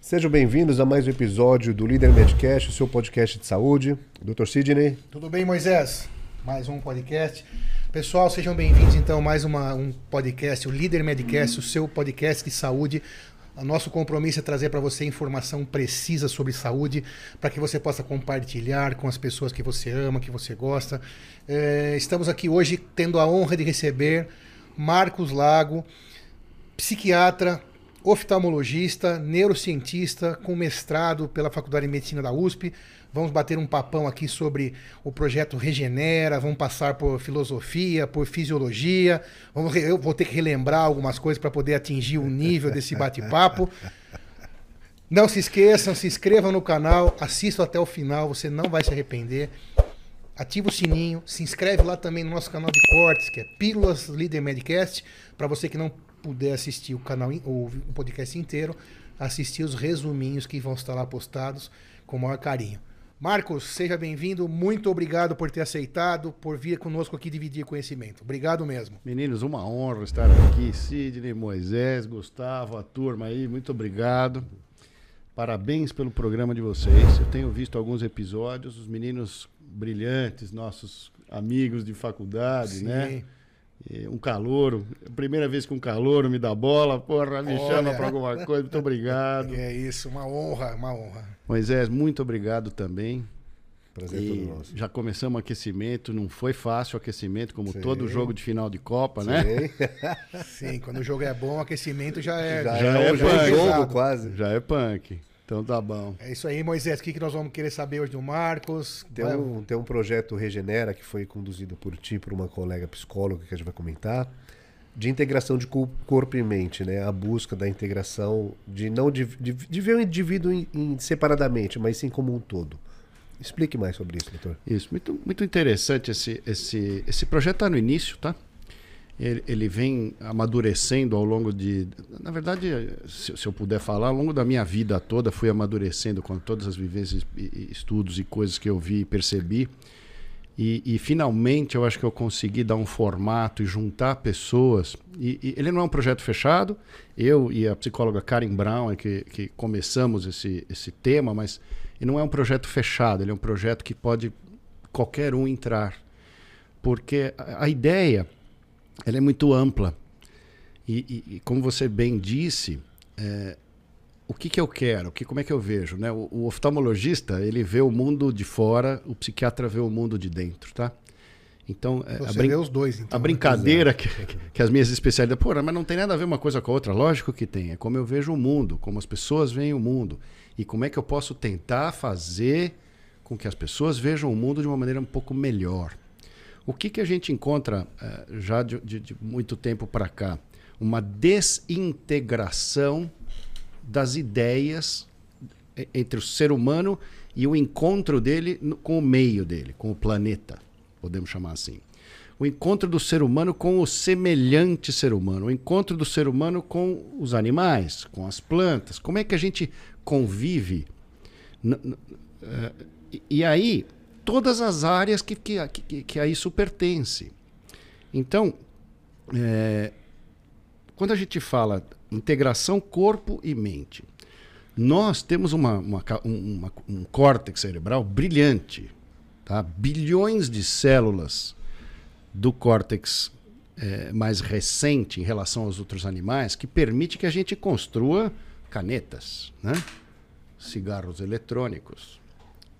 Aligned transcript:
Sejam 0.00 0.30
bem-vindos 0.30 0.80
a 0.80 0.86
mais 0.86 1.06
um 1.06 1.10
episódio 1.10 1.74
do 1.74 1.86
Líder 1.86 2.10
Medcast, 2.10 2.70
o 2.70 2.72
seu 2.72 2.88
podcast 2.88 3.38
de 3.38 3.46
saúde. 3.46 3.98
Dr. 4.20 4.46
Sidney. 4.46 4.96
Tudo 5.10 5.28
bem, 5.28 5.44
Moisés? 5.44 6.08
Mais 6.42 6.70
um 6.70 6.80
podcast. 6.80 7.44
Pessoal, 7.92 8.30
sejam 8.30 8.54
bem-vindos 8.56 8.94
então 8.94 9.18
a 9.18 9.22
mais 9.22 9.44
uma, 9.44 9.74
um 9.74 9.92
podcast, 10.10 10.66
o 10.66 10.70
Líder 10.70 11.04
Medcast, 11.04 11.58
o 11.58 11.62
seu 11.62 11.86
podcast 11.86 12.42
de 12.42 12.50
saúde. 12.50 13.02
O 13.54 13.62
nosso 13.62 13.90
compromisso 13.90 14.38
é 14.38 14.42
trazer 14.42 14.70
para 14.70 14.80
você 14.80 15.04
informação 15.04 15.66
precisa 15.66 16.28
sobre 16.28 16.54
saúde, 16.54 17.04
para 17.38 17.50
que 17.50 17.60
você 17.60 17.78
possa 17.78 18.02
compartilhar 18.02 18.94
com 18.94 19.06
as 19.06 19.18
pessoas 19.18 19.52
que 19.52 19.62
você 19.62 19.90
ama, 19.90 20.18
que 20.18 20.30
você 20.30 20.54
gosta. 20.54 20.98
É, 21.46 21.94
estamos 21.94 22.26
aqui 22.26 22.48
hoje 22.48 22.78
tendo 22.96 23.20
a 23.20 23.28
honra 23.28 23.54
de 23.54 23.64
receber 23.64 24.28
Marcos 24.78 25.30
Lago, 25.30 25.84
psiquiatra, 26.74 27.62
oftalmologista, 28.02 29.18
neurocientista, 29.18 30.38
com 30.42 30.56
mestrado 30.56 31.28
pela 31.28 31.50
Faculdade 31.50 31.86
de 31.86 31.92
Medicina 31.92 32.22
da 32.22 32.32
USP. 32.32 32.72
Vamos 33.12 33.30
bater 33.30 33.58
um 33.58 33.66
papão 33.66 34.06
aqui 34.06 34.28
sobre 34.28 34.74
o 35.02 35.10
projeto 35.10 35.56
Regenera, 35.56 36.38
vamos 36.38 36.56
passar 36.56 36.94
por 36.94 37.20
filosofia, 37.20 38.06
por 38.06 38.26
fisiologia. 38.26 39.20
Vamos, 39.52 39.74
eu 39.74 39.98
vou 39.98 40.14
ter 40.14 40.24
que 40.24 40.34
relembrar 40.34 40.82
algumas 40.82 41.18
coisas 41.18 41.38
para 41.38 41.50
poder 41.50 41.74
atingir 41.74 42.18
o 42.18 42.28
nível 42.28 42.70
desse 42.70 42.94
bate-papo. 42.94 43.68
Não 45.10 45.28
se 45.28 45.40
esqueçam, 45.40 45.92
se 45.92 46.06
inscrevam 46.06 46.52
no 46.52 46.62
canal, 46.62 47.16
assistam 47.18 47.64
até 47.64 47.80
o 47.80 47.84
final, 47.84 48.28
você 48.28 48.48
não 48.48 48.70
vai 48.70 48.84
se 48.84 48.92
arrepender. 48.92 49.50
Ativa 50.36 50.68
o 50.68 50.72
sininho, 50.72 51.20
se 51.26 51.42
inscreve 51.42 51.82
lá 51.82 51.96
também 51.96 52.22
no 52.22 52.30
nosso 52.30 52.48
canal 52.48 52.70
de 52.70 52.80
cortes, 52.92 53.28
que 53.28 53.40
é 53.40 53.44
Pílulas 53.58 54.06
Líder 54.06 54.40
Medcast, 54.40 55.04
para 55.36 55.48
você 55.48 55.68
que 55.68 55.76
não 55.76 55.90
puder 56.22 56.52
assistir 56.52 56.94
o 56.94 56.98
canal 56.98 57.30
o 57.44 57.70
podcast 57.94 58.38
inteiro, 58.38 58.76
assistir 59.18 59.62
os 59.62 59.74
resuminhos 59.74 60.46
que 60.46 60.60
vão 60.60 60.74
estar 60.74 60.94
lá 60.94 61.06
postados 61.06 61.70
com 62.06 62.16
o 62.16 62.20
maior 62.20 62.38
carinho. 62.38 62.80
Marcos, 63.20 63.64
seja 63.64 63.98
bem-vindo. 63.98 64.48
Muito 64.48 64.90
obrigado 64.90 65.36
por 65.36 65.50
ter 65.50 65.60
aceitado, 65.60 66.32
por 66.40 66.56
vir 66.56 66.78
conosco 66.78 67.14
aqui 67.14 67.28
dividir 67.28 67.66
conhecimento. 67.66 68.22
Obrigado 68.22 68.64
mesmo. 68.64 68.98
Meninos, 69.04 69.42
uma 69.42 69.62
honra 69.62 70.04
estar 70.04 70.26
aqui. 70.30 70.72
Sidney, 70.72 71.34
Moisés, 71.34 72.06
Gustavo, 72.06 72.78
a 72.78 72.82
turma 72.82 73.26
aí, 73.26 73.46
muito 73.46 73.72
obrigado. 73.72 74.42
Parabéns 75.36 75.92
pelo 75.92 76.10
programa 76.10 76.54
de 76.54 76.62
vocês. 76.62 77.18
Eu 77.18 77.26
tenho 77.26 77.50
visto 77.50 77.76
alguns 77.76 78.02
episódios, 78.02 78.78
os 78.78 78.88
meninos 78.88 79.46
brilhantes, 79.60 80.50
nossos 80.50 81.12
amigos 81.30 81.84
de 81.84 81.92
faculdade, 81.92 82.78
Sim. 82.78 82.84
né? 82.86 83.24
E 83.88 84.06
um 84.08 84.18
calouro. 84.18 84.86
Primeira 85.16 85.48
vez 85.48 85.64
que 85.64 85.72
um 85.72 85.80
calouro 85.80 86.28
me 86.28 86.38
dá 86.38 86.54
bola, 86.54 87.00
porra, 87.00 87.42
me 87.42 87.54
Olha. 87.56 87.74
chama 87.76 87.94
para 87.94 88.06
alguma 88.06 88.36
coisa. 88.44 88.62
Muito 88.62 88.78
obrigado. 88.78 89.54
É 89.54 89.72
isso, 89.72 90.08
uma 90.08 90.26
honra, 90.26 90.74
uma 90.74 90.92
honra. 90.92 91.24
Moisés, 91.48 91.88
muito 91.88 92.20
obrigado 92.20 92.70
também. 92.70 93.26
Prazer 93.94 94.22
E 94.22 94.28
todo 94.28 94.56
nosso. 94.58 94.76
já 94.76 94.88
começamos 94.88 95.36
o 95.36 95.38
aquecimento, 95.40 96.12
não 96.12 96.28
foi 96.28 96.52
fácil 96.52 96.96
o 96.96 96.98
aquecimento, 96.98 97.52
como 97.52 97.72
Sim. 97.72 97.80
todo 97.80 98.06
jogo 98.06 98.32
de 98.32 98.40
final 98.42 98.70
de 98.70 98.78
Copa, 98.78 99.24
né? 99.24 99.42
Sim. 99.42 99.70
Sim, 100.44 100.78
quando 100.78 100.98
o 100.98 101.02
jogo 101.02 101.24
é 101.24 101.34
bom, 101.34 101.56
o 101.56 101.60
aquecimento 101.60 102.22
já 102.22 102.40
é. 102.40 102.62
Já, 102.62 102.76
Já 102.76 103.00
é, 103.00 103.08
é 103.08 103.12
um 103.12 103.16
jogo 103.16 103.86
quase. 103.88 104.36
Já 104.36 104.48
é 104.50 104.60
punk. 104.60 105.20
Então 105.50 105.64
tá 105.64 105.80
bom. 105.80 106.14
É 106.20 106.30
isso 106.30 106.46
aí, 106.46 106.62
Moisés. 106.62 107.00
O 107.00 107.02
que, 107.02 107.12
que 107.12 107.18
nós 107.18 107.32
vamos 107.32 107.50
querer 107.50 107.70
saber 107.70 107.98
hoje 107.98 108.12
do 108.12 108.22
Marcos? 108.22 109.04
Tem 109.12 109.24
um, 109.24 109.64
tem 109.64 109.76
um 109.76 109.82
projeto 109.82 110.36
Regenera 110.36 110.94
que 110.94 111.04
foi 111.04 111.26
conduzido 111.26 111.74
por 111.74 111.96
ti, 111.96 112.20
por 112.20 112.32
uma 112.32 112.46
colega 112.46 112.86
psicóloga 112.86 113.44
que 113.44 113.52
a 113.52 113.56
gente 113.56 113.64
vai 113.64 113.74
comentar, 113.74 114.32
de 114.94 115.08
integração 115.08 115.58
de 115.58 115.66
co- 115.66 115.88
corpo 116.06 116.36
e 116.36 116.42
mente, 116.44 116.84
né? 116.84 117.02
A 117.02 117.10
busca 117.10 117.56
da 117.56 117.68
integração, 117.68 118.52
de 118.64 118.88
não 118.90 119.10
de, 119.10 119.24
de, 119.24 119.52
de 119.52 119.80
ver 119.80 119.96
o 119.96 120.00
indivíduo 120.00 120.52
em- 120.52 120.68
em- 120.72 120.98
separadamente, 121.00 121.80
mas 121.80 121.96
sim 121.96 122.08
como 122.08 122.32
um 122.32 122.38
todo. 122.38 122.78
Explique 123.40 123.76
mais 123.76 123.96
sobre 123.96 124.18
isso, 124.18 124.30
doutor. 124.30 124.56
Isso, 124.64 124.86
muito, 124.92 125.18
muito 125.26 125.42
interessante 125.42 126.12
esse, 126.12 126.40
esse, 126.46 127.02
esse 127.08 127.26
projeto 127.26 127.56
está 127.56 127.68
no 127.70 127.76
início, 127.76 128.16
tá? 128.18 128.36
Ele, 129.20 129.44
ele 129.46 129.68
vem 129.68 130.14
amadurecendo 130.18 131.14
ao 131.14 131.22
longo 131.22 131.52
de. 131.52 131.86
Na 132.20 132.30
verdade, 132.30 132.88
se, 133.06 133.36
se 133.36 133.46
eu 133.46 133.52
puder 133.52 133.78
falar, 133.78 134.08
ao 134.08 134.14
longo 134.14 134.32
da 134.32 134.46
minha 134.46 134.64
vida 134.64 134.98
toda, 134.98 135.30
fui 135.30 135.50
amadurecendo 135.50 136.22
com 136.22 136.38
todas 136.38 136.66
as 136.66 136.74
vivências, 136.74 137.26
estudos 137.36 138.18
e 138.18 138.24
coisas 138.24 138.56
que 138.56 138.70
eu 138.70 138.78
vi 138.78 139.00
e 139.00 139.04
percebi. 139.04 139.68
E, 140.56 140.82
e 140.86 140.98
finalmente 140.98 141.74
eu 141.76 141.84
acho 141.84 141.98
que 141.98 142.04
eu 142.04 142.10
consegui 142.10 142.64
dar 142.64 142.76
um 142.76 142.86
formato 142.86 143.62
e 143.62 143.66
juntar 143.66 144.16
pessoas. 144.16 144.96
E, 145.18 145.38
e 145.42 145.54
ele 145.54 145.70
não 145.70 145.82
é 145.82 145.84
um 145.84 145.88
projeto 145.88 146.22
fechado. 146.22 146.74
Eu 147.16 147.52
e 147.52 147.68
a 147.68 147.76
psicóloga 147.76 148.22
Karen 148.22 148.54
Brown 148.54 148.90
é 148.90 148.96
que, 148.96 149.22
que 149.30 149.48
começamos 149.48 150.24
esse, 150.24 150.66
esse 150.70 150.90
tema, 150.90 151.34
mas 151.34 151.60
ele 152.00 152.10
não 152.10 152.18
é 152.18 152.22
um 152.22 152.28
projeto 152.28 152.66
fechado. 152.66 153.22
Ele 153.22 153.30
é 153.30 153.34
um 153.34 153.38
projeto 153.38 153.84
que 153.84 153.94
pode 153.94 154.32
qualquer 154.90 155.34
um 155.34 155.46
entrar. 155.46 155.94
Porque 156.80 157.34
a, 157.36 157.64
a 157.64 157.68
ideia 157.68 158.26
ela 159.04 159.16
é 159.16 159.20
muito 159.20 159.52
ampla. 159.52 159.96
E, 160.86 160.98
e- 161.28 161.34
e 161.36 161.40
como 161.40 161.62
você 161.62 161.88
bem 161.88 162.18
disse, 162.18 162.78
é, 163.16 163.56
o 164.26 164.34
que, 164.34 164.48
que 164.48 164.60
eu 164.60 164.66
quero? 164.68 165.10
Que, 165.12 165.24
como 165.24 165.40
é 165.40 165.44
que 165.44 165.52
eu 165.52 165.60
vejo? 165.60 165.96
Né? 165.96 166.10
O, 166.10 166.28
o 166.30 166.46
oftalmologista 166.46 167.40
ele 167.40 167.62
vê 167.62 167.80
o 167.80 167.90
mundo 167.90 168.32
de 168.32 168.44
fora, 168.44 169.02
o 169.06 169.14
psiquiatra 169.14 169.68
vê 169.68 169.80
o 169.80 169.90
mundo 169.90 170.18
de 170.18 170.28
dentro, 170.30 170.72
tá? 170.74 170.92
Então, 171.68 172.02
é, 172.08 172.16
a, 172.16 172.18
Você 172.18 172.38
brin- 172.38 172.48
vê 172.48 172.56
os 172.56 172.68
dois, 172.68 172.98
então. 172.98 173.16
a 173.16 173.18
né? 173.18 173.22
brincadeira 173.22 173.94
que, 173.94 174.08
que 174.52 174.60
as 174.62 174.70
minhas 174.70 174.90
especialidades. 174.90 175.40
Pô, 175.40 175.54
mas 175.62 175.72
não 175.74 175.84
tem 175.84 175.96
nada 175.96 176.14
a 176.14 176.16
ver 176.16 176.24
uma 176.24 176.38
coisa 176.38 176.60
com 176.60 176.72
a 176.72 176.74
outra. 176.74 176.92
Lógico 176.92 177.32
que 177.32 177.46
tem. 177.46 177.70
É 177.70 177.76
como 177.76 177.96
eu 177.96 178.04
vejo 178.04 178.32
o 178.32 178.36
mundo, 178.36 178.76
como 178.78 178.98
as 178.98 179.06
pessoas 179.06 179.52
veem 179.52 179.72
o 179.72 179.78
mundo. 179.78 180.18
E 180.58 180.64
como 180.64 180.84
é 180.84 180.90
que 180.90 180.98
eu 180.98 181.02
posso 181.02 181.32
tentar 181.32 181.92
fazer 181.92 182.74
com 183.22 183.38
que 183.38 183.46
as 183.46 183.54
pessoas 183.54 183.96
vejam 183.98 184.32
o 184.32 184.34
mundo 184.36 184.60
de 184.60 184.66
uma 184.66 184.76
maneira 184.76 185.00
um 185.00 185.04
pouco 185.04 185.32
melhor. 185.32 185.96
O 186.66 186.72
que, 186.72 186.90
que 186.90 187.00
a 187.00 187.04
gente 187.04 187.32
encontra 187.32 187.86
eh, 188.00 188.26
já 188.38 188.62
de, 188.62 188.78
de- 188.80 189.00
de 189.00 189.16
muito 189.20 189.56
tempo 189.56 189.86
para 189.86 190.08
cá? 190.08 190.38
Uma 190.80 191.00
desintegração 191.00 193.10
das 193.82 194.16
ideias 194.16 195.06
e- 195.76 195.88
entre 195.94 196.18
o 196.18 196.22
ser 196.22 196.52
humano 196.52 196.98
e 197.34 197.46
o 197.46 197.56
encontro 197.56 198.20
dele 198.20 198.56
com 198.82 198.98
o 198.98 199.02
meio 199.02 199.44
dele, 199.44 199.74
com 199.78 199.90
o 199.90 199.94
planeta, 199.94 200.58
podemos 201.00 201.30
chamar 201.30 201.52
assim. 201.52 201.80
O 202.38 202.46
encontro 202.46 202.88
do 202.88 202.98
ser 202.98 203.22
humano 203.22 203.52
com 203.52 203.80
o 203.80 203.86
semelhante 203.86 204.92
ser 204.92 205.12
humano, 205.12 205.46
o 205.46 205.50
encontro 205.50 205.94
do 205.96 206.04
ser 206.06 206.26
humano 206.26 206.62
com 206.62 207.04
os 207.20 207.34
animais, 207.34 208.04
com 208.06 208.26
as 208.26 208.40
plantas. 208.40 208.98
Como 208.98 209.18
é 209.18 209.24
que 209.24 209.34
a 209.34 209.38
gente 209.38 209.70
convive? 210.04 210.86
Eh, 212.42 212.72
e 213.28 213.44
aí, 213.44 213.84
todas 214.30 214.60
as 214.60 214.84
áreas 214.84 215.20
que, 215.22 215.34
que, 215.34 215.68
que, 215.68 216.02
que 216.04 216.20
a 216.20 216.26
isso 216.26 216.50
pertence. 216.50 217.32
Então, 218.12 218.54
eh, 219.34 219.92
quando 220.96 221.12
a 221.12 221.16
gente 221.16 221.38
fala 221.40 221.84
integração 222.10 222.80
corpo 222.80 223.40
e 223.42 223.54
mente, 223.54 224.04
nós 224.76 225.22
temos 225.22 225.52
uma, 225.52 225.78
uma 225.78 226.04
um, 226.24 226.54
uma- 226.56 226.72
um 226.88 227.04
córtex 227.04 227.60
cerebral 227.60 228.02
brilhante. 228.04 228.90
Tá? 229.44 229.62
Bilhões 229.62 230.48
de 230.48 230.62
células 230.62 231.54
do 232.32 232.52
córtex 232.52 233.32
eh, 233.76 234.12
mais 234.12 234.40
recente 234.40 235.20
em 235.20 235.24
relação 235.24 235.64
aos 235.64 235.78
outros 235.78 236.06
animais 236.06 236.54
que 236.54 236.66
permite 236.66 237.18
que 237.18 237.26
a 237.26 237.30
gente 237.30 237.56
construa 237.56 238.32
canetas, 238.68 239.52
né? 239.62 239.72
cigarros 240.58 241.20
eletrônicos, 241.20 242.19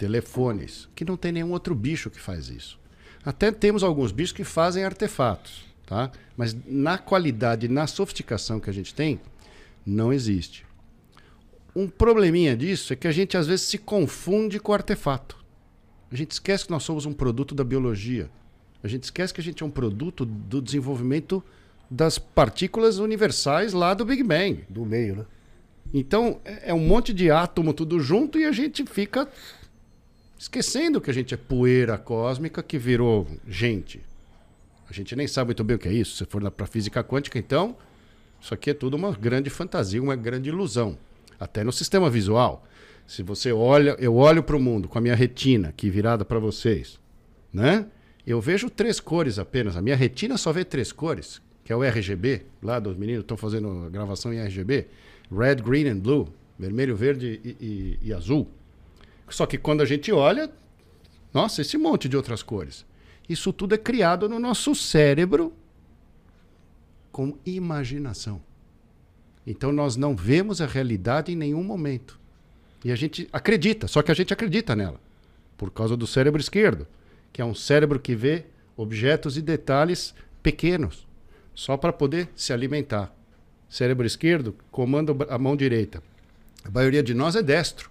telefones, 0.00 0.88
que 0.94 1.04
não 1.04 1.14
tem 1.14 1.30
nenhum 1.30 1.52
outro 1.52 1.74
bicho 1.74 2.08
que 2.08 2.18
faz 2.18 2.48
isso. 2.48 2.80
Até 3.22 3.52
temos 3.52 3.82
alguns 3.82 4.12
bichos 4.12 4.32
que 4.32 4.44
fazem 4.44 4.82
artefatos, 4.82 5.66
tá? 5.84 6.10
Mas 6.34 6.56
na 6.66 6.96
qualidade, 6.96 7.68
na 7.68 7.86
sofisticação 7.86 8.58
que 8.58 8.70
a 8.70 8.72
gente 8.72 8.94
tem, 8.94 9.20
não 9.84 10.10
existe. 10.10 10.64
Um 11.76 11.86
probleminha 11.86 12.56
disso 12.56 12.94
é 12.94 12.96
que 12.96 13.06
a 13.06 13.12
gente 13.12 13.36
às 13.36 13.46
vezes 13.46 13.66
se 13.66 13.76
confunde 13.76 14.58
com 14.58 14.72
o 14.72 14.74
artefato. 14.74 15.36
A 16.10 16.16
gente 16.16 16.30
esquece 16.30 16.64
que 16.64 16.70
nós 16.70 16.82
somos 16.82 17.04
um 17.04 17.12
produto 17.12 17.54
da 17.54 17.62
biologia. 17.62 18.30
A 18.82 18.88
gente 18.88 19.04
esquece 19.04 19.34
que 19.34 19.40
a 19.42 19.44
gente 19.44 19.62
é 19.62 19.66
um 19.66 19.70
produto 19.70 20.24
do 20.24 20.62
desenvolvimento 20.62 21.44
das 21.90 22.18
partículas 22.18 22.98
universais 22.98 23.74
lá 23.74 23.92
do 23.92 24.06
Big 24.06 24.22
Bang. 24.22 24.64
Do 24.66 24.86
meio, 24.86 25.16
né? 25.16 25.26
Então, 25.92 26.40
é 26.44 26.70
é 26.70 26.74
um 26.74 26.86
monte 26.86 27.12
de 27.12 27.30
átomo 27.30 27.74
tudo 27.74 28.00
junto 28.00 28.38
e 28.38 28.46
a 28.46 28.52
gente 28.52 28.84
fica 28.86 29.28
esquecendo 30.40 31.02
que 31.02 31.10
a 31.10 31.12
gente 31.12 31.34
é 31.34 31.36
poeira 31.36 31.98
cósmica 31.98 32.62
que 32.62 32.78
virou 32.78 33.28
gente. 33.46 34.00
A 34.88 34.92
gente 34.92 35.14
nem 35.14 35.28
sabe 35.28 35.48
muito 35.48 35.62
bem 35.62 35.76
o 35.76 35.78
que 35.78 35.86
é 35.86 35.92
isso. 35.92 36.16
Se 36.16 36.24
for 36.24 36.50
para 36.50 36.66
física 36.66 37.04
quântica, 37.04 37.38
então, 37.38 37.76
isso 38.40 38.54
aqui 38.54 38.70
é 38.70 38.74
tudo 38.74 38.96
uma 38.96 39.12
grande 39.12 39.50
fantasia, 39.50 40.02
uma 40.02 40.16
grande 40.16 40.48
ilusão. 40.48 40.96
Até 41.38 41.62
no 41.62 41.70
sistema 41.70 42.08
visual. 42.08 42.66
Se 43.06 43.22
você 43.22 43.52
olha, 43.52 43.94
eu 43.98 44.14
olho 44.16 44.42
para 44.42 44.56
o 44.56 44.60
mundo 44.60 44.88
com 44.88 44.96
a 44.96 45.00
minha 45.02 45.14
retina 45.14 45.68
aqui 45.68 45.90
virada 45.90 46.24
para 46.24 46.38
vocês, 46.38 46.98
né? 47.52 47.86
Eu 48.26 48.40
vejo 48.40 48.70
três 48.70 48.98
cores 48.98 49.38
apenas. 49.38 49.76
A 49.76 49.82
minha 49.82 49.96
retina 49.96 50.38
só 50.38 50.52
vê 50.52 50.64
três 50.64 50.90
cores, 50.90 51.42
que 51.62 51.70
é 51.72 51.76
o 51.76 51.82
RGB. 51.82 52.46
Lá 52.62 52.78
dos 52.78 52.96
meninos 52.96 53.24
estão 53.24 53.36
fazendo 53.36 53.90
gravação 53.90 54.32
em 54.32 54.40
RGB. 54.40 54.86
Red, 55.30 55.56
green 55.56 55.86
and 55.86 55.98
blue. 55.98 56.32
vermelho, 56.58 56.96
verde 56.96 57.40
e, 57.44 57.56
e, 57.60 57.98
e 58.08 58.12
azul. 58.14 58.50
Só 59.30 59.46
que 59.46 59.56
quando 59.56 59.80
a 59.80 59.86
gente 59.86 60.12
olha, 60.12 60.50
nossa, 61.32 61.62
esse 61.62 61.78
monte 61.78 62.08
de 62.08 62.16
outras 62.16 62.42
cores. 62.42 62.84
Isso 63.28 63.52
tudo 63.52 63.74
é 63.74 63.78
criado 63.78 64.28
no 64.28 64.38
nosso 64.38 64.74
cérebro 64.74 65.52
com 67.12 67.38
imaginação. 67.46 68.42
Então 69.46 69.72
nós 69.72 69.96
não 69.96 70.14
vemos 70.14 70.60
a 70.60 70.66
realidade 70.66 71.32
em 71.32 71.36
nenhum 71.36 71.62
momento. 71.62 72.18
E 72.84 72.90
a 72.90 72.96
gente 72.96 73.28
acredita, 73.32 73.86
só 73.86 74.02
que 74.02 74.10
a 74.10 74.14
gente 74.14 74.32
acredita 74.32 74.74
nela. 74.74 75.00
Por 75.56 75.70
causa 75.70 75.96
do 75.96 76.06
cérebro 76.06 76.40
esquerdo, 76.40 76.86
que 77.32 77.42
é 77.42 77.44
um 77.44 77.54
cérebro 77.54 78.00
que 78.00 78.14
vê 78.14 78.46
objetos 78.76 79.36
e 79.36 79.42
detalhes 79.42 80.14
pequenos, 80.42 81.06
só 81.54 81.76
para 81.76 81.92
poder 81.92 82.28
se 82.34 82.52
alimentar. 82.52 83.14
Cérebro 83.68 84.06
esquerdo 84.06 84.56
comanda 84.70 85.14
a 85.28 85.38
mão 85.38 85.54
direita. 85.54 86.02
A 86.64 86.70
maioria 86.70 87.02
de 87.02 87.14
nós 87.14 87.36
é 87.36 87.42
destro. 87.42 87.89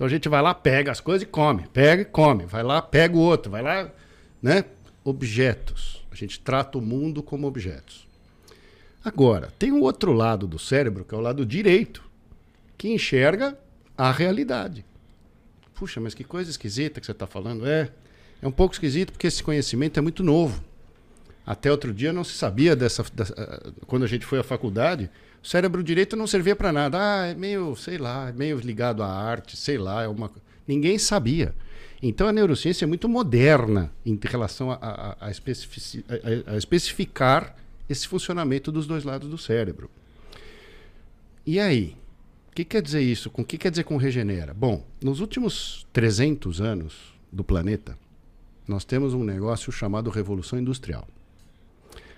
Então 0.00 0.06
a 0.06 0.10
gente 0.10 0.30
vai 0.30 0.40
lá, 0.40 0.54
pega 0.54 0.90
as 0.90 0.98
coisas 0.98 1.24
e 1.24 1.26
come. 1.26 1.66
Pega 1.74 2.00
e 2.00 2.04
come. 2.06 2.46
Vai 2.46 2.62
lá, 2.62 2.80
pega 2.80 3.14
o 3.14 3.20
outro. 3.20 3.52
Vai 3.52 3.60
lá, 3.60 3.92
né? 4.40 4.64
Objetos. 5.04 6.02
A 6.10 6.14
gente 6.14 6.40
trata 6.40 6.78
o 6.78 6.80
mundo 6.80 7.22
como 7.22 7.46
objetos. 7.46 8.08
Agora, 9.04 9.52
tem 9.58 9.70
um 9.70 9.82
outro 9.82 10.14
lado 10.14 10.46
do 10.46 10.58
cérebro, 10.58 11.04
que 11.04 11.14
é 11.14 11.18
o 11.18 11.20
lado 11.20 11.44
direito, 11.44 12.02
que 12.78 12.88
enxerga 12.88 13.58
a 13.94 14.10
realidade. 14.10 14.86
Puxa, 15.74 16.00
mas 16.00 16.14
que 16.14 16.24
coisa 16.24 16.50
esquisita 16.50 16.98
que 16.98 17.04
você 17.04 17.12
está 17.12 17.26
falando. 17.26 17.66
É, 17.66 17.90
é 18.40 18.48
um 18.48 18.52
pouco 18.52 18.72
esquisito 18.72 19.12
porque 19.12 19.26
esse 19.26 19.42
conhecimento 19.42 19.98
é 19.98 20.00
muito 20.00 20.24
novo. 20.24 20.64
Até 21.44 21.70
outro 21.70 21.92
dia 21.92 22.10
não 22.10 22.24
se 22.24 22.32
sabia 22.32 22.74
dessa, 22.74 23.04
dessa. 23.12 23.34
Eh, 23.36 23.72
quando 23.86 24.04
a 24.04 24.08
gente 24.08 24.24
foi 24.24 24.38
à 24.38 24.42
faculdade, 24.42 25.10
o 25.42 25.46
cérebro 25.46 25.82
direito 25.82 26.16
não 26.16 26.26
servia 26.26 26.54
para 26.54 26.72
nada. 26.72 26.98
Ah, 27.00 27.26
é 27.26 27.34
meio, 27.34 27.74
sei 27.76 27.96
lá, 27.96 28.28
é 28.28 28.32
meio 28.32 28.58
ligado 28.58 29.02
à 29.02 29.08
arte, 29.08 29.56
sei 29.56 29.78
lá, 29.78 30.02
é 30.02 30.08
uma. 30.08 30.30
Ninguém 30.66 30.98
sabia. 30.98 31.54
Então 32.02 32.26
a 32.26 32.32
neurociência 32.32 32.84
é 32.84 32.88
muito 32.88 33.08
moderna 33.08 33.92
em 34.04 34.18
relação 34.22 34.70
a, 34.70 34.76
a, 34.76 35.26
a, 35.26 35.30
especifici, 35.30 36.04
a, 36.46 36.56
especificar 36.56 37.56
esse 37.88 38.06
funcionamento 38.06 38.70
dos 38.70 38.86
dois 38.86 39.04
lados 39.04 39.28
do 39.28 39.36
cérebro. 39.36 39.90
E 41.46 41.58
aí? 41.58 41.96
O 42.50 42.54
que 42.54 42.64
quer 42.64 42.82
dizer 42.82 43.00
isso? 43.00 43.30
Com 43.30 43.42
o 43.42 43.44
que 43.44 43.56
quer 43.56 43.70
dizer 43.70 43.84
com 43.84 43.96
regenera? 43.96 44.52
Bom, 44.52 44.84
nos 45.00 45.20
últimos 45.20 45.86
300 45.92 46.60
anos 46.60 47.14
do 47.32 47.44
planeta, 47.44 47.96
nós 48.66 48.84
temos 48.84 49.14
um 49.14 49.24
negócio 49.24 49.72
chamado 49.72 50.10
Revolução 50.10 50.58
Industrial. 50.58 51.06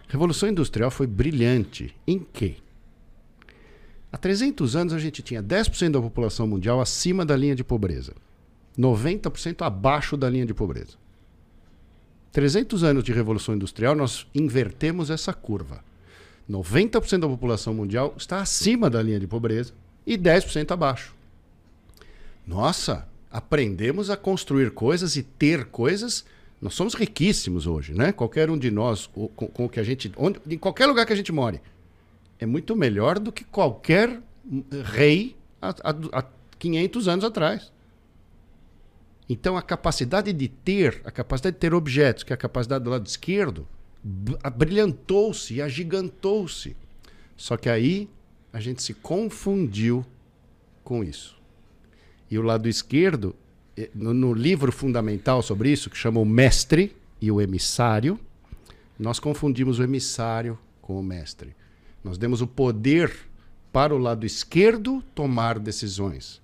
Revolução 0.08 0.48
Industrial 0.48 0.90
foi 0.90 1.06
brilhante. 1.06 1.94
Em 2.06 2.18
quê? 2.18 2.56
Há 4.12 4.18
300 4.18 4.76
anos 4.76 4.92
a 4.92 4.98
gente 4.98 5.22
tinha 5.22 5.42
10% 5.42 5.92
da 5.92 6.00
população 6.00 6.46
mundial 6.46 6.82
acima 6.82 7.24
da 7.24 7.34
linha 7.34 7.56
de 7.56 7.64
pobreza, 7.64 8.12
90% 8.78 9.62
abaixo 9.62 10.18
da 10.18 10.28
linha 10.28 10.44
de 10.44 10.52
pobreza. 10.52 11.00
300 12.30 12.84
anos 12.84 13.04
de 13.04 13.12
Revolução 13.12 13.54
Industrial, 13.54 13.94
nós 13.94 14.26
invertemos 14.34 15.10
essa 15.10 15.32
curva. 15.32 15.82
90% 16.50 17.20
da 17.20 17.28
população 17.28 17.72
mundial 17.72 18.14
está 18.16 18.40
acima 18.40 18.90
da 18.90 19.02
linha 19.02 19.18
de 19.18 19.26
pobreza 19.26 19.72
e 20.06 20.18
10% 20.18 20.70
abaixo. 20.72 21.14
Nossa, 22.46 23.08
aprendemos 23.30 24.10
a 24.10 24.16
construir 24.16 24.72
coisas 24.72 25.16
e 25.16 25.22
ter 25.22 25.66
coisas. 25.66 26.24
Nós 26.60 26.74
somos 26.74 26.94
riquíssimos 26.94 27.66
hoje, 27.66 27.94
né? 27.94 28.12
Qualquer 28.12 28.50
um 28.50 28.58
de 28.58 28.70
nós, 28.70 29.06
com, 29.06 29.28
com 29.28 29.64
o 29.64 29.68
que 29.68 29.80
a 29.80 29.84
gente, 29.84 30.12
onde, 30.16 30.40
em 30.48 30.58
qualquer 30.58 30.86
lugar 30.86 31.06
que 31.06 31.12
a 31.12 31.16
gente 31.16 31.32
more, 31.32 31.60
é 32.42 32.46
muito 32.46 32.74
melhor 32.74 33.20
do 33.20 33.30
que 33.30 33.44
qualquer 33.44 34.20
rei 34.84 35.36
há, 35.60 35.68
há, 35.70 36.18
há 36.18 36.24
500 36.58 37.06
anos 37.06 37.24
atrás. 37.24 37.72
Então 39.28 39.56
a 39.56 39.62
capacidade 39.62 40.32
de 40.32 40.48
ter, 40.48 41.00
a 41.04 41.12
capacidade 41.12 41.54
de 41.54 41.60
ter 41.60 41.72
objetos, 41.72 42.24
que 42.24 42.32
é 42.32 42.34
a 42.34 42.36
capacidade 42.36 42.82
do 42.82 42.90
lado 42.90 43.06
esquerdo, 43.06 43.66
brilhantou-se 44.56 45.54
e 45.54 45.62
agigantou-se. 45.62 46.76
Só 47.36 47.56
que 47.56 47.68
aí 47.68 48.08
a 48.52 48.58
gente 48.58 48.82
se 48.82 48.92
confundiu 48.92 50.04
com 50.82 51.04
isso. 51.04 51.36
E 52.28 52.36
o 52.40 52.42
lado 52.42 52.68
esquerdo, 52.68 53.36
eh, 53.76 53.88
no, 53.94 54.12
no 54.12 54.34
livro 54.34 54.72
fundamental 54.72 55.42
sobre 55.42 55.70
isso, 55.70 55.88
que 55.88 55.96
chama 55.96 56.18
o 56.18 56.24
mestre 56.24 56.96
e 57.20 57.30
o 57.30 57.40
emissário, 57.40 58.18
nós 58.98 59.20
confundimos 59.20 59.78
o 59.78 59.84
emissário 59.84 60.58
com 60.80 60.98
o 60.98 61.02
mestre. 61.02 61.54
Nós 62.04 62.18
demos 62.18 62.40
o 62.40 62.46
poder 62.46 63.12
para 63.72 63.94
o 63.94 63.98
lado 63.98 64.26
esquerdo 64.26 65.02
tomar 65.14 65.58
decisões. 65.58 66.40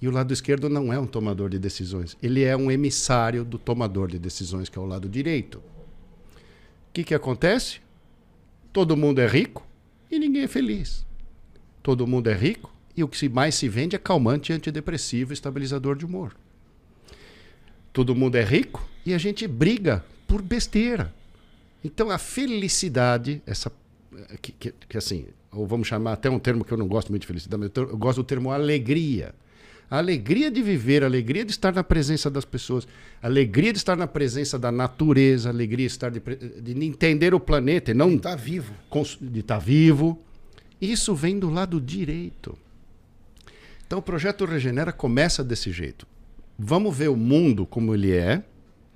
E 0.00 0.08
o 0.08 0.10
lado 0.10 0.32
esquerdo 0.32 0.68
não 0.68 0.92
é 0.92 0.98
um 0.98 1.06
tomador 1.06 1.50
de 1.50 1.58
decisões. 1.58 2.16
Ele 2.22 2.42
é 2.42 2.56
um 2.56 2.70
emissário 2.70 3.44
do 3.44 3.58
tomador 3.58 4.08
de 4.08 4.18
decisões, 4.18 4.68
que 4.68 4.78
é 4.78 4.82
o 4.82 4.86
lado 4.86 5.08
direito. 5.08 5.58
O 5.58 6.92
que, 6.92 7.04
que 7.04 7.14
acontece? 7.14 7.80
Todo 8.72 8.96
mundo 8.96 9.20
é 9.20 9.26
rico 9.26 9.66
e 10.10 10.18
ninguém 10.18 10.42
é 10.42 10.48
feliz. 10.48 11.06
Todo 11.82 12.06
mundo 12.06 12.28
é 12.28 12.34
rico 12.34 12.74
e 12.96 13.04
o 13.04 13.08
que 13.08 13.28
mais 13.28 13.54
se 13.54 13.68
vende 13.68 13.94
é 13.94 13.98
calmante, 13.98 14.52
antidepressivo, 14.52 15.32
estabilizador 15.32 15.96
de 15.96 16.04
humor. 16.04 16.34
Todo 17.92 18.14
mundo 18.14 18.36
é 18.36 18.42
rico 18.42 18.86
e 19.04 19.12
a 19.12 19.18
gente 19.18 19.46
briga 19.46 20.04
por 20.26 20.42
besteira. 20.42 21.14
Então 21.84 22.10
a 22.10 22.18
felicidade, 22.18 23.42
essa 23.46 23.70
que, 24.40 24.52
que, 24.52 24.74
que 24.88 24.98
assim, 24.98 25.26
ou 25.50 25.66
vamos 25.66 25.86
chamar 25.86 26.14
até 26.14 26.30
um 26.30 26.38
termo 26.38 26.64
que 26.64 26.72
eu 26.72 26.78
não 26.78 26.88
gosto 26.88 27.10
muito 27.10 27.22
de 27.22 27.26
felicidade, 27.26 27.60
mas 27.60 27.70
eu 27.76 27.96
gosto 27.96 28.22
do 28.22 28.24
termo 28.24 28.50
alegria. 28.50 29.34
A 29.90 29.98
alegria 29.98 30.50
de 30.50 30.62
viver, 30.62 31.02
a 31.02 31.06
alegria 31.06 31.44
de 31.44 31.50
estar 31.50 31.74
na 31.74 31.84
presença 31.84 32.30
das 32.30 32.46
pessoas, 32.46 32.88
a 33.22 33.26
alegria 33.26 33.72
de 33.72 33.78
estar 33.78 33.94
na 33.94 34.06
presença 34.06 34.58
da 34.58 34.72
natureza, 34.72 35.50
a 35.50 35.52
alegria 35.52 35.86
de 35.86 35.92
estar 35.92 36.10
de, 36.10 36.20
de 36.20 36.86
entender 36.86 37.34
o 37.34 37.40
planeta 37.40 37.90
e 37.90 37.94
não 37.94 38.08
de 38.08 38.16
estar 38.16 38.30
tá 38.30 38.36
vivo. 38.36 38.72
De 39.20 39.40
estar 39.40 39.58
tá 39.58 39.60
vivo. 39.60 40.18
Isso 40.80 41.14
vem 41.14 41.38
do 41.38 41.50
lado 41.50 41.78
direito. 41.78 42.56
Então 43.86 43.98
o 43.98 44.02
projeto 44.02 44.46
Regenera 44.46 44.90
começa 44.90 45.44
desse 45.44 45.70
jeito. 45.70 46.06
Vamos 46.58 46.96
ver 46.96 47.10
o 47.10 47.16
mundo 47.16 47.66
como 47.66 47.94
ele 47.94 48.12
é, 48.12 48.42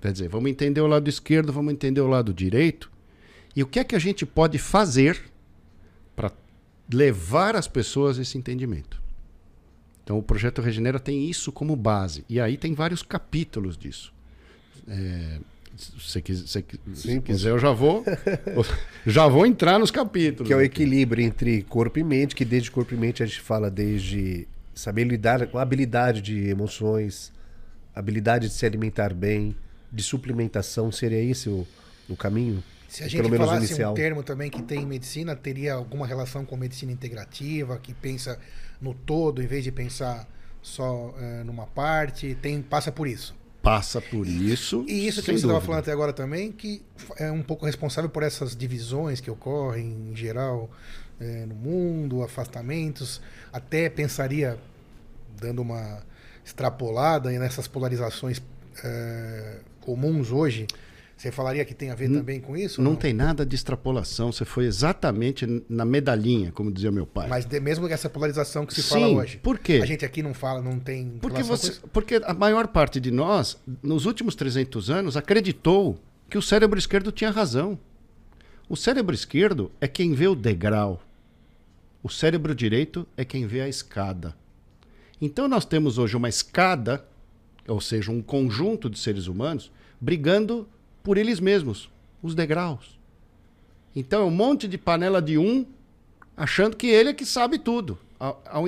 quer 0.00 0.12
dizer, 0.12 0.30
vamos 0.30 0.50
entender 0.50 0.80
o 0.80 0.86
lado 0.86 1.10
esquerdo, 1.10 1.52
vamos 1.52 1.74
entender 1.74 2.00
o 2.00 2.06
lado 2.06 2.32
direito, 2.32 2.90
e 3.56 3.62
o 3.62 3.66
que 3.66 3.80
é 3.80 3.84
que 3.84 3.96
a 3.96 3.98
gente 3.98 4.26
pode 4.26 4.58
fazer 4.58 5.18
para 6.14 6.30
levar 6.92 7.56
as 7.56 7.66
pessoas 7.66 8.18
a 8.18 8.22
esse 8.22 8.36
entendimento. 8.36 9.02
Então 10.04 10.18
o 10.18 10.22
projeto 10.22 10.60
Regenera 10.60 11.00
tem 11.00 11.28
isso 11.28 11.50
como 11.50 11.74
base. 11.74 12.24
E 12.28 12.38
aí 12.38 12.58
tem 12.58 12.74
vários 12.74 13.02
capítulos 13.02 13.76
disso. 13.76 14.12
É, 14.86 15.38
se, 15.76 16.22
se 16.94 17.20
quiser, 17.22 17.50
eu 17.50 17.58
já 17.58 17.72
vou, 17.72 18.04
já 19.06 19.26
vou 19.26 19.46
entrar 19.46 19.78
nos 19.78 19.90
capítulos. 19.90 20.46
Que 20.46 20.52
é 20.52 20.56
o 20.56 20.60
equilíbrio 20.60 21.24
entre 21.24 21.62
corpo 21.62 21.98
e 21.98 22.04
mente, 22.04 22.36
que 22.36 22.44
desde 22.44 22.70
corpo 22.70 22.94
e 22.94 22.96
mente 22.96 23.22
a 23.22 23.26
gente 23.26 23.40
fala 23.40 23.70
desde 23.70 24.46
saber 24.74 25.04
lidar 25.04 25.46
com 25.48 25.58
habilidade 25.58 26.20
de 26.20 26.48
emoções, 26.48 27.32
habilidade 27.94 28.48
de 28.48 28.54
se 28.54 28.66
alimentar 28.66 29.14
bem, 29.14 29.56
de 29.90 30.02
suplementação, 30.02 30.92
seria 30.92 31.22
esse 31.22 31.48
o, 31.48 31.66
o 32.08 32.14
caminho? 32.14 32.62
Se 32.88 33.02
a 33.04 33.08
gente 33.08 33.28
falasse 33.28 33.66
inicial. 33.66 33.92
um 33.92 33.94
termo 33.94 34.22
também 34.22 34.50
que 34.50 34.62
tem 34.62 34.82
em 34.82 34.86
medicina, 34.86 35.34
teria 35.34 35.74
alguma 35.74 36.06
relação 36.06 36.44
com 36.44 36.56
medicina 36.56 36.92
integrativa, 36.92 37.78
que 37.78 37.92
pensa 37.92 38.38
no 38.80 38.94
todo 38.94 39.42
em 39.42 39.46
vez 39.46 39.64
de 39.64 39.72
pensar 39.72 40.28
só 40.62 41.14
é, 41.18 41.44
numa 41.44 41.66
parte, 41.66 42.36
tem 42.40 42.60
passa 42.62 42.90
por 42.90 43.06
isso. 43.06 43.34
Passa 43.62 44.00
por 44.00 44.26
isso. 44.26 44.84
E 44.86 45.08
isso 45.08 45.20
que 45.20 45.32
você 45.32 45.38
estava 45.38 45.60
falando 45.60 45.80
até 45.80 45.90
agora 45.90 46.12
também, 46.12 46.52
que 46.52 46.82
é 47.16 47.32
um 47.32 47.42
pouco 47.42 47.66
responsável 47.66 48.08
por 48.08 48.22
essas 48.22 48.54
divisões 48.54 49.20
que 49.20 49.28
ocorrem 49.28 50.10
em 50.12 50.14
geral 50.14 50.70
é, 51.18 51.44
no 51.46 51.54
mundo, 51.54 52.22
afastamentos. 52.22 53.20
Até 53.52 53.88
pensaria, 53.88 54.56
dando 55.40 55.62
uma 55.62 56.00
extrapolada 56.44 57.28
nessas 57.30 57.66
polarizações 57.66 58.40
é, 58.84 59.58
comuns 59.80 60.30
hoje, 60.30 60.68
você 61.16 61.32
falaria 61.32 61.64
que 61.64 61.74
tem 61.74 61.90
a 61.90 61.94
ver 61.94 62.10
também 62.10 62.38
com 62.38 62.54
isso? 62.54 62.82
Não, 62.82 62.90
não, 62.90 62.96
tem 62.96 63.14
nada 63.14 63.46
de 63.46 63.54
extrapolação. 63.54 64.30
Você 64.30 64.44
foi 64.44 64.66
exatamente 64.66 65.46
na 65.66 65.82
medalhinha, 65.82 66.52
como 66.52 66.70
dizia 66.70 66.92
meu 66.92 67.06
pai. 67.06 67.26
Mas 67.26 67.46
de, 67.46 67.58
mesmo 67.58 67.88
essa 67.88 68.10
polarização 68.10 68.66
que 68.66 68.74
se 68.74 68.82
Sim, 68.82 68.88
fala 68.90 69.08
hoje. 69.08 69.38
Por 69.38 69.58
quê? 69.58 69.80
A 69.82 69.86
gente 69.86 70.04
aqui 70.04 70.22
não 70.22 70.34
fala, 70.34 70.60
não 70.60 70.78
tem. 70.78 71.16
Porque, 71.22 71.42
você, 71.42 71.80
porque 71.90 72.20
a 72.22 72.34
maior 72.34 72.68
parte 72.68 73.00
de 73.00 73.10
nós, 73.10 73.56
nos 73.82 74.04
últimos 74.04 74.34
300 74.34 74.90
anos, 74.90 75.16
acreditou 75.16 75.98
que 76.28 76.36
o 76.36 76.42
cérebro 76.42 76.78
esquerdo 76.78 77.10
tinha 77.10 77.30
razão. 77.30 77.78
O 78.68 78.76
cérebro 78.76 79.14
esquerdo 79.14 79.72
é 79.80 79.88
quem 79.88 80.12
vê 80.12 80.28
o 80.28 80.34
degrau. 80.34 81.02
O 82.02 82.10
cérebro 82.10 82.54
direito 82.54 83.06
é 83.16 83.24
quem 83.24 83.46
vê 83.46 83.62
a 83.62 83.68
escada. 83.68 84.36
Então 85.18 85.48
nós 85.48 85.64
temos 85.64 85.96
hoje 85.96 86.14
uma 86.14 86.28
escada, 86.28 87.06
ou 87.66 87.80
seja, 87.80 88.12
um 88.12 88.20
conjunto 88.20 88.90
de 88.90 88.98
seres 88.98 89.28
humanos, 89.28 89.72
brigando 89.98 90.68
por 91.06 91.16
eles 91.16 91.38
mesmos, 91.38 91.88
os 92.20 92.34
degraus. 92.34 92.98
Então 93.94 94.22
é 94.22 94.24
um 94.24 94.30
monte 94.30 94.66
de 94.66 94.76
panela 94.76 95.22
de 95.22 95.38
um 95.38 95.64
achando 96.36 96.76
que 96.76 96.88
ele 96.88 97.10
é 97.10 97.14
que 97.14 97.24
sabe 97.24 97.60
tudo. 97.60 97.96
ao- 98.18 98.42
ao- 98.46 98.64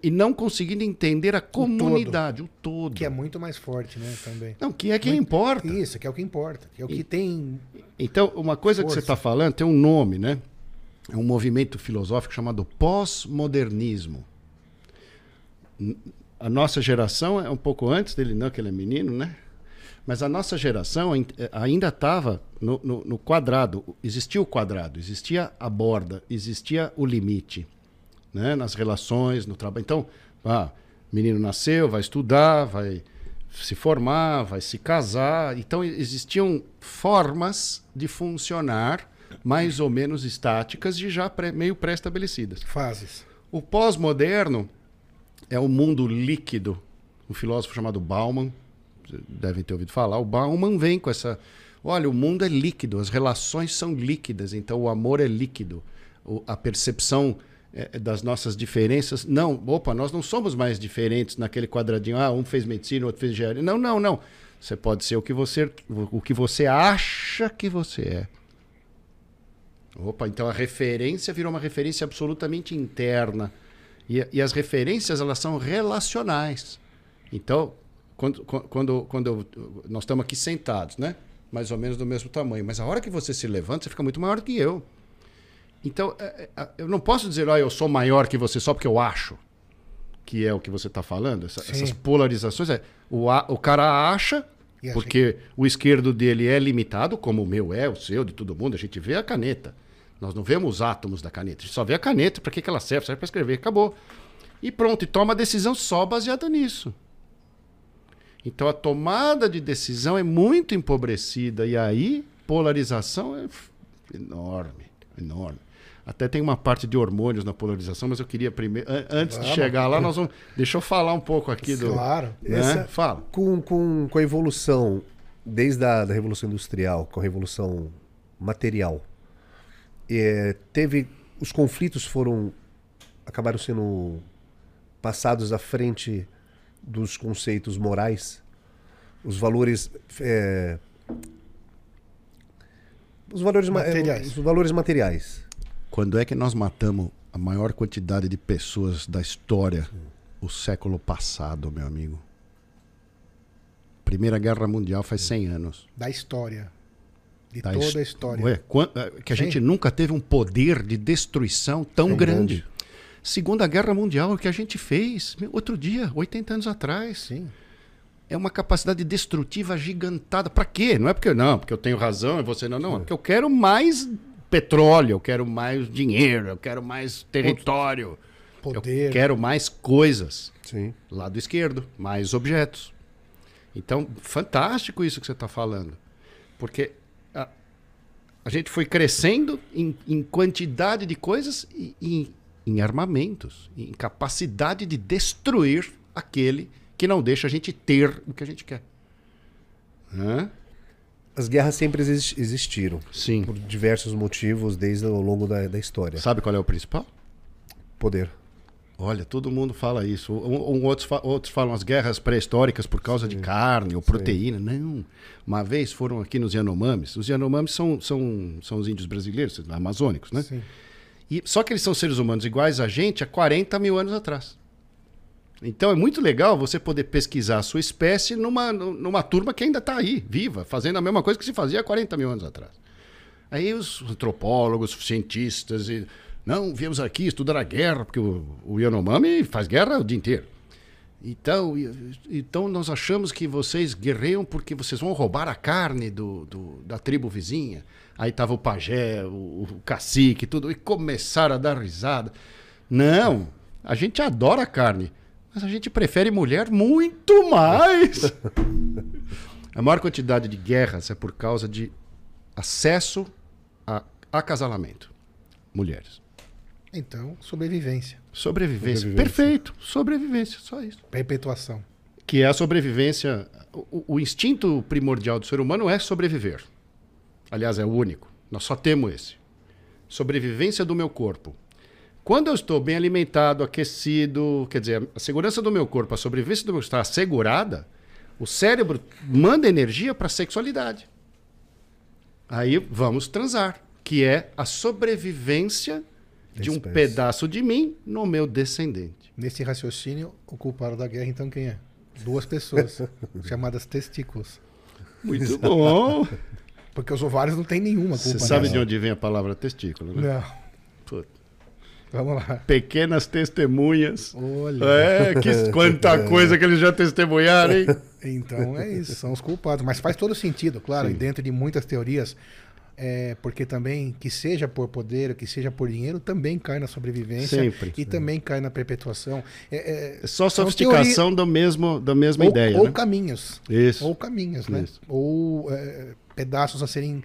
e 0.00 0.10
não 0.12 0.32
conseguindo 0.32 0.84
entender 0.84 1.34
a 1.34 1.40
comunidade, 1.40 2.40
o 2.40 2.48
todo. 2.62 2.94
Que 2.94 3.04
é 3.04 3.08
muito 3.08 3.38
mais 3.40 3.56
forte, 3.56 3.98
né? 3.98 4.14
Também. 4.24 4.56
Não, 4.60 4.70
que 4.72 4.92
é 4.92 4.98
quem 4.98 5.16
importa. 5.16 5.66
Isso, 5.66 5.98
que 5.98 6.06
é 6.06 6.10
o 6.10 6.12
que 6.12 6.22
importa. 6.22 6.70
Que 6.72 6.82
é 6.82 6.84
o 6.84 6.88
que 6.88 7.02
tem. 7.02 7.60
Então, 7.98 8.28
uma 8.36 8.56
coisa 8.56 8.80
que 8.82 8.84
Força. 8.88 9.00
você 9.00 9.04
está 9.04 9.16
falando 9.16 9.54
tem 9.54 9.66
um 9.66 9.72
nome, 9.72 10.18
né? 10.18 10.38
É 11.12 11.16
um 11.16 11.24
movimento 11.24 11.80
filosófico 11.80 12.32
chamado 12.32 12.64
pós-modernismo. 12.64 14.24
A 16.38 16.48
nossa 16.48 16.80
geração 16.80 17.40
é 17.44 17.50
um 17.50 17.56
pouco 17.56 17.88
antes 17.88 18.14
dele, 18.14 18.34
não, 18.34 18.50
que 18.50 18.60
ele 18.60 18.68
é 18.68 18.72
menino, 18.72 19.12
né? 19.12 19.34
Mas 20.06 20.22
a 20.22 20.28
nossa 20.28 20.56
geração 20.58 21.14
eh, 21.14 21.24
ainda 21.52 21.88
estava 21.88 22.42
no, 22.60 22.80
no- 22.82 23.04
no 23.04 23.18
quadrado. 23.18 23.84
Existia 24.02 24.40
o 24.40 24.46
quadrado, 24.46 24.98
existia 24.98 25.52
a 25.60 25.70
borda, 25.70 26.22
existia 26.28 26.92
o 26.96 27.06
limite. 27.06 27.66
Né? 28.34 28.56
Nas 28.56 28.74
relações, 28.74 29.46
no 29.46 29.54
trabalho. 29.54 29.82
Então, 29.82 30.06
ah, 30.44 30.70
menino 31.12 31.38
nasceu, 31.38 31.88
vai 31.88 32.00
estudar, 32.00 32.64
vai 32.64 33.02
se 33.52 33.74
formar, 33.74 34.42
vai 34.44 34.60
se 34.60 34.76
casar. 34.78 35.56
Então, 35.58 35.84
existiam 35.84 36.62
formas 36.80 37.84
de 37.94 38.08
funcionar 38.08 39.08
mais 39.44 39.78
ou 39.80 39.88
menos 39.90 40.24
estáticas 40.24 40.96
e 40.98 41.08
já 41.10 41.28
pré- 41.30 41.52
meio 41.52 41.76
pré-estabelecidas. 41.76 42.62
Fases. 42.64 43.24
O 43.50 43.60
pós-moderno 43.62 44.68
é 45.50 45.58
o 45.58 45.68
mundo 45.68 46.06
líquido. 46.08 46.82
Um 47.30 47.34
filósofo 47.34 47.74
chamado 47.74 48.00
Bauman, 48.00 48.52
devem 49.28 49.62
ter 49.62 49.72
ouvido 49.74 49.92
falar. 49.92 50.18
O 50.18 50.24
Bauman 50.24 50.78
vem 50.78 50.98
com 50.98 51.10
essa. 51.10 51.38
Olha, 51.84 52.08
o 52.08 52.12
mundo 52.12 52.44
é 52.44 52.48
líquido, 52.48 52.98
as 52.98 53.08
relações 53.08 53.74
são 53.74 53.92
líquidas, 53.94 54.52
então 54.54 54.80
o 54.80 54.88
amor 54.88 55.20
é 55.20 55.26
líquido. 55.26 55.82
O- 56.24 56.42
a 56.46 56.56
percepção 56.56 57.36
eh, 57.74 57.98
das 57.98 58.22
nossas 58.22 58.56
diferenças. 58.56 59.24
Não, 59.24 59.60
opa, 59.66 59.92
nós 59.94 60.12
não 60.12 60.22
somos 60.22 60.54
mais 60.54 60.78
diferentes 60.78 61.36
naquele 61.36 61.66
quadradinho. 61.66 62.18
Ah, 62.18 62.30
um 62.30 62.44
fez 62.44 62.64
medicina, 62.64 63.06
outro 63.06 63.20
fez 63.20 63.32
engenharia. 63.32 63.62
Não, 63.62 63.78
não, 63.78 63.98
não. 63.98 64.20
Você 64.60 64.76
pode 64.76 65.04
ser 65.04 65.16
o 65.16 65.22
que 65.22 65.32
você, 65.32 65.70
o 65.88 66.20
que 66.20 66.32
você 66.34 66.66
acha 66.66 67.48
que 67.50 67.68
você 67.68 68.02
é. 68.02 68.28
Opa, 69.96 70.26
então 70.26 70.48
a 70.48 70.52
referência 70.52 71.34
virou 71.34 71.50
uma 71.50 71.58
referência 71.58 72.04
absolutamente 72.04 72.74
interna. 72.74 73.52
E, 74.08 74.26
e 74.32 74.40
as 74.40 74.52
referências, 74.52 75.20
elas 75.20 75.38
são 75.38 75.58
relacionais. 75.58 76.78
Então, 77.32 77.72
quando, 78.22 78.44
quando, 78.44 79.02
quando 79.08 79.26
eu- 79.26 79.82
nós 79.88 80.04
estamos 80.04 80.24
aqui 80.24 80.36
sentados, 80.36 80.96
né? 80.96 81.16
Mais 81.50 81.70
ou 81.72 81.76
menos 81.78 81.96
do 81.96 82.06
mesmo 82.06 82.28
tamanho. 82.30 82.64
Mas 82.64 82.78
a 82.78 82.84
hora 82.86 83.00
que 83.00 83.10
você 83.10 83.34
se 83.34 83.46
levanta, 83.48 83.84
você 83.84 83.90
fica 83.90 84.02
muito 84.02 84.20
maior 84.20 84.36
do 84.36 84.42
que 84.42 84.56
eu. 84.56 84.82
Então, 85.84 86.14
é, 86.18 86.48
é, 86.56 86.68
eu 86.78 86.86
não 86.88 87.00
posso 87.00 87.28
dizer, 87.28 87.48
ó, 87.48 87.56
eu 87.58 87.68
sou 87.68 87.88
maior 87.88 88.28
que 88.28 88.38
você 88.38 88.60
só 88.60 88.72
porque 88.72 88.86
eu 88.86 88.98
acho 88.98 89.36
que 90.24 90.46
é 90.46 90.54
o 90.54 90.60
que 90.60 90.70
você 90.70 90.86
está 90.86 91.02
falando. 91.02 91.46
Essa- 91.46 91.60
essas 91.72 91.90
polarizações. 91.92 92.70
É, 92.70 92.80
o, 93.10 93.28
a- 93.28 93.44
o 93.48 93.58
cara 93.58 94.10
acha, 94.12 94.46
porque 94.94 95.36
o 95.56 95.66
esquerdo 95.66 96.12
dele 96.12 96.46
é 96.46 96.58
limitado, 96.58 97.18
como 97.18 97.42
o 97.42 97.46
meu 97.46 97.74
é, 97.74 97.88
o 97.88 97.96
seu, 97.96 98.24
de 98.24 98.32
todo 98.32 98.54
mundo. 98.54 98.74
A 98.74 98.78
gente 98.78 99.00
vê 99.00 99.16
a 99.16 99.22
caneta. 99.22 99.74
Nós 100.20 100.34
não 100.34 100.44
vemos 100.44 100.76
os 100.76 100.82
átomos 100.82 101.20
da 101.20 101.30
caneta. 101.30 101.62
A 101.62 101.66
gente 101.66 101.74
só 101.74 101.82
vê 101.82 101.94
a 101.94 101.98
caneta. 101.98 102.40
Para 102.40 102.52
que, 102.52 102.62
que 102.62 102.70
ela 102.70 102.78
serve? 102.78 103.04
Serve 103.04 103.18
para 103.18 103.24
escrever. 103.26 103.54
Acabou. 103.54 103.94
E 104.62 104.70
pronto. 104.70 105.02
E 105.02 105.06
toma 105.06 105.32
a 105.32 105.36
decisão 105.36 105.74
só 105.74 106.06
baseada 106.06 106.48
nisso. 106.48 106.94
Então 108.44 108.66
a 108.68 108.72
tomada 108.72 109.48
de 109.48 109.60
decisão 109.60 110.18
é 110.18 110.22
muito 110.22 110.74
empobrecida. 110.74 111.66
E 111.66 111.76
aí, 111.76 112.24
polarização 112.46 113.36
é 113.36 113.46
enorme. 114.14 114.86
Enorme. 115.18 115.58
Até 116.04 116.26
tem 116.26 116.40
uma 116.42 116.56
parte 116.56 116.84
de 116.86 116.96
hormônios 116.96 117.44
na 117.44 117.54
polarização, 117.54 118.08
mas 118.08 118.18
eu 118.18 118.26
queria 118.26 118.50
primeiro. 118.50 118.90
an- 118.90 119.06
Antes 119.08 119.38
de 119.38 119.46
chegar 119.48 119.86
lá, 119.86 120.00
nós 120.00 120.16
vamos. 120.16 120.32
Deixa 120.56 120.76
eu 120.76 120.80
falar 120.80 121.12
um 121.12 121.20
pouco 121.20 121.50
aqui 121.52 121.76
do. 121.76 121.92
Claro. 121.92 122.34
Né? 122.42 122.58
Essa- 122.58 122.84
Fala. 122.84 123.22
Com, 123.30 123.62
com, 123.62 124.08
com 124.10 124.18
a 124.18 124.22
evolução, 124.22 125.00
desde 125.46 125.84
a 125.84 126.04
da 126.04 126.12
Revolução 126.12 126.48
Industrial, 126.48 127.06
com 127.06 127.20
a 127.20 127.22
Revolução 127.22 127.88
Material, 128.40 129.00
é, 130.10 130.56
teve. 130.72 131.06
Os 131.40 131.52
conflitos 131.52 132.04
foram. 132.04 132.52
acabaram 133.24 133.58
sendo 133.58 134.18
passados 135.00 135.52
à 135.52 135.58
frente 135.58 136.26
dos 136.82 137.16
conceitos 137.16 137.76
morais, 137.78 138.42
os 139.24 139.38
valores. 139.38 139.90
é, 140.20 140.78
os 143.32 143.40
valores 143.40 143.68
ma- 143.68 143.82
é, 143.82 143.86
Materiais. 143.94 144.26
Os 144.36 144.44
valores 144.44 144.72
materiais. 144.72 145.44
Quando 145.90 146.18
é 146.18 146.24
que 146.24 146.34
nós 146.34 146.54
matamos 146.54 147.10
a 147.32 147.38
maior 147.38 147.72
quantidade 147.72 148.28
de 148.28 148.36
pessoas 148.36 149.06
da 149.06 149.20
história? 149.20 149.88
O 150.40 150.48
século 150.48 150.98
passado, 150.98 151.70
meu 151.70 151.86
amigo. 151.86 152.20
Primeira 154.04 154.38
Guerra 154.38 154.66
Mundial 154.66 155.02
faz 155.02 155.22
100 155.22 155.46
anos. 155.46 155.86
Da 155.96 156.10
história. 156.10 156.70
De 157.52 157.62
Da 157.62 157.72
toda 157.72 157.98
a 157.98 158.02
história. 158.02 158.44
Ué, 158.44 158.60
eh, 158.96 159.12
que 159.24 159.32
a 159.32 159.36
Sim. 159.36 159.44
gente 159.44 159.60
nunca 159.60 159.90
teve 159.90 160.12
um 160.12 160.20
poder 160.20 160.82
de 160.82 160.96
destruição 160.96 161.84
tão 161.84 162.08
Tão 162.08 162.16
grande. 162.16 162.56
grande. 162.56 162.71
Segunda 163.22 163.66
Guerra 163.66 163.94
Mundial, 163.94 164.32
o 164.32 164.38
que 164.38 164.48
a 164.48 164.52
gente 164.52 164.76
fez 164.76 165.36
outro 165.52 165.78
dia, 165.78 166.10
80 166.14 166.54
anos 166.54 166.66
atrás. 166.66 167.20
Sim. 167.20 167.48
É 168.28 168.36
uma 168.36 168.50
capacidade 168.50 169.04
destrutiva 169.04 169.76
gigantada. 169.76 170.50
Para 170.50 170.64
quê? 170.64 170.98
Não 170.98 171.08
é 171.08 171.14
porque 171.14 171.32
não, 171.32 171.58
porque 171.58 171.72
eu 171.72 171.78
tenho 171.78 171.96
razão 171.96 172.40
e 172.40 172.42
você 172.42 172.68
não, 172.68 172.78
não. 172.78 172.96
É 172.96 172.98
porque 172.98 173.12
eu 173.12 173.18
quero 173.18 173.48
mais 173.48 174.08
petróleo, 174.50 175.12
eu 175.12 175.20
quero 175.20 175.46
mais 175.46 175.90
dinheiro, 175.90 176.48
eu 176.48 176.56
quero 176.56 176.82
mais 176.82 177.22
território, 177.30 178.18
Poder. 178.60 179.06
eu 179.06 179.12
quero 179.12 179.36
mais 179.36 179.68
coisas. 179.68 180.52
Sim. 180.62 180.92
Lado 181.10 181.38
esquerdo, 181.38 181.84
mais 181.96 182.34
objetos. 182.34 182.92
Então, 183.74 184.06
fantástico 184.20 185.04
isso 185.04 185.20
que 185.20 185.26
você 185.26 185.32
está 185.32 185.48
falando. 185.48 185.96
Porque 186.58 186.92
a, 187.34 187.48
a 188.44 188.50
gente 188.50 188.70
foi 188.70 188.84
crescendo 188.84 189.60
em, 189.74 189.96
em 190.08 190.22
quantidade 190.22 191.06
de 191.06 191.14
coisas 191.14 191.66
e 191.74 191.94
e 192.00 192.30
em 192.66 192.80
armamentos, 192.80 193.70
em 193.76 193.92
capacidade 193.92 194.86
de 194.86 194.96
destruir 194.96 195.92
aquele 196.14 196.70
que 196.96 197.08
não 197.08 197.22
deixa 197.22 197.46
a 197.46 197.50
gente 197.50 197.72
ter 197.72 198.22
o 198.26 198.32
que 198.32 198.42
a 198.44 198.46
gente 198.46 198.64
quer. 198.64 198.82
Hã? 200.16 200.50
As 201.34 201.48
guerras 201.48 201.74
sempre 201.74 202.02
exis- 202.02 202.34
existiram, 202.36 203.00
Sim. 203.10 203.42
por 203.44 203.58
diversos 203.58 204.12
motivos, 204.14 204.76
desde 204.76 205.06
o 205.06 205.20
longo 205.20 205.46
da, 205.46 205.66
da 205.66 205.78
história. 205.78 206.18
Sabe 206.20 206.40
qual 206.42 206.54
é 206.54 206.58
o 206.58 206.64
principal? 206.64 207.06
Poder. 207.98 208.30
Olha, 208.98 209.24
todo 209.24 209.50
mundo 209.50 209.72
fala 209.72 210.06
isso. 210.06 210.32
Um, 210.32 210.76
um- 210.76 210.84
outros, 210.84 211.08
outros 211.22 211.52
falam 211.52 211.72
as 211.72 211.82
guerras 211.82 212.18
pré-históricas 212.18 212.86
por 212.86 213.00
causa 213.00 213.26
de 213.26 213.36
carne 213.36 213.96
ou 213.96 214.02
proteína. 214.02 214.58
Não. 214.60 215.04
Uma 215.46 215.64
vez 215.64 215.90
foram 215.90 216.20
aqui 216.20 216.38
nos 216.38 216.52
Yanomamis. 216.52 217.16
Os 217.16 217.26
Yanomamis 217.28 217.72
são, 217.72 217.98
são, 218.00 218.58
são 218.62 218.78
os 218.78 218.86
índios 218.86 219.06
brasileiros, 219.06 219.60
amazônicos, 219.70 220.30
né? 220.30 220.42
Sim. 220.42 220.62
E, 221.36 221.42
só 221.46 221.62
que 221.62 221.72
eles 221.72 221.80
são 221.82 221.94
seres 221.94 222.18
humanos 222.18 222.44
iguais 222.44 222.78
a 222.78 222.86
gente 222.88 223.24
há 223.24 223.26
40 223.26 223.78
mil 223.78 223.96
anos 223.98 224.12
atrás. 224.12 224.58
Então 225.62 225.90
é 225.90 225.94
muito 225.94 226.20
legal 226.20 226.58
você 226.58 226.78
poder 226.78 227.04
pesquisar 227.04 227.58
a 227.58 227.62
sua 227.62 227.80
espécie 227.80 228.36
numa, 228.36 228.72
numa 228.72 229.22
turma 229.22 229.54
que 229.54 229.64
ainda 229.64 229.78
está 229.78 229.96
aí, 229.96 230.22
viva, 230.28 230.64
fazendo 230.64 230.98
a 230.98 231.00
mesma 231.00 231.22
coisa 231.22 231.38
que 231.38 231.44
se 231.44 231.54
fazia 231.54 231.80
há 231.80 231.84
40 231.84 232.16
mil 232.18 232.28
anos 232.28 232.44
atrás. 232.44 232.72
Aí 233.50 233.72
os 233.72 234.02
antropólogos, 234.10 234.90
cientistas, 235.00 235.88
e, 235.88 236.06
não, 236.44 236.74
viemos 236.74 236.98
aqui 237.00 237.26
estudar 237.26 237.56
a 237.56 237.62
guerra, 237.62 238.04
porque 238.04 238.18
o, 238.18 238.44
o 238.66 238.78
Yanomami 238.80 239.44
faz 239.44 239.66
guerra 239.66 239.98
o 239.98 240.04
dia 240.04 240.18
inteiro. 240.18 240.44
Então, 241.24 241.74
então 242.28 242.66
nós 242.66 242.90
achamos 242.90 243.30
que 243.30 243.46
vocês 243.46 243.94
guerreiam 243.94 244.44
porque 244.44 244.74
vocês 244.74 245.00
vão 245.00 245.12
roubar 245.12 245.46
a 245.48 245.54
carne 245.54 246.10
do, 246.10 246.44
do- 246.46 246.82
da 246.84 246.98
tribo 246.98 247.28
vizinha. 247.28 247.84
Aí 248.16 248.30
tava 248.30 248.52
o 248.52 248.58
pajé, 248.58 249.24
o, 249.24 249.62
o 249.62 249.82
cacique, 249.84 250.46
tudo, 250.46 250.70
e 250.70 250.74
começaram 250.74 251.54
a 251.54 251.58
dar 251.58 251.78
risada. 251.78 252.32
Não, 252.88 253.48
a 253.82 253.94
gente 253.94 254.20
adora 254.20 254.66
carne, 254.66 255.12
mas 255.54 255.64
a 255.64 255.68
gente 255.68 255.90
prefere 255.90 256.30
mulher 256.30 256.70
muito 256.70 257.50
mais. 257.50 258.32
a 259.74 259.82
maior 259.82 260.00
quantidade 260.00 260.48
de 260.48 260.56
guerras 260.56 261.10
é 261.10 261.14
por 261.14 261.32
causa 261.32 261.68
de 261.68 261.90
acesso 262.54 263.26
a 263.86 264.02
acasalamento. 264.30 265.10
Mulheres. 265.74 266.20
Então, 266.92 267.36
sobrevivência. 267.40 268.18
Sobrevivência. 268.32 269.08
Sobrevivência. 269.08 269.16
Perfeito. 269.16 269.74
Sobrevivência, 269.80 270.58
só 270.60 270.82
isso. 270.82 270.98
Perpetuação. 271.10 271.82
Que 272.26 272.42
é 272.42 272.46
a 272.46 272.52
sobrevivência. 272.52 273.48
O, 273.72 274.16
o 274.16 274.20
instinto 274.20 274.84
primordial 274.88 275.40
do 275.40 275.46
ser 275.46 275.58
humano 275.60 275.88
é 275.88 275.98
sobreviver. 275.98 276.62
Aliás, 277.52 277.78
é 277.78 277.84
o 277.84 277.90
único. 277.90 278.32
Nós 278.50 278.64
só 278.64 278.74
temos 278.74 279.12
esse. 279.12 279.34
Sobrevivência 280.08 280.86
do 280.86 280.94
meu 280.94 281.10
corpo. 281.10 281.54
Quando 282.24 282.48
eu 282.48 282.54
estou 282.54 282.80
bem 282.80 282.96
alimentado, 282.96 283.62
aquecido, 283.62 284.66
quer 284.70 284.80
dizer, 284.80 285.06
a 285.14 285.20
segurança 285.20 285.60
do 285.60 285.70
meu 285.70 285.86
corpo, 285.86 286.14
a 286.14 286.16
sobrevivência 286.16 286.64
do 286.64 286.68
meu 286.68 286.76
corpo 286.76 286.86
está 286.86 287.00
assegurada, 287.00 287.86
o 288.38 288.46
cérebro 288.46 288.98
manda 289.22 289.68
energia 289.68 290.14
para 290.14 290.28
a 290.28 290.30
sexualidade. 290.30 291.06
Aí 292.48 292.78
vamos 292.78 293.28
transar, 293.28 293.82
que 294.02 294.24
é 294.24 294.50
a 294.56 294.64
sobrevivência 294.64 296.02
de 296.54 296.70
um 296.70 296.74
Espécie. 296.74 296.94
pedaço 296.94 297.46
de 297.46 297.60
mim 297.60 297.96
no 298.06 298.24
meu 298.24 298.46
descendente. 298.46 299.30
Nesse 299.36 299.62
raciocínio, 299.62 300.34
o 300.46 300.56
culpado 300.56 300.96
da 300.96 301.06
guerra, 301.06 301.26
então, 301.26 301.50
quem 301.50 301.68
é? 301.68 301.78
Duas 302.24 302.46
pessoas, 302.46 303.02
chamadas 303.44 303.84
testículos. 303.84 304.58
Muito 305.22 305.58
bom. 305.58 306.26
Porque 306.94 307.12
os 307.12 307.22
ovários 307.22 307.56
não 307.56 307.64
tem 307.64 307.80
nenhuma 307.80 308.18
culpa. 308.18 308.38
Você 308.38 308.38
sabe 308.38 308.62
nessa. 308.62 308.72
de 308.74 308.78
onde 308.78 308.98
vem 308.98 309.10
a 309.10 309.16
palavra 309.16 309.54
testículo, 309.54 310.12
né? 310.12 310.34
Não. 310.34 310.44
Puta. 311.06 311.28
Vamos 312.12 312.34
lá. 312.34 312.56
Pequenas 312.66 313.26
testemunhas. 313.26 314.34
Olha. 314.34 314.84
É, 314.84 315.34
que 315.34 315.50
quanta 315.72 316.18
coisa 316.24 316.58
que 316.58 316.64
eles 316.64 316.78
já 316.78 316.92
testemunharam, 316.92 317.74
hein? 317.74 317.86
Então 318.22 318.78
é 318.78 318.88
isso, 318.92 319.14
são 319.14 319.32
os 319.32 319.40
culpados. 319.40 319.84
Mas 319.84 319.98
faz 319.98 320.14
todo 320.14 320.34
sentido, 320.34 320.80
claro, 320.80 321.08
Sim. 321.08 321.14
e 321.14 321.16
dentro 321.16 321.42
de 321.42 321.50
muitas 321.50 321.84
teorias. 321.86 322.36
É, 322.94 323.34
porque 323.40 323.64
também, 323.64 324.14
que 324.20 324.28
seja 324.28 324.68
por 324.68 324.86
poder, 324.86 325.34
que 325.34 325.46
seja 325.46 325.70
por 325.70 325.88
dinheiro, 325.88 326.20
também 326.20 326.58
cai 326.58 326.78
na 326.78 326.86
sobrevivência 326.86 327.58
Sempre. 327.58 327.92
e 327.96 328.04
também 328.04 328.38
cai 328.38 328.60
na 328.60 328.70
perpetuação. 328.70 329.42
É, 329.70 329.76
é, 329.76 330.20
É 330.22 330.26
só 330.26 330.50
sofisticação 330.50 331.34
do 331.34 331.46
mesmo, 331.46 331.98
da 331.98 332.14
mesma 332.14 332.44
ou, 332.44 332.50
ideia, 332.50 332.78
ou 332.78 332.84
né? 332.84 332.92
caminhos. 332.92 333.60
Isso. 333.68 334.06
Ou 334.06 334.14
caminhos, 334.14 334.68
né? 334.68 334.82
Isso. 334.82 335.00
Ou 335.08 335.72
é, 335.72 336.08
pedaços 336.34 336.82
a 336.82 336.86
serem 336.86 337.22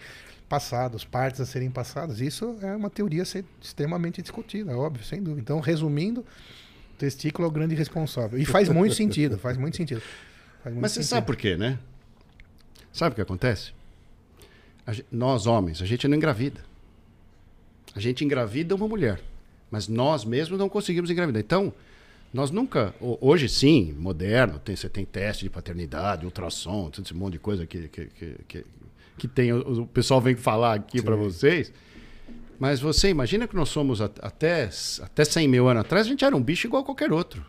passados, 0.49 1.03
partes 1.03 1.41
a 1.41 1.45
serem 1.45 1.69
passadas. 1.69 2.21
Isso 2.21 2.57
é 2.61 2.75
uma 2.75 2.89
teoria 2.89 3.23
extremamente 3.61 4.21
discutida, 4.21 4.77
óbvio, 4.77 5.03
sem 5.05 5.21
dúvida. 5.21 5.41
Então, 5.41 5.59
resumindo, 5.59 6.21
o 6.21 6.97
testículo 6.97 7.45
é 7.45 7.49
o 7.49 7.51
grande 7.51 7.75
responsável. 7.75 8.39
E 8.39 8.45
faz 8.45 8.69
muito 8.69 8.93
sentido, 8.95 9.37
faz 9.37 9.57
muito 9.57 9.77
sentido. 9.77 10.01
Faz 10.63 10.73
muito 10.73 10.81
Mas 10.81 10.91
você 10.91 10.95
sentido. 11.03 11.09
sabe 11.09 11.25
por 11.25 11.35
quê, 11.35 11.55
né? 11.57 11.77
Sabe 12.93 13.13
o 13.13 13.15
que 13.15 13.21
acontece? 13.21 13.71
A 14.85 14.93
gen- 14.93 15.05
nós, 15.11 15.45
homens, 15.45 15.81
a 15.81 15.85
gente 15.85 16.07
não 16.07 16.15
engravida. 16.15 16.61
A 17.95 17.99
gente 17.99 18.23
engravida 18.23 18.73
uma 18.75 18.87
mulher. 18.87 19.19
Mas 19.69 19.87
nós 19.87 20.23
mesmos 20.23 20.57
não 20.57 20.69
conseguimos 20.69 21.09
engravidar. 21.09 21.41
Então, 21.41 21.73
nós 22.33 22.51
nunca. 22.51 22.93
ho- 23.01 23.17
Hoje 23.19 23.49
sim, 23.49 23.93
moderno, 23.97 24.59
tem, 24.59 24.75
você 24.75 24.87
tem 24.87 25.03
teste 25.03 25.43
de 25.43 25.49
paternidade, 25.49 26.25
ultrassom, 26.25 26.89
todo 26.89 27.03
esse 27.03 27.13
monte 27.13 27.33
de 27.33 27.39
coisa 27.39 27.65
que, 27.65 27.87
que, 27.89 28.05
que, 28.05 28.35
que, 28.47 28.65
que 29.17 29.27
tem. 29.27 29.51
O, 29.51 29.81
o 29.81 29.87
pessoal 29.87 30.21
vem 30.21 30.35
falar 30.35 30.75
aqui 30.75 31.01
para 31.01 31.15
vocês. 31.15 31.73
Mas 32.59 32.79
você 32.79 33.09
imagina 33.09 33.47
que 33.47 33.55
nós 33.55 33.69
somos 33.69 34.01
at- 34.01 34.17
até, 34.21 34.69
até 35.01 35.23
100 35.25 35.47
mil 35.47 35.67
anos 35.67 35.81
atrás, 35.81 36.07
a 36.07 36.09
gente 36.09 36.23
era 36.25 36.35
um 36.35 36.41
bicho 36.41 36.65
igual 36.67 36.81
a 36.81 36.85
qualquer 36.85 37.11
outro 37.11 37.45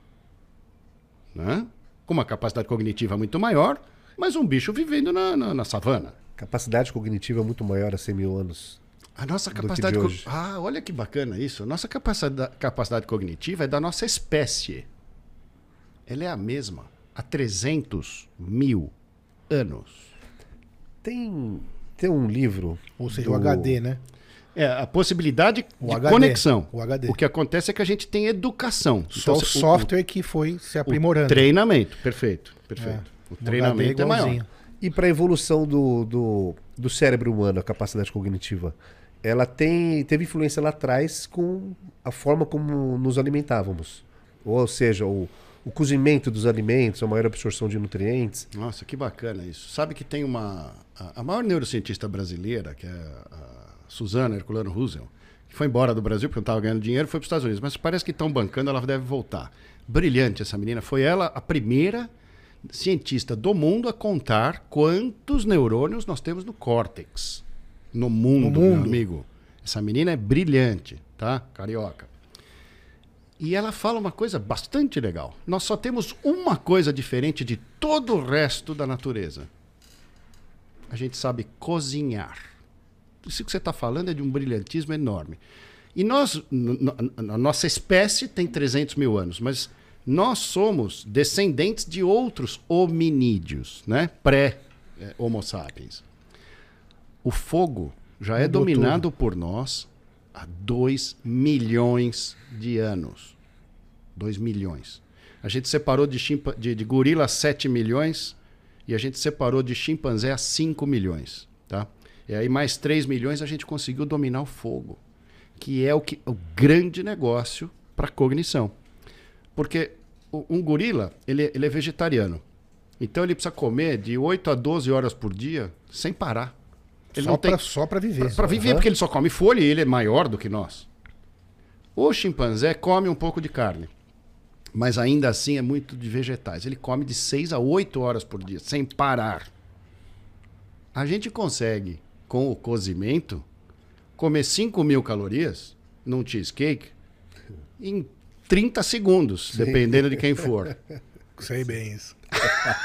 né? 1.34 1.66
com 2.04 2.14
uma 2.14 2.24
capacidade 2.24 2.66
cognitiva 2.68 3.16
muito 3.16 3.38
maior, 3.38 3.80
mas 4.16 4.34
um 4.36 4.46
bicho 4.46 4.72
vivendo 4.72 5.12
na, 5.12 5.36
na, 5.36 5.54
na 5.54 5.64
savana. 5.64 6.14
Capacidade 6.36 6.92
cognitiva 6.92 7.42
muito 7.42 7.64
maior 7.64 7.94
há 7.94 7.98
100 7.98 8.14
mil 8.14 8.36
anos. 8.38 8.80
A 9.16 9.26
nossa 9.26 9.50
capacidade. 9.50 9.96
de 9.98 10.22
co-. 10.24 10.30
Ah, 10.30 10.58
olha 10.60 10.80
que 10.80 10.92
bacana 10.92 11.38
isso. 11.38 11.62
A 11.62 11.66
nossa 11.66 11.88
capacidade, 11.88 12.56
capacidade 12.58 13.06
cognitiva 13.06 13.64
é 13.64 13.66
da 13.66 13.80
nossa 13.80 14.04
espécie. 14.06 14.84
Ela 16.06 16.24
é 16.24 16.28
a 16.28 16.36
mesma 16.36 16.84
há 17.14 17.22
300 17.22 18.28
mil 18.38 18.90
anos. 19.50 20.07
Tem, 21.08 21.60
tem 21.96 22.10
um 22.10 22.26
livro. 22.26 22.78
Ou 22.98 23.08
seja, 23.10 23.26
do- 23.28 23.32
o 23.32 23.34
HD, 23.36 23.80
né? 23.80 23.98
É 24.56 24.66
a 24.66 24.86
possibilidade 24.86 25.64
O 25.80 25.86
de 25.88 25.94
HD, 25.94 26.12
conexão. 26.12 26.66
o 26.72 26.80
HD. 26.80 27.08
O 27.08 27.14
que 27.14 27.24
acontece 27.24 27.70
é 27.70 27.74
que 27.74 27.80
a 27.80 27.84
gente 27.84 28.08
tem 28.08 28.26
educação. 28.26 29.06
Só 29.08 29.34
o 29.34 29.40
se- 29.40 29.58
software 29.58 30.02
que 30.02 30.22
foi 30.22 30.58
se 30.60 30.76
o 30.78 30.80
aprimorando. 30.80 31.28
treinamento, 31.28 31.96
perfeito, 32.02 32.54
perfeito. 32.66 32.98
É. 33.30 33.30
O 33.30 33.34
O 33.34 33.36
treinamento 33.36 33.90
HD 33.90 34.02
é 34.02 34.04
maior. 34.04 34.46
E 34.82 34.90
para 34.90 35.06
a 35.06 35.08
evolução 35.08 35.66
do, 35.66 36.04
do, 36.04 36.54
do 36.76 36.90
cérebro 36.90 37.32
humano, 37.32 37.60
a 37.60 37.62
capacidade 37.62 38.10
cognitiva, 38.10 38.74
ela 39.22 39.46
tem, 39.46 40.02
teve 40.04 40.24
influência 40.24 40.60
lá 40.62 40.70
atrás 40.70 41.26
com 41.26 41.72
a 42.04 42.10
forma 42.10 42.44
como 42.46 42.98
nos 42.98 43.16
alimentávamos. 43.18 44.04
Ou 44.44 44.66
seja, 44.66 45.04
o, 45.06 45.28
o 45.68 45.70
cozimento 45.70 46.30
dos 46.30 46.46
alimentos, 46.46 47.02
a 47.02 47.06
maior 47.06 47.26
absorção 47.26 47.68
de 47.68 47.78
nutrientes. 47.78 48.48
Nossa, 48.54 48.84
que 48.84 48.96
bacana 48.96 49.44
isso. 49.44 49.68
Sabe 49.68 49.94
que 49.94 50.02
tem 50.02 50.24
uma. 50.24 50.72
A, 50.98 51.20
a 51.20 51.22
maior 51.22 51.44
neurocientista 51.44 52.08
brasileira, 52.08 52.74
que 52.74 52.86
é 52.86 52.90
a 53.30 53.74
Suzana 53.86 54.34
Herculano 54.36 54.70
Russell, 54.70 55.06
que 55.48 55.54
foi 55.54 55.66
embora 55.66 55.94
do 55.94 56.00
Brasil 56.00 56.28
porque 56.28 56.38
não 56.40 56.42
estava 56.42 56.60
ganhando 56.60 56.80
dinheiro, 56.80 57.06
foi 57.06 57.20
para 57.20 57.24
os 57.24 57.26
Estados 57.26 57.44
Unidos. 57.44 57.60
Mas 57.60 57.76
parece 57.76 58.04
que 58.04 58.10
estão 58.10 58.32
bancando, 58.32 58.70
ela 58.70 58.80
deve 58.80 59.04
voltar. 59.04 59.52
Brilhante 59.86 60.42
essa 60.42 60.56
menina. 60.58 60.80
Foi 60.80 61.02
ela 61.02 61.26
a 61.26 61.40
primeira 61.40 62.08
cientista 62.70 63.36
do 63.36 63.54
mundo 63.54 63.88
a 63.88 63.92
contar 63.92 64.66
quantos 64.68 65.44
neurônios 65.44 66.06
nós 66.06 66.20
temos 66.20 66.44
no 66.44 66.52
córtex. 66.52 67.44
No 67.92 68.10
mundo, 68.10 68.50
No 68.50 68.60
meu 68.60 68.70
mundo. 68.76 68.84
amigo. 68.86 69.26
Essa 69.64 69.80
menina 69.82 70.10
é 70.10 70.16
brilhante, 70.16 70.96
tá? 71.16 71.40
Carioca. 71.54 72.06
E 73.40 73.54
ela 73.54 73.70
fala 73.70 73.98
uma 73.98 74.10
coisa 74.10 74.38
bastante 74.38 75.00
legal. 75.00 75.36
Nós 75.46 75.62
só 75.62 75.76
temos 75.76 76.14
uma 76.24 76.56
coisa 76.56 76.92
diferente 76.92 77.44
de 77.44 77.56
todo 77.78 78.14
o 78.14 78.24
resto 78.24 78.74
da 78.74 78.86
natureza. 78.86 79.48
A 80.90 80.96
gente 80.96 81.16
sabe 81.16 81.46
cozinhar. 81.58 82.38
Isso 83.26 83.44
que 83.44 83.50
você 83.50 83.58
está 83.58 83.72
falando 83.72 84.10
é 84.10 84.14
de 84.14 84.22
um 84.22 84.30
brilhantismo 84.30 84.92
enorme. 84.92 85.38
E 85.94 86.02
nós, 86.02 86.42
a 87.16 87.38
nossa 87.38 87.66
espécie 87.66 88.26
tem 88.26 88.46
300 88.46 88.94
mil 88.94 89.18
anos, 89.18 89.40
mas 89.40 89.70
nós 90.06 90.38
somos 90.38 91.04
descendentes 91.04 91.84
de 91.84 92.02
outros 92.02 92.60
hominídeos, 92.68 93.82
né? 93.86 94.08
Pré-Homo 94.22 95.42
sapiens. 95.42 96.02
O 97.22 97.30
fogo 97.30 97.92
já 98.20 98.38
é 98.38 98.44
Mudou 98.44 98.62
dominado 98.62 99.12
por 99.12 99.36
nós 99.36 99.86
há 100.38 100.46
2 100.60 101.16
milhões 101.24 102.36
de 102.52 102.78
anos. 102.78 103.36
2 104.16 104.38
milhões. 104.38 105.02
A 105.42 105.48
gente 105.48 105.68
separou 105.68 106.06
de, 106.06 106.18
de, 106.56 106.74
de 106.74 106.84
gorila 106.84 107.24
a 107.24 107.28
7 107.28 107.68
milhões 107.68 108.36
e 108.86 108.94
a 108.94 108.98
gente 108.98 109.18
separou 109.18 109.62
de 109.62 109.74
chimpanzé 109.74 110.32
a 110.32 110.38
5 110.38 110.86
milhões. 110.86 111.48
Tá? 111.68 111.86
E 112.28 112.34
aí, 112.34 112.48
mais 112.48 112.76
3 112.76 113.06
milhões, 113.06 113.42
a 113.42 113.46
gente 113.46 113.66
conseguiu 113.66 114.06
dominar 114.06 114.42
o 114.42 114.46
fogo, 114.46 114.98
que 115.58 115.84
é 115.84 115.94
o, 115.94 116.00
que, 116.00 116.20
o 116.24 116.36
grande 116.54 117.02
negócio 117.02 117.70
para 117.96 118.08
cognição. 118.08 118.70
Porque 119.56 119.92
um 120.32 120.62
gorila, 120.62 121.12
ele, 121.26 121.50
ele 121.54 121.66
é 121.66 121.68
vegetariano. 121.68 122.40
Então, 123.00 123.24
ele 123.24 123.34
precisa 123.34 123.50
comer 123.50 123.98
de 123.98 124.16
8 124.16 124.50
a 124.50 124.54
12 124.54 124.90
horas 124.90 125.14
por 125.14 125.32
dia 125.32 125.72
sem 125.90 126.12
parar. 126.12 126.56
Ele 127.18 127.24
só 127.24 127.30
não 127.30 127.36
tem 127.38 127.50
pra- 127.50 127.58
só 127.58 127.86
para 127.86 128.00
viver. 128.00 128.34
para 128.34 128.46
viver, 128.46 128.74
porque 128.74 128.88
ele 128.88 128.96
só 128.96 129.06
come 129.08 129.28
folha 129.28 129.60
e 129.60 129.64
ele 129.64 129.80
é 129.82 129.84
maior 129.84 130.28
do 130.28 130.38
que 130.38 130.48
nós. 130.48 130.86
O 131.94 132.12
chimpanzé 132.12 132.74
come 132.74 133.08
um 133.08 133.14
pouco 133.14 133.40
de 133.40 133.48
carne, 133.48 133.88
mas 134.72 134.98
ainda 134.98 135.28
assim 135.28 135.56
é 135.58 135.62
muito 135.62 135.96
de 135.96 136.08
vegetais. 136.08 136.64
Ele 136.64 136.76
come 136.76 137.04
de 137.04 137.12
6 137.14 137.52
a 137.52 137.58
8 137.58 138.00
horas 138.00 138.22
por 138.24 138.42
dia, 138.42 138.60
sem 138.60 138.84
parar. 138.84 139.48
A 140.94 141.04
gente 141.06 141.28
consegue, 141.30 142.00
com 142.28 142.50
o 142.50 142.56
cozimento, 142.56 143.42
comer 144.16 144.44
5 144.44 144.82
mil 144.84 145.02
calorias 145.02 145.76
num 146.06 146.24
cheesecake 146.26 146.88
em 147.80 148.06
30 148.48 148.82
segundos, 148.82 149.52
dependendo 149.56 150.08
de 150.08 150.16
quem 150.16 150.34
for. 150.34 150.76
Sei 151.40 151.64
bem 151.64 151.92
isso. 151.92 152.16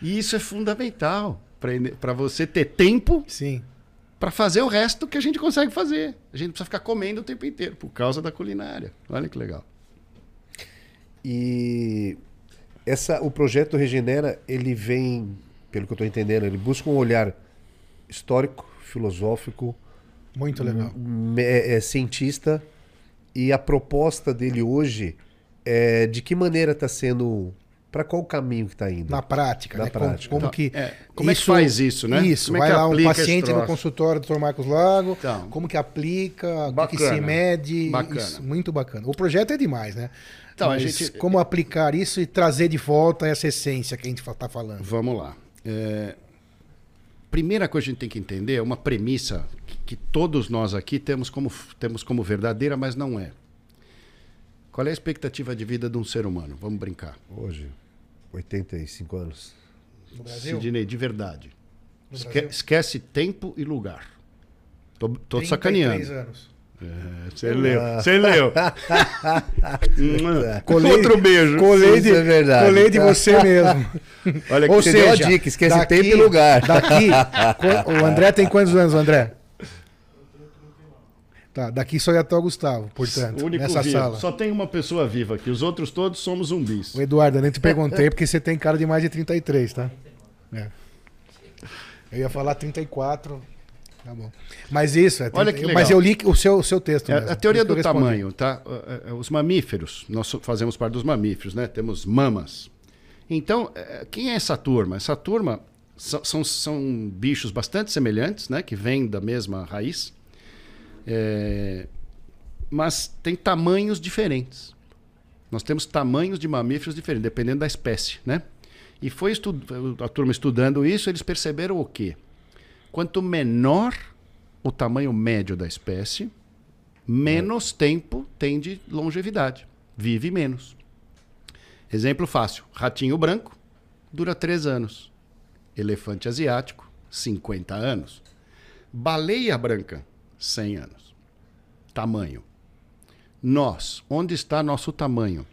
E 0.00 0.16
isso 0.18 0.36
é 0.36 0.38
fundamental 0.38 1.42
para 2.00 2.12
você 2.12 2.46
ter 2.46 2.66
tempo 2.66 3.24
Sim. 3.26 3.62
para 4.18 4.30
fazer 4.30 4.62
o 4.62 4.68
resto 4.68 5.06
que 5.06 5.18
a 5.18 5.20
gente 5.20 5.38
consegue 5.38 5.72
fazer. 5.72 6.14
A 6.32 6.36
gente 6.36 6.50
precisa 6.50 6.64
ficar 6.64 6.80
comendo 6.80 7.20
o 7.20 7.24
tempo 7.24 7.44
inteiro 7.44 7.76
por 7.76 7.90
causa 7.90 8.22
da 8.22 8.30
culinária. 8.30 8.92
Olha 9.08 9.28
que 9.28 9.38
legal. 9.38 9.64
E 11.24 12.16
essa, 12.86 13.20
o 13.20 13.30
projeto 13.30 13.76
Regenera, 13.76 14.40
ele 14.48 14.74
vem, 14.74 15.36
pelo 15.70 15.86
que 15.86 15.92
eu 15.92 15.94
estou 15.94 16.06
entendendo, 16.06 16.44
ele 16.44 16.56
busca 16.56 16.88
um 16.88 16.96
olhar 16.96 17.34
histórico, 18.08 18.66
filosófico, 18.80 19.74
Muito 20.36 20.64
legal. 20.64 20.92
é, 21.36 21.74
é 21.74 21.80
cientista 21.80 22.62
e 23.34 23.52
a 23.52 23.58
proposta 23.58 24.32
dele 24.32 24.62
hoje 24.62 25.16
é 25.64 26.06
de 26.06 26.22
que 26.22 26.34
maneira 26.34 26.72
está 26.72 26.88
sendo, 26.88 27.52
para 27.90 28.04
qual 28.04 28.22
caminho 28.24 28.66
que 28.66 28.74
está 28.74 28.90
indo? 28.90 29.10
Na 29.10 29.22
prática, 29.22 29.78
Na 29.78 29.84
né? 29.84 29.90
Como- 29.90 30.04
prática. 30.04 30.28
Como, 30.30 30.40
Então, 30.40 30.50
que. 30.50 30.70
é, 30.74 30.94
como 31.14 31.30
é 31.30 31.34
que 31.34 31.44
faz 31.44 31.80
isso, 31.80 32.06
né? 32.06 32.26
Isso, 32.26 32.46
Como 32.52 32.56
é 32.56 32.60
vai 32.60 32.70
que 32.70 32.76
lá 32.76 32.88
um 32.88 33.04
paciente 33.04 33.52
no 33.52 33.64
consultório 33.66 34.20
do 34.20 34.26
Dr. 34.28 34.38
Marcos 34.38 34.66
Lago, 34.66 35.16
Então. 35.18 35.48
como 35.48 35.66
que 35.66 35.76
aplica, 35.76 36.46
o 36.48 36.86
que 36.86 36.96
que, 36.96 36.96
Bacana. 36.98 37.14
se 37.14 37.20
mede. 37.20 37.90
Bacana. 37.90 38.20
Isso, 38.20 38.42
muito 38.42 38.70
bacana. 38.70 39.06
O 39.08 39.12
projeto 39.14 39.52
é 39.52 39.56
demais, 39.56 39.94
né? 39.94 40.10
Então, 40.54 40.68
a 40.70 40.74
Mas 40.74 40.82
gente- 40.82 41.12
como 41.12 41.38
aplicar 41.38 41.94
isso 41.94 42.20
e 42.20 42.26
trazer 42.26 42.68
de 42.68 42.76
volta 42.76 43.26
essa 43.26 43.46
essência 43.48 43.96
que 43.96 44.06
a 44.06 44.10
gente 44.10 44.20
está 44.28 44.48
falando. 44.48 44.82
Vamos 44.82 45.16
lá. 45.16 45.36
É, 45.64 46.14
Primeira 47.30 47.68
coisa 47.68 47.84
que 47.84 47.90
a 47.90 47.92
gente 47.92 48.00
tem 48.00 48.08
que 48.08 48.18
entender 48.18 48.54
é 48.54 48.62
uma 48.62 48.76
premissa 48.76 49.44
que, 49.66 49.76
que 49.84 49.96
todos 49.96 50.48
nós 50.48 50.72
aqui 50.72 50.98
temos 50.98 51.28
como, 51.28 51.52
temos 51.78 52.02
como 52.02 52.22
verdadeira, 52.22 52.74
mas 52.74 52.94
não 52.96 53.20
é. 53.20 53.32
Qual 54.72 54.86
é 54.86 54.90
a 54.90 54.92
expectativa 54.94 55.54
de 55.54 55.62
vida 55.64 55.90
de 55.90 55.98
um 55.98 56.04
ser 56.04 56.24
humano? 56.24 56.56
Vamos 56.58 56.78
brincar. 56.78 57.16
Hoje, 57.36 57.66
85 58.32 59.16
anos. 59.16 59.52
No 60.16 60.24
Brasil? 60.24 60.60
Sidney, 60.60 60.84
de 60.84 60.96
verdade. 60.96 61.50
No 62.10 62.16
Esque- 62.16 62.32
Brasil? 62.32 62.50
esquece 62.50 62.98
tempo 62.98 63.54
e 63.56 63.64
lugar. 63.64 64.06
Tô, 64.98 65.08
tô 65.08 65.38
33 65.38 65.48
sacaneando. 65.48 66.12
anos. 66.12 66.48
É, 66.80 67.30
você 67.34 67.52
leu, 67.52 67.80
você 67.96 68.18
leu. 68.18 68.52
Colei, 70.64 70.92
Outro 70.92 71.18
beijo. 71.20 71.56
Colei 71.58 72.00
de, 72.00 72.14
é 72.14 72.22
verdade. 72.22 72.66
colei 72.66 72.88
de 72.90 72.98
você 73.00 73.42
mesmo. 73.42 73.86
Olha 74.50 74.70
Ou 74.70 74.80
Você 74.82 74.92
deu 74.92 75.10
a 75.10 75.14
dica, 75.16 75.48
esquece 75.48 75.86
tempo 75.86 76.04
e 76.06 76.14
lugar. 76.14 76.60
Daqui, 76.60 77.08
o 78.00 78.04
André 78.04 78.30
tem 78.32 78.46
quantos 78.46 78.74
anos, 78.76 78.94
André? 78.94 79.32
Tá, 81.58 81.70
daqui 81.70 81.98
só 81.98 82.12
ia 82.12 82.20
estar 82.20 82.38
o 82.38 82.42
Gustavo, 82.42 82.88
portanto, 82.94 83.42
o 83.42 83.46
único 83.46 83.64
nessa 83.64 83.82
vivo. 83.82 83.98
sala. 83.98 84.16
Só 84.16 84.30
tem 84.30 84.48
uma 84.52 84.64
pessoa 84.64 85.08
viva 85.08 85.34
aqui, 85.34 85.50
os 85.50 85.60
outros 85.60 85.90
todos 85.90 86.20
somos 86.20 86.50
zumbis. 86.50 86.94
O 86.94 87.02
Eduardo, 87.02 87.38
eu 87.38 87.42
nem 87.42 87.50
te 87.50 87.58
perguntei 87.58 88.08
porque 88.08 88.24
você 88.28 88.38
tem 88.38 88.56
cara 88.56 88.78
de 88.78 88.86
mais 88.86 89.02
de 89.02 89.08
33, 89.08 89.72
tá? 89.72 89.90
É. 90.52 90.68
Eu 92.12 92.20
ia 92.20 92.28
falar 92.28 92.54
34. 92.54 93.42
Tá 94.04 94.14
bom. 94.14 94.30
Mas 94.70 94.94
isso, 94.94 95.24
é 95.24 95.30
Olha 95.32 95.52
que 95.52 95.64
eu- 95.64 95.74
mas 95.74 95.88
legal. 95.88 95.90
eu 95.90 96.00
li 96.00 96.16
o 96.26 96.32
seu, 96.36 96.58
o 96.58 96.62
seu 96.62 96.80
texto. 96.80 97.10
É, 97.10 97.32
a 97.32 97.34
teoria 97.34 97.64
do 97.64 97.74
tamanho, 97.82 98.32
tá? 98.32 98.62
É, 99.04 99.10
é, 99.10 99.12
Os 99.12 99.28
mamíferos, 99.28 100.04
nós 100.08 100.30
fazemos 100.42 100.76
parte 100.76 100.92
dos 100.92 101.02
mamíferos, 101.02 101.54
né? 101.54 101.66
Temos 101.66 102.06
mamas. 102.06 102.70
Então, 103.28 103.72
é, 103.74 104.06
quem 104.08 104.30
é 104.30 104.34
essa 104.36 104.56
turma? 104.56 104.94
Essa 104.94 105.16
turma 105.16 105.58
são, 105.96 106.24
são, 106.24 106.44
são 106.44 107.10
bichos 107.12 107.50
bastante 107.50 107.90
semelhantes, 107.90 108.48
né? 108.48 108.62
Que 108.62 108.76
vêm 108.76 109.08
da 109.08 109.20
mesma 109.20 109.64
raiz, 109.64 110.16
É, 111.10 111.86
mas 112.70 113.08
tem 113.22 113.34
tamanhos 113.34 113.98
diferentes. 113.98 114.74
Nós 115.50 115.62
temos 115.62 115.86
tamanhos 115.86 116.38
de 116.38 116.46
mamíferos 116.46 116.94
diferentes, 116.94 117.22
dependendo 117.22 117.60
da 117.60 117.66
espécie, 117.66 118.18
né? 118.26 118.42
E 119.00 119.08
foi 119.08 119.32
estu- 119.32 119.58
a 120.04 120.08
turma 120.08 120.30
estudando 120.32 120.84
isso, 120.84 121.08
eles 121.08 121.22
perceberam 121.22 121.80
o 121.80 121.84
quê? 121.86 122.14
Quanto 122.92 123.22
menor 123.22 123.96
o 124.62 124.70
tamanho 124.70 125.12
médio 125.12 125.56
da 125.56 125.66
espécie, 125.66 126.30
menos 127.06 127.72
tempo 127.72 128.26
tem 128.38 128.60
de 128.60 128.78
longevidade. 128.90 129.66
Vive 129.96 130.30
menos. 130.30 130.76
Exemplo 131.90 132.26
fácil: 132.26 132.64
ratinho 132.72 133.16
branco 133.16 133.56
dura 134.12 134.34
3 134.34 134.66
anos. 134.66 135.10
Elefante 135.76 136.28
asiático, 136.28 136.90
50 137.10 137.74
anos. 137.74 138.20
Baleia 138.92 139.56
branca, 139.56 140.04
100 140.38 140.76
anos. 140.76 141.14
Tamanho. 141.92 142.42
Nós, 143.42 144.02
onde 144.08 144.34
está 144.34 144.62
nosso 144.62 144.92
tamanho? 144.92 145.46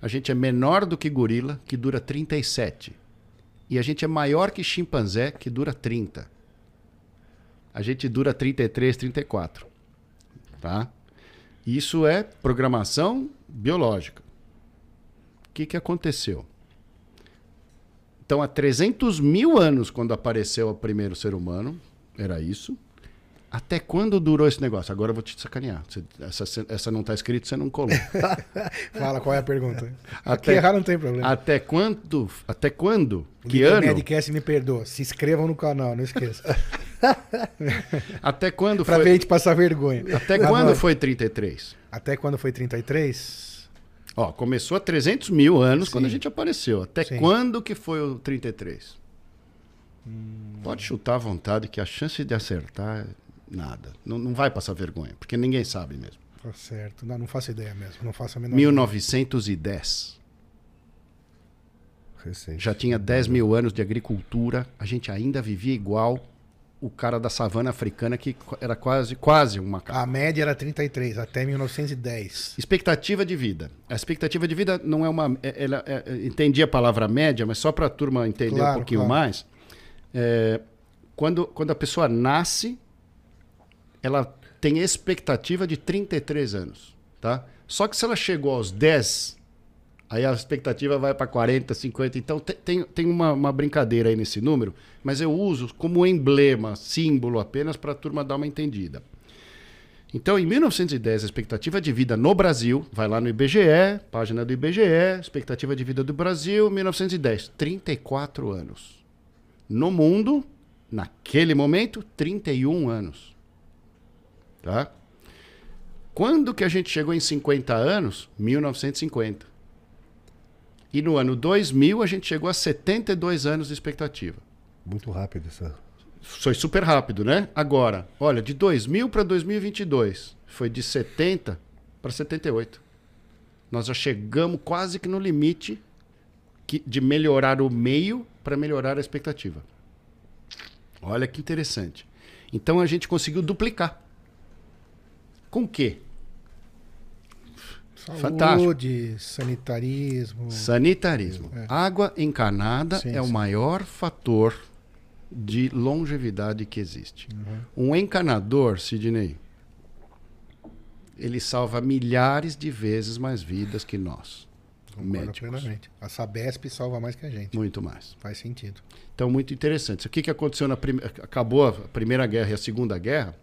A 0.00 0.08
gente 0.08 0.30
é 0.30 0.34
menor 0.34 0.84
do 0.84 0.96
que 0.96 1.08
gorila, 1.08 1.60
que 1.66 1.76
dura 1.76 2.00
37. 2.00 2.94
E 3.68 3.78
a 3.78 3.82
gente 3.82 4.04
é 4.04 4.08
maior 4.08 4.50
que 4.50 4.62
chimpanzé, 4.62 5.30
que 5.30 5.50
dura 5.50 5.72
30. 5.72 6.30
A 7.74 7.82
gente 7.82 8.08
dura 8.08 8.32
33, 8.32 8.96
34. 8.96 9.66
Tá? 10.60 10.90
Isso 11.66 12.06
é 12.06 12.22
programação 12.22 13.28
biológica. 13.48 14.22
O 15.48 15.52
que, 15.52 15.66
que 15.66 15.76
aconteceu? 15.76 16.46
Então, 18.24 18.42
há 18.42 18.48
300 18.48 19.20
mil 19.20 19.58
anos, 19.58 19.90
quando 19.90 20.12
apareceu 20.12 20.68
o 20.68 20.74
primeiro 20.74 21.14
ser 21.14 21.34
humano, 21.34 21.80
era 22.18 22.40
isso. 22.40 22.76
Até 23.56 23.78
quando 23.78 24.20
durou 24.20 24.46
esse 24.46 24.60
negócio? 24.60 24.92
Agora 24.92 25.10
eu 25.10 25.14
vou 25.14 25.22
te 25.22 25.40
sacanear. 25.40 25.82
Essa, 26.20 26.44
essa 26.68 26.90
não 26.90 27.00
está 27.00 27.14
escrito, 27.14 27.48
você 27.48 27.56
não 27.56 27.70
colou. 27.70 27.96
Fala 28.92 29.18
qual 29.18 29.34
é 29.34 29.38
a 29.38 29.42
pergunta. 29.42 29.86
Aqui 30.24 30.50
Até- 30.50 30.56
errar 30.56 30.74
não 30.74 30.82
tem 30.82 30.98
problema. 30.98 31.26
até 31.26 31.58
quando? 31.58 32.28
Até 32.46 32.68
quando? 32.68 33.26
O 33.42 33.48
Que 33.48 33.62
ano? 33.62 33.86
Medcast 33.86 34.30
me 34.30 34.42
perdoa. 34.42 34.84
Se 34.84 35.00
inscrevam 35.00 35.46
no 35.46 35.54
canal, 35.56 35.96
não 35.96 36.04
esqueça. 36.04 36.42
Até 38.22 38.50
quando 38.50 38.84
pra 38.84 38.96
foi? 38.96 39.04
ver 39.04 39.10
a 39.10 39.12
gente 39.14 39.26
passar 39.26 39.54
vergonha. 39.54 40.04
Até 40.16 40.38
Tá 40.38 40.48
quando 40.48 40.68
bom. 40.68 40.74
foi 40.74 40.94
33? 40.94 41.76
Até 41.90 42.16
quando 42.16 42.36
foi 42.36 42.52
33? 42.52 43.68
Ó, 44.16 44.32
começou 44.32 44.76
há 44.76 44.80
300 44.80 45.30
mil 45.30 45.62
anos 45.62 45.88
quando 45.88 46.04
a 46.04 46.08
Sim. 46.08 46.12
gente 46.14 46.28
apareceu. 46.28 46.82
Até 46.82 47.04
Sim. 47.04 47.18
quando 47.18 47.62
que 47.62 47.74
foi 47.74 48.00
o 48.02 48.16
33? 48.16 48.96
Pode 50.62 50.82
chutar 50.82 51.14
à 51.14 51.18
vontade 51.18 51.68
que 51.68 51.80
a 51.80 51.84
chance 51.86 52.22
de 52.24 52.34
acertar 52.34 52.98
é 53.00 53.04
nada. 53.50 53.92
Não, 54.04 54.18
não 54.18 54.34
vai 54.34 54.50
passar 54.50 54.72
vergonha, 54.74 55.14
porque 55.18 55.36
ninguém 55.36 55.64
sabe 55.64 55.94
mesmo. 55.96 56.18
Tá 56.42 56.52
certo. 56.52 57.04
Não, 57.06 57.18
não 57.18 57.26
faço 57.26 57.50
ideia 57.50 57.74
mesmo. 57.74 57.96
Não 58.02 58.12
faço 58.12 58.38
a 58.38 58.40
menor 58.40 58.54
1910. 58.56 60.16
Recente. 62.24 62.62
Já 62.62 62.74
tinha 62.74 62.98
10 62.98 63.28
mil 63.28 63.54
anos 63.54 63.72
de 63.72 63.80
agricultura. 63.80 64.66
A 64.78 64.84
gente 64.84 65.10
ainda 65.10 65.40
vivia 65.40 65.72
igual 65.74 66.24
o 66.80 66.90
cara 66.90 67.18
da 67.18 67.30
savana 67.30 67.70
africana 67.70 68.18
que 68.18 68.34
qu- 68.34 68.56
era 68.60 68.76
quase, 68.76 69.14
quase 69.16 69.58
um 69.60 69.66
macaco. 69.66 69.98
A 69.98 70.04
média 70.06 70.42
era 70.42 70.54
33, 70.54 71.18
até 71.18 71.44
1910. 71.46 72.54
Expectativa 72.58 73.24
de 73.24 73.34
vida. 73.36 73.70
A 73.88 73.94
expectativa 73.94 74.46
de 74.46 74.54
vida 74.54 74.80
não 74.84 75.04
é 75.04 75.08
uma. 75.08 75.38
é- 75.42 75.64
Ela, 75.64 75.82
é- 75.86 76.02
é- 76.06 76.26
entendi 76.26 76.62
a 76.62 76.68
palavra 76.68 77.06
média, 77.08 77.46
mas 77.46 77.58
só 77.58 77.70
para 77.72 77.86
a 77.86 77.90
turma 77.90 78.26
entender 78.28 78.56
Claro, 78.56 78.72
um 78.72 78.76
pouquinho 78.80 79.00
claro. 79.00 79.08
mais. 79.08 79.46
é, 80.18 80.60
quando, 81.14 81.46
quando 81.46 81.70
a 81.70 81.74
pessoa 81.74 82.08
nasce, 82.08 82.78
ela 84.06 84.24
tem 84.60 84.78
expectativa 84.78 85.66
de 85.66 85.76
33 85.76 86.54
anos. 86.54 86.94
Tá? 87.20 87.44
Só 87.66 87.86
que 87.88 87.96
se 87.96 88.04
ela 88.04 88.16
chegou 88.16 88.54
aos 88.54 88.70
10, 88.70 89.36
aí 90.08 90.24
a 90.24 90.32
expectativa 90.32 90.96
vai 90.98 91.12
para 91.14 91.26
40, 91.26 91.74
50. 91.74 92.18
Então 92.18 92.38
te- 92.40 92.54
tem, 92.54 92.84
tem 92.84 93.06
uma, 93.06 93.32
uma 93.32 93.52
brincadeira 93.52 94.08
aí 94.08 94.16
nesse 94.16 94.40
número, 94.40 94.74
mas 95.02 95.20
eu 95.20 95.32
uso 95.32 95.74
como 95.74 96.06
emblema, 96.06 96.76
símbolo 96.76 97.40
apenas 97.40 97.76
para 97.76 97.92
a 97.92 97.94
turma 97.94 98.24
dar 98.24 98.36
uma 98.36 98.46
entendida. 98.46 99.02
Então, 100.14 100.38
em 100.38 100.46
1910, 100.46 101.24
a 101.24 101.26
expectativa 101.26 101.80
de 101.80 101.92
vida 101.92 102.16
no 102.16 102.34
Brasil, 102.34 102.86
vai 102.92 103.08
lá 103.08 103.20
no 103.20 103.28
IBGE, 103.28 104.00
página 104.10 104.44
do 104.44 104.52
IBGE, 104.52 105.20
expectativa 105.20 105.74
de 105.76 105.82
vida 105.84 106.02
do 106.02 106.12
Brasil, 106.14 106.70
1910, 106.70 107.48
34 107.58 108.50
anos. 108.50 109.04
No 109.68 109.90
mundo, 109.90 110.44
naquele 110.90 111.54
momento, 111.54 112.02
31 112.16 112.88
anos. 112.88 113.35
Tá? 114.66 114.90
Quando 116.12 116.52
que 116.52 116.64
a 116.64 116.68
gente 116.68 116.90
chegou 116.90 117.14
em 117.14 117.20
50 117.20 117.72
anos? 117.72 118.28
1950. 118.36 119.46
E 120.92 121.00
no 121.00 121.16
ano 121.16 121.36
2000, 121.36 122.02
a 122.02 122.06
gente 122.06 122.26
chegou 122.26 122.50
a 122.50 122.52
72 122.52 123.46
anos 123.46 123.68
de 123.68 123.74
expectativa. 123.74 124.36
Muito 124.84 125.08
rápido 125.12 125.46
essa. 125.46 125.72
Foi 126.20 126.52
super 126.52 126.82
rápido, 126.82 127.24
né? 127.24 127.48
Agora, 127.54 128.08
olha, 128.18 128.42
de 128.42 128.52
2000 128.54 129.08
para 129.08 129.22
2022, 129.22 130.34
foi 130.46 130.68
de 130.68 130.82
70 130.82 131.60
para 132.02 132.10
78. 132.10 132.80
Nós 133.70 133.86
já 133.86 133.94
chegamos 133.94 134.58
quase 134.64 134.98
que 134.98 135.06
no 135.08 135.20
limite 135.20 135.80
que- 136.66 136.82
de 136.84 137.00
melhorar 137.00 137.60
o 137.62 137.70
meio 137.70 138.26
para 138.42 138.56
melhorar 138.56 138.96
a 138.96 139.00
expectativa. 139.00 139.62
Olha 141.00 141.24
que 141.28 141.40
interessante. 141.40 142.04
Então 142.52 142.80
a 142.80 142.86
gente 142.86 143.06
conseguiu 143.06 143.42
duplicar. 143.42 144.02
Com 145.50 145.62
o 145.64 145.68
quê? 145.68 145.98
Fantástico. 147.94 148.62
Saúde, 148.62 149.16
sanitarismo. 149.18 150.50
Sanitarismo. 150.50 151.50
É. 151.54 151.66
Água 151.68 152.12
encanada 152.16 152.98
Sim, 153.00 153.10
é 153.10 153.20
o 153.20 153.26
sim. 153.26 153.32
maior 153.32 153.82
fator 153.82 154.56
de 155.30 155.68
longevidade 155.70 156.64
que 156.64 156.78
existe. 156.78 157.28
Uhum. 157.76 157.88
Um 157.88 157.96
encanador, 157.96 158.78
Sidney, 158.78 159.36
ele 161.18 161.40
salva 161.40 161.80
milhares 161.80 162.56
de 162.56 162.70
vezes 162.70 163.18
mais 163.18 163.42
vidas 163.42 163.82
que 163.82 163.98
nós, 163.98 164.46
Concordo 164.94 165.10
médicos. 165.10 165.40
plenamente. 165.40 165.90
A 166.00 166.08
Sabesp 166.08 166.68
salva 166.68 167.00
mais 167.00 167.16
que 167.16 167.26
a 167.26 167.30
gente. 167.30 167.56
Muito 167.56 167.82
mais. 167.82 168.14
Faz 168.20 168.38
sentido. 168.38 168.80
Então, 169.14 169.28
muito 169.28 169.52
interessante. 169.52 170.06
O 170.06 170.10
que, 170.10 170.22
que 170.22 170.30
aconteceu 170.30 170.68
na 170.68 170.76
primeira. 170.76 171.12
Acabou 171.22 171.66
a 171.66 171.72
Primeira 171.72 172.24
Guerra 172.26 172.50
e 172.50 172.54
a 172.54 172.58
Segunda 172.58 172.96
Guerra. 172.98 173.34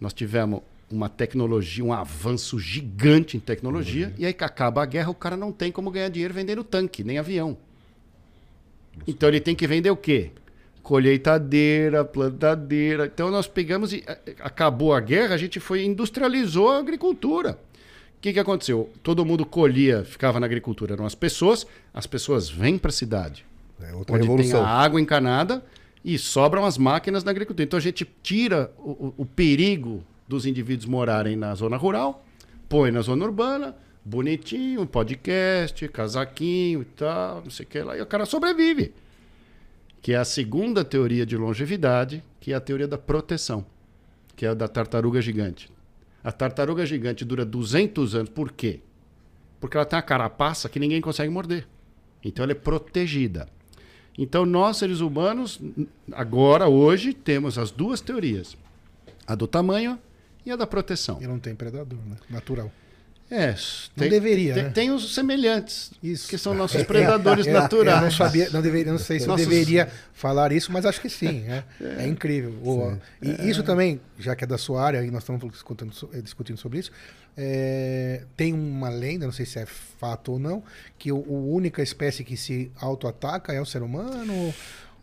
Nós 0.00 0.14
tivemos 0.14 0.62
uma 0.92 1.08
tecnologia, 1.08 1.84
um 1.84 1.92
avanço 1.92 2.58
gigante 2.58 3.36
em 3.36 3.40
tecnologia. 3.40 4.12
E 4.18 4.26
aí 4.26 4.32
que 4.32 4.44
acaba 4.44 4.82
a 4.82 4.86
guerra, 4.86 5.10
o 5.10 5.14
cara 5.14 5.36
não 5.36 5.50
tem 5.52 5.72
como 5.72 5.90
ganhar 5.90 6.08
dinheiro 6.08 6.34
vendendo 6.34 6.62
tanque, 6.62 7.02
nem 7.02 7.18
avião. 7.18 7.56
Então 9.06 9.28
ele 9.28 9.40
tem 9.40 9.54
que 9.54 9.66
vender 9.66 9.90
o 9.90 9.96
quê? 9.96 10.30
Colheitadeira, 10.82 12.04
plantadeira. 12.04 13.06
Então 13.06 13.30
nós 13.30 13.46
pegamos 13.46 13.92
e 13.92 14.04
eh, 14.06 14.36
acabou 14.40 14.94
a 14.94 15.00
guerra, 15.00 15.34
a 15.34 15.38
gente 15.38 15.58
foi 15.58 15.84
industrializou 15.84 16.70
a 16.70 16.78
agricultura. 16.78 17.58
O 18.18 18.20
que, 18.22 18.32
que 18.32 18.38
aconteceu? 18.38 18.90
Todo 19.02 19.24
mundo 19.24 19.44
colhia, 19.44 20.04
ficava 20.04 20.38
na 20.38 20.46
agricultura, 20.46 20.92
eram 20.94 21.04
as 21.06 21.14
pessoas, 21.14 21.66
as 21.92 22.06
pessoas 22.06 22.48
vêm 22.48 22.78
para 22.78 22.90
a 22.90 22.92
cidade 22.92 23.44
É 23.80 23.92
outra 23.94 24.14
onde 24.14 24.26
tem 24.26 24.30
revolução. 24.36 24.62
a 24.64 24.68
água 24.68 25.00
encanada 25.00 25.64
e 26.04 26.16
sobram 26.18 26.64
as 26.64 26.78
máquinas 26.78 27.24
na 27.24 27.30
agricultura. 27.32 27.64
Então 27.64 27.78
a 27.78 27.82
gente 27.82 28.06
tira 28.22 28.70
o- 28.78 29.12
o 29.16 29.26
perigo 29.26 30.04
dos 30.32 30.46
indivíduos 30.46 30.86
morarem 30.86 31.36
na 31.36 31.54
zona 31.54 31.76
rural, 31.76 32.24
põe 32.68 32.90
na 32.90 33.02
zona 33.02 33.24
urbana, 33.24 33.76
bonitinho, 34.02 34.86
podcast, 34.86 35.86
casaquinho 35.88 36.82
e 36.82 36.84
tal, 36.86 37.42
não 37.42 37.50
sei 37.50 37.66
o 37.66 37.68
que 37.68 37.82
lá, 37.82 37.96
e 37.96 38.00
o 38.00 38.06
cara 38.06 38.24
sobrevive. 38.24 38.94
Que 40.00 40.14
é 40.14 40.16
a 40.16 40.24
segunda 40.24 40.84
teoria 40.84 41.26
de 41.26 41.36
longevidade, 41.36 42.24
que 42.40 42.52
é 42.52 42.56
a 42.56 42.60
teoria 42.60 42.88
da 42.88 42.96
proteção, 42.96 43.64
que 44.34 44.46
é 44.46 44.48
a 44.48 44.54
da 44.54 44.66
tartaruga 44.66 45.20
gigante. 45.20 45.70
A 46.24 46.32
tartaruga 46.32 46.86
gigante 46.86 47.24
dura 47.24 47.44
200 47.44 48.14
anos. 48.14 48.30
Por 48.30 48.52
quê? 48.52 48.80
Porque 49.60 49.76
ela 49.76 49.84
tem 49.84 49.96
uma 49.96 50.02
carapaça 50.02 50.68
que 50.68 50.80
ninguém 50.80 51.00
consegue 51.00 51.30
morder. 51.30 51.68
Então 52.24 52.42
ela 52.42 52.52
é 52.52 52.56
protegida. 52.56 53.48
Então 54.18 54.46
nós, 54.46 54.78
seres 54.78 55.00
humanos, 55.00 55.60
agora, 56.10 56.68
hoje, 56.68 57.12
temos 57.12 57.58
as 57.58 57.70
duas 57.70 58.00
teorias. 58.00 58.56
A 59.26 59.34
do 59.34 59.46
tamanho 59.46 59.98
e 60.44 60.50
a 60.50 60.56
da 60.56 60.66
proteção. 60.66 61.18
E 61.20 61.26
não 61.26 61.38
tem 61.38 61.54
predador, 61.54 61.98
né? 62.06 62.16
Natural. 62.30 62.70
É, 63.30 63.54
tem, 63.96 64.10
deveria, 64.10 64.52
tem, 64.52 64.62
né? 64.64 64.70
tem, 64.70 64.90
os 64.90 65.14
semelhantes, 65.14 65.90
isso. 66.02 66.28
que 66.28 66.36
são 66.36 66.52
nossos 66.52 66.82
predadores 66.84 67.46
é, 67.46 67.50
é, 67.50 67.52
naturais. 67.54 67.96
Eu 67.96 68.02
não 68.02 68.10
sabia, 68.10 68.50
não, 68.50 68.60
deveria, 68.60 68.92
não 68.92 68.98
sei 68.98 69.20
se 69.20 69.26
nossos... 69.26 69.46
eu 69.46 69.50
deveria 69.50 69.88
falar 70.12 70.52
isso, 70.52 70.70
mas 70.70 70.84
acho 70.84 71.00
que 71.00 71.08
sim. 71.08 71.42
É, 71.48 71.64
é. 71.80 72.06
incrível. 72.06 72.98
E 73.22 73.48
isso 73.48 73.62
também, 73.62 74.02
já 74.18 74.36
que 74.36 74.44
é 74.44 74.46
da 74.46 74.58
sua 74.58 74.82
área, 74.84 75.02
e 75.02 75.10
nós 75.10 75.22
estamos 75.22 75.50
discutindo, 75.50 75.90
discutindo 76.22 76.58
sobre 76.58 76.80
isso, 76.80 76.92
é, 77.34 78.24
tem 78.36 78.52
uma 78.52 78.90
lenda, 78.90 79.24
não 79.24 79.32
sei 79.32 79.46
se 79.46 79.58
é 79.58 79.64
fato 79.64 80.32
ou 80.32 80.38
não, 80.38 80.62
que 80.98 81.08
a 81.08 81.14
única 81.14 81.82
espécie 81.82 82.24
que 82.24 82.36
se 82.36 82.70
auto-ataca 82.78 83.54
é 83.54 83.60
o 83.62 83.64
ser 83.64 83.82
humano. 83.82 84.52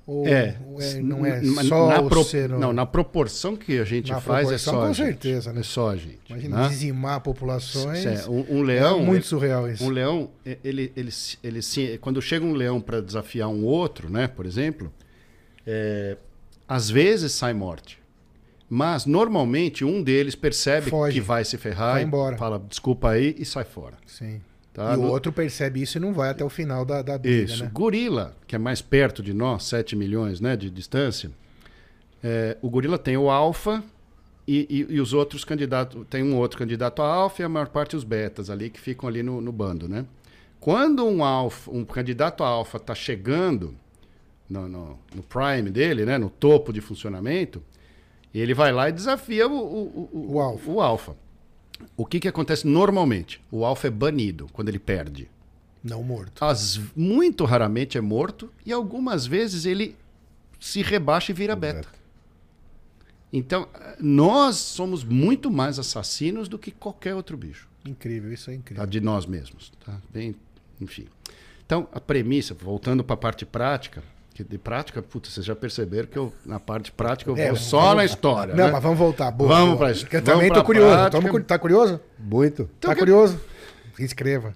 Ou, 0.09 0.27
é, 0.27 0.57
é, 0.79 1.01
não 1.01 1.23
é 1.23 1.39
só 1.43 1.87
na 1.87 2.01
pro, 2.01 2.23
ser 2.23 2.49
Não, 2.49 2.73
na 2.73 2.83
proporção 2.83 3.55
que 3.55 3.77
a 3.77 3.83
gente 3.83 4.11
faz 4.21 4.51
é 4.51 4.57
só 4.57 4.71
com 4.71 4.81
a 4.81 4.87
gente. 4.91 5.05
certeza, 5.05 5.53
né? 5.53 5.59
É 5.59 5.63
só 5.63 5.91
a 5.91 5.95
gente. 5.95 6.17
Imagina 6.27 6.63
né? 6.63 6.67
dizimar 6.67 7.21
populações. 7.21 8.03
É, 8.03 8.27
um, 8.27 8.57
um, 8.57 8.61
leão. 8.63 9.01
É 9.01 9.03
muito 9.03 9.27
surreal 9.27 9.69
isso. 9.69 9.83
Um 9.83 9.89
leão, 9.89 10.31
ele, 10.43 10.91
ele, 10.95 11.11
ele, 11.43 11.59
ele 11.61 11.97
quando 11.99 12.19
chega 12.23 12.43
um 12.43 12.53
leão 12.53 12.81
para 12.81 13.01
desafiar 13.01 13.49
um 13.49 13.63
outro, 13.63 14.09
né, 14.09 14.27
por 14.27 14.47
exemplo, 14.47 14.91
é, 15.63 16.17
às 16.67 16.89
vezes 16.89 17.31
sai 17.31 17.53
morte. 17.53 17.99
Mas 18.67 19.05
normalmente 19.05 19.85
um 19.85 20.01
deles 20.01 20.33
percebe 20.33 20.89
Foge. 20.89 21.13
que 21.13 21.21
vai 21.21 21.45
se 21.45 21.55
ferrar 21.55 21.93
vai 21.93 22.01
e 22.01 22.05
embora. 22.05 22.35
fala 22.35 22.57
desculpa 22.67 23.11
aí 23.11 23.35
e 23.37 23.45
sai 23.45 23.63
fora. 23.63 23.95
Sim. 24.07 24.41
Tá? 24.73 24.93
E 24.93 24.97
o 24.97 25.01
No- 25.01 25.07
outro 25.09 25.31
percebe 25.31 25.81
isso 25.81 25.97
e 25.97 26.01
não 26.01 26.13
vai 26.13 26.29
até 26.29 26.43
o 26.45 26.49
final 26.49 26.85
da, 26.85 27.01
da 27.01 27.17
briga, 27.17 27.51
Isso. 27.51 27.63
né? 27.63 27.71
Gorila, 27.73 28.35
que 28.47 28.55
é 28.55 28.59
mais 28.59 28.81
perto 28.81 29.21
de 29.23 29.33
nós, 29.33 29.63
7 29.63 29.95
milhões 29.95 30.39
né, 30.39 30.55
de 30.55 30.69
distância, 30.69 31.31
é, 32.23 32.57
o 32.61 32.69
gorila 32.69 32.97
tem 32.97 33.17
o 33.17 33.29
alfa 33.29 33.83
e, 34.47 34.67
e- 34.89 34.95
e 34.95 35.01
os 35.01 35.11
outros 35.13 35.43
candidatos. 35.43 36.05
Tem 36.09 36.23
um 36.23 36.37
outro 36.37 36.57
candidato 36.57 37.01
a 37.01 37.07
alfa 37.07 37.41
e 37.41 37.45
a 37.45 37.49
maior 37.49 37.67
parte 37.69 37.95
os 37.95 38.03
betas 38.03 38.49
ali 38.49 38.69
que 38.69 38.79
ficam 38.79 39.09
ali 39.09 39.23
no, 39.23 39.41
no 39.41 39.51
bando. 39.51 39.87
Né? 39.89 40.05
Quando 40.59 41.05
um, 41.05 41.23
alfa, 41.23 41.71
um 41.71 41.83
candidato 41.85 42.43
a 42.43 42.47
alfa 42.47 42.77
está 42.77 42.93
chegando 42.93 43.73
no, 44.49 44.67
no- 44.67 44.99
no 45.15 45.23
prime 45.23 45.69
dele, 45.71 46.05
né, 46.05 46.17
no 46.17 46.29
topo 46.29 46.71
de 46.73 46.81
funcionamento, 46.81 47.61
ele 48.33 48.53
vai 48.53 48.71
lá 48.71 48.87
e 48.89 48.91
desafia 48.91 49.47
o, 49.47 49.51
o, 49.51 50.09
o, 50.13 50.33
O 50.35 50.39
alfa. 50.39 50.71
o 50.71 50.81
alfa. 50.81 51.15
O 51.95 52.05
que, 52.05 52.19
que 52.19 52.27
acontece 52.27 52.67
normalmente? 52.67 53.41
O 53.51 53.65
alfa 53.65 53.87
é 53.87 53.91
banido 53.91 54.47
quando 54.53 54.69
ele 54.69 54.79
perde. 54.79 55.29
Não 55.83 56.03
morto. 56.03 56.43
As, 56.43 56.79
muito 56.95 57.45
raramente 57.45 57.97
é 57.97 58.01
morto 58.01 58.51
e 58.65 58.71
algumas 58.71 59.25
vezes 59.25 59.65
ele 59.65 59.95
se 60.59 60.81
rebaixa 60.81 61.31
e 61.31 61.35
vira 61.35 61.55
beta. 61.55 61.87
Então, 63.31 63.67
eh, 63.73 63.97
nós 63.99 64.55
somos 64.57 65.03
muito 65.03 65.49
mais 65.51 65.79
assassinos 65.79 66.47
do 66.47 66.57
que 66.57 66.71
qualquer 66.71 67.15
outro 67.15 67.37
bicho, 67.37 67.69
Incrível, 67.85 68.33
isso 68.33 68.49
é 68.49 68.53
tá? 68.53 68.59
incrível. 68.59 68.85
de 68.87 68.99
nós 68.99 69.25
mesmos. 69.25 69.71
Tá? 69.85 70.01
Bem, 70.11 70.35
enfim. 70.81 71.07
Então, 71.65 71.87
a 71.93 71.99
premissa, 72.01 72.53
voltando 72.53 73.03
para 73.03 73.13
a 73.13 73.17
parte 73.17 73.45
prática, 73.45 74.03
que 74.43 74.43
de 74.49 74.57
prática, 74.57 75.01
putz, 75.01 75.33
vocês 75.33 75.45
já 75.45 75.53
perceberam 75.53 76.07
que 76.07 76.17
eu, 76.17 76.33
na 76.45 76.59
parte 76.61 76.93
prática, 76.93 77.29
eu 77.29 77.35
É, 77.35 77.47
vou 77.47 77.55
vamos- 77.55 77.61
só 77.69 77.93
na 77.93 78.05
história. 78.05 78.55
Não, 78.55 78.67
né? 78.67 78.71
mas 78.71 78.81
vamos 78.81 78.97
voltar. 78.97 79.29
Boa, 79.31 79.49
Vamos 79.49 79.65
boa. 79.67 79.77
pra 79.79 79.91
isso. 79.91 80.01
Porque 80.05 80.15
eu 80.15 80.21
também 80.23 80.49
tô 80.51 80.63
curioso. 80.63 80.97
cu- 81.29 81.43
tá 81.43 81.59
curioso? 81.59 81.99
Muito. 82.17 82.61
Então, 82.77 82.89
tá 82.89 82.93
que- 82.95 82.99
curioso? 82.99 83.39
Se 83.95 84.03
inscreva. 84.03 84.55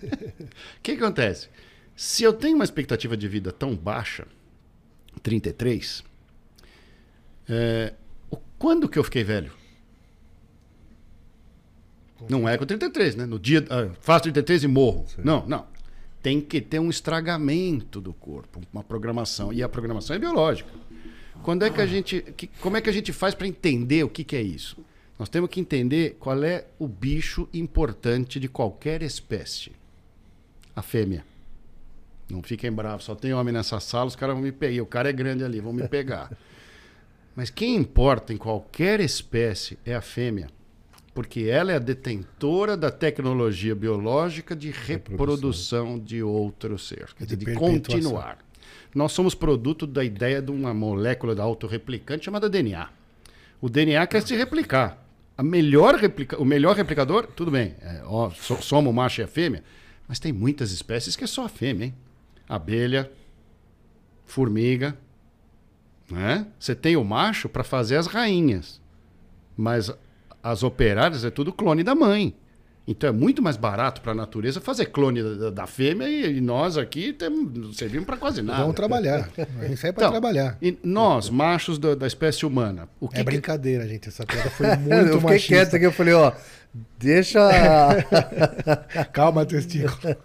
O 0.02 0.82
que 0.82 0.92
acontece? 0.92 1.48
Se 1.94 2.24
eu 2.24 2.32
tenho 2.32 2.54
uma 2.54 2.64
expectativa 2.64 3.16
de 3.16 3.28
vida 3.28 3.52
tão 3.52 3.76
baixa, 3.76 4.26
33, 5.22 6.02
é, 7.48 7.92
quando 8.58 8.88
que 8.88 8.98
eu 8.98 9.04
fiquei 9.04 9.22
velho? 9.22 9.52
Não 12.28 12.48
é 12.48 12.56
com 12.56 12.64
33, 12.64 13.14
né? 13.16 13.26
No 13.26 13.38
dia, 13.38 13.64
ah, 13.68 13.90
faço 14.00 14.22
33 14.24 14.64
e 14.64 14.68
morro. 14.68 15.04
Não, 15.18 15.44
não. 15.46 15.66
Tem 16.22 16.40
que 16.40 16.60
ter 16.60 16.78
um 16.78 16.88
estragamento 16.88 18.00
do 18.00 18.12
corpo, 18.14 18.60
uma 18.72 18.84
programação. 18.84 19.52
E 19.52 19.62
a 19.62 19.68
programação 19.68 20.14
é 20.14 20.18
biológica. 20.18 20.70
Quando 21.42 21.64
é 21.64 21.70
que 21.70 21.80
a 21.80 21.86
gente, 21.86 22.20
que- 22.36 22.46
como 22.60 22.76
é 22.76 22.80
que 22.80 22.88
a 22.88 22.92
gente 22.92 23.12
faz 23.12 23.34
para 23.34 23.48
entender 23.48 24.04
o 24.04 24.08
que, 24.08 24.22
que 24.22 24.36
é 24.36 24.42
isso? 24.42 24.76
Nós 25.18 25.28
temos 25.28 25.50
que 25.50 25.60
entender 25.60 26.16
qual 26.20 26.42
é 26.44 26.66
o 26.78 26.86
bicho 26.86 27.48
importante 27.52 28.38
de 28.38 28.48
qualquer 28.48 29.02
espécie. 29.02 29.72
A 30.74 30.82
fêmea. 30.82 31.24
Não 32.30 32.42
fiquem 32.42 32.70
bravos, 32.72 33.04
só 33.04 33.14
tem 33.14 33.34
homem 33.34 33.52
nessa 33.52 33.78
sala, 33.80 34.06
os 34.06 34.16
caras 34.16 34.34
vão 34.34 34.42
me 34.42 34.52
pegar. 34.52 34.82
O 34.82 34.86
cara 34.86 35.10
é 35.10 35.12
grande 35.12 35.44
ali, 35.44 35.60
vão 35.60 35.72
me 35.72 35.86
pegar. 35.88 36.30
Mas 37.34 37.50
quem 37.50 37.74
importa 37.76 38.32
em 38.32 38.36
qualquer 38.36 39.00
espécie 39.00 39.78
é 39.84 39.94
a 39.94 40.00
fêmea. 40.00 40.48
Porque 41.14 41.40
ela 41.42 41.72
é 41.72 41.76
a 41.76 41.78
detentora 41.78 42.76
da 42.76 42.90
tecnologia 42.90 43.74
biológica 43.74 44.56
de 44.56 44.70
reprodução 44.70 45.98
de 45.98 46.22
outro 46.22 46.78
ser. 46.78 47.12
Quer 47.14 47.26
De 47.26 47.36
dizer, 47.36 47.36
de 47.36 47.44
perpetuação. 47.44 47.72
continuar. 48.00 48.38
Nós 48.94 49.12
somos 49.12 49.34
produto 49.34 49.86
da 49.86 50.02
ideia 50.02 50.40
de 50.40 50.50
uma 50.50 50.72
molécula 50.72 51.34
da 51.34 51.42
autorreplicante 51.42 52.24
chamada 52.24 52.48
DNA. 52.48 52.88
O 53.60 53.68
DNA 53.68 54.06
quer 54.06 54.22
se 54.22 54.34
replicar. 54.34 55.06
A 55.36 55.42
melhor 55.42 55.96
replica... 55.96 56.40
O 56.40 56.44
melhor 56.44 56.76
replicador, 56.76 57.26
tudo 57.26 57.50
bem, 57.50 57.74
é, 57.80 58.02
ó, 58.04 58.30
so- 58.30 58.60
soma 58.62 58.88
o 58.90 58.92
macho 58.92 59.20
e 59.20 59.24
a 59.24 59.26
fêmea, 59.28 59.62
mas 60.08 60.18
tem 60.18 60.32
muitas 60.32 60.72
espécies 60.72 61.14
que 61.16 61.24
é 61.24 61.26
só 61.26 61.44
a 61.44 61.48
fêmea, 61.48 61.86
hein? 61.86 61.94
Abelha, 62.48 63.10
formiga, 64.26 64.96
né? 66.10 66.46
Você 66.58 66.74
tem 66.74 66.96
o 66.96 67.04
macho 67.04 67.48
para 67.48 67.64
fazer 67.64 67.96
as 67.96 68.06
rainhas, 68.06 68.80
mas 69.56 69.90
as 70.42 70.62
operárias 70.62 71.24
é 71.24 71.30
tudo 71.30 71.52
clone 71.52 71.82
da 71.82 71.94
mãe. 71.94 72.34
Então 72.86 73.08
é 73.08 73.12
muito 73.12 73.40
mais 73.40 73.56
barato 73.56 74.00
para 74.00 74.10
a 74.10 74.14
natureza 74.14 74.60
fazer 74.60 74.86
clone 74.86 75.22
da, 75.22 75.50
da 75.50 75.66
fêmea 75.68 76.08
e, 76.08 76.38
e 76.38 76.40
nós 76.40 76.76
aqui 76.76 77.12
temos, 77.12 77.52
não 77.56 77.72
servimos 77.72 78.04
para 78.06 78.16
quase 78.16 78.42
nada. 78.42 78.60
Vamos 78.62 78.74
trabalhar. 78.74 79.28
A 79.60 79.64
gente 79.66 79.76
sai 79.76 79.92
pra 79.92 80.02
Então, 80.02 80.10
trabalhar. 80.10 80.58
E 80.60 80.76
nós, 80.82 81.30
machos 81.30 81.78
da, 81.78 81.94
da 81.94 82.06
espécie 82.08 82.44
humana, 82.44 82.88
o 82.98 83.08
que 83.08 83.16
É 83.16 83.18
que- 83.18 83.24
brincadeira, 83.24 83.86
gente. 83.86 84.08
Essa 84.08 84.26
piada 84.26 84.50
foi 84.50 84.66
eu 84.72 84.76
muito 84.78 85.04
fiquei 85.12 85.20
machista. 85.20 85.54
quieto 85.54 85.76
aqui, 85.76 85.86
eu 85.86 85.92
falei, 85.92 86.14
ó, 86.14 86.32
deixa. 86.98 87.40
Calma, 89.12 89.46
testículo. 89.46 90.16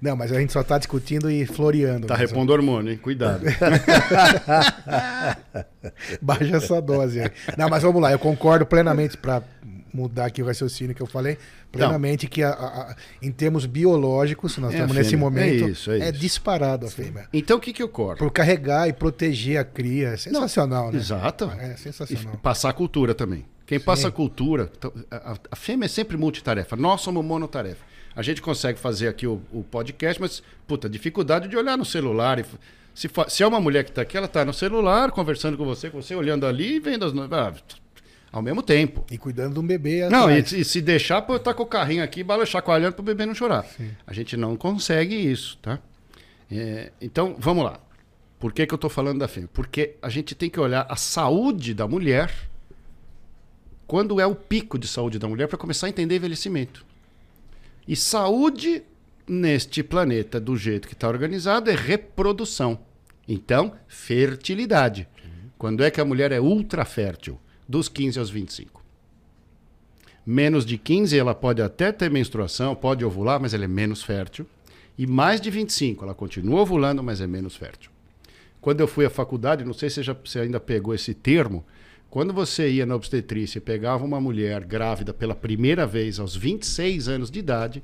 Não, 0.00 0.14
mas 0.16 0.30
a 0.32 0.38
gente 0.38 0.52
só 0.52 0.62
tá 0.62 0.78
discutindo 0.78 1.28
e 1.30 1.44
floreando. 1.44 2.06
Tá 2.06 2.14
mas- 2.16 2.30
repondo 2.30 2.52
hormônio, 2.52 2.92
hein? 2.92 2.96
Cuidado. 2.98 3.44
Baixa 6.20 6.56
essa 6.56 6.80
dose 6.80 7.20
aí. 7.20 7.30
Não, 7.56 7.68
mas 7.68 7.82
vamos 7.82 8.00
lá, 8.00 8.12
eu 8.12 8.18
concordo 8.18 8.64
plenamente 8.66 9.16
para 9.16 9.42
mudar 9.92 10.26
aqui 10.26 10.42
o 10.42 10.46
raciocínio 10.46 10.94
que 10.94 11.02
eu 11.02 11.06
falei, 11.06 11.38
plenamente 11.72 12.26
que 12.26 12.42
a- 12.42 12.50
a- 12.50 12.80
a- 12.92 12.96
em 13.22 13.30
termos 13.32 13.66
biológicos, 13.66 14.56
nós 14.58 14.70
É 14.72 14.74
a 14.74 14.78
estamos 14.80 14.96
nesse 14.96 15.16
momento, 15.16 15.64
É 15.64 15.70
isso, 15.70 15.90
é 15.90 15.98
isso. 16.10 16.12
disparado 16.18 16.86
a 16.86 16.90
fêmea. 16.90 17.28
Então 17.32 17.56
o 17.58 17.60
que 17.60 17.72
que 17.72 17.82
ocorre? 17.82 18.18
Por 18.18 18.30
carregar 18.30 18.88
e 18.88 18.92
proteger 18.92 19.58
a 19.58 19.64
cria, 19.64 20.08
é 20.10 20.16
sensacional, 20.16 20.92
né? 20.92 20.98
Exato. 20.98 21.50
É 21.58 21.74
E 21.74 21.78
sensacional. 21.78 22.36
passar 22.42 22.72
cultura 22.72 23.14
também. 23.14 23.44
Quem 23.66 23.78
passa 23.78 24.10
cultura, 24.10 24.70
então, 24.76 24.92
a, 25.10 25.32
a- 25.32 25.36
a 25.52 25.56
fêmea 25.56 25.84
é 25.86 25.88
sempre 25.88 26.16
multitarefa. 26.16 26.74
Nós 26.76 27.00
somos 27.02 27.22
monotarefa. 27.24 27.84
A 28.16 28.22
gente 28.22 28.40
consegue 28.42 28.78
fazer 28.78 29.08
aqui 29.08 29.26
o, 29.26 29.40
o 29.52 29.62
podcast, 29.62 30.20
mas, 30.20 30.42
puta, 30.66 30.88
dificuldade 30.88 31.48
de 31.48 31.56
olhar 31.56 31.76
no 31.76 31.84
celular. 31.84 32.38
e 32.40 32.44
se, 32.94 33.08
se 33.28 33.42
é 33.44 33.46
uma 33.46 33.60
mulher 33.60 33.84
que 33.84 33.90
está 33.90 34.02
aqui, 34.02 34.16
ela 34.16 34.26
está 34.26 34.44
no 34.44 34.52
celular, 34.52 35.12
conversando 35.12 35.56
com 35.56 35.64
você, 35.64 35.88
com 35.88 36.02
você 36.02 36.14
olhando 36.16 36.44
ali 36.46 36.76
e 36.76 36.80
vendo 36.80 37.04
as 37.04 37.12
no- 37.12 37.28
ah, 37.32 37.52
ao 38.30 38.42
mesmo 38.42 38.62
tempo. 38.62 39.04
E 39.10 39.18
cuidando 39.18 39.54
de 39.54 39.60
um 39.60 39.66
bebê 39.66 40.08
Não, 40.08 40.30
e, 40.30 40.38
atrás. 40.40 40.52
e 40.52 40.64
se 40.64 40.80
deixar, 40.80 41.22
pô, 41.22 41.38
tá 41.38 41.54
com 41.54 41.62
o 41.62 41.66
carrinho 41.66 42.02
aqui, 42.02 42.22
bala 42.22 42.44
chacoalhando 42.46 42.94
para 42.94 43.02
o 43.02 43.04
bebê 43.04 43.26
não 43.26 43.34
chorar. 43.34 43.66
A 44.06 44.12
gente 44.12 44.36
não 44.36 44.56
consegue 44.56 45.14
isso, 45.14 45.58
tá? 45.62 45.78
É, 46.50 46.92
então, 47.00 47.36
vamos 47.38 47.64
lá. 47.64 47.80
Por 48.38 48.52
que, 48.52 48.66
que 48.66 48.72
eu 48.72 48.76
estou 48.76 48.90
falando 48.90 49.18
da 49.18 49.28
fêmea? 49.28 49.50
Porque 49.52 49.96
a 50.00 50.08
gente 50.08 50.34
tem 50.34 50.48
que 50.48 50.60
olhar 50.60 50.86
a 50.88 50.96
saúde 50.96 51.74
da 51.74 51.88
mulher 51.88 52.32
quando 53.86 54.20
é 54.20 54.26
o 54.26 54.34
pico 54.34 54.78
de 54.78 54.86
saúde 54.86 55.18
da 55.18 55.26
mulher 55.26 55.48
para 55.48 55.58
começar 55.58 55.86
a 55.86 55.90
entender 55.90 56.16
envelhecimento. 56.16 56.84
E 57.86 57.96
saúde 57.96 58.82
neste 59.26 59.82
planeta, 59.82 60.38
do 60.38 60.56
jeito 60.56 60.86
que 60.86 60.94
está 60.94 61.08
organizado, 61.08 61.70
é 61.70 61.74
reprodução. 61.74 62.78
Então, 63.26 63.74
fertilidade. 63.86 65.08
Quando 65.58 65.82
é 65.82 65.90
que 65.90 66.00
a 66.00 66.04
mulher 66.04 66.30
é 66.32 66.40
ultra 66.40 66.84
fértil? 66.84 67.38
Dos 67.68 67.88
15 67.88 68.18
aos 68.18 68.30
25. 68.30 68.82
Menos 70.24 70.64
de 70.66 70.76
15, 70.76 71.16
ela 71.18 71.34
pode 71.34 71.62
até 71.62 71.90
ter 71.92 72.10
menstruação, 72.10 72.74
pode 72.74 73.04
ovular, 73.04 73.40
mas 73.40 73.54
ela 73.54 73.64
é 73.64 73.68
menos 73.68 74.02
fértil. 74.02 74.46
E 74.96 75.06
mais 75.06 75.40
de 75.40 75.50
25, 75.50 76.04
ela 76.04 76.14
continua 76.14 76.60
ovulando, 76.60 77.02
mas 77.02 77.20
é 77.20 77.26
menos 77.26 77.56
fértil. 77.56 77.90
Quando 78.60 78.80
eu 78.80 78.88
fui 78.88 79.06
à 79.06 79.10
faculdade, 79.10 79.64
não 79.64 79.72
sei 79.72 79.88
se 79.88 79.96
você, 79.96 80.02
já, 80.02 80.12
você 80.24 80.40
ainda 80.40 80.58
pegou 80.60 80.94
esse 80.94 81.14
termo, 81.14 81.64
Quando 82.10 82.32
você 82.32 82.70
ia 82.70 82.86
na 82.86 82.96
obstetrícia 82.96 83.58
e 83.58 83.60
pegava 83.60 84.02
uma 84.02 84.18
mulher 84.18 84.64
grávida 84.64 85.12
pela 85.12 85.34
primeira 85.34 85.86
vez 85.86 86.18
aos 86.18 86.34
26 86.34 87.06
anos 87.06 87.30
de 87.30 87.38
idade, 87.38 87.82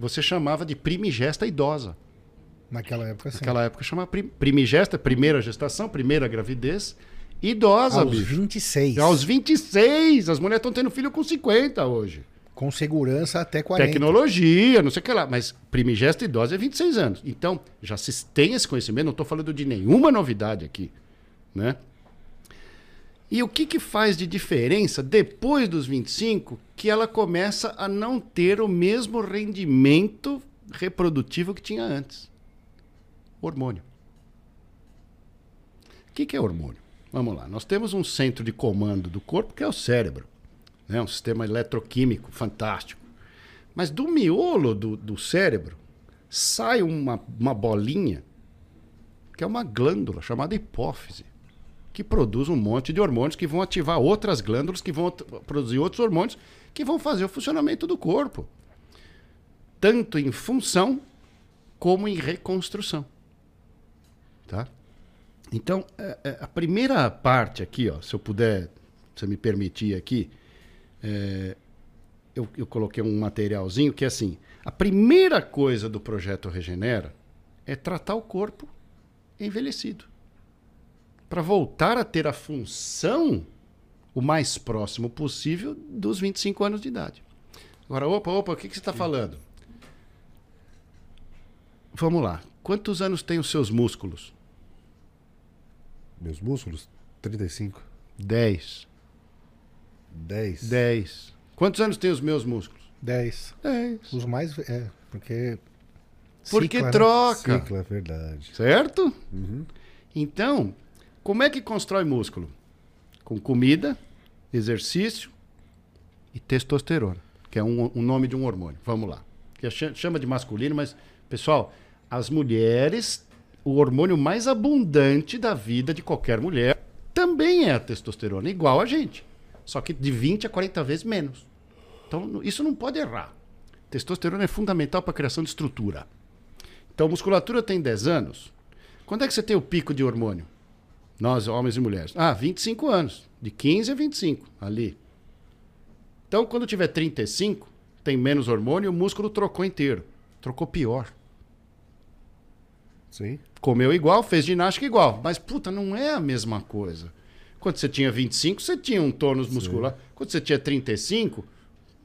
você 0.00 0.22
chamava 0.22 0.64
de 0.64 0.74
primigesta 0.74 1.46
idosa. 1.46 1.94
Naquela 2.70 3.06
época, 3.06 3.30
sim. 3.30 3.36
Naquela 3.42 3.64
época 3.64 3.84
chamava 3.84 4.06
prim- 4.06 4.30
primigesta, 4.38 4.98
primeira 4.98 5.42
gestação, 5.42 5.86
primeira 5.86 6.26
gravidez, 6.26 6.96
idosa, 7.42 8.00
Aos 8.00 8.10
bicho. 8.10 8.36
26. 8.36 8.98
Aos 8.98 9.22
26. 9.22 10.28
As 10.28 10.38
mulheres 10.38 10.58
estão 10.58 10.72
tendo 10.72 10.90
filho 10.90 11.10
com 11.10 11.22
50 11.22 11.84
hoje. 11.86 12.22
Com 12.54 12.70
segurança 12.70 13.40
até 13.40 13.62
40. 13.62 13.92
Tecnologia, 13.92 14.82
não 14.82 14.90
sei 14.90 15.00
o 15.00 15.02
que 15.02 15.12
lá. 15.12 15.26
Mas 15.26 15.54
primigesta 15.70 16.24
idosa 16.24 16.56
é 16.56 16.58
26 16.58 16.98
anos. 16.98 17.22
Então, 17.24 17.60
já 17.80 17.96
se 17.96 18.24
tem 18.26 18.54
esse 18.54 18.66
conhecimento, 18.66 19.04
não 19.04 19.12
estou 19.12 19.26
falando 19.26 19.54
de 19.54 19.64
nenhuma 19.64 20.10
novidade 20.10 20.64
aqui. 20.64 20.90
Né? 21.54 21.76
E 23.30 23.42
o 23.42 23.48
que, 23.48 23.66
que 23.66 23.78
faz 23.78 24.16
de 24.16 24.26
diferença 24.26 25.02
depois 25.02 25.68
dos 25.68 25.86
25 25.86 26.58
que 26.74 26.88
ela 26.88 27.06
começa 27.06 27.74
a 27.76 27.86
não 27.86 28.18
ter 28.18 28.60
o 28.60 28.66
mesmo 28.66 29.20
rendimento 29.20 30.42
reprodutivo 30.72 31.54
que 31.54 31.60
tinha 31.60 31.84
antes? 31.84 32.30
Hormônio. 33.40 33.82
O 36.08 36.12
que, 36.14 36.26
que 36.26 36.36
é 36.36 36.40
hormônio? 36.40 36.87
Vamos 37.12 37.34
lá. 37.36 37.48
Nós 37.48 37.64
temos 37.64 37.94
um 37.94 38.04
centro 38.04 38.44
de 38.44 38.52
comando 38.52 39.08
do 39.08 39.20
corpo 39.20 39.54
que 39.54 39.62
é 39.62 39.68
o 39.68 39.72
cérebro. 39.72 40.26
Né? 40.86 41.00
Um 41.00 41.06
sistema 41.06 41.44
eletroquímico 41.44 42.30
fantástico. 42.30 43.00
Mas 43.74 43.90
do 43.90 44.08
miolo 44.08 44.74
do, 44.74 44.96
do 44.96 45.16
cérebro 45.16 45.76
sai 46.28 46.82
uma, 46.82 47.20
uma 47.38 47.54
bolinha 47.54 48.22
que 49.36 49.44
é 49.44 49.46
uma 49.46 49.62
glândula 49.62 50.20
chamada 50.20 50.52
hipófise, 50.52 51.24
que 51.92 52.02
produz 52.02 52.48
um 52.48 52.56
monte 52.56 52.92
de 52.92 53.00
hormônios 53.00 53.36
que 53.36 53.46
vão 53.46 53.62
ativar 53.62 54.00
outras 54.00 54.40
glândulas, 54.40 54.80
que 54.80 54.90
vão 54.90 55.12
produzir 55.12 55.78
outros 55.78 56.00
hormônios 56.00 56.36
que 56.74 56.84
vão 56.84 56.98
fazer 56.98 57.24
o 57.24 57.28
funcionamento 57.28 57.86
do 57.86 57.96
corpo. 57.96 58.48
Tanto 59.80 60.18
em 60.18 60.32
função 60.32 61.00
como 61.78 62.08
em 62.08 62.16
reconstrução. 62.16 63.06
Tá? 64.48 64.66
Então, 65.52 65.84
é, 65.96 66.18
é, 66.24 66.38
a 66.40 66.46
primeira 66.46 67.10
parte 67.10 67.62
aqui, 67.62 67.88
ó, 67.88 68.00
se 68.00 68.14
eu 68.14 68.18
puder, 68.18 68.70
se 69.16 69.26
me 69.26 69.36
permitir 69.36 69.94
aqui, 69.94 70.30
é, 71.02 71.56
eu, 72.34 72.48
eu 72.56 72.66
coloquei 72.66 73.02
um 73.02 73.18
materialzinho 73.18 73.92
que 73.92 74.04
é 74.04 74.08
assim: 74.08 74.38
a 74.64 74.70
primeira 74.70 75.40
coisa 75.40 75.88
do 75.88 75.98
projeto 75.98 76.48
Regenera 76.48 77.14
é 77.66 77.74
tratar 77.74 78.14
o 78.14 78.22
corpo 78.22 78.68
envelhecido. 79.40 80.04
Para 81.28 81.42
voltar 81.42 81.98
a 81.98 82.04
ter 82.04 82.26
a 82.26 82.32
função 82.32 83.46
o 84.14 84.20
mais 84.20 84.58
próximo 84.58 85.08
possível 85.08 85.74
dos 85.88 86.18
25 86.18 86.64
anos 86.64 86.80
de 86.80 86.88
idade. 86.88 87.22
Agora, 87.86 88.08
opa, 88.08 88.30
opa, 88.30 88.52
o 88.52 88.56
que, 88.56 88.68
que 88.68 88.74
você 88.74 88.80
está 88.80 88.92
falando? 88.92 89.38
Vamos 91.94 92.22
lá. 92.22 92.42
Quantos 92.62 93.00
anos 93.00 93.22
tem 93.22 93.38
os 93.38 93.50
seus 93.50 93.70
músculos? 93.70 94.32
Meus 96.20 96.40
músculos? 96.40 96.88
35. 97.22 97.82
10. 98.18 98.86
10. 100.12 100.68
10. 100.68 101.34
Quantos 101.56 101.80
anos 101.80 101.96
tem 101.96 102.10
os 102.10 102.20
meus 102.20 102.44
músculos? 102.44 102.82
10. 103.02 103.54
10. 103.62 104.12
Os 104.12 104.24
mais. 104.24 104.58
É, 104.58 104.88
porque. 105.10 105.58
Porque 106.50 106.76
cicla, 106.78 106.86
né? 106.86 106.90
troca. 106.92 107.58
Ciclo, 107.60 107.76
é 107.76 107.82
verdade. 107.82 108.50
Certo? 108.54 109.12
Uhum. 109.32 109.66
Então, 110.14 110.74
como 111.22 111.42
é 111.42 111.50
que 111.50 111.60
constrói 111.60 112.04
músculo? 112.04 112.48
Com 113.22 113.38
comida, 113.38 113.96
exercício 114.52 115.30
e 116.34 116.40
testosterona, 116.40 117.18
que 117.50 117.58
é 117.58 117.62
um, 117.62 117.90
um 117.94 118.00
nome 118.02 118.26
de 118.26 118.34
um 118.34 118.44
hormônio. 118.46 118.78
Vamos 118.84 119.10
lá. 119.10 119.22
Que 119.54 119.68
cha- 119.70 119.92
chama 119.94 120.18
de 120.18 120.26
masculino, 120.26 120.74
mas, 120.74 120.96
pessoal, 121.28 121.74
as 122.10 122.30
mulheres, 122.30 123.26
o 123.68 123.76
hormônio 123.76 124.16
mais 124.16 124.48
abundante 124.48 125.36
da 125.36 125.52
vida 125.52 125.92
de 125.92 126.00
qualquer 126.00 126.40
mulher 126.40 126.82
também 127.12 127.68
é 127.68 127.72
a 127.72 127.80
testosterona, 127.80 128.48
igual 128.48 128.80
a 128.80 128.86
gente. 128.86 129.22
Só 129.62 129.82
que 129.82 129.92
de 129.92 130.10
20 130.10 130.46
a 130.46 130.50
40 130.50 130.82
vezes 130.82 131.04
menos. 131.04 131.46
Então, 132.06 132.40
isso 132.42 132.64
não 132.64 132.74
pode 132.74 132.98
errar. 132.98 133.34
Testosterona 133.90 134.44
é 134.44 134.46
fundamental 134.46 135.02
para 135.02 135.10
a 135.10 135.14
criação 135.14 135.44
de 135.44 135.50
estrutura. 135.50 136.06
Então, 136.94 137.10
musculatura 137.10 137.62
tem 137.62 137.78
10 137.78 138.06
anos. 138.06 138.50
Quando 139.04 139.24
é 139.24 139.28
que 139.28 139.34
você 139.34 139.42
tem 139.42 139.54
o 139.54 139.60
pico 139.60 139.92
de 139.92 140.02
hormônio? 140.02 140.46
Nós, 141.20 141.46
homens 141.46 141.76
e 141.76 141.80
mulheres. 141.80 142.14
Ah, 142.16 142.32
25 142.32 142.88
anos. 142.88 143.28
De 143.42 143.50
15 143.50 143.92
a 143.92 143.94
25, 143.94 144.48
ali. 144.58 144.96
Então, 146.26 146.46
quando 146.46 146.66
tiver 146.66 146.88
35, 146.88 147.68
tem 148.02 148.16
menos 148.16 148.48
hormônio, 148.48 148.90
o 148.90 148.94
músculo 148.94 149.28
trocou 149.28 149.62
inteiro. 149.62 150.04
Trocou 150.40 150.66
pior. 150.66 151.12
Sim. 153.10 153.38
Comeu 153.60 153.92
igual, 153.92 154.22
fez 154.22 154.44
ginástica 154.44 154.86
igual. 154.86 155.20
Mas, 155.22 155.38
puta, 155.38 155.70
não 155.70 155.96
é 155.96 156.14
a 156.14 156.20
mesma 156.20 156.60
coisa. 156.60 157.12
Quando 157.58 157.76
você 157.76 157.88
tinha 157.88 158.10
25, 158.10 158.62
você 158.62 158.76
tinha 158.76 159.02
um 159.02 159.10
tônus 159.10 159.48
muscular. 159.48 159.96
Quando 160.14 160.30
você 160.30 160.40
tinha 160.40 160.58
35, 160.58 161.44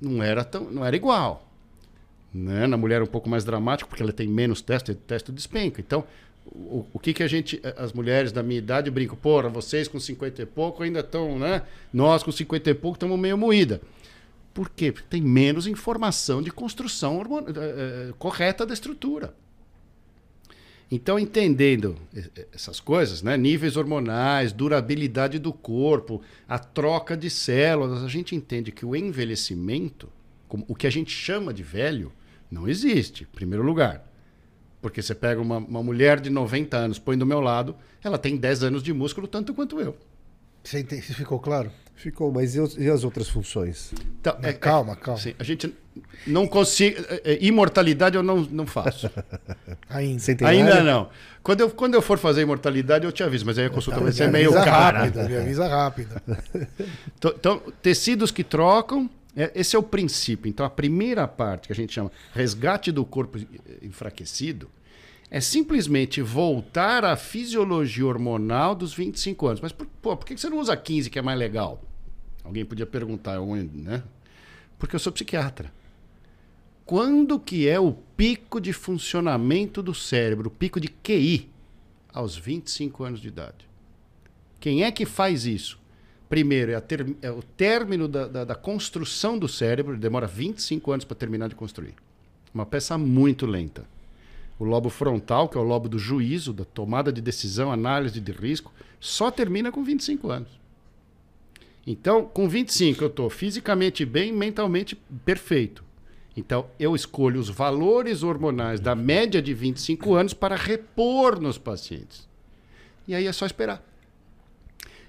não 0.02 0.22
era, 0.24 0.44
tão, 0.44 0.64
não 0.72 0.84
era 0.86 0.96
igual. 0.96 1.48
Né? 2.34 2.66
Na 2.66 2.76
mulher 2.78 3.02
é 3.02 3.04
um 3.04 3.08
pouco 3.08 3.30
mais 3.30 3.44
dramático, 3.44 3.88
porque 3.88 4.02
ela 4.02 4.12
tem 4.12 4.28
menos 4.28 4.62
teste, 4.62 4.96
teste 4.96 5.32
despenca. 5.32 5.80
Então, 5.80 6.04
o, 6.46 6.86
o 6.92 7.00
que, 7.00 7.14
que 7.14 7.22
a 7.22 7.28
gente, 7.28 7.62
as 7.78 7.94
mulheres 7.94 8.32
da 8.32 8.42
minha 8.42 8.58
idade 8.58 8.90
brincam? 8.90 9.16
Porra, 9.16 9.48
vocês 9.50 9.88
com 9.88 10.00
50 10.00 10.42
e 10.42 10.46
pouco 10.48 10.82
ainda 10.82 11.02
estão, 11.02 11.38
né? 11.38 11.62
Nós 11.94 12.24
com 12.24 12.32
50 12.32 12.72
e 12.72 12.74
pouco 12.74 12.96
estamos 12.96 13.20
meio 13.20 13.38
moída. 13.38 13.80
Por 14.54 14.70
quê? 14.70 14.92
Porque 14.92 15.08
tem 15.08 15.22
menos 15.22 15.68
informação 15.68 16.42
de 16.42 16.52
construção 16.52 17.18
hormon- 17.18 17.46
eh, 17.48 17.52
eh, 18.10 18.14
correta 18.18 18.66
da 18.66 18.74
estrutura. 18.74 19.34
Então, 20.96 21.18
entendendo 21.18 21.96
essas 22.54 22.80
coisas, 22.80 23.24
né? 23.24 23.36
níveis 23.36 23.76
hormonais, 23.76 24.54
durabilidade 24.54 25.40
do 25.40 25.52
corpo, 25.52 26.22
a 26.48 26.60
troca 26.60 27.18
de 27.18 27.32
células, 27.32 28.04
a 28.04 28.08
gente 28.08 28.36
entende 28.36 28.72
que 28.72 28.86
o 28.86 28.96
envelhecimento, 28.96 30.08
como, 30.48 30.64
o 30.68 30.76
que 30.76 30.86
a 30.86 30.92
gente 30.92 31.10
chama 31.10 31.52
de 31.52 31.64
velho, 31.64 32.12
não 32.52 32.68
existe, 32.68 33.24
em 33.24 33.36
primeiro 33.36 33.64
lugar. 33.64 34.08
Porque 34.84 35.02
você 35.02 35.16
pega 35.16 35.42
uma, 35.42 35.58
uma 35.58 35.82
mulher 35.82 36.20
de 36.20 36.30
90 36.30 36.78
anos, 36.78 37.00
põe 37.00 37.18
do 37.18 37.26
meu 37.26 37.40
lado, 37.40 37.76
ela 38.04 38.20
tem 38.20 38.38
10 38.38 38.62
anos 38.62 38.84
de 38.84 38.94
músculo, 38.94 39.26
tanto 39.26 39.52
quanto 39.52 39.82
eu. 39.82 39.98
Você, 40.64 40.84
ficou 40.84 41.40
claro? 41.40 41.72
Ficou, 41.96 42.32
mas 42.32 42.56
e, 42.56 42.88
as 42.88 43.04
outras 43.04 43.28
funções? 43.30 43.96
Então, 44.20 44.38
Mas 44.40 44.58
calma, 44.60 44.96
calma. 44.96 45.20
sim, 45.20 45.34
a 45.40 45.44
gente 45.44 45.74
não 46.28 46.48
consigo. 46.48 47.00
eh, 47.10 47.22
eh, 47.26 47.38
Imortalidade 47.42 48.16
eu 48.16 48.24
não, 48.24 48.42
não 48.42 48.66
faço. 48.66 49.10
Ainda. 49.90 50.20
Centenário? 50.20 50.60
Ainda 50.60 50.84
não. 50.84 51.10
Quando 51.42 51.62
eu, 51.62 51.70
quando 51.70 51.94
eu 51.96 52.02
for 52.02 52.18
fazer 52.18 52.42
imortalidade, 52.42 53.06
eu 53.06 53.12
te 53.12 53.22
aviso, 53.22 53.46
mas 53.46 53.58
aí 53.58 53.66
a 53.66 53.70
consulta 53.70 54.00
vai 54.00 54.12
ser 54.14 54.28
Me 54.28 54.34
meio 54.34 54.54
cara. 54.54 55.00
rápido, 55.00 55.28
me 55.30 55.36
avisa 55.38 55.68
rápido. 55.68 56.22
Então, 57.18 57.34
então, 57.38 57.62
tecidos 57.82 58.32
que 58.32 58.44
trocam, 58.44 59.10
é- 59.36 59.52
esse 59.54 59.76
é 59.76 59.80
o 59.80 59.84
princípio. 59.84 60.48
Então, 60.50 60.66
a 60.66 60.70
primeira 60.70 61.28
parte, 61.28 61.68
que 61.68 61.74
a 61.74 61.76
gente 61.76 61.92
chama 61.94 62.12
resgate 62.34 62.92
do 62.92 63.04
corpo 63.04 63.38
enfraquecido, 63.82 64.70
é 65.30 65.42
simplesmente 65.42 66.22
voltar 66.22 67.04
à 67.04 67.16
fisiologia 67.18 68.06
hormonal 68.06 68.74
dos 68.76 68.94
25 68.94 69.48
anos. 69.48 69.60
Mas, 69.62 69.72
por, 69.72 69.86
pô, 70.02 70.16
por 70.16 70.26
que 70.26 70.38
você 70.38 70.48
não 70.50 70.60
usa 70.60 70.78
15, 70.78 71.10
que 71.10 71.20
é 71.20 71.22
mais 71.22 71.38
legal? 71.38 71.82
Alguém 72.44 72.64
podia 72.64 72.86
perguntar, 72.86 73.38
né? 73.74 74.04
Porque 74.80 74.96
eu 74.96 75.00
sou 75.00 75.12
psiquiatra. 75.12 75.72
Quando 76.86 77.40
que 77.40 77.68
é 77.68 77.80
o 77.80 77.94
pico 78.18 78.60
de 78.60 78.74
funcionamento 78.74 79.82
do 79.82 79.94
cérebro, 79.94 80.48
o 80.50 80.52
pico 80.52 80.80
de 80.80 80.88
QI? 80.90 81.50
Aos 82.14 82.36
25 82.38 83.04
anos 83.04 83.20
de 83.20 83.28
idade. 83.28 83.66
Quem 84.60 84.84
é 84.84 84.92
que 84.92 85.06
faz 85.06 85.46
isso? 85.46 85.80
Primeiro, 86.30 86.72
é, 86.72 86.80
ter- 86.80 87.16
é 87.22 87.32
o 87.32 87.42
término 87.42 88.08
da, 88.08 88.28
da- 88.28 88.46
da 88.46 88.56
construção 88.56 89.38
do 89.38 89.48
cérebro, 89.48 89.98
demora 89.98 90.28
25 90.28 90.92
anos 90.92 91.06
para 91.06 91.16
terminar 91.16 91.48
de 91.50 91.56
construir. 91.56 91.94
Uma 92.54 92.66
peça 92.66 92.98
muito 92.98 93.46
lenta. 93.46 93.86
O 94.60 94.64
lobo 94.64 94.90
frontal, 94.90 95.50
que 95.50 95.58
é 95.58 95.62
o 95.62 95.64
lobo 95.64 95.90
do 95.90 95.98
juízo, 95.98 96.54
da 96.54 96.64
tomada 96.64 97.12
de 97.12 97.22
decisão, 97.22 97.72
análise 97.72 98.20
de 98.22 98.32
risco, 98.32 98.72
só 99.00 99.32
termina 99.32 99.72
com 99.72 99.84
25 99.84 100.30
anos. 100.30 100.50
Então, 101.86 102.26
com 102.26 102.48
25, 102.48 103.04
eu 103.04 103.08
estou 103.08 103.30
fisicamente 103.30 104.06
bem, 104.06 104.32
mentalmente 104.32 104.96
perfeito. 105.26 105.84
Então, 106.36 106.66
eu 106.80 106.96
escolho 106.96 107.40
os 107.40 107.50
valores 107.50 108.24
hormonais 108.24 108.80
da 108.80 108.96
média 108.96 109.42
de 109.42 109.54
25 109.54 110.16
anos 110.16 110.34
para 110.34 110.56
repor 110.56 111.40
nos 111.40 111.58
pacientes. 111.58 112.28
E 113.08 113.14
aí 113.14 113.28
é 113.28 113.32
só 113.34 113.46
esperar 113.46 113.84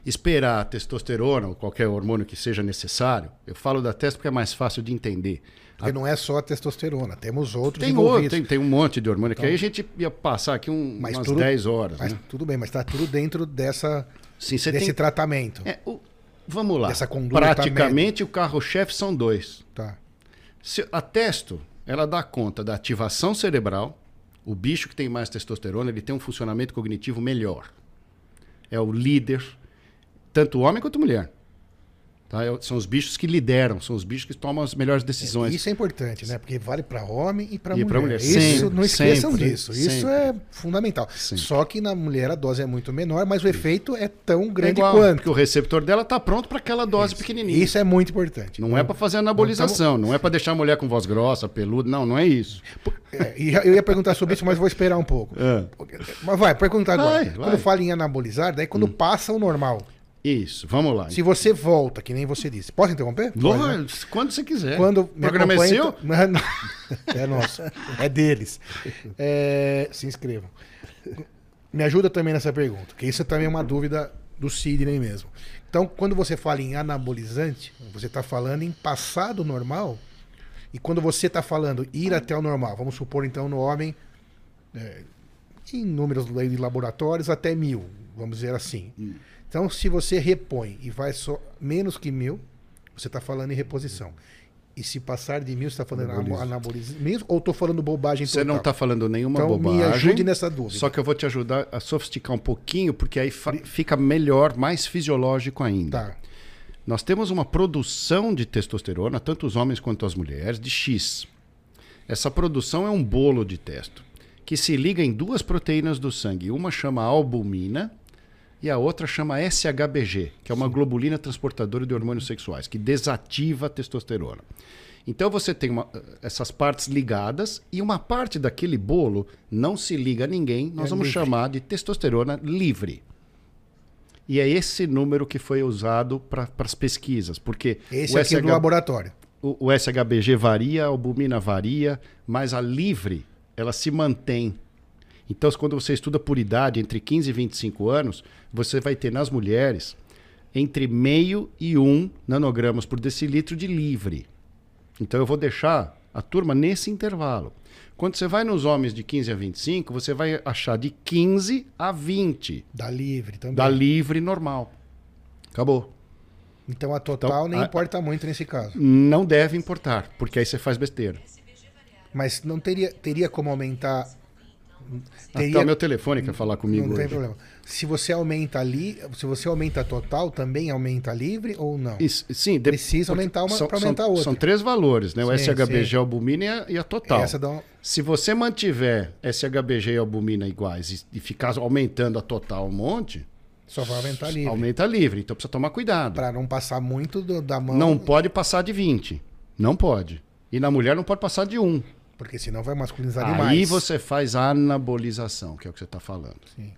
esperar 0.07 0.61
a 0.61 0.64
testosterona 0.66 1.49
ou 1.49 1.55
qualquer 1.55 1.89
hormônio 1.89 2.27
que 2.27 2.37
seja 2.37 2.62
necessário. 2.62 3.31
Eu 3.47 3.55
falo 3.55 3.81
da 3.81 3.93
testo 3.93 4.16
porque 4.18 4.29
é 4.29 4.31
mais 4.31 4.53
fácil 4.53 4.83
de 4.83 4.93
entender. 4.93 5.41
Porque 5.79 5.93
não 5.93 6.07
é 6.07 6.14
só 6.14 6.39
a 6.39 6.43
testosterona, 6.43 7.16
temos 7.16 7.55
outros 7.55 7.85
Tem, 7.85 7.97
outro, 7.97 8.29
tem, 8.31 8.45
tem 8.45 8.59
um 8.59 8.68
monte 8.68 9.01
de 9.01 9.11
hormônio, 9.11 9.35
que 9.35 9.45
aí 9.45 9.55
a 9.55 9.59
gente 9.59 9.85
ia 9.99 10.11
passar 10.11 10.55
aqui 10.55 10.70
um, 10.70 10.99
Mas 11.01 11.16
umas 11.16 11.27
tudo- 11.27 11.41
10 11.41 11.66
horas. 11.66 11.99
Mas 11.99 12.12
né? 12.12 12.18
tudo 12.29 12.47
bem, 12.47 12.57
mas 12.57 12.68
está 12.68 12.85
tudo 12.85 13.07
dentro 13.07 13.45
dessa, 13.45 14.07
Sim, 14.39 14.57
desse 14.57 14.70
tem, 14.70 14.93
tratamento. 14.95 15.62
é, 15.64 15.79
o- 15.85 15.99
vamos 16.47 16.79
lá. 16.81 16.93
Praticamente 17.31 18.22
o 18.22 18.29
carro-chefe 18.29 18.95
são 18.95 19.14
dois. 19.14 19.64
Tá. 19.75 19.97
Se, 20.65 20.89
a 20.91 21.03
testo, 21.03 21.61
ela 21.85 22.07
dá 22.07 22.23
conta 22.23 22.65
da 22.65 22.75
ativação 22.75 23.35
cerebral. 23.35 24.03
O 24.47 24.55
bicho 24.55 24.89
que 24.89 24.97
tem 24.97 25.11
mais 25.11 25.29
testosterona, 25.29 25.91
ele 25.91 26.01
tem 26.01 26.15
um 26.15 26.19
funcionamento 26.19 26.73
cognitivo 26.73 27.21
melhor. 27.21 27.71
É 28.71 28.81
o 28.81 28.91
líder, 28.91 29.45
tanto 30.33 30.61
homem 30.61 30.81
quanto 30.81 30.99
mulher. 30.99 31.31
Tá? 32.35 32.45
É 32.45 32.59
São 32.61 32.76
os 32.76 32.85
bichos 32.85 33.16
que 33.16 33.28
lideram, 33.28 33.80
são 33.80 33.95
os 33.95 34.03
bichos 34.03 34.24
que 34.24 34.35
tomam 34.35 34.64
as 34.64 34.74
melhores 34.74 35.05
decisões. 35.05 35.55
Isso 35.55 35.68
é 35.68 35.72
importante, 35.72 36.26
né? 36.26 36.37
Porque 36.37 36.59
vale 36.59 36.82
para 36.82 37.05
homem 37.05 37.49
e 37.53 37.61
para 37.61 37.78
E 37.78 37.85
mulher. 37.85 38.01
mulher. 38.01 38.16
Isso, 38.20 38.32
Sempre, 38.32 38.74
não 38.74 38.82
esqueçam 38.82 39.30
sempre, 39.30 39.51
disso. 39.51 39.72
Isso 39.72 39.91
sempre. 39.91 40.11
é 40.11 40.35
fundamental. 40.51 41.09
Só 41.14 41.64
que 41.64 41.80
na 41.80 41.95
mulher 41.95 42.32
a 42.32 42.35
dose 42.35 42.61
é 42.61 42.66
muito 42.66 42.93
menor, 42.93 43.24
mas 43.24 43.45
o 43.45 43.49
efeito 43.49 43.95
é 43.95 44.09
tão 44.09 44.43
É 44.43 44.49
grande 44.49 44.80
igual, 44.80 44.95
quanto. 44.97 45.16
Porque 45.18 45.30
o 45.30 45.32
receptor 45.32 45.85
dela 45.85 46.03
está 46.03 46.18
pronto 46.18 46.49
para 46.49 46.59
aquela 46.59 46.85
dose 46.85 47.14
pequenininha. 47.14 47.62
Isso 47.62 47.78
é 47.78 47.85
muito 47.85 48.11
importante. 48.11 48.61
Não 48.61 48.76
é 48.76 48.82
para 48.82 48.97
fazer 48.97 49.18
anabolização, 49.18 49.97
não 49.97 50.12
é 50.12 50.18
para 50.18 50.30
deixar 50.30 50.53
a 50.53 50.55
mulher 50.57 50.76
com 50.76 50.89
voz 50.89 51.07
grossa, 51.07 51.49
peluda, 51.49 51.89
não, 51.89 52.05
não 52.05 52.18
é 52.18 52.26
isso. 52.26 52.61
É, 53.12 53.35
eu 53.37 53.74
ia 53.74 53.82
perguntar 53.82 54.14
sobre 54.14 54.35
isso, 54.35 54.45
mas 54.45 54.59
vou 54.59 54.66
esperar 54.66 54.99
um 54.99 55.05
pouco. 55.05 55.37
É. 55.39 55.64
Mas 56.24 56.39
vai, 56.39 56.53
perguntar 56.53 56.95
agora. 56.95 57.24
Vai, 57.24 57.30
quando 57.30 57.51
vai. 57.51 57.59
fala 57.59 57.80
em 57.80 57.93
anabolizar, 57.93 58.55
daí 58.55 58.66
quando 58.66 58.89
passa 58.89 59.32
o 59.32 59.39
normal. 59.39 59.80
Isso, 60.25 60.66
vamos 60.66 60.97
lá. 60.97 61.11
Se 61.11 61.20
você 61.20 61.53
volta, 61.53 62.01
que 62.01 62.14
nem 62.14 62.25
você 62.25 62.49
disse. 62.49 62.72
Posso 62.72 62.95
interromper? 62.95 63.31
Pode, 63.33 63.45
né? 63.45 63.77
Lógico, 63.77 64.11
Quando 64.11 64.31
você 64.31 64.43
quiser. 64.43 64.79
Quando 64.79 65.03
o 65.03 65.07
programa 65.07 65.53
é 65.53 65.68
seu? 65.68 65.95
então-. 66.03 66.41
É 67.14 67.27
nosso. 67.27 67.61
É 67.99 68.09
deles. 68.09 68.59
É, 69.18 69.89
se 69.93 70.07
inscrevam. 70.07 70.49
Me 71.70 71.85
ajuda 71.85 72.09
também 72.09 72.33
nessa 72.33 72.53
pergunta, 72.53 72.95
que 72.97 73.05
isso 73.05 73.22
também 73.25 73.45
é 73.47 73.49
uma 73.49 73.62
dúvida 73.62 74.11
do 74.39 74.49
Sidney 74.49 74.99
mesmo. 74.99 75.29
Então, 75.68 75.87
quando 75.87 76.14
você 76.14 76.37
fala 76.37 76.62
em 76.62 76.75
anabolizante, 76.75 77.75
você 77.93 78.07
está 78.07 78.22
falando 78.22 78.62
em 78.62 78.70
passar 78.70 79.35
do 79.35 79.45
normal. 79.45 79.99
E 80.72 80.79
quando 80.79 81.01
você 81.01 81.27
está 81.27 81.43
falando 81.43 81.87
ir 81.93 82.14
até 82.14 82.35
o 82.37 82.41
normal, 82.41 82.77
vamos 82.77 82.95
supor 82.95 83.25
então 83.25 83.49
no 83.49 83.59
homem, 83.59 83.95
é, 84.75 85.03
em 85.72 85.85
números 85.85 86.27
de 86.27 86.57
laboratórios, 86.57 87.29
até 87.29 87.55
mil, 87.55 87.85
vamos 88.16 88.39
dizer 88.39 88.55
assim. 88.55 88.93
Então, 89.55 89.70
se 89.70 89.88
você 89.88 90.18
repõe 90.18 90.76
e 90.82 90.90
vai 90.90 91.12
só 91.12 91.40
menos 91.61 91.96
que 91.96 92.11
mil, 92.11 92.40
você 92.96 93.07
está 93.07 93.20
falando 93.20 93.52
em 93.52 93.55
reposição. 93.55 94.12
E 94.76 94.82
se 94.82 94.98
passar 94.98 95.44
de 95.44 95.55
mil, 95.55 95.70
você 95.70 95.74
está 95.74 95.84
falando 95.84 96.11
Anaboliza. 96.11 96.42
anabolismo 96.42 97.24
ou 97.28 97.38
estou 97.38 97.55
falando 97.55 97.80
bobagem 97.80 98.26
Você 98.26 98.42
não 98.42 98.57
está 98.57 98.74
falando 98.74 99.09
nenhuma 99.09 99.38
Então, 99.38 99.46
bobagem. 99.46 99.78
me 99.78 99.84
ajude 99.84 100.24
nessa 100.24 100.50
dúvida. 100.50 100.76
Só 100.76 100.90
que 100.90 100.98
eu 100.98 101.05
vou 101.05 101.14
te 101.14 101.24
ajudar 101.24 101.68
a 101.70 101.78
sofisticar 101.78 102.34
um 102.34 102.38
pouquinho, 102.38 102.92
porque 102.92 103.20
aí 103.20 103.30
fica 103.30 103.96
melhor, 103.96 104.57
mais 104.57 104.88
fisiológico 104.88 105.62
ainda. 105.62 105.98
Tá. 106.00 106.16
Nós 106.84 107.05
temos 107.05 107.30
uma 107.30 107.44
produção 107.44 108.34
de 108.34 108.44
testosterona, 108.44 109.20
tanto 109.20 109.46
os 109.46 109.55
homens 109.55 109.78
quanto 109.78 110.05
as 110.05 110.16
mulheres, 110.16 110.59
de 110.59 110.68
X. 110.68 111.28
Essa 112.09 112.28
produção 112.28 112.88
é 112.88 112.90
um 112.90 113.05
bolo 113.05 113.44
de 113.44 113.57
testo, 113.57 114.02
que 114.44 114.57
se 114.57 114.76
liga 114.76 115.00
em 115.00 115.12
duas 115.12 115.42
proteínas 115.42 116.00
do 116.00 116.11
sangue. 116.11 116.50
Uma 116.50 116.72
chama 116.72 117.05
albumina 117.05 117.92
e 118.65 118.71
a 118.71 118.79
outra 118.79 119.07
chama 119.07 119.39
SHBG, 119.41 120.33
que 120.43 120.51
é 120.51 120.55
uma 120.55 120.67
globulina 120.69 121.19
transportadora 121.19 121.85
de 121.85 121.93
hormônios 121.93 122.27
sexuais, 122.27 122.67
que 122.67 122.79
desativa 122.79 123.67
a 123.67 123.69
testosterona. 123.69 124.41
Então 125.07 125.29
você 125.29 125.53
tem 125.53 125.69
uma- 125.69 125.87
essas 126.23 126.51
partes 126.51 126.87
ligadas 126.89 127.61
e 127.71 127.83
uma 127.83 127.99
parte 127.99 128.39
daquele 128.39 128.79
bolo 128.79 129.27
não 129.51 129.77
se 129.77 129.99
liga 129.99 130.25
a 130.25 130.27
ninguém, 130.27 130.71
nós 130.75 130.87
É 130.87 130.89
vamos 130.89 131.09
livre. 131.09 131.12
chamar 131.12 131.49
de 131.51 131.61
testosterona 131.61 132.41
livre. 132.43 133.03
E 134.27 134.41
é 134.41 134.49
esse 134.49 134.87
número 134.87 135.27
que 135.27 135.39
foi 135.39 135.62
usado 135.62 136.19
para 136.19 136.49
as 136.59 136.75
pesquisas, 136.75 137.39
porque 137.39 137.79
Esse 137.93 138.17
o, 138.17 138.19
aqui 138.21 138.37
é 138.37 138.41
do 138.41 138.49
SH 138.49 138.51
laboratório. 138.53 139.12
o, 139.43 139.67
o 139.67 139.71
SHBG 139.73 140.37
varia, 140.37 140.85
a 140.85 140.89
albumina 140.89 141.39
varia, 141.39 142.01
mas 142.27 142.55
a 142.55 142.62
livre, 142.62 143.27
ela 143.55 143.75
se 143.75 143.91
mantém. 143.91 144.55
Então, 145.29 145.51
quando 145.53 145.79
você 145.81 145.95
estuda 145.95 146.18
por 146.18 146.39
idade, 146.39 146.81
entre 146.81 147.01
15 147.01 147.31
e 147.31 147.33
25 147.33 147.89
anos, 147.89 148.22
você 148.53 148.81
vai 148.81 148.95
ter 148.95 149.11
nas 149.11 149.31
mulheres 149.31 149.97
entre 150.55 150.87
meio 150.87 151.51
e 151.59 151.77
1 151.79 152.11
nanogramas 152.29 152.85
por 152.87 153.01
decilitro 153.01 153.57
de 153.57 153.66
livre. 153.66 154.27
Então, 155.01 155.18
eu 155.18 155.27
vou 155.27 155.37
deixar 155.37 155.99
a 156.12 156.20
turma 156.22 156.55
nesse 156.55 156.91
intervalo. 156.91 157.53
Quando 157.97 158.16
você 158.16 158.29
vai 158.29 158.45
nos 158.45 158.64
homens 158.64 158.93
de 158.93 159.03
15 159.03 159.33
a 159.33 159.35
25, 159.35 159.93
você 159.93 160.12
vai 160.14 160.41
achar 160.45 160.77
de 160.77 160.91
15 160.91 161.66
a 161.79 161.91
20 161.91 162.64
Da 162.72 162.91
livre 162.91 163.39
também. 163.39 163.57
da 163.57 163.68
livre 163.68 164.20
normal. 164.20 164.72
Acabou. 165.51 165.93
Então 166.68 166.95
a 166.95 167.01
total 167.01 167.31
Então, 167.31 167.49
nem 167.49 167.61
a- 167.61 167.64
importa 167.64 168.01
muito 168.01 168.27
nesse 168.27 168.45
caso. 168.45 168.72
Não 168.81 169.25
deve 169.25 169.57
importar, 169.57 170.09
porque 170.18 170.39
aí 170.39 170.47
você 170.47 170.59
faz 170.59 170.77
besteira. 170.77 171.20
Mas 172.12 172.43
não 172.45 172.59
teria, 172.61 172.93
teria 172.93 173.29
como 173.29 173.51
aumentar. 173.51 174.09
Até 175.35 175.45
Teria, 175.47 175.61
o 175.61 175.64
meu 175.64 175.76
telefone 175.76 176.22
quer 176.22 176.32
falar 176.35 176.57
comigo 176.57 176.87
não 176.87 176.95
tem 176.95 177.05
hoje. 177.05 177.14
problema. 177.14 177.37
Se 177.64 177.87
você 177.87 178.12
aumenta 178.12 178.59
ali, 178.61 178.99
se 179.16 179.26
você 179.26 179.49
aumenta 179.49 179.80
a 179.80 179.85
total, 179.85 180.30
também 180.30 180.70
aumenta 180.70 181.12
livre 181.12 181.55
ou 181.59 181.76
não? 181.78 181.97
Isso, 181.99 182.24
sim, 182.30 182.55
de- 182.59 182.70
Precisa 182.70 183.12
aumentar 183.12 183.45
uma 183.45 183.57
pra 183.66 183.76
aumentar 183.78 184.03
são, 184.03 184.11
outra. 184.11 184.24
São 184.24 184.35
três 184.35 184.61
valores, 184.61 185.14
né? 185.14 185.24
O 185.24 185.28
Sim, 185.28 185.45
SHBG, 185.45 185.87
sim. 185.91 185.97
a 185.97 185.99
albumina 185.99 186.45
e 186.45 186.49
a, 186.49 186.66
e 186.70 186.78
a 186.78 186.85
total. 186.85 187.22
Se 187.82 188.01
você 188.03 188.35
mantiver 188.35 189.12
SHBG 189.22 189.93
e 189.93 189.97
albumina 189.97 190.47
iguais 190.47 190.91
e, 191.12 191.16
e 191.16 191.20
ficar 191.20 191.57
aumentando 191.59 192.18
a 192.18 192.22
total 192.22 192.66
um 192.68 192.72
monte, 192.72 193.26
só 193.66 193.82
vai 193.82 193.97
aumentar 193.97 194.30
livre. 194.30 194.49
aumenta 194.49 194.87
livre. 194.87 195.20
Então 195.20 195.35
precisa 195.35 195.51
tomar 195.51 195.70
cuidado. 195.70 196.14
Para 196.14 196.30
não 196.32 196.47
passar 196.47 196.80
muito 196.80 197.20
do- 197.22 197.41
da 197.43 197.59
mão. 197.61 197.76
Não 197.76 197.97
pode 197.99 198.28
passar 198.28 198.62
de 198.62 198.72
20. 198.72 199.20
Não 199.59 199.74
pode. 199.74 200.22
E 200.53 200.61
na 200.61 200.70
mulher 200.70 200.95
não 200.95 201.03
pode 201.03 201.20
passar 201.20 201.47
de 201.47 201.59
1. 201.59 201.82
Porque 202.17 202.39
senão 202.39 202.62
vai 202.62 202.75
masculinizar 202.75 203.25
Aí 203.27 203.33
demais. 203.33 203.69
você 203.69 203.99
faz 203.99 204.37
a 204.37 204.51
anabolização, 204.51 205.57
que 205.57 205.67
é 205.67 205.71
o 205.71 205.73
que 205.73 205.79
você 205.81 205.85
está 205.85 205.99
falando. 206.01 206.37
Sim. 206.55 206.73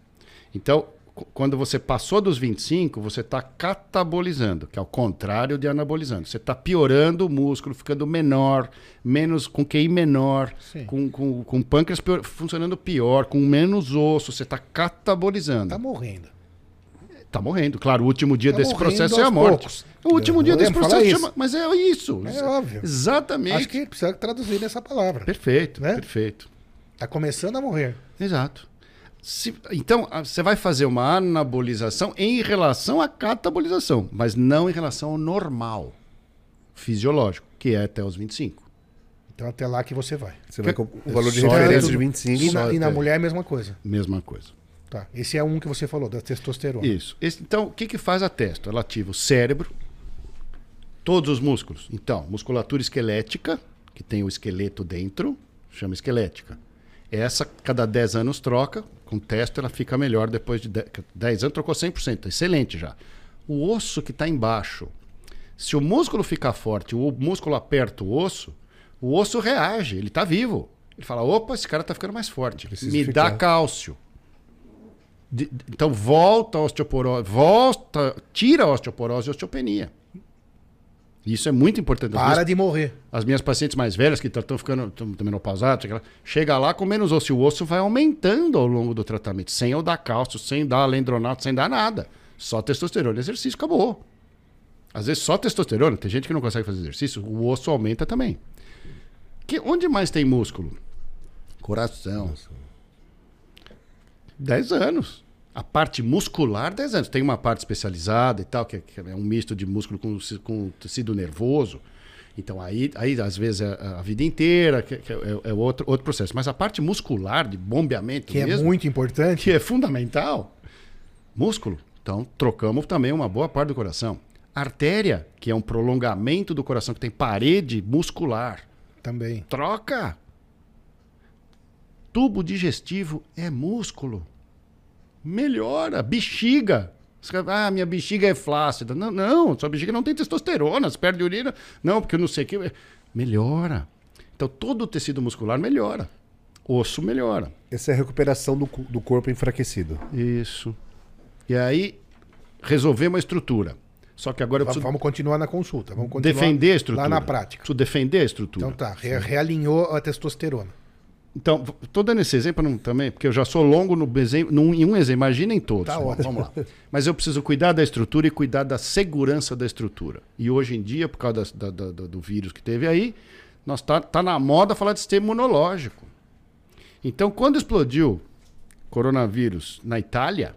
Então, 0.55 0.87
qu- 1.15 1.27
quando 1.35 1.57
você 1.59 1.79
passou 1.79 2.21
dos 2.23 2.39
25, 2.39 3.01
você 3.01 3.21
está 3.21 3.43
catabolizando, 3.43 4.67
que 4.67 4.79
é 4.79 4.83
o 4.83 4.87
contrário 4.87 5.59
de 5.59 5.69
anabolizando. 5.69 6.27
Você 6.27 6.39
está 6.39 6.55
piorando 6.55 7.27
o 7.27 7.29
músculo, 7.29 7.75
ficando 7.75 8.07
menor, 8.07 8.71
menos 9.05 9.47
com 9.47 9.65
QI 9.65 9.89
menor, 9.89 10.53
Sim. 10.59 10.85
com, 10.87 11.11
com, 11.11 11.45
com 11.45 11.63
pâncreas 11.63 12.01
pior- 12.01 12.23
funcionando 12.25 12.77
pior, 12.77 13.27
com 13.27 13.39
menos 13.39 13.95
osso. 13.95 14.33
Você 14.33 14.43
está 14.45 14.59
catabolizando. 14.59 15.69
Tá 15.69 15.79
morrendo. 15.79 16.29
Tá 17.31 17.43
morrendo. 17.43 17.79
Claro, 17.79 18.05
o 18.05 18.07
último 18.07 18.37
dia 18.37 18.53
Tá 18.53 18.59
desse 18.59 18.75
processo 18.75 19.21
é 19.21 19.25
a 19.25 19.31
morte. 19.31 19.59
poucos. 19.59 19.85
O 20.07 20.15
último 20.15 20.39
Eu 20.41 20.43
dia 20.45 20.57
desse 20.57 20.73
processo 20.73 21.05
isso. 21.05 21.17
chama... 21.21 21.33
Mas 21.37 21.55
é 21.55 21.67
isso. 21.75 22.23
É 22.27 22.43
óbvio. 22.45 22.81
Exatamente. 22.83 23.57
Acho 23.57 23.69
que 23.69 23.87
precisa 23.87 24.13
traduzir 24.13 24.63
essa 24.63 24.81
palavra. 24.81 25.25
Perfeito, 25.25 25.81
Né? 25.83 25.95
perfeito. 25.95 26.49
Tá 26.99 27.07
começando 27.07 27.57
a 27.57 27.61
morrer. 27.61 27.95
Exato. 28.19 28.67
Se- 29.21 29.55
então, 29.73 30.07
a- 30.11 30.25
você 30.25 30.43
vai 30.43 30.55
fazer 30.57 30.87
uma 30.87 31.17
anabolização 31.17 32.15
em 32.17 32.41
relação 32.43 33.01
à 33.01 33.09
catabolização, 33.09 34.09
mas 34.13 34.35
não 34.35 34.71
em 34.71 34.73
relação 34.73 35.11
ao 35.11 35.19
normal 35.19 35.93
fisiológico, 36.75 37.47
que 37.59 37.75
é 37.75 37.83
até 37.85 38.03
os 38.05 38.17
25. 38.17 38.63
Então 39.35 39.49
até 39.49 39.67
lá 39.67 39.83
que 39.85 39.93
você 39.95 40.17
vai. 40.17 40.35
Você 40.49 40.63
vai 40.63 40.73
com 40.73 40.85
o 40.85 40.91
valor 41.13 41.31
de 41.31 41.41
referência 41.41 41.89
é- 41.89 41.91
de 41.91 41.97
25. 41.97 42.43
E 42.43 42.51
na, 42.53 42.73
e 42.73 42.79
na 42.79 42.91
mulher 42.91 43.17
a 43.17 43.19
mesma 43.19 43.45
coisa. 43.45 43.77
Mesma 43.85 44.23
coisa. 44.23 44.49
Tá. 44.89 45.07
Esse 45.13 45.37
é 45.37 45.43
um 45.43 45.59
que 45.59 45.67
você 45.69 45.87
falou, 45.87 46.09
da 46.09 46.21
testosterona. 46.21 46.87
Isso. 46.87 47.17
Esse- 47.21 47.43
então, 47.43 47.65
o 47.67 47.71
que, 47.71 47.87
que 47.87 47.99
faz 47.99 48.23
a 48.23 48.29
testo? 48.29 48.71
Ela 48.71 48.81
ativa 48.81 49.11
o 49.11 49.15
cérebro, 49.15 49.71
todos 51.07 51.31
os 51.31 51.39
músculos. 51.41 51.89
Então, 51.93 52.27
musculatura 52.29 52.83
esquelética, 52.83 53.61
que 53.95 54.03
tem 54.03 54.25
o 54.25 54.29
esqueleto 54.29 54.83
dentro, 54.83 55.39
chama 55.71 55.95
esquelética. 55.95 56.59
Essa, 57.13 57.45
cada 57.45 57.87
10 57.87 58.17
anos 58.17 58.41
troca, 58.41 58.83
com 59.05 59.17
testo 59.17 59.61
ela 59.61 59.69
fica 59.69 59.97
melhor 59.97 60.29
depois 60.29 60.61
de 60.61 60.69
10, 60.69 60.87
10 61.15 61.45
anos, 61.45 61.55
trocou 61.55 61.73
100%, 61.75 62.27
excelente 62.27 62.77
já. 62.77 62.97
O 63.47 63.71
osso 63.71 64.03
que 64.03 64.11
está 64.11 64.27
embaixo, 64.29 64.89
se 65.57 65.77
o 65.77 65.81
músculo 65.81 66.25
ficar 66.25 66.53
forte, 66.53 66.97
o 66.97 67.13
músculo 67.17 67.55
aperta 67.55 68.03
o 68.03 68.13
osso, 68.13 68.53
o 69.01 69.17
osso 69.17 69.39
reage, 69.39 69.97
ele 69.97 70.09
está 70.09 70.25
vivo. 70.25 70.69
Ele 70.99 71.07
fala, 71.07 71.23
opa, 71.23 71.55
esse 71.55 71.69
cara 71.69 71.83
está 71.83 71.95
ficando 71.95 72.13
mais 72.15 72.29
forte, 72.29 72.67
me 72.91 73.05
dá 73.05 73.27
ficar. 73.27 73.37
cálcio. 73.37 73.97
De- 75.31 75.45
de- 75.47 75.65
então 75.71 75.93
volta 75.93 76.59
a 76.59 76.63
osteoporose, 76.63 77.29
volta, 77.31 78.17
tira 78.33 78.65
a 78.65 78.67
osteoporose 78.73 79.29
e 79.29 79.31
a 79.31 79.33
osteopenia. 79.33 79.93
Isso 81.27 81.49
é 81.49 81.53
muito 81.53 81.81
importante. 81.81 82.15
As 82.15 82.23
Para 82.23 82.31
minhas, 82.35 82.47
de 82.47 82.55
morrer. 82.55 82.95
as 83.11 83.25
minhas 83.25 83.41
pacientes 83.41 83.75
mais 83.75 83.97
velhas 83.97 84.21
que 84.21 84.29
estão 84.29 84.57
ficando 84.57 84.91
tão, 84.93 85.13
menopausadas, 85.21 85.91
chega 86.23 86.57
lá 86.57 86.73
com 86.73 86.85
menos 86.85 87.11
osso 87.11 87.33
e 87.33 87.35
o 87.35 87.41
osso 87.41 87.65
vai 87.65 87.81
aumentando 87.81 88.57
ao 88.57 88.67
longo 88.67 88.95
do 88.95 89.03
tratamento, 89.03 89.51
sem 89.51 89.73
eu 89.73 89.83
dar 89.83 89.97
cálcio, 89.97 90.39
sem 90.39 90.65
dar 90.65 90.79
alendronato, 90.79 91.43
sem 91.43 91.53
dar 91.53 91.69
nada. 91.69 92.07
Só 92.39 92.63
testosterona 92.63 93.19
e 93.19 93.21
exercício, 93.21 93.57
acabou. 93.57 94.05
Às 94.95 95.07
vezes 95.07 95.23
só 95.23 95.37
testosterona, 95.37 95.97
tem 95.97 96.09
gente 96.09 96.29
que 96.29 96.33
não 96.33 96.41
consegue 96.41 96.65
fazer 96.65 96.79
exercício, 96.79 97.25
o 97.25 97.49
osso 97.49 97.73
aumenta 97.73 98.07
também. 98.07 98.39
Que, 99.49 99.59
onde 99.59 99.89
mais 99.89 100.11
tem 100.11 100.25
músculo? 100.25 100.79
Coração. 101.61 102.35
10 104.39 104.71
anos. 104.73 105.25
A 105.57 105.65
parte 105.65 106.03
muscular, 106.03 106.75
10 106.75 106.95
anos. 106.95 107.09
Tem 107.09 107.23
uma 107.23 107.39
parte 107.39 107.61
especializada 107.61 108.43
e 108.43 108.45
tal, 108.45 108.67
que 108.67 108.77
é, 108.77 108.81
que 108.81 109.01
é 109.01 109.15
um 109.15 109.23
misto 109.23 109.57
de 109.57 109.65
músculo 109.65 109.99
com, 109.99 110.19
com 110.45 110.71
tecido 110.79 111.15
nervoso. 111.15 111.81
Então, 112.37 112.61
aí, 112.61 112.91
aí 112.95 113.19
às 113.19 113.39
vezes, 113.39 113.63
é 113.63 113.79
a 113.81 114.03
vida 114.03 114.23
inteira, 114.23 114.83
que, 114.83 114.99
que 114.99 115.11
é, 115.11 115.17
é, 115.45 115.55
outro, 115.55 115.87
outro 115.89 116.05
processo. 116.05 116.35
Mas 116.37 116.47
a 116.47 116.53
parte 116.53 116.83
muscular, 116.83 117.49
de 117.49 117.57
bombeamento 117.57 118.27
Que 118.27 118.41
é 118.41 118.45
mesmo, 118.45 118.65
é 118.65 118.67
muito 118.67 118.87
importante. 118.87 119.45
que 119.45 119.51
é 119.51 119.59
fundamental, 119.59 120.55
músculo. 121.35 121.79
Então, 122.03 122.27
trocamos 122.37 122.85
também 122.85 123.11
uma 123.11 123.27
boa 123.27 123.49
parte 123.49 123.69
do 123.69 123.75
coração. 123.75 124.21
Artéria, 124.55 125.27
que 125.41 125.51
é 125.51 125.55
um 125.55 125.63
prolongamento 125.63 126.53
do 126.53 126.63
coração, 126.63 126.93
que 126.93 127.01
tem 127.01 127.11
parede 127.11 127.81
muscular. 127.81 128.61
Também. 129.03 129.43
Troca. 129.49 130.19
Tubo 132.13 132.45
digestivo 132.45 133.23
é 133.35 133.49
músculo. 133.49 134.27
Melhora. 135.27 136.05
Bexiga. 136.05 136.93
Ah, 137.49 137.69
minha 137.73 137.85
bexiga 137.85 138.29
é 138.29 138.35
flácida. 138.35 138.95
Não, 138.95 139.11
não, 139.11 139.59
sua 139.59 139.69
bexiga 139.69 139.91
não 139.91 140.03
tem 140.03 140.15
testosterona, 140.15 140.89
você 140.89 140.97
perde 140.97 141.25
urina. 141.25 141.53
Não, 141.83 142.01
porque 142.01 142.15
eu 142.15 142.21
não 142.21 142.29
sei 142.29 142.45
o 142.45 142.47
que. 142.47 142.73
Melhora. 143.13 143.89
Então 144.37 144.47
todo 144.47 144.83
o 144.83 144.87
tecido 144.87 145.21
muscular 145.21 145.59
melhora. 145.59 146.09
Osso 146.69 147.03
melhora. 147.03 147.53
Essa 147.71 147.91
é 147.91 147.95
a 147.95 147.97
recuperação 147.97 148.57
do, 148.57 148.71
do 148.89 149.01
corpo 149.01 149.29
enfraquecido. 149.29 149.99
Isso. 150.13 150.77
E 151.49 151.57
aí, 151.57 151.99
resolver 152.63 153.09
uma 153.09 153.19
estrutura. 153.19 153.77
Só 154.15 154.33
que 154.33 154.43
agora 154.43 154.63
eu 154.63 154.67
preciso... 154.67 154.85
Vamos 154.85 155.01
continuar 155.01 155.39
na 155.39 155.47
consulta. 155.47 155.95
Vamos 155.95 156.11
continuar 156.11 156.35
defender 156.35 156.73
a 156.73 156.77
estrutura. 156.77 157.03
Lá 157.03 157.09
na 157.09 157.21
prática. 157.21 157.63
Preciso 157.63 157.77
defender 157.77 158.21
a 158.21 158.25
estrutura. 158.25 158.67
Então 158.67 158.77
tá, 158.77 158.95
re 158.95 159.19
realinhou 159.19 159.95
a 159.95 160.01
testosterona. 160.01 160.71
Então, 161.37 161.63
estou 161.83 162.03
dando 162.03 162.23
esse 162.23 162.35
exemplo 162.35 162.65
não, 162.65 162.79
também, 162.79 163.11
porque 163.11 163.27
eu 163.27 163.33
já 163.33 163.45
sou 163.45 163.63
longo 163.63 163.95
no 163.95 164.11
exemplo, 164.19 164.55
num, 164.55 164.73
em 164.73 164.87
um 164.87 164.97
exemplo, 164.97 165.19
imaginem 165.19 165.61
todos. 165.61 165.85
Tá 165.85 165.99
ótimo. 165.99 166.33
Vamos 166.33 166.43
lá. 166.45 166.65
Mas 166.91 167.07
eu 167.07 167.13
preciso 167.13 167.43
cuidar 167.43 167.73
da 167.73 167.83
estrutura 167.83 168.27
e 168.27 168.31
cuidar 168.31 168.63
da 168.63 168.79
segurança 168.79 169.55
da 169.55 169.67
estrutura. 169.67 170.23
E 170.39 170.51
hoje 170.51 170.75
em 170.75 170.83
dia, 170.83 171.07
por 171.11 171.19
causa 171.19 171.45
da, 171.55 171.69
da, 171.71 171.93
da, 171.93 172.07
do 172.07 172.21
vírus 172.23 172.53
que 172.53 172.63
teve 172.63 172.89
aí, 172.89 173.15
nós 173.67 173.83
tá, 173.83 174.01
tá 174.01 174.23
na 174.23 174.39
moda 174.39 174.75
falar 174.75 174.95
de 174.95 175.01
sistema 175.01 175.27
imunológico. 175.27 176.07
Então, 177.05 177.31
quando 177.31 177.59
explodiu 177.59 178.19
coronavírus 178.89 179.79
na 179.85 179.99
Itália, 179.99 180.57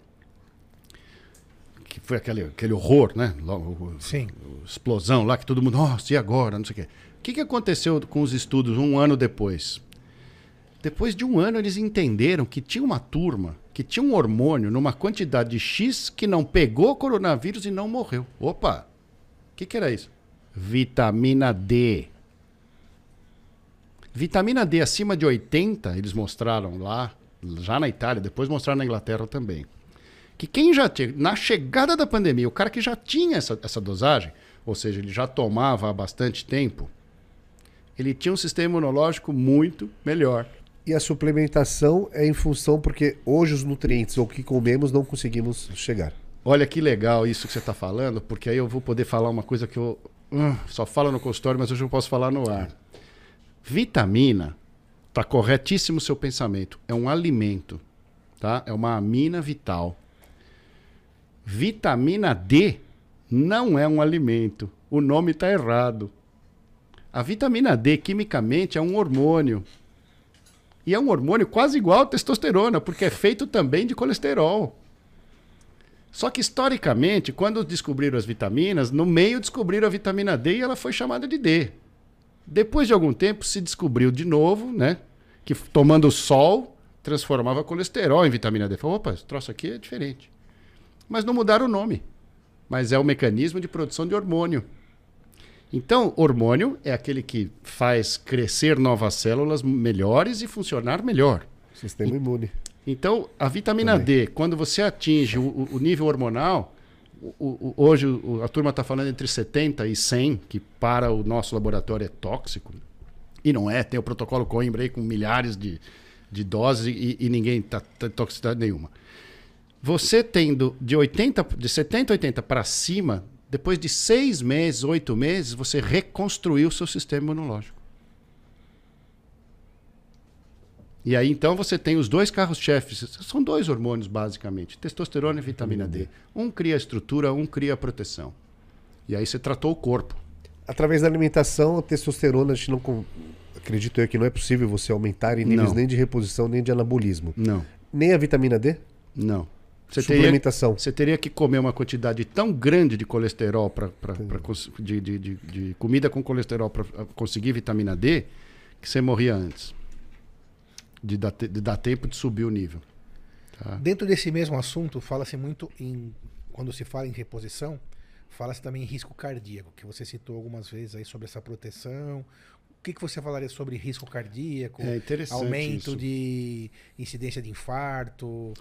que 1.83 1.99
foi 1.99 2.15
aquele, 2.15 2.43
aquele 2.43 2.71
horror, 2.71 3.11
né? 3.17 3.35
Logo, 3.43 3.95
Sim. 3.99 4.29
Explosão 4.65 5.25
lá, 5.25 5.37
que 5.37 5.45
todo 5.45 5.61
mundo, 5.61 5.77
nossa, 5.77 6.13
e 6.13 6.15
agora? 6.15 6.57
Não 6.57 6.63
sei 6.63 6.71
o 6.71 6.75
quê. 6.75 6.81
O 6.83 7.21
que, 7.21 7.33
que 7.33 7.41
aconteceu 7.41 7.99
com 8.07 8.21
os 8.21 8.31
estudos 8.31 8.77
um 8.77 8.97
ano 8.97 9.17
depois? 9.17 9.81
Depois 10.81 11.15
de 11.15 11.25
um 11.25 11.39
ano, 11.39 11.57
eles 11.57 11.77
entenderam 11.77 12.45
que 12.45 12.61
tinha 12.61 12.83
uma 12.83 12.99
turma 12.99 13.55
que 13.73 13.83
tinha 13.83 14.03
um 14.03 14.13
hormônio 14.13 14.71
numa 14.71 14.91
quantidade 14.91 15.51
de 15.51 15.59
X 15.59 16.09
que 16.09 16.27
não 16.27 16.43
pegou 16.43 16.95
coronavírus 16.95 17.65
e 17.65 17.71
não 17.71 17.87
morreu. 17.87 18.25
Opa! 18.39 18.85
O 19.53 19.55
que, 19.55 19.65
que 19.65 19.77
era 19.77 19.91
isso? 19.91 20.09
Vitamina 20.53 21.53
D. 21.53 22.07
Vitamina 24.13 24.65
D 24.65 24.81
acima 24.81 25.15
de 25.15 25.25
80, 25.25 25.97
eles 25.97 26.11
mostraram 26.11 26.77
lá, 26.77 27.13
já 27.59 27.79
na 27.79 27.87
Itália, 27.87 28.21
depois 28.21 28.49
mostraram 28.49 28.79
na 28.79 28.85
Inglaterra 28.85 29.25
também. 29.27 29.65
Que 30.37 30.47
quem 30.47 30.73
já 30.73 30.89
tinha, 30.89 31.13
na 31.15 31.35
chegada 31.35 31.95
da 31.95 32.07
pandemia, 32.07 32.47
o 32.47 32.51
cara 32.51 32.69
que 32.69 32.81
já 32.81 32.95
tinha 32.95 33.37
essa, 33.37 33.57
essa 33.61 33.79
dosagem, 33.79 34.31
ou 34.65 34.75
seja, 34.75 34.99
ele 34.99 35.11
já 35.11 35.27
tomava 35.27 35.89
há 35.89 35.93
bastante 35.93 36.45
tempo, 36.45 36.89
ele 37.97 38.13
tinha 38.13 38.33
um 38.33 38.37
sistema 38.37 38.77
imunológico 38.77 39.31
muito 39.31 39.89
melhor. 40.05 40.45
E 40.89 40.93
a 40.95 40.99
suplementação 40.99 42.09
é 42.11 42.25
em 42.25 42.33
função 42.33 42.81
porque 42.81 43.17
hoje 43.23 43.53
os 43.53 43.63
nutrientes 43.63 44.17
ou 44.17 44.25
o 44.25 44.27
que 44.27 44.41
comemos 44.41 44.91
não 44.91 45.05
conseguimos 45.05 45.69
chegar. 45.75 46.11
Olha 46.43 46.65
que 46.65 46.81
legal 46.81 47.27
isso 47.27 47.45
que 47.45 47.53
você 47.53 47.59
está 47.59 47.75
falando, 47.75 48.19
porque 48.19 48.49
aí 48.49 48.57
eu 48.57 48.67
vou 48.67 48.81
poder 48.81 49.05
falar 49.05 49.29
uma 49.29 49.43
coisa 49.43 49.67
que 49.67 49.77
eu 49.77 49.99
uh, 50.31 50.57
só 50.65 50.87
falo 50.87 51.11
no 51.11 51.19
consultório, 51.19 51.59
mas 51.59 51.69
hoje 51.69 51.83
eu 51.83 51.89
posso 51.89 52.09
falar 52.09 52.31
no 52.31 52.49
ar. 52.49 52.69
Vitamina, 53.63 54.57
tá 55.13 55.23
corretíssimo 55.23 55.99
o 55.99 56.01
seu 56.01 56.15
pensamento, 56.15 56.79
é 56.87 56.93
um 56.95 57.07
alimento, 57.07 57.79
tá? 58.39 58.63
É 58.65 58.73
uma 58.73 58.95
amina 58.95 59.39
vital. 59.39 59.95
Vitamina 61.45 62.33
D 62.33 62.79
não 63.29 63.77
é 63.77 63.87
um 63.87 64.01
alimento. 64.01 64.67
O 64.89 65.01
nome 65.01 65.33
está 65.33 65.51
errado. 65.51 66.09
A 67.13 67.21
vitamina 67.21 67.77
D, 67.77 67.97
quimicamente, 67.97 68.79
é 68.79 68.81
um 68.81 68.95
hormônio. 68.95 69.63
E 70.89 70.93
é 70.95 70.99
um 70.99 71.09
hormônio 71.09 71.45
quase 71.45 71.77
igual 71.77 72.01
à 72.01 72.05
testosterona, 72.07 72.81
porque 72.81 73.05
é 73.05 73.11
feito 73.11 73.45
também 73.45 73.85
de 73.85 73.93
colesterol. 73.93 74.75
Só 76.11 76.31
que 76.31 76.41
historicamente, 76.41 77.31
quando 77.31 77.63
descobriram 77.63 78.17
as 78.17 78.25
vitaminas, 78.25 78.89
no 78.89 79.05
meio 79.05 79.39
descobriram 79.39 79.85
a 79.85 79.91
vitamina 79.91 80.35
D 80.35 80.57
e 80.57 80.61
ela 80.61 80.75
foi 80.75 80.91
chamada 80.91 81.27
de 81.27 81.37
D. 81.37 81.69
Depois 82.43 82.87
de 82.87 82.93
algum 82.95 83.13
tempo 83.13 83.45
se 83.45 83.61
descobriu 83.61 84.09
de 84.09 84.25
novo, 84.25 84.71
né, 84.71 84.97
que 85.45 85.53
tomando 85.53 86.09
sol 86.09 86.75
transformava 87.03 87.63
colesterol 87.63 88.25
em 88.25 88.31
vitamina 88.31 88.67
D. 88.67 88.75
Falou, 88.75 88.95
opa, 88.95 89.13
esse 89.13 89.25
troço 89.25 89.51
aqui 89.51 89.73
é 89.73 89.77
diferente. 89.77 90.31
Mas 91.07 91.23
não 91.23 91.35
mudaram 91.35 91.67
o 91.67 91.69
nome. 91.69 92.01
Mas 92.67 92.91
é 92.91 92.97
o 92.97 93.03
mecanismo 93.03 93.61
de 93.61 93.67
produção 93.67 94.07
de 94.07 94.15
hormônio. 94.15 94.65
Então, 95.71 96.13
hormônio 96.15 96.79
é 96.83 96.91
aquele 96.91 97.21
que 97.21 97.51
faz 97.61 98.17
crescer 98.17 98.79
novas 98.79 99.13
células 99.13 99.61
melhores 99.61 100.41
e 100.41 100.47
funcionar 100.47 101.03
melhor. 101.03 101.45
Sistema 101.73 102.15
imune. 102.15 102.51
Então, 102.85 103.29
a 103.37 103.47
vitamina 103.47 103.91
Também. 103.93 104.25
D, 104.25 104.27
quando 104.27 104.57
você 104.57 104.81
atinge 104.81 105.37
o, 105.37 105.67
o 105.71 105.79
nível 105.79 106.07
hormonal, 106.07 106.73
o, 107.21 107.45
o, 107.45 107.73
hoje 107.77 108.07
a 108.43 108.47
turma 108.47 108.71
está 108.71 108.83
falando 108.83 109.09
entre 109.09 109.27
70 109.27 109.87
e 109.87 109.95
100, 109.95 110.41
que 110.49 110.59
para 110.59 111.11
o 111.11 111.23
nosso 111.23 111.53
laboratório 111.53 112.05
é 112.05 112.09
tóxico. 112.09 112.73
E 113.43 113.53
não 113.53 113.69
é, 113.69 113.83
tem 113.83 113.99
o 113.99 114.03
protocolo 114.03 114.45
Coimbra 114.45 114.81
aí 114.81 114.89
com 114.89 115.01
milhares 115.01 115.55
de, 115.55 115.79
de 116.31 116.43
doses 116.43 116.87
e, 116.87 117.15
e 117.19 117.29
ninguém 117.29 117.59
está 117.59 117.79
tá 117.79 118.09
toxicidade 118.09 118.59
nenhuma. 118.59 118.89
Você 119.81 120.23
tendo 120.23 120.75
de 120.81 120.95
80, 120.95 121.45
de 121.57 121.69
70, 121.69 122.13
80 122.13 122.41
para 122.41 122.63
cima, 122.63 123.23
depois 123.49 123.79
de 123.79 123.89
seis 123.89 124.41
meses, 124.41 124.83
oito 124.83 125.15
meses, 125.15 125.53
você 125.53 125.81
reconstruiu 125.81 126.67
o 126.67 126.71
seu 126.71 126.85
sistema 126.85 127.31
imunológico. 127.31 127.79
E 131.03 131.15
aí 131.15 131.31
então 131.31 131.55
você 131.55 131.77
tem 131.77 131.97
os 131.97 132.07
dois 132.07 132.29
carros-chefes. 132.29 133.17
São 133.21 133.41
dois 133.41 133.67
hormônios, 133.67 134.07
basicamente: 134.07 134.77
testosterona 134.77 135.39
e 135.39 135.43
vitamina 135.43 135.87
D. 135.87 136.07
Um 136.35 136.51
cria 136.51 136.75
estrutura, 136.75 137.33
um 137.33 137.45
cria 137.45 137.75
proteção. 137.75 138.31
E 139.07 139.15
aí 139.15 139.25
você 139.25 139.39
tratou 139.39 139.71
o 139.71 139.75
corpo. 139.75 140.15
Através 140.67 141.01
da 141.01 141.07
alimentação, 141.07 141.79
a 141.79 141.81
testosterona, 141.81 142.53
a 142.53 142.55
gente 142.55 142.69
não. 142.69 143.05
Acredito 143.57 143.99
eu 143.99 144.07
que 144.07 144.17
não 144.17 144.25
é 144.25 144.29
possível 144.29 144.69
você 144.69 144.91
aumentar 144.91 145.39
em 145.39 145.45
níveis 145.45 145.69
não. 145.69 145.75
nem 145.75 145.87
de 145.87 145.95
reposição, 145.95 146.47
nem 146.47 146.61
de 146.61 146.71
anabolismo. 146.71 147.33
Não. 147.35 147.65
Nem 147.91 148.13
a 148.13 148.17
vitamina 148.17 148.59
D? 148.59 148.77
Não. 149.15 149.47
Você 149.89 150.01
suplementação. 150.01 150.69
Teria, 150.69 150.79
você 150.79 150.91
teria 150.91 151.17
que 151.17 151.29
comer 151.29 151.57
uma 151.57 151.73
quantidade 151.73 152.23
tão 152.23 152.53
grande 152.53 152.95
de 152.95 153.05
colesterol, 153.05 153.69
pra, 153.69 153.89
pra, 153.89 154.13
pra 154.13 154.39
de, 154.79 155.01
de, 155.01 155.17
de, 155.17 155.35
de, 155.35 155.73
comida 155.79 156.09
com 156.09 156.21
colesterol 156.21 156.69
para 156.69 156.83
conseguir 157.15 157.53
vitamina 157.53 157.95
D, 157.95 158.25
que 158.79 158.87
você 158.87 159.01
morria 159.01 159.33
antes. 159.33 159.73
De 161.01 161.17
dar, 161.17 161.31
de 161.31 161.47
dar 161.47 161.77
tempo 161.77 162.07
de 162.07 162.15
subir 162.15 162.43
o 162.43 162.51
nível. 162.51 162.81
Tá? 163.57 163.75
Dentro 163.77 164.05
desse 164.05 164.31
mesmo 164.31 164.57
assunto, 164.57 165.01
fala-se 165.01 165.35
muito 165.35 165.71
em. 165.79 166.13
Quando 166.51 166.73
se 166.73 166.83
fala 166.83 167.07
em 167.07 167.11
reposição, 167.11 167.79
fala-se 168.29 168.61
também 168.61 168.83
em 168.83 168.85
risco 168.85 169.13
cardíaco, 169.13 169.71
que 169.75 169.85
você 169.85 170.03
citou 170.03 170.35
algumas 170.35 170.69
vezes 170.69 170.95
aí 170.95 171.05
sobre 171.05 171.25
essa 171.25 171.41
proteção. 171.41 172.25
O 172.69 172.83
que, 172.83 172.93
que 172.93 173.01
você 173.01 173.21
falaria 173.21 173.49
sobre 173.49 173.75
risco 173.75 174.09
cardíaco? 174.09 174.81
É 174.81 175.01
aumento 175.31 175.89
isso. 175.89 175.95
de 175.97 176.71
incidência 176.97 177.41
de 177.41 177.49
infarto, 177.49 178.53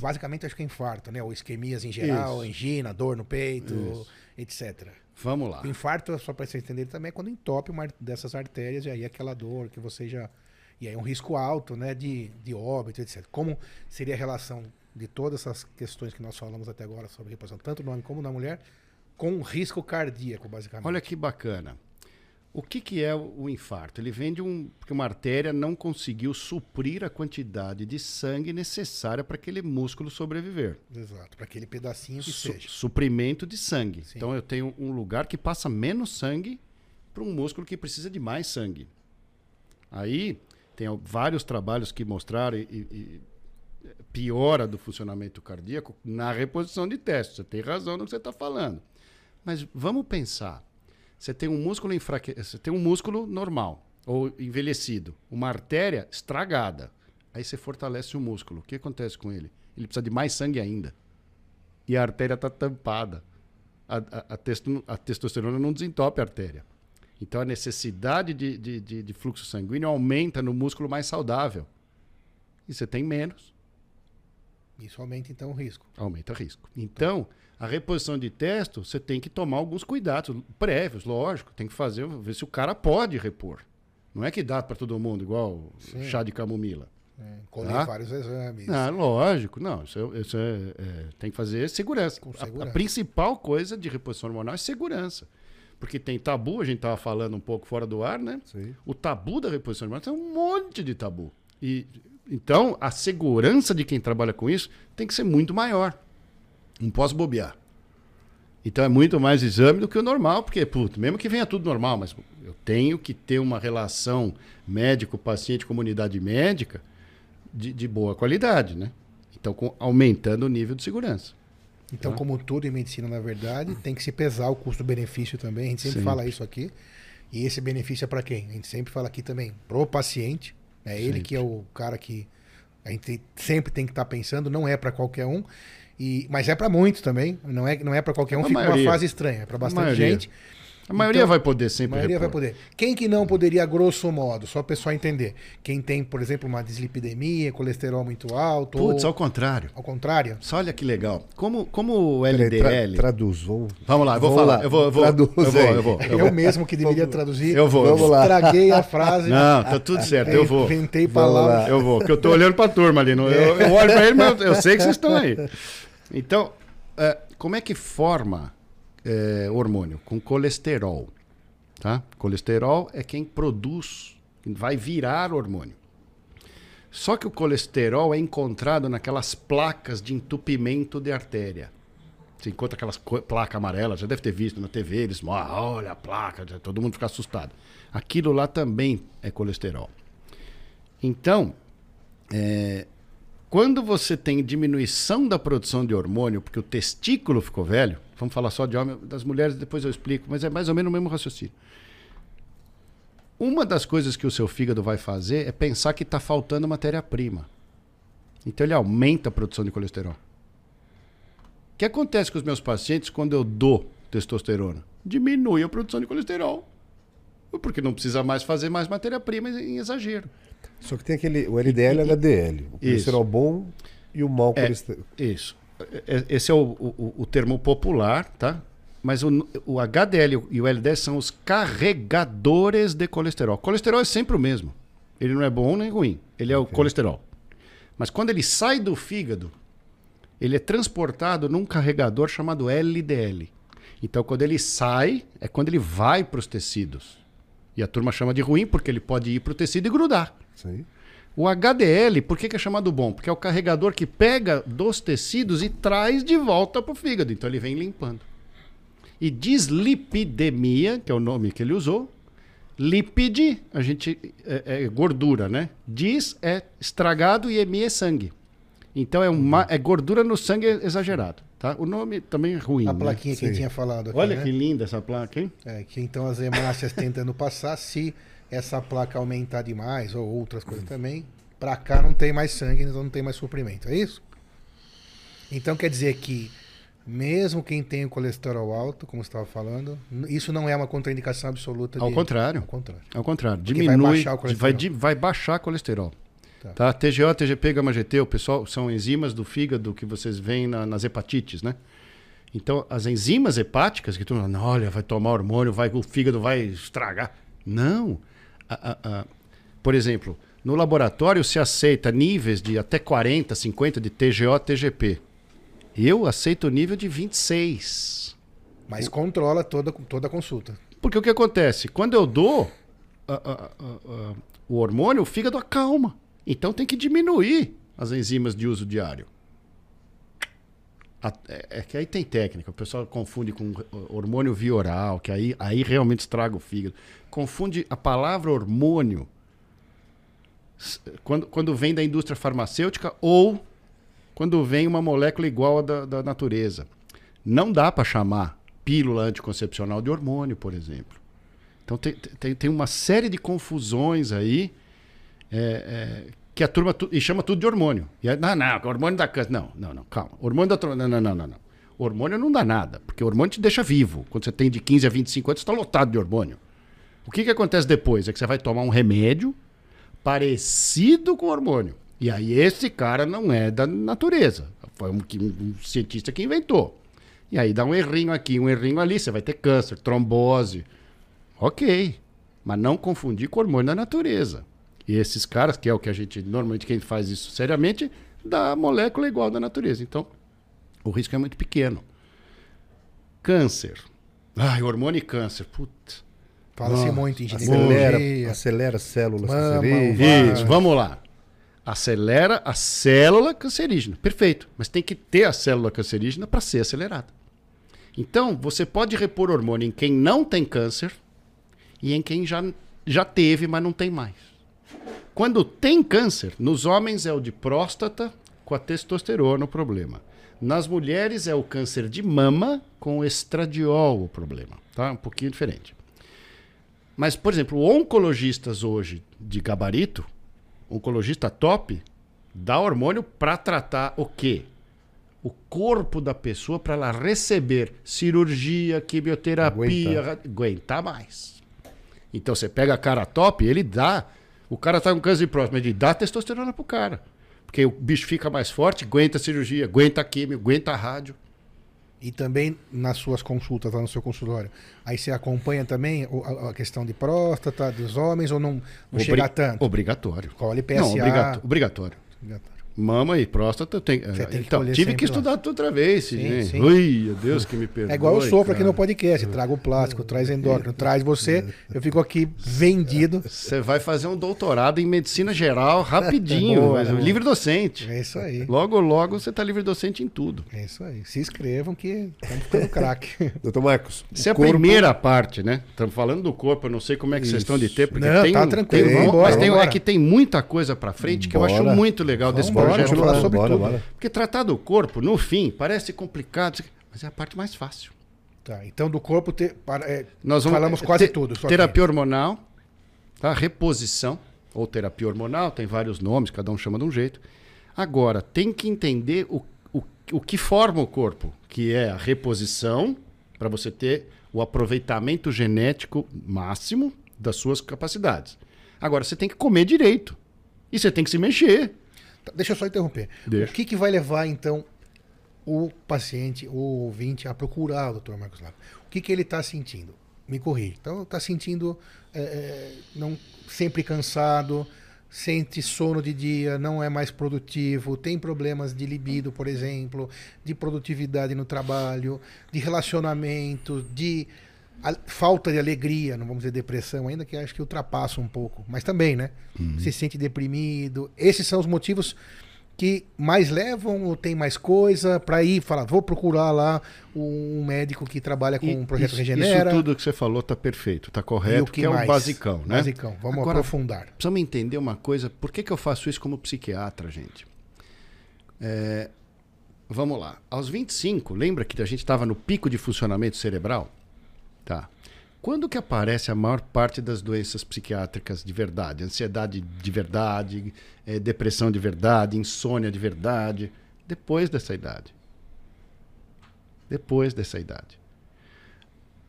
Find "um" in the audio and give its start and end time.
10.98-11.02, 24.40-24.70, 34.78-34.92, 37.24-37.34, 51.48-51.56, 52.70-52.78, 97.36-97.40, 100.12-100.32, 135.26-135.44, 138.36-138.40, 368.82-368.88, 375.10-375.18, 375.18-375.74, 377.84-377.94, 378.58-378.68, 425.10-425.16, 474.28-474.36, 506.72-506.78, 507.04-507.10, 548.40-548.48, 557.34-557.84, 559.00-559.06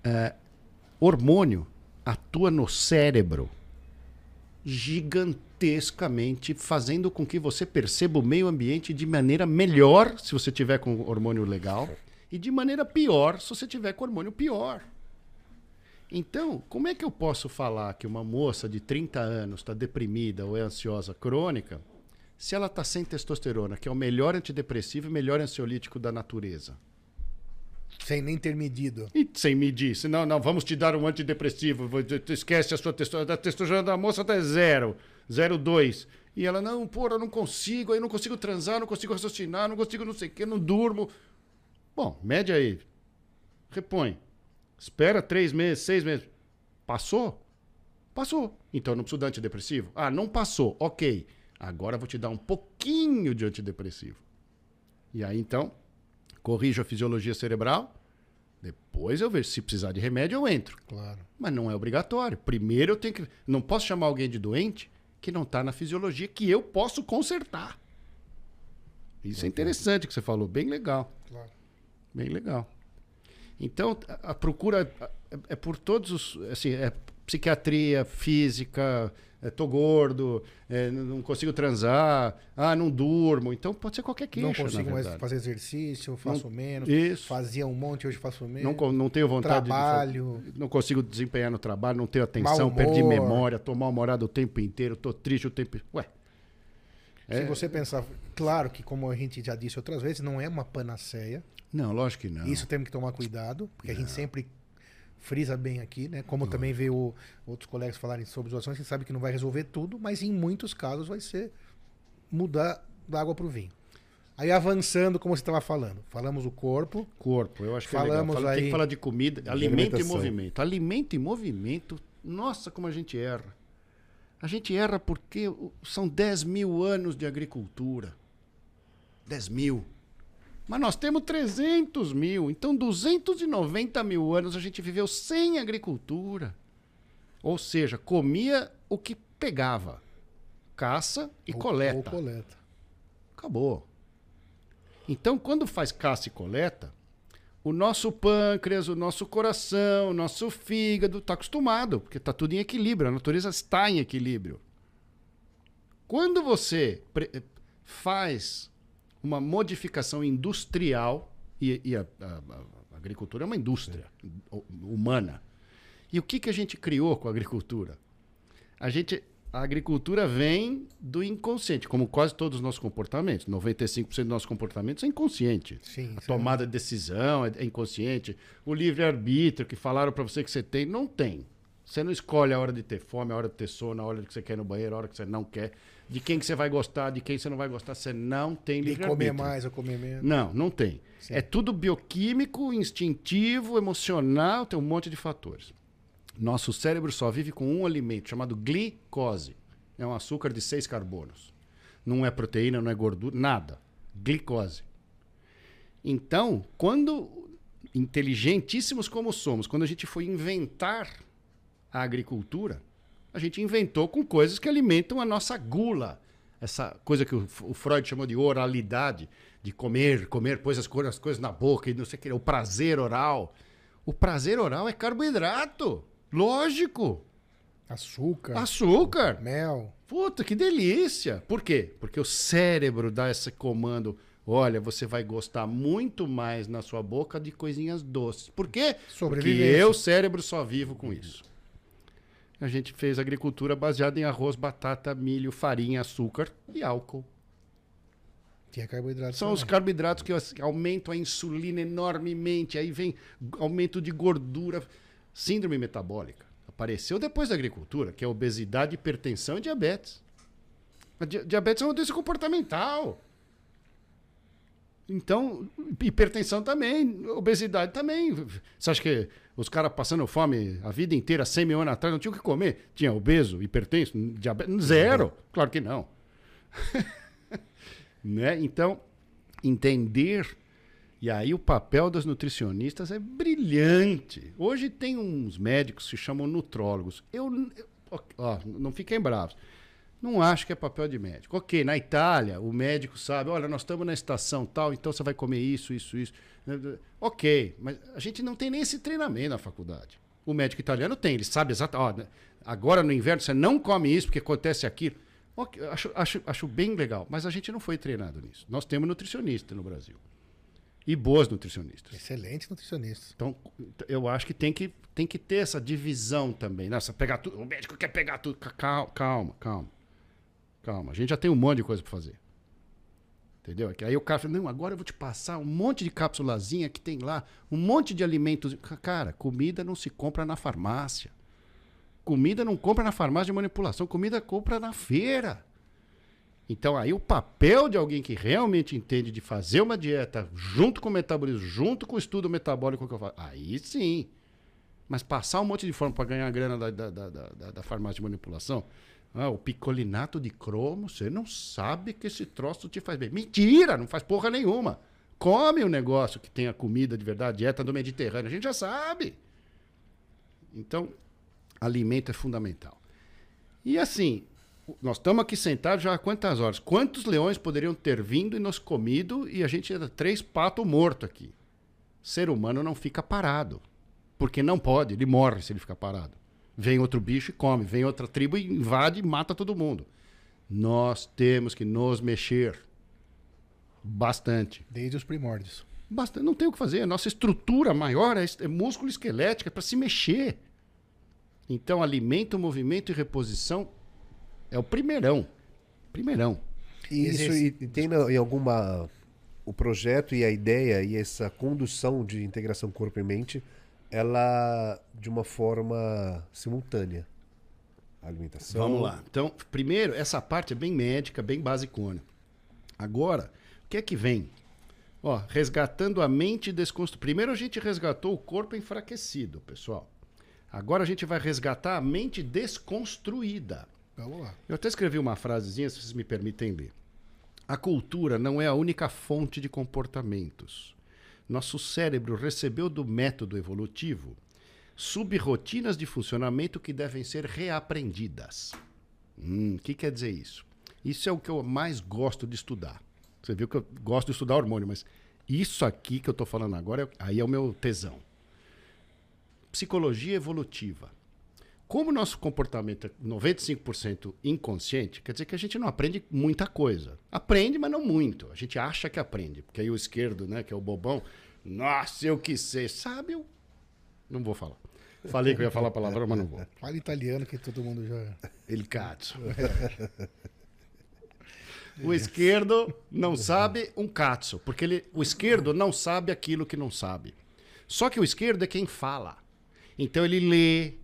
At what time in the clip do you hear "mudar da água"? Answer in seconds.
112.32-113.34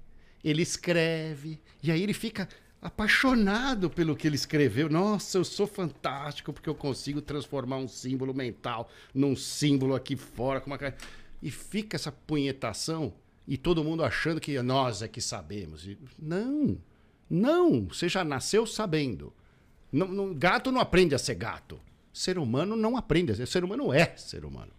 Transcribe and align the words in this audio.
ele 0.44 0.62
escreve, 0.62 1.60
e 1.82 1.92
aí 1.92 2.02
ele 2.02 2.14
fica 2.14 2.48
apaixonado 2.82 3.90
pelo 3.90 4.16
que 4.16 4.28
ele 4.28 4.36
escreveu. 4.36 4.90
Nossa, 4.90 5.38
eu 5.38 5.44
sou 5.44 5.68
fantástico 5.68 6.52
porque 6.52 6.68
eu 6.68 6.76
consigo 6.76 7.22
transformar 7.22 7.78
um 7.78 7.88
símbolo 7.88 8.34
mental 8.34 8.90
num 9.14 9.36
símbolo 9.36 9.94
aqui 9.94 10.16
fora. 10.16 10.60
Com 10.60 10.72
uma... 10.72 10.80
E 11.42 11.52
fica 11.52 11.96
essa 11.96 12.12
punhetação 12.12 13.14
e 13.48 13.56
todo 13.58 13.84
mundo 13.84 14.04
achando 14.04 14.42
que 14.42 14.60
nós 14.62 15.02
é 15.02 15.08
que 15.08 15.22
sabemos. 15.22 15.86
E... 15.86 15.98
Não, 16.18 16.78
não, 17.30 17.86
você 17.86 18.10
já 18.10 18.24
nasceu 18.24 18.66
sabendo. 18.66 19.32
Não, 19.92 20.08
não, 20.08 20.34
gato 20.34 20.72
não 20.72 20.82
aprende 20.82 21.14
a 21.14 21.20
ser 21.20 21.36
gato. 21.36 21.80
Ser 22.12 22.38
humano 22.38 22.76
não 22.76 22.98
aprende 22.98 23.32
a 23.32 23.36
ser. 23.36 23.48
Ser 23.48 23.64
humano 23.64 23.94
é 23.94 24.16
ser 24.18 24.44
humano. 24.44 24.72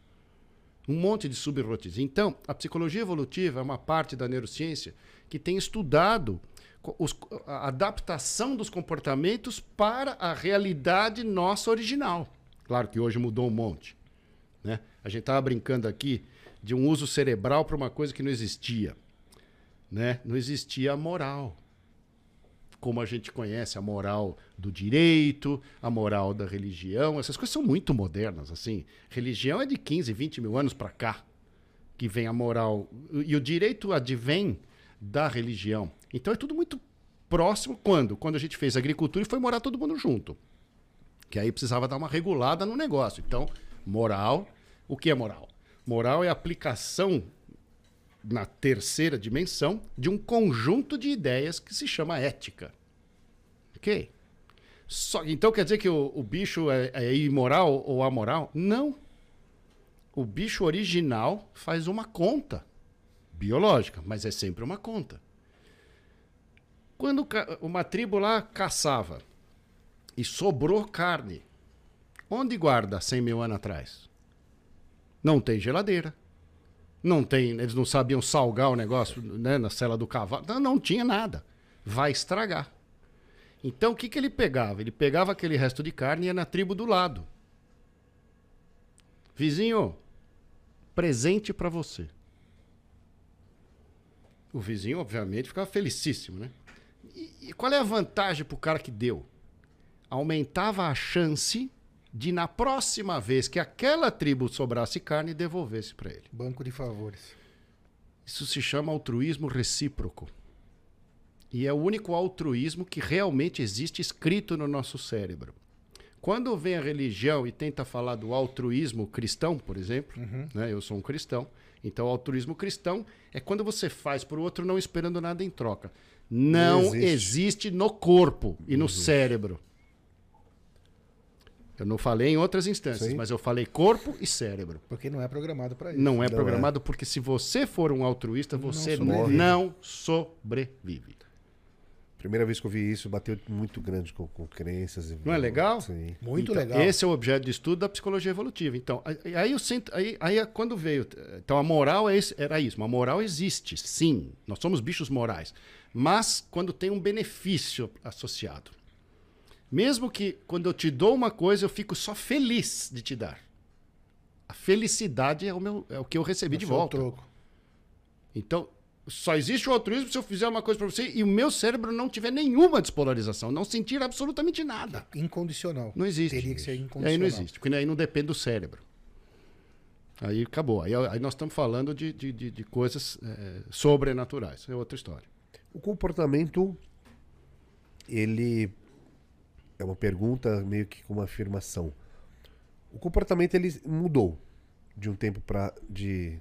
Um 0.89 0.95
monte 0.95 1.29
de 1.29 1.37
subrotes. 1.37 1.99
Então, 1.99 2.37
a 2.49 2.55
psicologia 2.55 3.03
evolutiva 3.03 3.61
é 3.61 3.63
uma 3.63 3.79
parte 3.79 4.17
da 4.17 4.27
neurociência 4.27 4.95
que 5.33 5.39
tem 5.39 5.57
estudado 5.57 6.39
os, 6.99 7.17
a 7.47 7.69
adaptação 7.69 8.55
dos 8.55 8.69
comportamentos 8.69 9.59
para 9.61 10.13
a 10.21 10.35
realidade 10.35 11.25
nossa 11.25 11.71
original. 11.71 12.31
Claro 12.65 12.89
que 12.89 13.01
hoje 13.01 13.19
mudou 13.19 13.47
um 13.47 13.51
monte. 13.51 13.97
Né? 14.63 14.79
A 15.03 15.09
gente 15.09 15.21
estava 15.21 15.41
brincando 15.41 15.89
aqui 15.89 16.23
de 16.63 16.75
um 16.75 16.87
uso 16.87 17.07
cerebral 17.07 17.65
para 17.65 17.75
uma 17.75 17.89
coisa 17.89 18.13
que 18.13 18.23
não 18.23 18.31
existia. 18.31 18.95
Né? 19.91 20.21
Não 20.23 20.37
existia 20.37 20.93
a 20.93 20.99
moral. 20.99 21.57
Como 22.79 23.01
a 23.01 23.07
gente 23.07 23.33
conhece 23.33 23.79
a 23.79 23.81
moral 23.81 24.37
do 24.59 24.71
direito, 24.71 25.63
a 25.81 25.89
moral 25.89 26.35
da 26.35 26.45
religião, 26.45 27.19
essas 27.19 27.39
coisas 27.39 27.55
são 27.55 27.63
muito 27.63 27.95
modernas. 27.95 28.53
assim. 28.53 28.85
Religião 29.09 29.63
é 29.63 29.65
de 29.65 29.79
15, 29.79 30.13
20 30.13 30.43
mil 30.43 30.59
anos 30.59 30.75
para 30.75 30.91
cá 30.91 31.25
que 31.97 32.07
vem 32.07 32.27
a 32.27 32.35
moral. 32.35 32.87
E 33.11 33.35
o 33.35 33.41
direito 33.41 33.95
advém 33.95 34.59
da 35.03 35.27
religião. 35.27 35.91
Então 36.15 36.33
é 36.33 36.37
tudo 36.37 36.55
muito 36.55 36.81
próximo. 37.29 37.77
Quando? 37.83 38.17
Quando 38.17 38.37
a 38.37 38.39
gente 38.39 38.57
fez 38.57 38.77
agricultura 38.77 39.25
e 39.25 39.29
foi 39.29 39.41
morar 39.41 39.59
todo 39.59 39.77
mundo 39.79 39.97
junto. 39.97 40.37
Que 41.29 41.41
aí 41.41 41.51
precisava 41.51 41.89
dar 41.89 41.97
uma 41.97 42.07
regulada 42.07 42.65
no 42.65 42.77
negócio. 42.77 43.23
Então, 43.27 43.49
moral. 43.85 44.47
O 44.87 44.97
que 44.97 45.11
é 45.11 45.15
moral? 45.15 45.49
Moral 45.85 46.23
é 46.23 46.29
a 46.29 46.33
aplicação 46.33 47.25
na 48.23 48.47
terceira 48.47 49.19
dimensão 49.19 49.83
de 49.99 50.09
um 50.09 50.17
conjunto 50.17 50.97
de 50.97 51.09
ideias 51.09 51.59
que 51.59 51.75
se 51.75 51.89
chama 51.89 52.21
ética. 52.21 52.73
Ok? 53.77 54.13
Só, 54.87 55.25
então 55.25 55.51
quer 55.51 55.65
dizer 55.65 55.79
que 55.79 55.89
o, 55.89 56.13
o 56.15 56.23
bicho 56.23 56.71
é, 56.71 56.91
é 56.95 57.15
imoral 57.17 57.83
ou 57.85 58.05
amoral? 58.05 58.51
Não. 58.55 58.97
O 60.15 60.25
bicho 60.25 60.65
original 60.65 61.51
faz 61.55 61.89
uma 61.89 62.05
conta 62.05 62.65
biológica, 63.43 64.01
mas 64.07 64.25
é 64.25 64.31
sempre 64.31 64.63
uma 64.63 64.77
conta. 64.77 65.21
Quando 66.97 67.27
uma 67.61 67.83
tribo 67.83 68.17
lá 68.21 68.41
caçava 68.41 69.19
e 70.17 70.23
sobrou 70.23 70.87
carne, 70.87 71.43
onde 72.31 72.57
guarda 72.57 73.01
100 73.01 73.21
mil 73.21 73.43
anos 73.43 73.57
atrás? 73.57 74.09
Não 75.25 75.41
tem 75.41 75.59
geladeira. 75.59 76.15
Não 77.03 77.25
tem, 77.25 77.51
eles 77.51 77.75
não 77.75 77.85
sabiam 77.85 78.23
salgar 78.23 78.71
o 78.71 78.77
negócio 78.77 79.21
né, 79.21 79.59
na 79.59 79.69
cela 79.69 79.99
do 79.99 80.07
cavalo. 80.07 80.45
Não, 80.47 80.61
não 80.61 80.79
tinha 80.79 81.05
nada. 81.05 81.45
Vai 81.85 82.13
estragar. 82.13 82.73
Então 83.65 83.91
o 83.91 83.97
que, 83.97 84.09
que 84.09 84.17
ele 84.17 84.31
pegava? 84.31 84.81
Ele 84.81 84.93
pegava 84.93 85.33
aquele 85.33 85.57
resto 85.57 85.83
de 85.83 85.91
carne 85.91 86.27
e 86.27 86.29
ia 86.29 86.35
na 86.35 86.45
tribo 86.45 86.77
do 86.77 86.87
lado. 86.87 87.27
Vizinho, 89.35 89.97
presente 90.95 91.53
para 91.53 91.69
você. 91.69 92.09
O 94.53 94.61
vizinho, 94.61 94.99
obviamente, 94.99 95.49
ficava 95.49 95.67
felicíssimo, 95.67 96.39
né? 96.39 96.51
E, 97.15 97.49
e 97.49 97.53
qual 97.53 97.73
é 97.73 97.79
a 97.79 97.83
vantagem 97.83 98.45
para 98.45 98.55
o 98.55 98.59
cara 98.59 98.79
que 98.79 98.91
deu? 98.91 99.25
Aumentava 100.11 100.87
a 100.87 100.95
chance 100.95 101.71
de, 102.13 102.31
na 102.31 102.47
próxima 102.47 103.19
vez 103.19 103.49
que 103.49 103.59
aquela 103.59 104.11
tribo 104.11 104.49
sobrasse 104.49 105.01
carne, 105.01 105.33
devolvesse 105.33 105.95
para 105.95 106.11
ele. 106.11 106.25
Banco 106.31 106.63
de 106.63 106.71
favores. 106.71 107.35
Isso 108.27 108.45
se 108.45 108.61
chama 108.61 108.93
altruísmo 108.93 109.47
recíproco. 109.47 110.29
E 111.51 111.67
é 111.67 111.73
o 111.73 111.77
único 111.77 112.15
altruísmo 112.15 112.85
que 112.85 113.01
realmente 113.01 113.63
existe 113.63 114.01
escrito 114.01 114.57
no 114.57 114.69
nosso 114.69 114.99
cérebro. 114.99 115.55
Quando 116.21 116.57
vem 116.57 116.77
a 116.77 116.81
religião 116.81 117.47
e 117.47 117.53
tenta 117.53 117.85
falar 117.85 118.15
do 118.15 118.33
altruísmo 118.33 119.07
cristão, 119.07 119.59
por 119.59 119.77
exemplo, 119.77 120.23
uhum. 120.23 120.49
né? 120.55 120.73
eu 120.73 120.81
sou 120.81 120.97
um 120.97 121.03
cristão, 121.03 121.49
então, 121.85 122.07
o 122.07 122.11
altruísmo 122.11 122.55
cristão 122.55 123.05
é 123.33 123.41
quando 123.41 123.65
você 123.65 123.89
faz 123.89 124.23
para 124.25 124.39
o 124.39 124.43
outro 124.43 124.65
não 124.65 124.79
esperando 124.79 125.21
nada 125.21 125.43
em 125.43 125.51
troca. 125.51 125.91
Não, 126.31 126.83
não 126.83 126.95
existe. 126.95 127.07
existe. 127.07 127.71
no 127.71 127.91
corpo 127.91 128.57
e 128.67 128.77
no 128.77 128.87
existe. 128.87 129.05
cérebro. 129.05 129.61
Eu 131.79 131.87
não 131.87 131.99
falei 131.99 132.29
em 132.29 132.37
outras 132.37 132.67
instâncias, 132.67 133.11
Sim. 133.11 133.17
mas 133.17 133.31
eu 133.31 133.39
falei 133.39 133.67
corpo 133.67 134.15
e 134.21 134.27
cérebro. 134.27 134.81
Porque 134.89 135.11
não 135.11 135.21
é 135.21 135.27
programado 135.27 135.75
para 135.75 135.91
isso. 135.91 136.01
Não 136.01 136.23
é 136.23 136.29
não 136.29 136.35
programado 136.37 136.79
é. 136.79 136.83
porque 136.83 137.05
se 137.05 137.19
você 137.19 137.67
for 137.67 137.91
um 137.91 138.05
altruísta, 138.05 138.57
você 138.57 138.97
não 138.97 139.07
sobrevive. 139.07 139.37
não 139.37 139.75
sobrevive. 139.81 141.17
Primeira 142.23 142.47
vez 142.47 142.61
que 142.61 142.67
eu 142.67 142.71
vi 142.71 142.91
isso, 142.91 143.09
bateu 143.09 143.37
muito 143.49 143.81
grande 143.81 144.13
com, 144.13 144.27
com 144.29 144.47
crenças. 144.47 145.11
e- 145.11 145.19
Não 145.25 145.35
é 145.35 145.39
legal? 145.39 145.81
Sim. 145.81 146.17
Muito 146.23 146.53
Então, 146.53 146.55
legal. 146.55 146.81
Esse 146.81 147.05
é 147.05 147.09
o 147.09 147.11
objeto 147.11 147.45
de 147.45 147.51
estudo 147.51 147.81
da 147.81 147.89
psicologia 147.89 148.31
evolutiva. 148.31 148.77
Então, 148.77 149.03
aí, 149.37 149.51
eu 149.51 149.59
sinto, 149.59 149.93
aí, 149.95 150.17
aí 150.21 150.39
é 150.39 150.47
quando 150.47 150.77
veio. 150.77 151.07
Então, 151.37 151.59
a 151.59 151.63
moral 151.63 152.09
é 152.09 152.17
esse- 152.17 152.35
era 152.39 152.61
isso. 152.61 152.77
Uma 152.77 152.87
moral 152.89 153.21
existe, 153.21 153.77
sim. 153.77 154.33
Nós 154.47 154.59
somos 154.61 154.81
bichos 154.81 155.11
morais. 155.11 155.53
Mas 155.93 156.47
quando 156.51 156.73
tem 156.73 156.91
um 156.91 157.01
benefício 157.01 157.91
associado. 158.05 158.71
Mesmo 159.71 160.11
que 160.11 160.39
quando 160.47 160.67
eu 160.69 160.73
te 160.73 160.91
dou 160.91 161.15
uma 161.15 161.31
coisa, 161.31 161.65
eu 161.65 161.69
fico 161.69 161.95
só 161.97 162.15
feliz 162.15 162.89
de 162.93 163.03
te 163.03 163.17
dar. 163.17 163.39
A 164.49 164.55
felicidade 164.55 165.47
é 165.49 165.53
o, 165.53 165.59
meu, 165.59 165.85
é 165.91 165.99
o 165.99 166.05
que 166.05 166.17
eu 166.17 166.23
recebi 166.23 166.57
de 166.57 166.65
Esse 166.65 166.73
é 166.73 166.75
o 166.75 166.79
volta. 166.79 166.97
troco. 166.99 167.27
Então, 168.35 168.69
só 169.07 169.35
existe 169.37 169.69
o 169.69 169.73
altruísmo 169.73 170.11
se 170.11 170.17
eu 170.17 170.23
fizer 170.23 170.47
uma 170.47 170.63
coisa 170.63 170.79
para 170.79 170.87
você 170.89 171.11
e 171.11 171.23
o 171.23 171.27
meu 171.27 171.51
cérebro 171.51 171.91
não 171.91 172.09
tiver 172.09 172.31
nenhuma 172.31 172.81
despolarização, 172.81 173.51
não 173.51 173.65
sentir 173.65 174.01
absolutamente 174.03 174.63
nada. 174.63 175.07
Incondicional. 175.15 175.93
Não 175.97 176.07
existe. 176.07 176.37
Teria 176.37 176.55
que 176.55 176.61
ser 176.61 176.75
E 176.75 176.79
incondicional. 176.79 177.11
aí 177.11 177.19
não 177.19 177.27
existe, 177.27 177.59
porque 177.59 177.75
aí 177.75 177.85
não 177.87 177.97
depende 177.97 178.29
do 178.29 178.35
cérebro. 178.35 178.81
Aí 180.21 180.43
acabou. 180.43 180.83
Aí, 180.83 180.95
aí 180.95 181.19
nós 181.19 181.35
estamos 181.35 181.53
falando 181.53 181.93
de, 181.93 182.13
de, 182.13 182.33
de- 182.33 182.51
de 182.53 182.65
coisas 182.65 183.19
eh, 183.25 183.63
sobrenaturais. 183.71 184.69
É 184.69 184.75
outra 184.75 184.95
história. 184.95 185.27
O 185.75 185.81
comportamento, 185.81 186.77
ele 188.09 188.71
é 189.79 189.85
uma 189.85 189.97
pergunta 189.97 190.61
meio 190.63 190.87
que 190.87 191.03
com 191.03 191.15
uma 191.15 191.25
afirmação. 191.25 191.93
O 192.93 192.99
comportamento 192.99 193.55
ele 193.55 193.81
mudou 193.85 194.39
de 194.97 195.11
um 195.11 195.17
tempo 195.17 195.41
para 195.41 195.75
de 195.91 196.39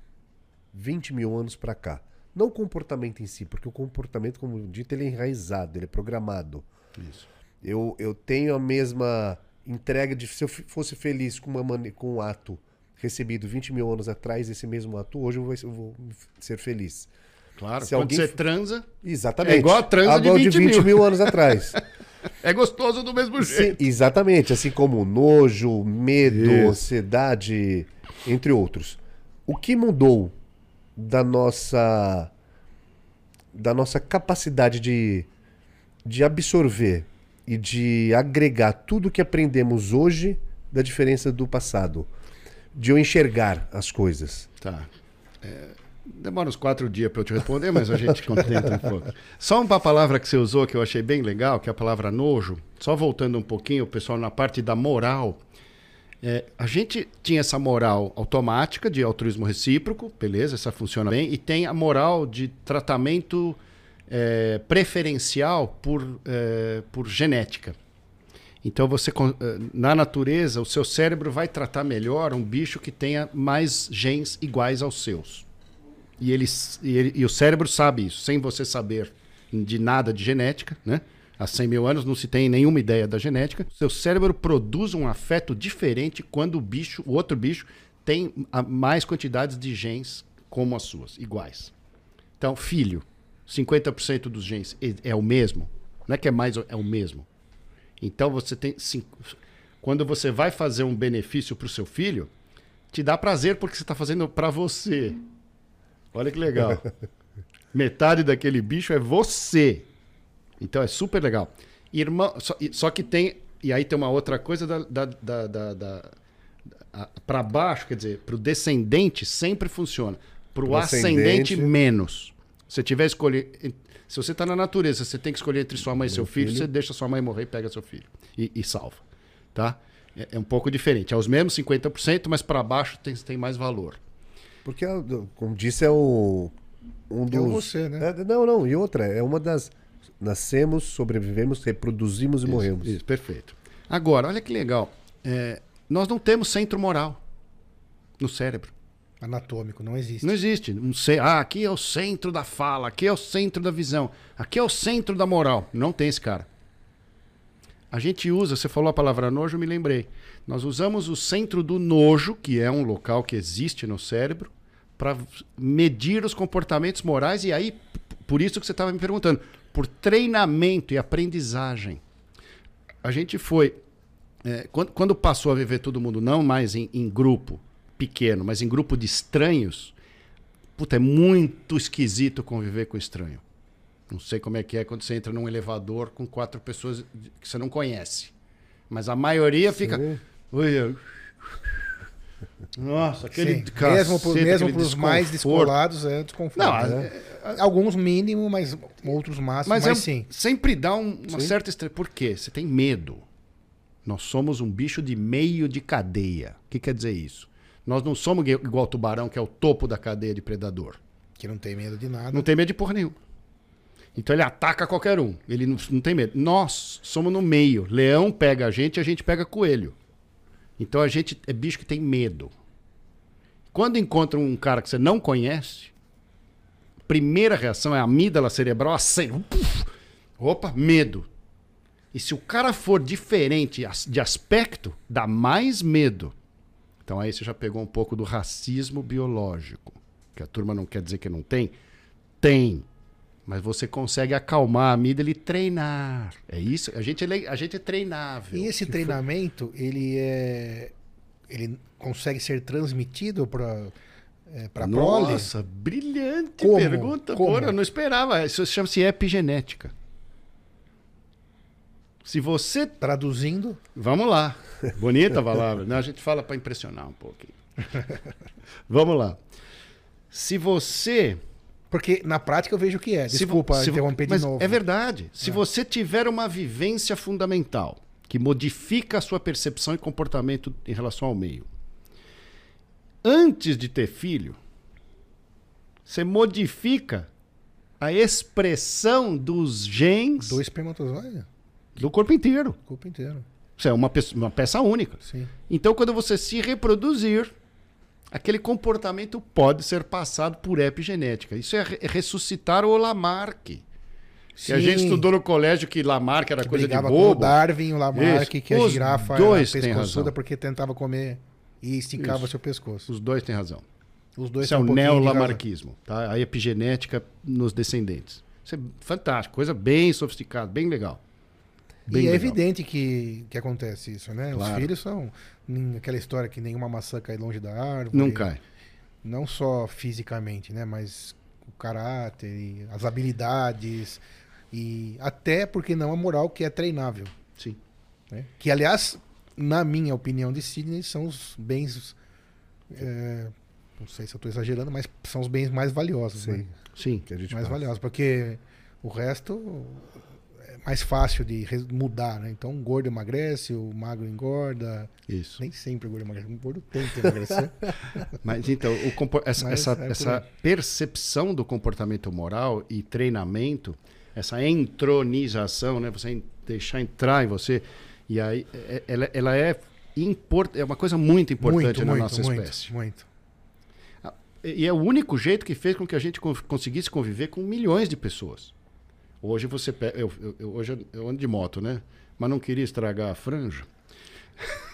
20 0.73 1.13
mil 1.13 1.35
anos 1.35 1.55
para 1.55 1.73
cá. 1.73 2.01
Não 2.35 2.47
o 2.47 2.51
comportamento 2.51 3.21
em 3.21 3.27
si, 3.27 3.45
porque 3.45 3.67
o 3.67 3.71
comportamento, 3.71 4.39
como 4.39 4.59
dito, 4.67 4.93
ele 4.93 5.05
é 5.05 5.07
enraizado, 5.07 5.77
ele 5.77 5.85
é 5.85 5.87
programado. 5.87 6.63
Isso. 7.09 7.27
Eu, 7.63 7.95
eu 7.99 8.13
tenho 8.13 8.55
a 8.55 8.59
mesma 8.59 9.37
entrega 9.67 10.15
de 10.15 10.27
se 10.27 10.43
eu 10.43 10.47
fosse 10.47 10.95
feliz 10.95 11.39
com, 11.39 11.51
uma 11.51 11.91
com 11.91 12.15
um 12.15 12.21
ato 12.21 12.57
recebido 12.95 13.47
20 13.47 13.73
mil 13.73 13.91
anos 13.91 14.07
atrás, 14.07 14.49
esse 14.49 14.65
mesmo 14.65 14.97
ato, 14.97 15.19
hoje 15.19 15.39
eu 15.39 15.43
vou, 15.43 15.53
eu 15.63 15.71
vou 15.71 15.95
ser 16.39 16.57
feliz. 16.57 17.07
Claro, 17.57 17.83
Se 17.85 17.91
quando 17.91 18.01
alguém 18.03 18.17
você 18.17 18.27
transa, 18.27 18.83
Exatamente. 19.03 19.55
É 19.55 19.59
igual 19.59 19.77
a 19.77 19.83
transa 19.83 20.19
de 20.19 20.27
Igual 20.27 20.37
20 20.37 20.57
mil. 20.59 20.83
mil 20.83 21.03
anos 21.03 21.19
atrás. 21.19 21.73
é 22.41 22.53
gostoso 22.53 23.03
do 23.03 23.13
mesmo 23.13 23.43
Sim, 23.43 23.55
jeito. 23.55 23.83
exatamente. 23.83 24.53
Assim 24.53 24.71
como 24.71 25.03
nojo, 25.05 25.83
medo, 25.83 26.49
Isso. 26.51 26.69
ansiedade, 26.69 27.85
entre 28.25 28.51
outros. 28.51 28.97
O 29.45 29.55
que 29.55 29.75
mudou 29.75 30.31
da 31.07 31.23
nossa 31.23 32.31
da 33.53 33.73
nossa 33.73 33.99
capacidade 33.99 34.79
de, 34.79 35.25
de 36.05 36.23
absorver 36.23 37.03
e 37.45 37.57
de 37.57 38.13
agregar 38.13 38.71
tudo 38.71 39.11
que 39.11 39.19
aprendemos 39.19 39.91
hoje 39.91 40.39
da 40.71 40.81
diferença 40.81 41.31
do 41.31 41.45
passado? 41.45 42.07
De 42.73 42.91
eu 42.91 42.97
enxergar 42.97 43.67
as 43.73 43.91
coisas. 43.91 44.47
Tá. 44.61 44.87
É, 45.41 45.71
demora 46.05 46.47
uns 46.47 46.55
quatro 46.55 46.89
dias 46.89 47.11
para 47.11 47.21
eu 47.21 47.25
te 47.25 47.33
responder, 47.33 47.71
mas 47.71 47.89
a 47.89 47.97
gente 47.97 48.23
contenta 48.25 48.75
um 48.75 48.89
pouco. 48.89 49.13
Só 49.37 49.61
uma 49.61 49.79
palavra 49.79 50.17
que 50.17 50.27
você 50.27 50.37
usou 50.37 50.65
que 50.65 50.77
eu 50.77 50.81
achei 50.81 51.01
bem 51.01 51.21
legal, 51.21 51.59
que 51.59 51.69
é 51.69 51.71
a 51.71 51.73
palavra 51.73 52.09
nojo. 52.09 52.57
Só 52.79 52.95
voltando 52.95 53.37
um 53.37 53.41
pouquinho, 53.41 53.85
pessoal, 53.85 54.17
na 54.17 54.31
parte 54.31 54.61
da 54.61 54.75
moral. 54.75 55.37
É, 56.23 56.45
a 56.57 56.67
gente 56.67 57.07
tinha 57.23 57.39
essa 57.39 57.57
moral 57.57 58.13
automática 58.15 58.89
de 58.91 59.01
altruísmo 59.01 59.43
recíproco, 59.45 60.11
beleza, 60.19 60.53
essa 60.55 60.71
funciona 60.71 61.09
bem, 61.09 61.33
e 61.33 61.37
tem 61.37 61.65
a 61.65 61.73
moral 61.73 62.27
de 62.27 62.47
tratamento 62.63 63.55
é, 64.07 64.59
preferencial 64.67 65.79
por, 65.81 66.19
é, 66.25 66.83
por 66.91 67.07
genética. 67.07 67.73
Então 68.63 68.87
você 68.87 69.09
eh, 69.09 69.59
na 69.73 69.95
natureza 69.95 70.61
o 70.61 70.65
seu 70.65 70.85
cérebro 70.85 71.31
vai 71.31 71.47
tratar 71.47 71.83
melhor 71.83 72.31
um 72.31 72.43
bicho 72.43 72.79
que 72.79 72.91
tenha 72.91 73.27
mais 73.33 73.89
genes 73.91 74.37
iguais 74.39 74.83
aos 74.83 75.01
seus. 75.01 75.47
E, 76.19 76.31
eles, 76.31 76.79
e, 76.83 76.95
ele- 76.95 77.11
e 77.15 77.25
o 77.25 77.29
cérebro 77.29 77.67
sabe 77.67 78.05
isso, 78.05 78.21
sem 78.21 78.39
você 78.39 78.63
saber 78.63 79.11
de 79.51 79.79
nada 79.79 80.13
de 80.13 80.23
genética, 80.23 80.77
né? 80.85 81.01
Há 81.41 81.47
100 81.47 81.67
mil 81.67 81.87
anos 81.87 82.05
não 82.05 82.13
se 82.13 82.27
tem 82.27 82.47
nenhuma 82.47 82.79
ideia 82.79 83.07
da 83.07 83.17
genética. 83.17 83.65
Seu 83.71 83.89
cérebro 83.89 84.31
produz 84.31 84.93
um 84.93 85.07
afeto 85.07 85.55
diferente 85.55 86.21
quando 86.21 86.55
o 86.59 86.61
bicho, 86.61 87.01
o 87.03 87.13
outro 87.13 87.35
bicho, 87.35 87.65
tem 88.05 88.31
mais 88.67 89.03
quantidades 89.03 89.57
de 89.57 89.73
genes 89.73 90.23
como 90.51 90.75
as 90.75 90.83
suas, 90.83 91.17
iguais. 91.17 91.73
Então, 92.37 92.55
filho, 92.55 93.01
50% 93.47 94.29
dos 94.29 94.43
genes 94.43 94.77
é- 94.79 95.09
é 95.09 95.15
o 95.15 95.21
mesmo. 95.23 95.67
Não 96.07 96.13
é 96.13 96.17
que 96.17 96.27
é 96.27 96.31
mais, 96.31 96.57
é 96.69 96.75
o 96.75 96.83
mesmo. 96.83 97.25
Então 97.99 98.29
você 98.29 98.55
tem. 98.55 98.75
cinco- 98.77 99.17
Quando 99.81 100.05
você 100.05 100.29
vai 100.29 100.51
fazer 100.51 100.83
um 100.83 100.95
benefício 100.95 101.55
para 101.55 101.65
o 101.65 101.69
seu 101.69 101.87
filho, 101.87 102.29
te 102.91 103.01
dá 103.01 103.17
prazer 103.17 103.55
porque 103.55 103.75
você 103.75 103.81
está 103.81 103.95
fazendo 103.95 104.29
para 104.29 104.51
você. 104.51 105.15
Olha 106.13 106.29
que 106.29 106.37
legal. 106.37 106.79
Metade 107.73 108.21
daquele 108.23 108.61
bicho 108.61 108.93
é 108.93 108.99
você. 108.99 109.85
Então 110.61 110.81
é 110.81 110.87
super 110.87 111.21
legal. 111.21 111.51
Irmão, 111.91 112.33
só, 112.39 112.55
só 112.71 112.89
que 112.91 113.03
tem. 113.03 113.37
E 113.63 113.73
aí 113.73 113.83
tem 113.83 113.97
uma 113.97 114.09
outra 114.09 114.39
coisa 114.39 114.65
da. 114.65 114.79
da, 114.79 115.05
da, 115.05 115.73
da, 115.73 116.11
para 117.25 117.41
baixo, 117.41 117.87
quer 117.87 117.95
dizer, 117.95 118.19
para 118.19 118.35
o 118.35 118.37
descendente 118.37 119.25
sempre 119.25 119.67
funciona. 119.67 120.17
Para 120.53 120.65
o 120.65 120.75
ascendente, 120.75 121.53
ascendente- 121.53 121.57
menos. 121.57 122.33
Se 122.67 122.83
tiver 122.83 123.05
escolher. 123.05 123.49
Se 124.07 124.17
você 124.17 124.33
está 124.33 124.45
na 124.45 124.55
natureza, 124.55 125.05
você 125.05 125.17
tem 125.17 125.31
que 125.31 125.39
escolher 125.39 125.61
entre 125.61 125.77
sua 125.77 125.95
mãe 125.95 126.07
e 126.07 126.09
seu 126.09 126.25
filho, 126.25 126.47
filho. 126.47 126.57
você 126.57 126.67
deixa 126.67 126.93
sua 126.93 127.07
mãe 127.07 127.21
morrer 127.21 127.43
e 127.43 127.45
pega 127.45 127.69
seu 127.69 127.81
filho. 127.81 128.03
E, 128.37 128.51
e 128.53 128.63
salva. 128.63 128.97
Tá? 129.53 129.79
É, 130.15 130.27
é 130.33 130.39
um 130.39 130.43
pouco 130.43 130.69
diferente. 130.69 131.13
É 131.13 131.17
os 131.17 131.27
mesmos 131.27 131.55
50%, 131.55 132.27
mas 132.27 132.41
para 132.41 132.61
baixo 132.61 132.99
tem, 133.01 133.15
tem 133.15 133.37
mais 133.37 133.55
valor. 133.55 133.97
Porque, 134.63 134.85
é 134.85 135.03
como 135.35 135.55
disse, 135.55 135.85
é 135.85 135.89
o. 135.89 136.51
Um 137.09 137.25
dos... 137.25 137.35
É 137.35 137.39
o 137.39 137.49
você, 137.49 137.89
né? 137.89 138.09
É, 138.09 138.23
não, 138.23 138.45
não. 138.45 138.67
E 138.67 138.75
outra, 138.75 139.05
é 139.05 139.23
uma 139.23 139.39
das. 139.39 139.71
Nascemos, 140.21 140.83
sobrevivemos, 140.83 141.63
reproduzimos 141.63 142.43
e 142.43 142.47
morremos. 142.47 142.87
Isso, 142.87 143.03
perfeito. 143.03 143.55
Agora, 143.89 144.27
olha 144.27 144.39
que 144.39 144.53
legal. 144.53 144.93
É, 145.23 145.61
nós 145.89 146.07
não 146.07 146.19
temos 146.19 146.47
centro 146.49 146.77
moral 146.77 147.19
no 148.19 148.29
cérebro. 148.29 148.71
Anatômico, 149.19 149.83
não 149.83 149.97
existe. 149.97 150.25
Não 150.25 150.33
existe. 150.33 150.71
Um 150.71 150.93
ce- 150.93 151.19
ah, 151.19 151.39
aqui 151.39 151.63
é 151.63 151.69
o 151.69 151.77
centro 151.77 152.31
da 152.31 152.43
fala, 152.43 152.87
aqui 152.87 153.05
é 153.07 153.11
o 153.11 153.17
centro 153.17 153.61
da 153.61 153.69
visão, 153.71 154.09
aqui 154.37 154.57
é 154.59 154.63
o 154.63 154.69
centro 154.69 155.15
da 155.15 155.25
moral. 155.25 155.69
Não 155.73 155.91
tem 155.91 156.07
esse 156.07 156.21
cara. 156.21 156.47
A 157.91 157.99
gente 157.99 158.31
usa, 158.31 158.55
você 158.55 158.69
falou 158.69 158.89
a 158.89 158.93
palavra 158.93 159.29
nojo, 159.29 159.55
eu 159.55 159.59
me 159.59 159.65
lembrei. 159.65 160.07
Nós 160.47 160.63
usamos 160.63 161.09
o 161.09 161.15
centro 161.15 161.61
do 161.61 161.77
nojo, 161.77 162.35
que 162.35 162.59
é 162.59 162.71
um 162.71 162.83
local 162.83 163.23
que 163.23 163.35
existe 163.35 163.85
no 163.85 163.99
cérebro, 163.99 164.51
para 164.97 165.17
medir 165.57 166.23
os 166.23 166.33
comportamentos 166.33 167.01
morais, 167.01 167.43
e 167.43 167.51
aí, 167.51 167.75
por 168.25 168.41
isso 168.41 168.59
que 168.59 168.65
você 168.65 168.71
estava 168.71 168.91
me 168.93 168.99
perguntando, 168.99 169.41
por 169.73 169.87
treinamento 169.87 170.93
e 170.93 170.97
aprendizagem. 170.97 172.01
A 173.03 173.11
gente 173.11 173.37
foi. 173.37 173.75
é, 174.43 174.67
quando, 174.71 174.91
quando 174.91 175.15
passou 175.15 175.51
a 175.51 175.55
viver 175.55 175.79
todo 175.79 175.99
mundo, 176.01 176.19
não 176.21 176.43
mais 176.43 176.75
em, 176.75 176.89
em 176.93 177.09
grupo 177.09 177.59
pequeno, 177.97 178.43
mas 178.43 178.61
em 178.61 178.67
grupo 178.67 178.97
de 178.97 179.05
estranhos, 179.05 179.93
puta, 180.75 180.95
é 180.95 180.99
muito 180.99 181.77
esquisito 181.77 182.43
conviver 182.43 182.85
com 182.85 182.97
estranho. 182.97 183.39
Não 184.11 184.19
sei 184.19 184.39
como 184.39 184.57
é 184.57 184.63
que 184.63 184.75
é 184.77 184.83
quando 184.83 185.03
você 185.03 185.15
entra 185.15 185.31
num 185.31 185.47
elevador 185.47 186.09
com 186.09 186.27
quatro 186.27 186.59
pessoas 186.59 187.05
que 187.39 187.47
você 187.47 187.57
não 187.57 187.69
conhece. 187.69 188.31
Mas 188.89 189.07
a 189.07 189.15
maioria 189.15 189.71
fica. 189.71 189.97
Sim. 189.97 190.19
Oi, 190.51 190.69
eu- 190.71 190.95
Nossa, 192.77 193.27
aquele 193.27 193.55
Sim. 193.55 193.63
mesmo 193.93 194.19
por, 194.19 194.35
mesmo 194.35 194.71
para 194.71 194.81
os 194.81 194.95
mais 194.95 195.29
descolados 195.31 196.05
é 196.05 196.23
desconforto. 196.23 196.65
Não, 196.65 196.87
né? 196.99 197.11
Alguns 197.59 197.95
mínimo, 197.95 198.49
mas 198.49 198.77
outros 199.05 199.39
máximos, 199.39 199.67
Mas, 199.67 199.85
mas, 199.87 199.97
é- 199.97 200.01
sim. 200.01 200.25
sempre 200.29 200.75
dá 200.75 200.95
um- 200.95 201.19
uma 201.29 201.39
Sim. 201.39 201.47
certa 201.47 201.69
estresse. 201.69 201.93
Por 201.93 202.07
quê? 202.09 202.37
Você 202.37 202.49
tem 202.51 202.65
medo. 202.65 203.17
Nós 204.05 204.23
somos 204.23 204.61
um 204.61 204.69
bicho 204.69 205.01
de 205.01 205.15
meio 205.15 205.67
de 205.67 205.81
cadeia. 205.81 206.55
O 206.65 206.69
que 206.69 206.79
quer 206.79 206.93
dizer 206.93 207.11
isso? 207.11 207.49
Nós 207.85 208.03
não 208.03 208.13
somos 208.15 208.47
igual 208.47 208.83
o 208.85 208.87
tubarão, 208.87 209.27
que 209.27 209.37
é 209.37 209.41
o 209.41 209.47
topo 209.47 209.87
da 209.87 209.97
cadeia 209.97 210.33
de 210.33 210.41
predador. 210.41 210.95
Que 211.33 211.47
não 211.47 211.57
tem 211.57 211.75
medo 211.75 211.97
de 211.97 212.07
nada. 212.07 212.31
Não 212.31 212.41
tem 212.43 212.55
medo 212.55 212.67
de 212.67 212.73
porra 212.73 212.93
nenhuma. 212.93 213.15
Então 214.15 214.35
ele 214.35 214.43
ataca 214.43 214.85
qualquer 214.85 215.19
um. 215.19 215.35
Ele 215.47 215.65
não, 215.65 215.77
não 215.89 216.01
tem 216.01 216.13
medo. 216.13 216.33
Nós 216.35 216.99
somos 217.01 217.31
no 217.31 217.41
meio. 217.41 217.87
Leão 217.89 218.31
pega 218.31 218.67
a 218.67 218.71
gente, 218.71 218.99
a 218.99 219.03
gente 219.03 219.23
pega 219.23 219.45
coelho. 219.45 219.93
Então 220.81 220.99
a 220.99 221.07
gente 221.07 221.39
é 221.45 221.53
bicho 221.53 221.77
que 221.77 221.85
tem 221.85 221.99
medo. 221.99 222.49
Quando 223.71 223.99
encontra 223.99 224.39
um 224.39 224.57
cara 224.57 224.81
que 224.81 224.89
você 224.89 224.97
não 224.97 225.19
conhece, 225.19 225.91
primeira 227.07 227.55
reação 227.55 227.95
é 227.95 227.99
a 227.99 228.03
amígdala 228.03 228.49
cerebral 228.49 228.95
acende. 228.95 229.45
Opa, 230.39 230.73
medo. 230.75 231.23
E 232.11 232.19
se 232.19 232.33
o 232.33 232.37
cara 232.39 232.73
for 232.73 232.99
diferente 232.99 233.87
de 234.07 234.19
aspecto, 234.19 234.91
dá 235.07 235.27
mais 235.27 235.83
medo. 235.83 236.33
Então 237.05 237.19
aí 237.19 237.31
você 237.31 237.45
já 237.45 237.53
pegou 237.53 237.79
um 237.79 237.85
pouco 237.85 238.15
do 238.15 238.23
racismo 238.23 239.03
biológico. 239.03 239.93
Que 240.35 240.41
a 240.41 240.47
turma 240.47 240.73
não 240.73 240.87
quer 240.87 241.03
dizer 241.03 241.19
que 241.19 241.29
não 241.29 241.43
tem. 241.43 241.69
Tem. 242.41 242.83
Mas 243.51 243.61
você 243.61 243.85
consegue 243.85 244.33
acalmar 244.33 244.91
a 244.91 244.93
amígdala 244.93 245.29
e 245.29 245.35
treinar. 245.35 246.33
É 246.47 246.57
isso. 246.57 246.89
A 246.95 247.01
gente 247.01 247.25
é, 247.25 247.49
a 247.49 247.55
gente 247.57 247.75
é 247.75 247.79
treinável. 247.79 248.57
E 248.57 248.65
esse 248.65 248.85
treinamento, 248.85 249.73
ele 249.75 250.17
é. 250.17 250.93
Ele 251.49 251.77
consegue 251.99 252.39
ser 252.39 252.61
transmitido 252.61 253.45
para 253.45 253.91
é, 254.53 254.69
para 254.69 254.87
prole? 254.87 255.33
Nossa, 255.33 255.61
brilhante 255.61 256.65
Como? 256.65 256.77
pergunta. 256.77 257.35
Como? 257.35 257.49
Porra, 257.49 257.65
eu 257.65 257.73
não 257.73 257.83
esperava. 257.83 258.45
Isso 258.45 258.65
chama-se 258.65 259.01
epigenética. 259.01 259.91
Se 262.23 262.39
você. 262.39 262.85
Traduzindo, 262.85 263.77
Vamos 263.93 264.29
lá. 264.29 264.55
Bonita 264.97 265.41
a 265.41 265.43
palavra. 265.43 265.83
Não, 265.83 265.97
a 265.97 266.01
gente 266.01 266.21
fala 266.21 266.41
para 266.41 266.55
impressionar 266.55 267.05
um 267.05 267.11
pouquinho. 267.11 267.51
Vamos 268.87 269.17
lá. 269.17 269.37
Se 270.29 270.57
você. 270.57 271.37
Porque 271.91 272.21
na 272.25 272.39
prática 272.39 272.73
eu 272.73 272.79
vejo 272.79 272.97
que 272.97 273.15
é. 273.15 273.27
se 273.29 273.37
Desculpa 273.37 273.75
se 273.83 273.91
interromper 273.91 274.25
de 274.25 274.29
mas 274.31 274.41
novo. 274.41 274.63
É 274.63 274.67
verdade. 274.67 275.29
Se 275.33 275.51
É. 275.51 275.53
você 275.53 275.85
tiver 275.85 276.27
uma 276.27 276.47
vivência 276.47 277.15
fundamental 277.15 277.99
que 278.27 278.39
modifica 278.39 279.17
a 279.17 279.21
sua 279.21 279.39
percepção 279.39 279.93
e 279.93 279.97
comportamento 279.99 280.73
em 280.87 280.93
relação 280.93 281.27
ao 281.27 281.35
meio, 281.35 281.65
antes 283.23 283.77
de 283.77 283.87
ter 283.87 284.07
filho, 284.07 284.55
você 286.03 286.23
modifica 286.23 287.27
a 287.99 288.11
expressão 288.11 289.37
dos 289.37 289.85
genes 289.85 290.47
Dois 290.49 290.61
espermatozoides? 290.67 291.43
do 291.95 292.09
corpo 292.09 292.33
inteiro. 292.33 292.71
O 292.85 292.87
corpo 292.87 293.07
inteiro. 293.07 293.43
Isso 293.77 293.87
é 293.87 293.93
uma, 293.93 294.09
pe- 294.09 294.33
uma 294.35 294.49
peça 294.49 294.79
única. 294.81 295.17
Sim. 295.19 295.47
Então, 295.69 295.93
quando 295.93 296.13
você 296.13 296.37
se 296.37 296.61
reproduzir, 296.61 297.51
aquele 298.31 298.57
comportamento 298.57 299.41
pode 299.53 299.83
ser 299.83 300.03
passado 300.03 300.57
por 300.57 300.79
epigenética. 300.79 301.55
Isso 301.55 301.75
é, 301.75 301.85
é 302.01 302.07
ressuscitar 302.07 302.85
o 302.85 302.95
Lamarck. 302.97 303.81
Que 304.55 304.73
a 304.73 304.79
gente 304.79 305.03
estudou 305.03 305.31
no 305.31 305.41
colégio 305.41 305.87
que 305.87 306.03
Lamarck 306.03 306.51
era 306.51 306.63
Que 306.63 306.69
coisa 306.69 306.83
de 306.83 306.87
brigava 306.87 307.07
com 307.09 307.15
o 307.15 307.27
bobo. 307.29 307.41
Darwin 307.41 307.93
o 307.93 307.97
Lamarck, 307.97 308.53
Isso. 308.53 308.61
que 308.61 308.73
a 308.73 308.79
Os 308.79 308.91
girafa 308.91 309.35
dois 309.35 309.73
era 309.73 309.87
pescoçuda 309.87 310.31
porque 310.31 310.55
tentava 310.55 310.93
comer 310.93 311.37
e 311.81 311.97
esticava 311.97 312.39
Isso. 312.39 312.49
seu 312.49 312.59
pescoço. 312.59 313.11
Os 313.11 313.19
dois 313.19 313.41
têm 313.43 313.55
razão. 313.55 313.81
Os 314.37 314.49
dois 314.49 314.65
Isso 314.65 314.73
é 314.73 314.77
o 314.77 314.81
um 314.81 314.83
razão. 314.83 314.95
neolamarquismo, 314.95 315.95
tá? 316.05 316.31
A 316.31 316.39
epigenética 316.39 317.23
nos 317.43 317.73
descendentes. 317.73 318.43
Isso 318.63 318.75
é 318.75 318.79
fantástico, 318.99 319.55
coisa 319.55 319.73
bem 319.73 320.13
sofisticada, 320.13 320.67
bem 320.71 320.87
legal. 320.87 321.19
Bem 322.11 322.23
e 322.23 322.27
é 322.27 322.31
legal. 322.31 322.35
evidente 322.47 322.83
que, 322.83 323.45
que 323.49 323.57
acontece 323.57 324.11
isso, 324.11 324.33
né? 324.33 324.51
Os 324.51 324.57
Claro. 324.57 324.81
filhos 324.81 324.99
são 324.99 325.31
aquela 325.97 326.17
história 326.17 326.49
que 326.49 326.59
nenhuma 326.61 326.87
maçã 326.89 327.19
cai 327.21 327.37
longe 327.37 327.59
da 327.59 327.71
árvore. 327.73 328.17
Não 328.17 328.31
cai. 328.31 328.59
Não 329.23 329.45
só 329.47 329.87
fisicamente, 329.87 330.73
né? 330.73 330.83
Mas 330.85 331.35
o 331.67 331.71
caráter, 331.73 332.87
as 332.91 333.05
habilidades 333.05 334.19
e 334.73 335.15
até 335.19 335.65
porque 335.65 335.95
não 335.95 336.11
a 336.11 336.15
moral 336.15 336.49
que 336.49 336.63
é 336.63 336.69
treinável. 336.69 337.25
Sim. 337.57 337.75
né? 338.31 338.45
Que 338.59 338.71
aliás, 338.71 339.17
na 339.55 339.83
minha 339.83 340.13
opinião 340.15 340.51
de 340.51 340.61
Sidney, 340.61 341.03
são 341.03 341.25
os 341.25 341.55
bens 341.57 342.15
é, 342.95 343.47
não 343.99 344.07
sei 344.07 344.25
se 344.27 344.33
eu 344.33 344.37
estou 344.37 344.49
exagerando, 344.51 344.89
mas 344.91 345.05
são 345.23 345.39
os 345.41 345.47
bens 345.47 345.69
mais 345.69 345.91
valiosos, 345.91 346.43
Sim, 346.43 346.51
né? 346.51 346.65
Sim. 346.95 347.19
que 347.25 347.33
a 347.33 347.37
gente 347.37 347.53
mais 347.53 347.65
passa. 347.67 347.73
valiosos, 347.79 347.99
porque 347.99 348.57
o 349.03 349.07
resto 349.09 349.85
é 350.10 350.10
mais 350.85 351.01
fácil 351.01 351.45
de 351.45 351.65
mudar, 351.91 352.39
né? 352.39 352.49
Então, 352.49 352.71
o 352.71 352.81
gordo 352.81 353.07
emagrece, 353.07 353.73
o 353.73 353.91
magro 353.93 354.25
engorda. 354.25 355.09
Isso. 355.29 355.61
Nem 355.61 355.71
sempre 355.71 356.07
o 356.07 356.11
gordo 356.11 356.23
emagrece, 356.25 356.47
o 356.51 356.57
gordo 356.57 356.81
tenta 356.81 357.19
emagrecer. 357.19 357.69
Mas 358.43 358.67
então, 358.67 358.91
compor- 359.15 359.43
essa, 359.45 359.65
Mas 359.65 359.73
essa, 359.87 360.03
é 360.03 360.09
essa 360.09 360.47
percepção 360.61 361.53
do 361.53 361.63
comportamento 361.63 362.31
moral 362.31 362.83
e 362.89 363.03
treinamento, 363.03 363.95
essa 364.35 364.63
entronização, 364.65 365.99
né? 365.99 366.09
Você 366.09 366.41
deixar 366.65 367.01
entrar 367.01 367.43
em 367.43 367.47
você, 367.47 367.81
e 368.29 368.39
aí 368.39 368.65
é- 368.73 369.03
ela, 369.07 369.29
ela 369.33 369.57
é, 369.57 369.79
import, 370.15 370.75
é 370.75 370.83
uma 370.83 370.95
coisa 370.95 371.17
muito 371.17 371.53
importante 371.53 371.83
muito, 371.97 371.99
na 372.05 372.11
muito, 372.13 372.21
nossa 372.23 372.41
muito, 372.41 372.61
espécie. 372.61 372.93
muito. 372.93 373.27
E 374.63 374.81
e 374.83 374.85
é 374.85 374.93
o 374.93 374.95
único 374.97 375.37
jeito 375.37 375.65
que 375.65 375.73
fez 375.73 375.95
com 375.95 376.05
que 376.05 376.15
a 376.15 376.19
gente 376.19 376.39
con- 376.39 376.53
conseguisse 376.67 377.09
conviver 377.09 377.47
com 377.47 377.61
milhões 377.61 378.07
de 378.07 378.15
pessoas. 378.15 378.71
Hoje 379.41 379.67
você 379.67 379.91
pega. 379.91 380.17
Eu, 380.19 380.31
eu- 380.59 380.73
hoje 380.75 380.93
eu- 380.93 381.21
eu 381.21 381.29
ando 381.29 381.39
de 381.39 381.47
moto, 381.47 381.81
né? 381.81 382.01
Mas 382.37 382.49
não 382.49 382.59
queria 382.59 382.83
estragar 382.83 383.31
a 383.31 383.35
franja. 383.35 383.83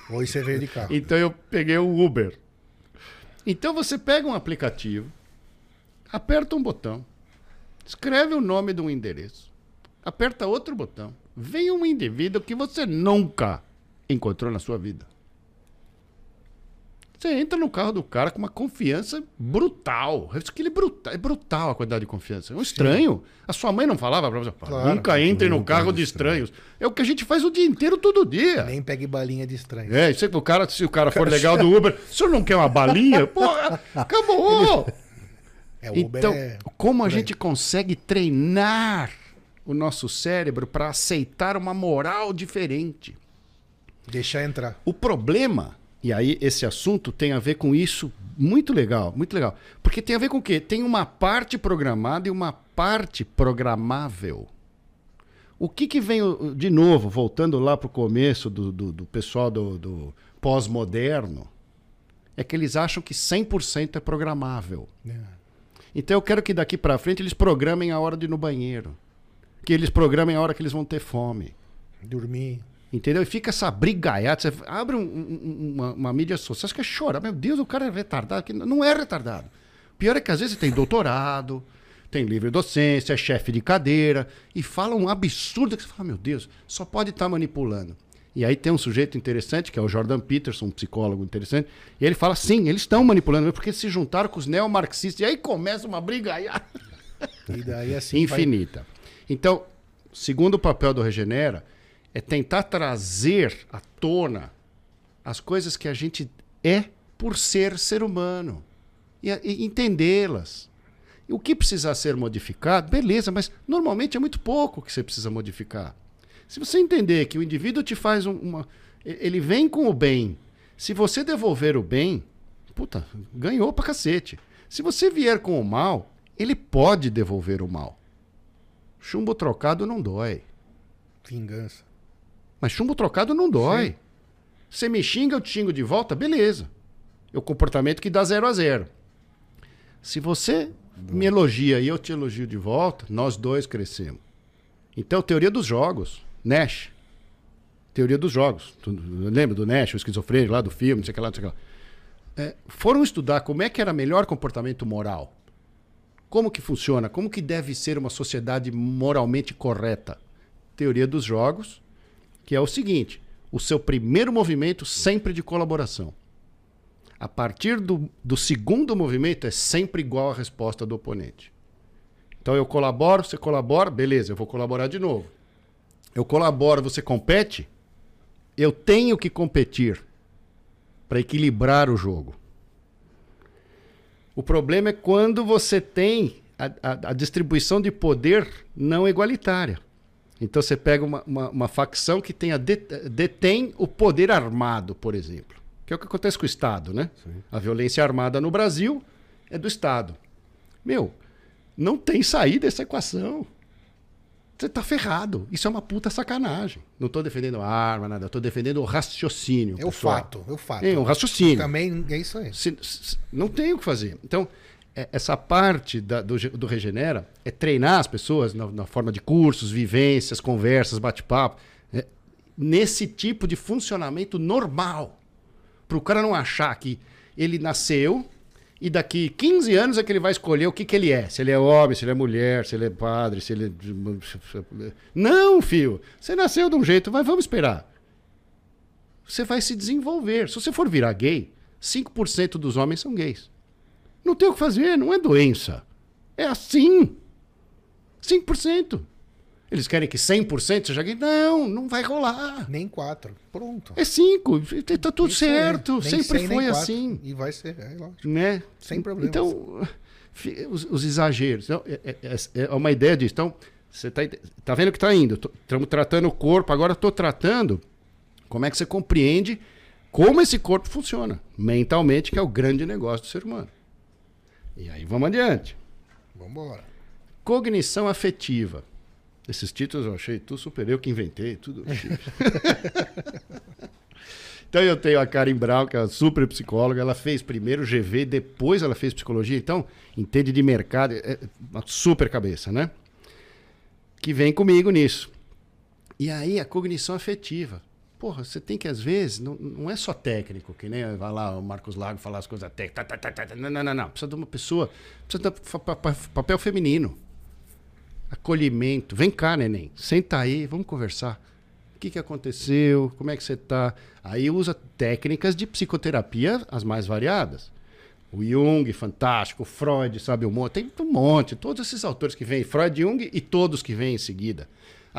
Hoje 0.10 0.32
você 0.32 0.44
veio 0.44 0.60
de 0.60 0.68
carro. 0.68 0.88
Então 0.96 1.18
eu 1.18 1.32
peguei 1.32 1.78
o 1.78 2.00
Uber. 2.06 2.38
Então 3.46 3.74
você 3.74 3.98
pega 3.98 4.28
um 4.28 4.34
aplicativo, 4.34 5.12
aperta 6.12 6.56
um 6.56 6.62
botão, 6.64 7.06
escreve 7.86 8.34
o 8.34 8.42
nome 8.42 8.74
de 8.74 8.82
um 8.82 8.90
endereço, 8.90 9.50
aperta 10.04 10.46
outro 10.48 10.76
botão, 10.76 11.14
vem 11.36 11.72
um 11.72 11.86
indivíduo 11.86 12.42
que 12.42 12.54
você 12.56 12.86
nunca 12.86 13.64
encontrou 14.10 14.52
na 14.52 14.60
sua 14.60 14.78
vida. 14.78 15.06
Você 17.20 17.30
entra 17.34 17.58
no 17.58 17.68
carro 17.68 17.92
do 17.94 18.04
cara 18.04 18.30
com 18.30 18.38
uma 18.38 18.48
confiança 18.50 19.24
brutal. 19.40 20.30
Isso 20.36 20.54
que 20.54 20.62
ele 20.62 20.70
é 20.70 20.72
brutal, 20.72 21.14
é 21.14 21.18
brutal 21.18 21.72
a 21.72 21.76
quantidade 21.76 22.02
de 22.02 22.06
confiança. 22.06 22.54
É 22.54 22.56
um 22.56 22.62
estranho. 22.62 23.24
A 23.48 23.54
sua 23.54 23.72
mãe 23.72 23.88
não 23.88 23.98
falava 23.98 24.30
pra 24.30 24.38
você, 24.40 24.52
"Pá, 24.52 24.68
Claro. 24.68 24.90
nunca 24.94 25.20
entre 25.20 25.50
no 25.50 25.64
carro 25.64 25.92
de 25.92 26.04
estranhos. 26.04 26.54
É 26.80 26.86
o 26.86 26.92
que 26.92 27.02
a 27.02 27.06
gente 27.06 27.26
faz 27.26 27.44
o 27.44 27.50
dia 27.50 27.66
inteiro, 27.66 27.98
todo 27.98 28.24
dia. 28.24 28.64
Nem 28.66 28.84
pegue 28.84 29.08
balinha 29.08 29.48
de 29.48 29.56
estranho. 29.56 29.96
É, 29.96 30.12
isso 30.12 30.26
aí, 30.26 30.32
o 30.32 30.42
cara, 30.44 30.70
se 30.70 30.86
o 30.86 30.90
cara 30.90 31.10
for 31.10 31.28
legal 31.28 31.58
do 31.58 31.76
Uber, 31.76 31.98
o 32.10 32.14
senhor 32.14 32.30
não 32.30 32.44
quer 32.44 32.56
uma 32.56 32.70
balinha? 32.70 33.26
Porra, 33.28 33.80
acabou! 33.96 34.88
É, 35.82 35.90
o 35.90 36.00
Uber 36.06 36.20
Então, 36.20 36.34
é... 36.34 36.60
como 36.78 37.04
a 37.04 37.10
gente 37.10 37.34
consegue 37.34 37.96
treinar 37.96 39.10
o 39.66 39.74
nosso 39.74 40.08
cérebro 40.08 40.68
para 40.68 40.90
aceitar 40.90 41.58
uma 41.58 41.74
moral 41.74 42.32
diferente? 42.32 43.18
Deixar 44.08 44.44
entrar. 44.44 44.80
O 44.86 44.94
problema, 44.94 45.76
e 46.04 46.14
aí 46.14 46.38
esse 46.40 46.66
assunto 46.66 47.12
tem 47.12 47.32
a 47.32 47.40
ver 47.40 47.56
com 47.56 47.74
isso, 47.74 48.12
muito 48.38 48.74
legal, 48.74 49.14
muito 49.16 49.34
legal. 49.34 49.58
Porque 49.82 50.02
tem 50.02 50.16
a 50.16 50.20
ver 50.20 50.30
com 50.30 50.38
o 50.38 50.42
quê? 50.42 50.60
Tem 50.60 50.84
uma 50.84 51.06
parte 51.06 51.58
programada 51.58 52.28
e 52.28 52.32
uma 52.32 52.52
parte 52.52 53.26
programável. 53.26 54.48
O 55.60 55.68
que, 55.68 55.88
que 55.88 56.00
vem, 56.00 56.22
de 56.56 56.70
novo, 56.70 57.10
voltando 57.10 57.58
lá 57.58 57.76
para 57.76 57.88
o 57.88 57.90
começo 57.90 58.50
do, 58.50 58.72
do, 58.72 58.92
do 58.92 59.06
pessoal 59.06 59.50
do, 59.50 59.78
do 59.78 60.14
pós-moderno, 60.40 61.48
é 62.36 62.44
que 62.44 62.56
eles 62.56 62.76
acham 62.76 63.02
que 63.02 63.16
100% 63.16 63.96
é 63.96 64.00
programável. 64.00 64.88
né? 65.04 65.20
Então 65.96 66.16
eu 66.16 66.22
quero 66.22 66.44
que 66.44 66.54
daqui 66.54 66.78
para 66.78 67.00
frente 67.00 67.24
eles 67.24 67.34
programem 67.34 67.90
a 67.90 68.00
hora 68.00 68.16
de 68.16 68.28
ir 68.28 68.30
no 68.30 68.38
banheiro. 68.38 68.96
Que 69.66 69.74
eles 69.74 69.90
programem 69.90 70.36
a 70.36 70.42
hora 70.42 70.54
que 70.54 70.62
eles 70.62 70.72
vão 70.72 70.86
ter 70.86 71.00
fome. 71.00 71.56
Dormir. 72.04 72.62
Entendeu? 72.92 73.22
E 73.22 73.26
fica 73.26 73.50
essa 73.50 73.70
brigaiada. 73.70 74.40
Você 74.42 74.54
abre 74.66 74.96
um- 74.96 75.00
um- 75.02 75.74
uma, 75.76 75.94
uma 75.94 76.14
mídia 76.14 76.38
social, 76.38 76.70
você 76.70 76.76
quer 76.76 76.84
chorar. 76.86 77.20
Meu 77.20 77.34
Deus, 77.34 77.60
o 77.60 77.66
cara 77.66 77.86
é 77.88 77.90
retardado. 77.90 78.44
Que 78.44 78.54
Não 78.54 78.84
é 78.84 78.94
retardado. 78.94 79.50
Pior 80.00 80.16
é 80.16 80.22
que 80.22 80.32
às 80.32 80.40
vezes 80.40 80.54
você 80.56 80.60
tem 80.62 80.72
doutorado, 80.72 81.62
tem 82.10 82.24
livre 82.24 82.50
docência, 82.50 83.14
é 83.14 83.18
chefe 83.18 83.52
de 83.52 83.60
cadeira, 83.62 84.28
e 84.56 84.64
fala 84.64 84.96
um 84.96 85.10
absurdo 85.10 85.76
que 85.76 85.84
você 85.84 85.90
fala, 85.90 86.08
meu 86.08 86.18
Deus, 86.18 86.48
só 86.68 86.86
pode 86.86 87.10
estar 87.10 87.28
manipulando. 87.28 87.98
E 88.36 88.46
aí 88.46 88.56
tem 88.56 88.72
um 88.72 88.78
sujeito 88.78 89.18
interessante, 89.18 89.72
que 89.72 89.80
é 89.80 89.82
o 89.82 89.88
Jordan 89.90 90.20
Peterson, 90.20 90.68
um 90.68 90.72
psicólogo 90.72 91.24
interessante, 91.24 91.68
e 92.00 92.06
ele 92.06 92.14
fala, 92.14 92.36
sim, 92.36 92.70
eles 92.70 92.84
estão 92.84 93.04
manipulando, 93.04 93.52
porque 93.52 93.70
eles 93.70 93.80
se 93.80 93.90
juntaram 93.90 94.30
com 94.30 94.38
os 94.40 94.46
neomarxistas. 94.46 95.20
E 95.22 95.26
aí 95.26 95.36
começa 95.36 95.88
uma 95.88 96.00
brigaiada 96.00 96.64
E 97.50 97.64
daí 97.64 97.96
assim. 97.96 98.24
vai- 98.28 98.40
infinita. 98.40 98.86
Então, 99.28 99.64
segundo 100.14 100.54
o 100.54 100.60
papel 100.60 100.94
do 100.94 101.02
Regenera, 101.02 101.66
é 102.14 102.22
tentar 102.22 102.64
trazer 102.64 103.66
à 103.72 103.80
tona 103.80 104.52
as 105.24 105.40
coisas 105.40 105.76
que 105.78 105.88
a 105.88 105.94
gente 105.94 106.30
é 106.64 106.86
por 107.18 107.38
ser 107.38 107.78
ser 107.78 108.02
humano 108.04 108.64
e, 109.22 109.30
e 109.30 109.66
entendê-las. 109.66 110.70
O 111.30 111.38
que 111.38 111.54
precisar 111.56 111.94
ser 111.96 112.16
modificado, 112.16 112.90
beleza, 112.90 113.32
mas 113.32 113.52
normalmente 113.68 114.16
é 114.16 114.20
muito 114.20 114.40
pouco 114.40 114.82
que 114.82 114.92
você 114.92 115.04
precisa 115.04 115.30
modificar. 115.30 115.96
Se 116.48 116.60
você 116.60 116.80
entender 116.80 117.26
que 117.26 117.38
o 117.38 117.44
indivíduo 117.44 117.84
te 117.84 117.96
faz 117.96 118.26
um- 118.26 118.38
uma. 118.38 118.68
Ele 119.04 119.40
vem 119.40 119.68
com 119.68 119.88
o 119.88 119.94
bem. 119.94 120.38
Se 120.78 120.94
você 120.94 121.24
devolver 121.24 121.76
o 121.76 121.84
bem, 121.84 122.24
puta, 122.74 123.06
ganhou 123.34 123.74
pra 123.74 123.86
cacete. 123.88 124.40
Se 124.70 124.82
você 124.82 125.10
vier 125.10 125.40
com 125.40 125.60
o 125.60 125.66
mal, 125.66 126.14
ele 126.38 126.56
pode 126.56 127.10
devolver 127.10 127.62
o 127.62 127.68
mal. 127.68 128.00
Chumbo 129.00 129.36
trocado 129.36 129.86
não 129.86 130.02
dói. 130.02 130.44
Vingança. 131.28 131.84
Mas 132.60 132.72
chumbo 132.72 132.96
trocado 132.96 133.34
não 133.34 133.50
dói. 133.50 133.88
Sim. 133.88 133.96
Você 134.70 134.90
me 134.90 135.02
xinga, 135.02 135.36
eu 135.36 135.42
te 135.42 135.50
xingo 135.50 135.72
de 135.72 135.84
volta, 135.84 136.16
beleza. 136.16 136.70
É 137.34 137.38
o 137.38 137.42
comportamento 137.42 138.02
que 138.02 138.10
dá 138.10 138.24
zero 138.24 138.48
a 138.48 138.54
zero. 138.54 138.88
Se 140.02 140.20
você 140.20 140.72
me 140.98 141.26
elogia 141.26 141.80
e 141.80 141.88
eu 141.88 141.98
te 141.98 142.12
elogio 142.12 142.48
de 142.48 142.58
volta, 142.58 143.06
nós 143.10 143.38
dois 143.38 143.66
crescemos. 143.66 144.22
Então, 144.96 145.22
teoria 145.22 145.52
dos 145.52 145.66
jogos. 145.66 146.26
Nash. 146.44 146.92
Teoria 147.94 148.18
dos 148.18 148.32
jogos. 148.32 148.76
Tu 148.82 148.92
lembra 148.92 149.56
do 149.56 149.66
Nash, 149.66 149.94
o 149.94 149.98
esquizofrênico 149.98 150.54
lá 150.54 150.62
do 150.62 150.72
filme, 150.72 151.02
não 151.02 151.04
sei 151.04 151.12
o 151.12 151.16
que 151.16 151.22
lá, 151.22 151.28
não 151.28 151.34
sei 151.34 151.46
o 151.46 151.52
que 151.52 151.56
lá. 151.56 152.46
É, 152.46 152.56
foram 152.68 153.04
estudar 153.04 153.42
como 153.42 153.64
é 153.64 153.70
que 153.70 153.82
era 153.82 153.92
melhor 153.92 154.26
comportamento 154.26 154.86
moral. 154.86 155.34
Como 156.30 156.52
que 156.52 156.62
funciona? 156.62 157.10
Como 157.10 157.30
que 157.30 157.42
deve 157.42 157.74
ser 157.74 157.98
uma 157.98 158.10
sociedade 158.10 158.72
moralmente 158.72 159.54
correta? 159.54 160.18
Teoria 160.76 161.08
dos 161.08 161.24
jogos, 161.24 161.82
que 162.48 162.56
é 162.56 162.62
o 162.62 162.66
seguinte: 162.66 163.22
o 163.52 163.60
seu 163.60 163.78
primeiro 163.78 164.32
movimento 164.32 164.86
sempre 164.86 165.34
de 165.34 165.44
colaboração. 165.44 166.14
A 167.20 167.28
partir 167.28 167.80
do, 167.80 168.10
do 168.24 168.38
segundo 168.38 168.96
movimento 168.96 169.46
é 169.46 169.52
sempre 169.52 170.02
igual 170.02 170.32
à 170.32 170.34
resposta 170.34 170.86
do 170.86 170.96
oponente. 170.96 171.52
Então 172.42 172.56
eu 172.56 172.66
colaboro, 172.66 173.24
você 173.24 173.38
colabora, 173.38 173.90
beleza, 173.90 174.32
eu 174.32 174.36
vou 174.36 174.48
colaborar 174.48 174.88
de 174.88 174.98
novo. 174.98 175.28
Eu 176.16 176.24
colaboro, 176.24 176.82
você 176.82 177.02
compete, 177.02 177.68
eu 178.56 178.72
tenho 178.72 179.18
que 179.18 179.30
competir 179.30 180.02
para 181.10 181.20
equilibrar 181.20 181.90
o 181.90 181.98
jogo. 181.98 182.34
O 184.36 184.42
problema 184.42 184.90
é 184.90 184.94
quando 184.94 185.44
você 185.44 185.82
tem 185.82 186.38
a, 186.58 186.66
a, 186.82 187.10
a 187.10 187.14
distribuição 187.14 187.82
de 187.82 187.92
poder 187.92 188.48
não 188.76 189.08
igualitária. 189.08 189.80
Então 190.40 190.62
você 190.62 190.78
pega 190.78 191.04
uma, 191.04 191.24
uma, 191.26 191.50
uma 191.50 191.68
facção 191.68 192.22
que 192.22 192.34
tenha 192.34 192.58
detém 192.58 193.74
o 193.78 193.88
poder 193.88 194.32
armado, 194.32 194.94
por 194.94 195.16
exemplo. 195.16 195.58
Que 195.86 195.94
é 195.94 195.96
o 195.96 196.00
que 196.00 196.06
acontece 196.06 196.38
com 196.38 196.44
o 196.44 196.46
Estado, 196.46 196.94
né? 196.94 197.10
Sim. 197.24 197.44
A 197.52 197.60
violência 197.60 198.04
armada 198.04 198.40
no 198.42 198.52
Brasil 198.52 199.02
é 199.50 199.58
do 199.58 199.68
Estado. 199.68 200.16
Meu, 200.84 201.14
não 201.78 201.98
tem 201.98 202.22
saída 202.22 202.68
essa 202.68 202.84
equação. 202.84 203.46
Você 204.58 204.68
tá 204.68 204.82
ferrado. 204.82 205.48
Isso 205.52 205.68
é 205.68 205.70
uma 205.70 205.82
puta 205.82 206.10
sacanagem. 206.10 206.82
Não 207.00 207.08
tô 207.08 207.22
defendendo 207.22 207.62
arma, 207.62 208.08
nada. 208.10 208.26
Eu 208.26 208.30
tô 208.30 208.40
defendendo 208.40 208.82
o 208.82 208.86
raciocínio. 208.86 209.76
É 209.80 209.86
o 209.86 209.92
fato, 209.92 210.44
é 210.48 210.52
o 210.52 210.58
fato. 210.58 210.84
É, 210.84 210.98
o 210.98 211.04
raciocínio. 211.04 211.58
Também 211.58 212.06
é 212.10 212.18
isso 212.18 212.40
aí. 212.40 212.52
Se, 212.54 212.76
se, 212.82 213.18
não 213.32 213.48
tem 213.48 213.74
o 213.74 213.78
que 213.78 213.84
fazer. 213.84 214.18
Então, 214.24 214.48
essa 215.12 215.38
parte 215.38 216.02
da, 216.02 216.22
do, 216.22 216.38
do, 216.52 216.66
Regenera 216.66 217.30
é 217.46 217.52
treinar 217.52 218.00
as 218.00 218.08
pessoas 218.08 218.54
na, 218.54 218.66
na 218.72 218.86
forma 218.86 219.12
de 219.12 219.22
cursos, 219.22 219.70
vivências, 219.70 220.42
conversas, 220.42 220.98
bate-papo, 220.98 221.62
é, 221.94 222.06
nesse 222.58 223.06
tipo 223.06 223.48
de 223.48 223.56
funcionamento 223.56 224.40
normal. 224.40 225.20
Para 225.88 225.98
o 225.98 226.02
cara 226.02 226.22
não 226.22 226.34
achar 226.34 226.74
que 226.76 227.00
ele 227.38 227.60
nasceu 227.60 228.26
e 228.82 228.90
daqui 228.90 229.30
15 229.30 229.76
anos 229.76 229.98
é 230.00 230.04
que 230.04 230.12
ele 230.12 230.20
vai 230.20 230.32
escolher 230.32 230.66
o 230.66 230.72
que, 230.72 230.84
que 230.84 230.96
ele 230.96 231.12
é. 231.12 231.30
Se 231.30 231.42
ele 231.42 231.52
é 231.52 231.60
homem, 231.60 231.96
se 231.96 232.04
ele 232.04 232.12
é 232.12 232.16
mulher, 232.16 232.66
se 232.66 232.76
ele 232.76 232.86
é 232.86 232.90
padre, 232.90 233.40
se 233.40 233.54
ele 233.54 233.66
é... 233.66 234.92
Não, 235.14 235.62
filho. 235.62 236.02
Você 236.20 236.36
nasceu 236.36 236.70
de 236.70 236.76
um 236.76 236.84
jeito, 236.84 237.12
mas 237.12 237.26
vamos 237.26 237.44
esperar. 237.44 237.88
Você 239.28 239.44
vai 239.44 239.62
se 239.62 239.76
desenvolver. 239.76 240.50
Se 240.50 240.56
você 240.56 240.72
for 240.72 240.90
virar 240.90 241.14
gay, 241.14 241.52
5% 241.82 242.52
dos 242.52 242.78
homens 242.78 243.00
são 243.00 243.14
gays. 243.14 243.50
Não 244.28 244.36
tem 244.36 244.50
o 244.50 244.54
que 244.54 244.60
fazer, 244.60 244.98
não 244.98 245.14
é 245.14 245.18
doença. 245.18 245.84
É 246.36 246.46
assim. 246.46 247.16
5%. 248.22 249.00
Eles 249.72 249.88
querem 249.88 250.08
que 250.08 250.18
100% 250.18 250.88
seja 250.88 251.02
gay? 251.02 251.16
Não, 251.16 251.68
não 251.68 251.88
vai 251.88 252.04
rolar. 252.04 252.70
Nem 252.70 252.90
4. 252.90 253.34
Pronto. 253.52 253.94
É 253.96 254.04
5. 254.04 254.62
Está 254.88 255.12
tudo 255.12 255.30
Isso 255.30 255.40
certo. 255.40 256.00
É. 256.00 256.02
Sempre 256.02 256.40
100, 256.40 256.48
foi 256.48 256.68
assim. 256.68 257.20
E 257.24 257.34
vai 257.34 257.54
ser, 257.54 257.78
é 257.80 257.96
lógico. 257.98 258.28
Né? 258.28 258.64
Sem 258.80 259.02
problema. 259.02 259.30
Então, 259.30 259.82
os, 260.70 260.86
os 260.86 261.06
exageros. 261.06 261.66
Então, 261.66 261.82
é, 261.86 262.00
é, 262.04 262.16
é, 262.22 262.62
é, 262.64 262.70
uma 262.74 262.92
ideia 262.92 263.16
disso. 263.16 263.34
Então, 263.34 263.54
você 263.90 264.10
está 264.10 264.22
tá 264.64 264.76
vendo 264.76 264.92
que 264.92 264.98
está 264.98 265.14
indo. 265.14 265.36
Estamos 265.62 265.88
tratando 265.88 266.28
o 266.28 266.32
corpo, 266.32 266.74
agora 266.74 266.92
estou 266.92 267.12
tratando 267.12 267.80
como 268.50 268.66
é 268.66 268.70
que 268.70 268.78
você 268.78 268.86
compreende 268.86 269.60
como 270.12 270.42
esse 270.42 270.58
corpo 270.58 270.90
funciona 270.90 271.42
mentalmente, 271.58 272.32
que 272.32 272.40
é 272.40 272.42
o 272.42 272.48
grande 272.48 272.86
negócio 272.86 273.26
do 273.26 273.30
ser 273.30 273.44
humano. 273.44 273.68
E 274.78 274.90
aí 274.90 275.04
vamos 275.04 275.28
adiante. 275.28 275.76
Vamos 276.36 276.52
embora. 276.52 276.84
Cognição 277.44 278.08
afetiva. 278.08 278.84
Esses 279.48 279.72
títulos 279.72 280.06
eu 280.06 280.14
achei 280.14 280.40
tudo 280.40 280.60
super 280.60 280.88
eu 280.88 281.00
que 281.00 281.10
inventei, 281.10 281.56
tudo. 281.56 281.84
então 284.70 284.84
eu 284.84 284.96
tenho 284.96 285.20
a 285.20 285.26
Karen 285.26 285.56
Brown, 285.56 285.88
que 285.88 285.96
é 285.96 286.00
uma 286.02 286.08
super 286.08 286.46
psicóloga, 286.48 287.02
ela 287.02 287.16
fez 287.16 287.42
primeiro 287.42 287.84
GV, 287.84 288.26
depois 288.26 288.84
ela 288.84 288.94
fez 288.94 289.14
psicologia, 289.14 289.58
então 289.58 289.88
entende 290.16 290.52
de 290.52 290.62
mercado, 290.62 291.14
é 291.14 291.40
uma 291.72 291.82
super 291.86 292.30
cabeça, 292.30 292.72
né? 292.72 292.92
Que 294.20 294.34
vem 294.34 294.52
comigo 294.52 294.92
nisso. 294.92 295.32
E 296.20 296.30
aí 296.30 296.60
a 296.60 296.66
cognição 296.66 297.16
afetiva. 297.16 297.82
Porra, 298.20 298.44
você 298.44 298.60
tem 298.60 298.80
que, 298.80 298.88
às 298.88 299.00
vezes, 299.00 299.40
não, 299.40 299.54
não 299.56 299.92
é 299.92 299.96
só 299.96 300.12
técnico, 300.12 300.74
que 300.74 300.90
nem 300.90 301.16
vai 301.16 301.32
lá 301.32 301.56
o 301.56 301.62
Marcos 301.62 301.96
Lago 301.96 302.18
falar 302.18 302.40
as 302.40 302.48
coisas 302.48 302.72
técnicas. 302.76 303.06
Tá, 303.08 303.18
tá, 303.18 303.32
tá, 303.32 303.56
não, 303.56 303.70
não, 303.70 303.84
não, 303.84 303.94
não. 303.94 304.10
Precisa 304.10 304.28
de 304.28 304.36
uma 304.36 304.46
pessoa, 304.46 304.90
precisa 305.28 305.52
de 305.52 306.30
papel 306.34 306.58
feminino. 306.58 307.16
Acolhimento. 308.32 309.16
Vem 309.16 309.30
cá, 309.30 309.56
neném. 309.56 309.92
Senta 309.96 310.40
aí, 310.40 310.66
vamos 310.66 310.88
conversar. 310.88 311.40
O 311.96 312.00
que, 312.00 312.10
que 312.10 312.20
aconteceu? 312.20 313.12
Como 313.18 313.30
é 313.30 313.38
que 313.38 313.44
você 313.44 313.54
está? 313.54 313.94
Aí 314.24 314.50
usa 314.50 314.74
técnicas 314.74 315.56
de 315.56 315.68
psicoterapia 315.68 316.66
as 316.70 316.84
mais 316.84 317.06
variadas. 317.06 317.72
O 318.32 318.44
Jung, 318.44 318.92
fantástico. 318.94 319.62
O 319.62 319.66
Freud, 319.66 320.20
sabe 320.20 320.46
um 320.46 320.52
monte. 320.52 320.74
Tem 320.74 320.92
um 321.00 321.12
monte. 321.12 321.56
Todos 321.56 321.88
esses 321.88 322.04
autores 322.04 322.34
que 322.34 322.44
vêm. 322.44 322.64
Freud, 322.64 323.00
Jung 323.00 323.30
e 323.32 323.40
todos 323.40 323.84
que 323.84 323.94
vêm 323.94 324.16
em 324.16 324.20
seguida 324.20 324.68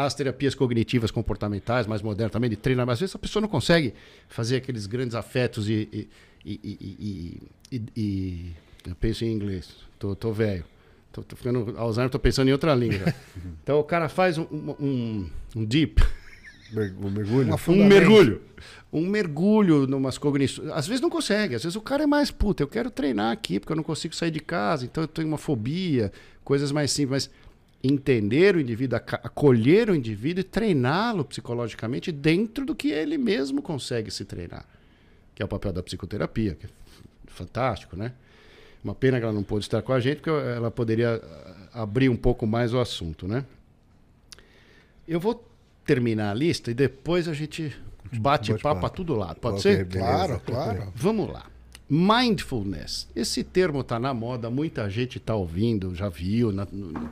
as 0.07 0.15
terapias 0.15 0.55
cognitivas 0.55 1.11
comportamentais, 1.11 1.87
mais 1.87 2.03
modernas 2.03 2.31
também, 2.31 2.49
de 2.49 2.55
treinamento. 2.55 2.93
Às 2.93 3.01
vezes 3.01 3.17
a 3.17 3.19
pessoa 3.19 3.41
não 3.41 3.49
consegue 3.49 3.95
fazer 4.29 4.57
aqueles 4.57 4.87
grandes 4.87 5.17
afetos 5.17 5.69
e. 5.69 6.09
e, 6.45 7.41
e, 7.73 7.83
e 7.97 8.53
eu 8.87 8.95
penso 8.95 9.25
em 9.25 9.33
inglês, 9.33 9.75
tô, 9.99 10.15
tô 10.15 10.33
velho. 10.33 10.65
Tô, 11.11 11.23
tô 11.23 11.35
ficando 11.35 11.75
Alzheimer, 11.77 12.11
tô 12.11 12.19
pensando 12.19 12.49
em 12.49 12.53
outra 12.53 12.75
língua. 12.77 13.13
então 13.63 13.81
o 13.81 13.85
cara 13.85 14.09
faz 14.09 14.39
um, 14.39 14.47
um, 14.79 15.31
um 15.57 15.65
deep. 15.65 16.01
Um 16.73 17.11
mergulho? 17.11 17.57
Um 17.69 17.85
mergulho. 17.85 18.43
Um 18.93 19.07
mergulho 19.07 19.87
numas 19.89 20.17
cognições. 20.17 20.71
Às 20.71 20.87
vezes 20.87 21.01
não 21.01 21.11
consegue, 21.11 21.57
às 21.57 21.63
vezes 21.65 21.75
o 21.75 21.81
cara 21.81 22.05
é 22.05 22.07
mais, 22.07 22.31
puta, 22.31 22.63
eu 22.63 22.69
quero 22.69 22.91
treinar 22.91 23.33
aqui, 23.33 23.59
porque 23.59 23.73
eu 23.73 23.77
não 23.77 23.83
consigo 23.83 24.15
sair 24.15 24.31
de 24.31 24.41
casa, 24.41 24.85
então 24.85 25.03
eu 25.03 25.09
tenho 25.09 25.27
uma 25.27 25.39
fobia, 25.39 26.13
coisas 26.45 26.71
mais 26.71 26.93
simples. 26.93 27.27
Mas 27.27 27.31
entender 27.83 28.57
o 28.57 28.61
indivíduo, 28.61 28.99
acolher 28.99 29.91
o 29.91 29.95
indivíduo 29.95 30.41
e 30.41 30.45
treiná-lo 30.45 31.25
psicologicamente 31.25 32.11
dentro 32.11 32.65
do 32.65 32.75
que 32.75 32.91
ele 32.91 33.17
mesmo 33.17 33.63
consegue 33.63 34.11
se 34.11 34.25
treinar. 34.25 34.65
Que 35.35 35.43
é 35.43 35.45
o 35.45 35.49
papel 35.49 35.73
da 35.73 35.83
psicoterapia, 35.83 36.55
que 36.55 36.67
é 36.67 36.69
fantástico, 37.27 37.97
né? 37.97 38.13
Uma 38.83 38.95
pena 38.95 39.19
que 39.19 39.25
ela 39.25 39.33
não 39.33 39.43
pôde 39.43 39.65
estar 39.65 39.83
com 39.83 39.93
a 39.93 40.01
gente, 40.01 40.17
porque 40.17 40.31
ela 40.31 40.71
poderia 40.71 41.23
ah, 41.73 41.83
abrir 41.83 42.09
um 42.09 42.17
pouco 42.17 42.47
mais 42.47 42.73
o 42.75 42.81
assunto, 42.81 43.29
né? 43.29 43.45
Eu 45.07 45.21
vou 45.21 45.45
terminar 45.85 46.31
a 46.31 46.35
lista 46.35 46.71
e 46.71 46.75
depois 46.75 47.29
a 47.29 47.33
gente 47.33 47.75
bate 48.13 48.53
papo 48.59 48.81
para 48.81 48.89
todo 48.91 49.15
lado. 49.15 49.41
Pode 49.41 49.59
okay, 49.59 49.77
ser? 49.77 49.85
Beleza. 49.85 50.07
Claro, 50.07 50.41
claro. 50.45 50.93
Vamos 50.95 51.33
lá. 51.33 51.47
Mindfulness. 51.91 53.09
Esse 53.17 53.43
termo 53.43 53.81
está 53.81 53.99
na 53.99 54.13
moda, 54.13 54.51
muita 54.51 54.91
gente 54.91 55.17
está 55.17 55.35
ouvindo, 55.35 55.95
já 55.95 56.09
viu, 56.09 56.51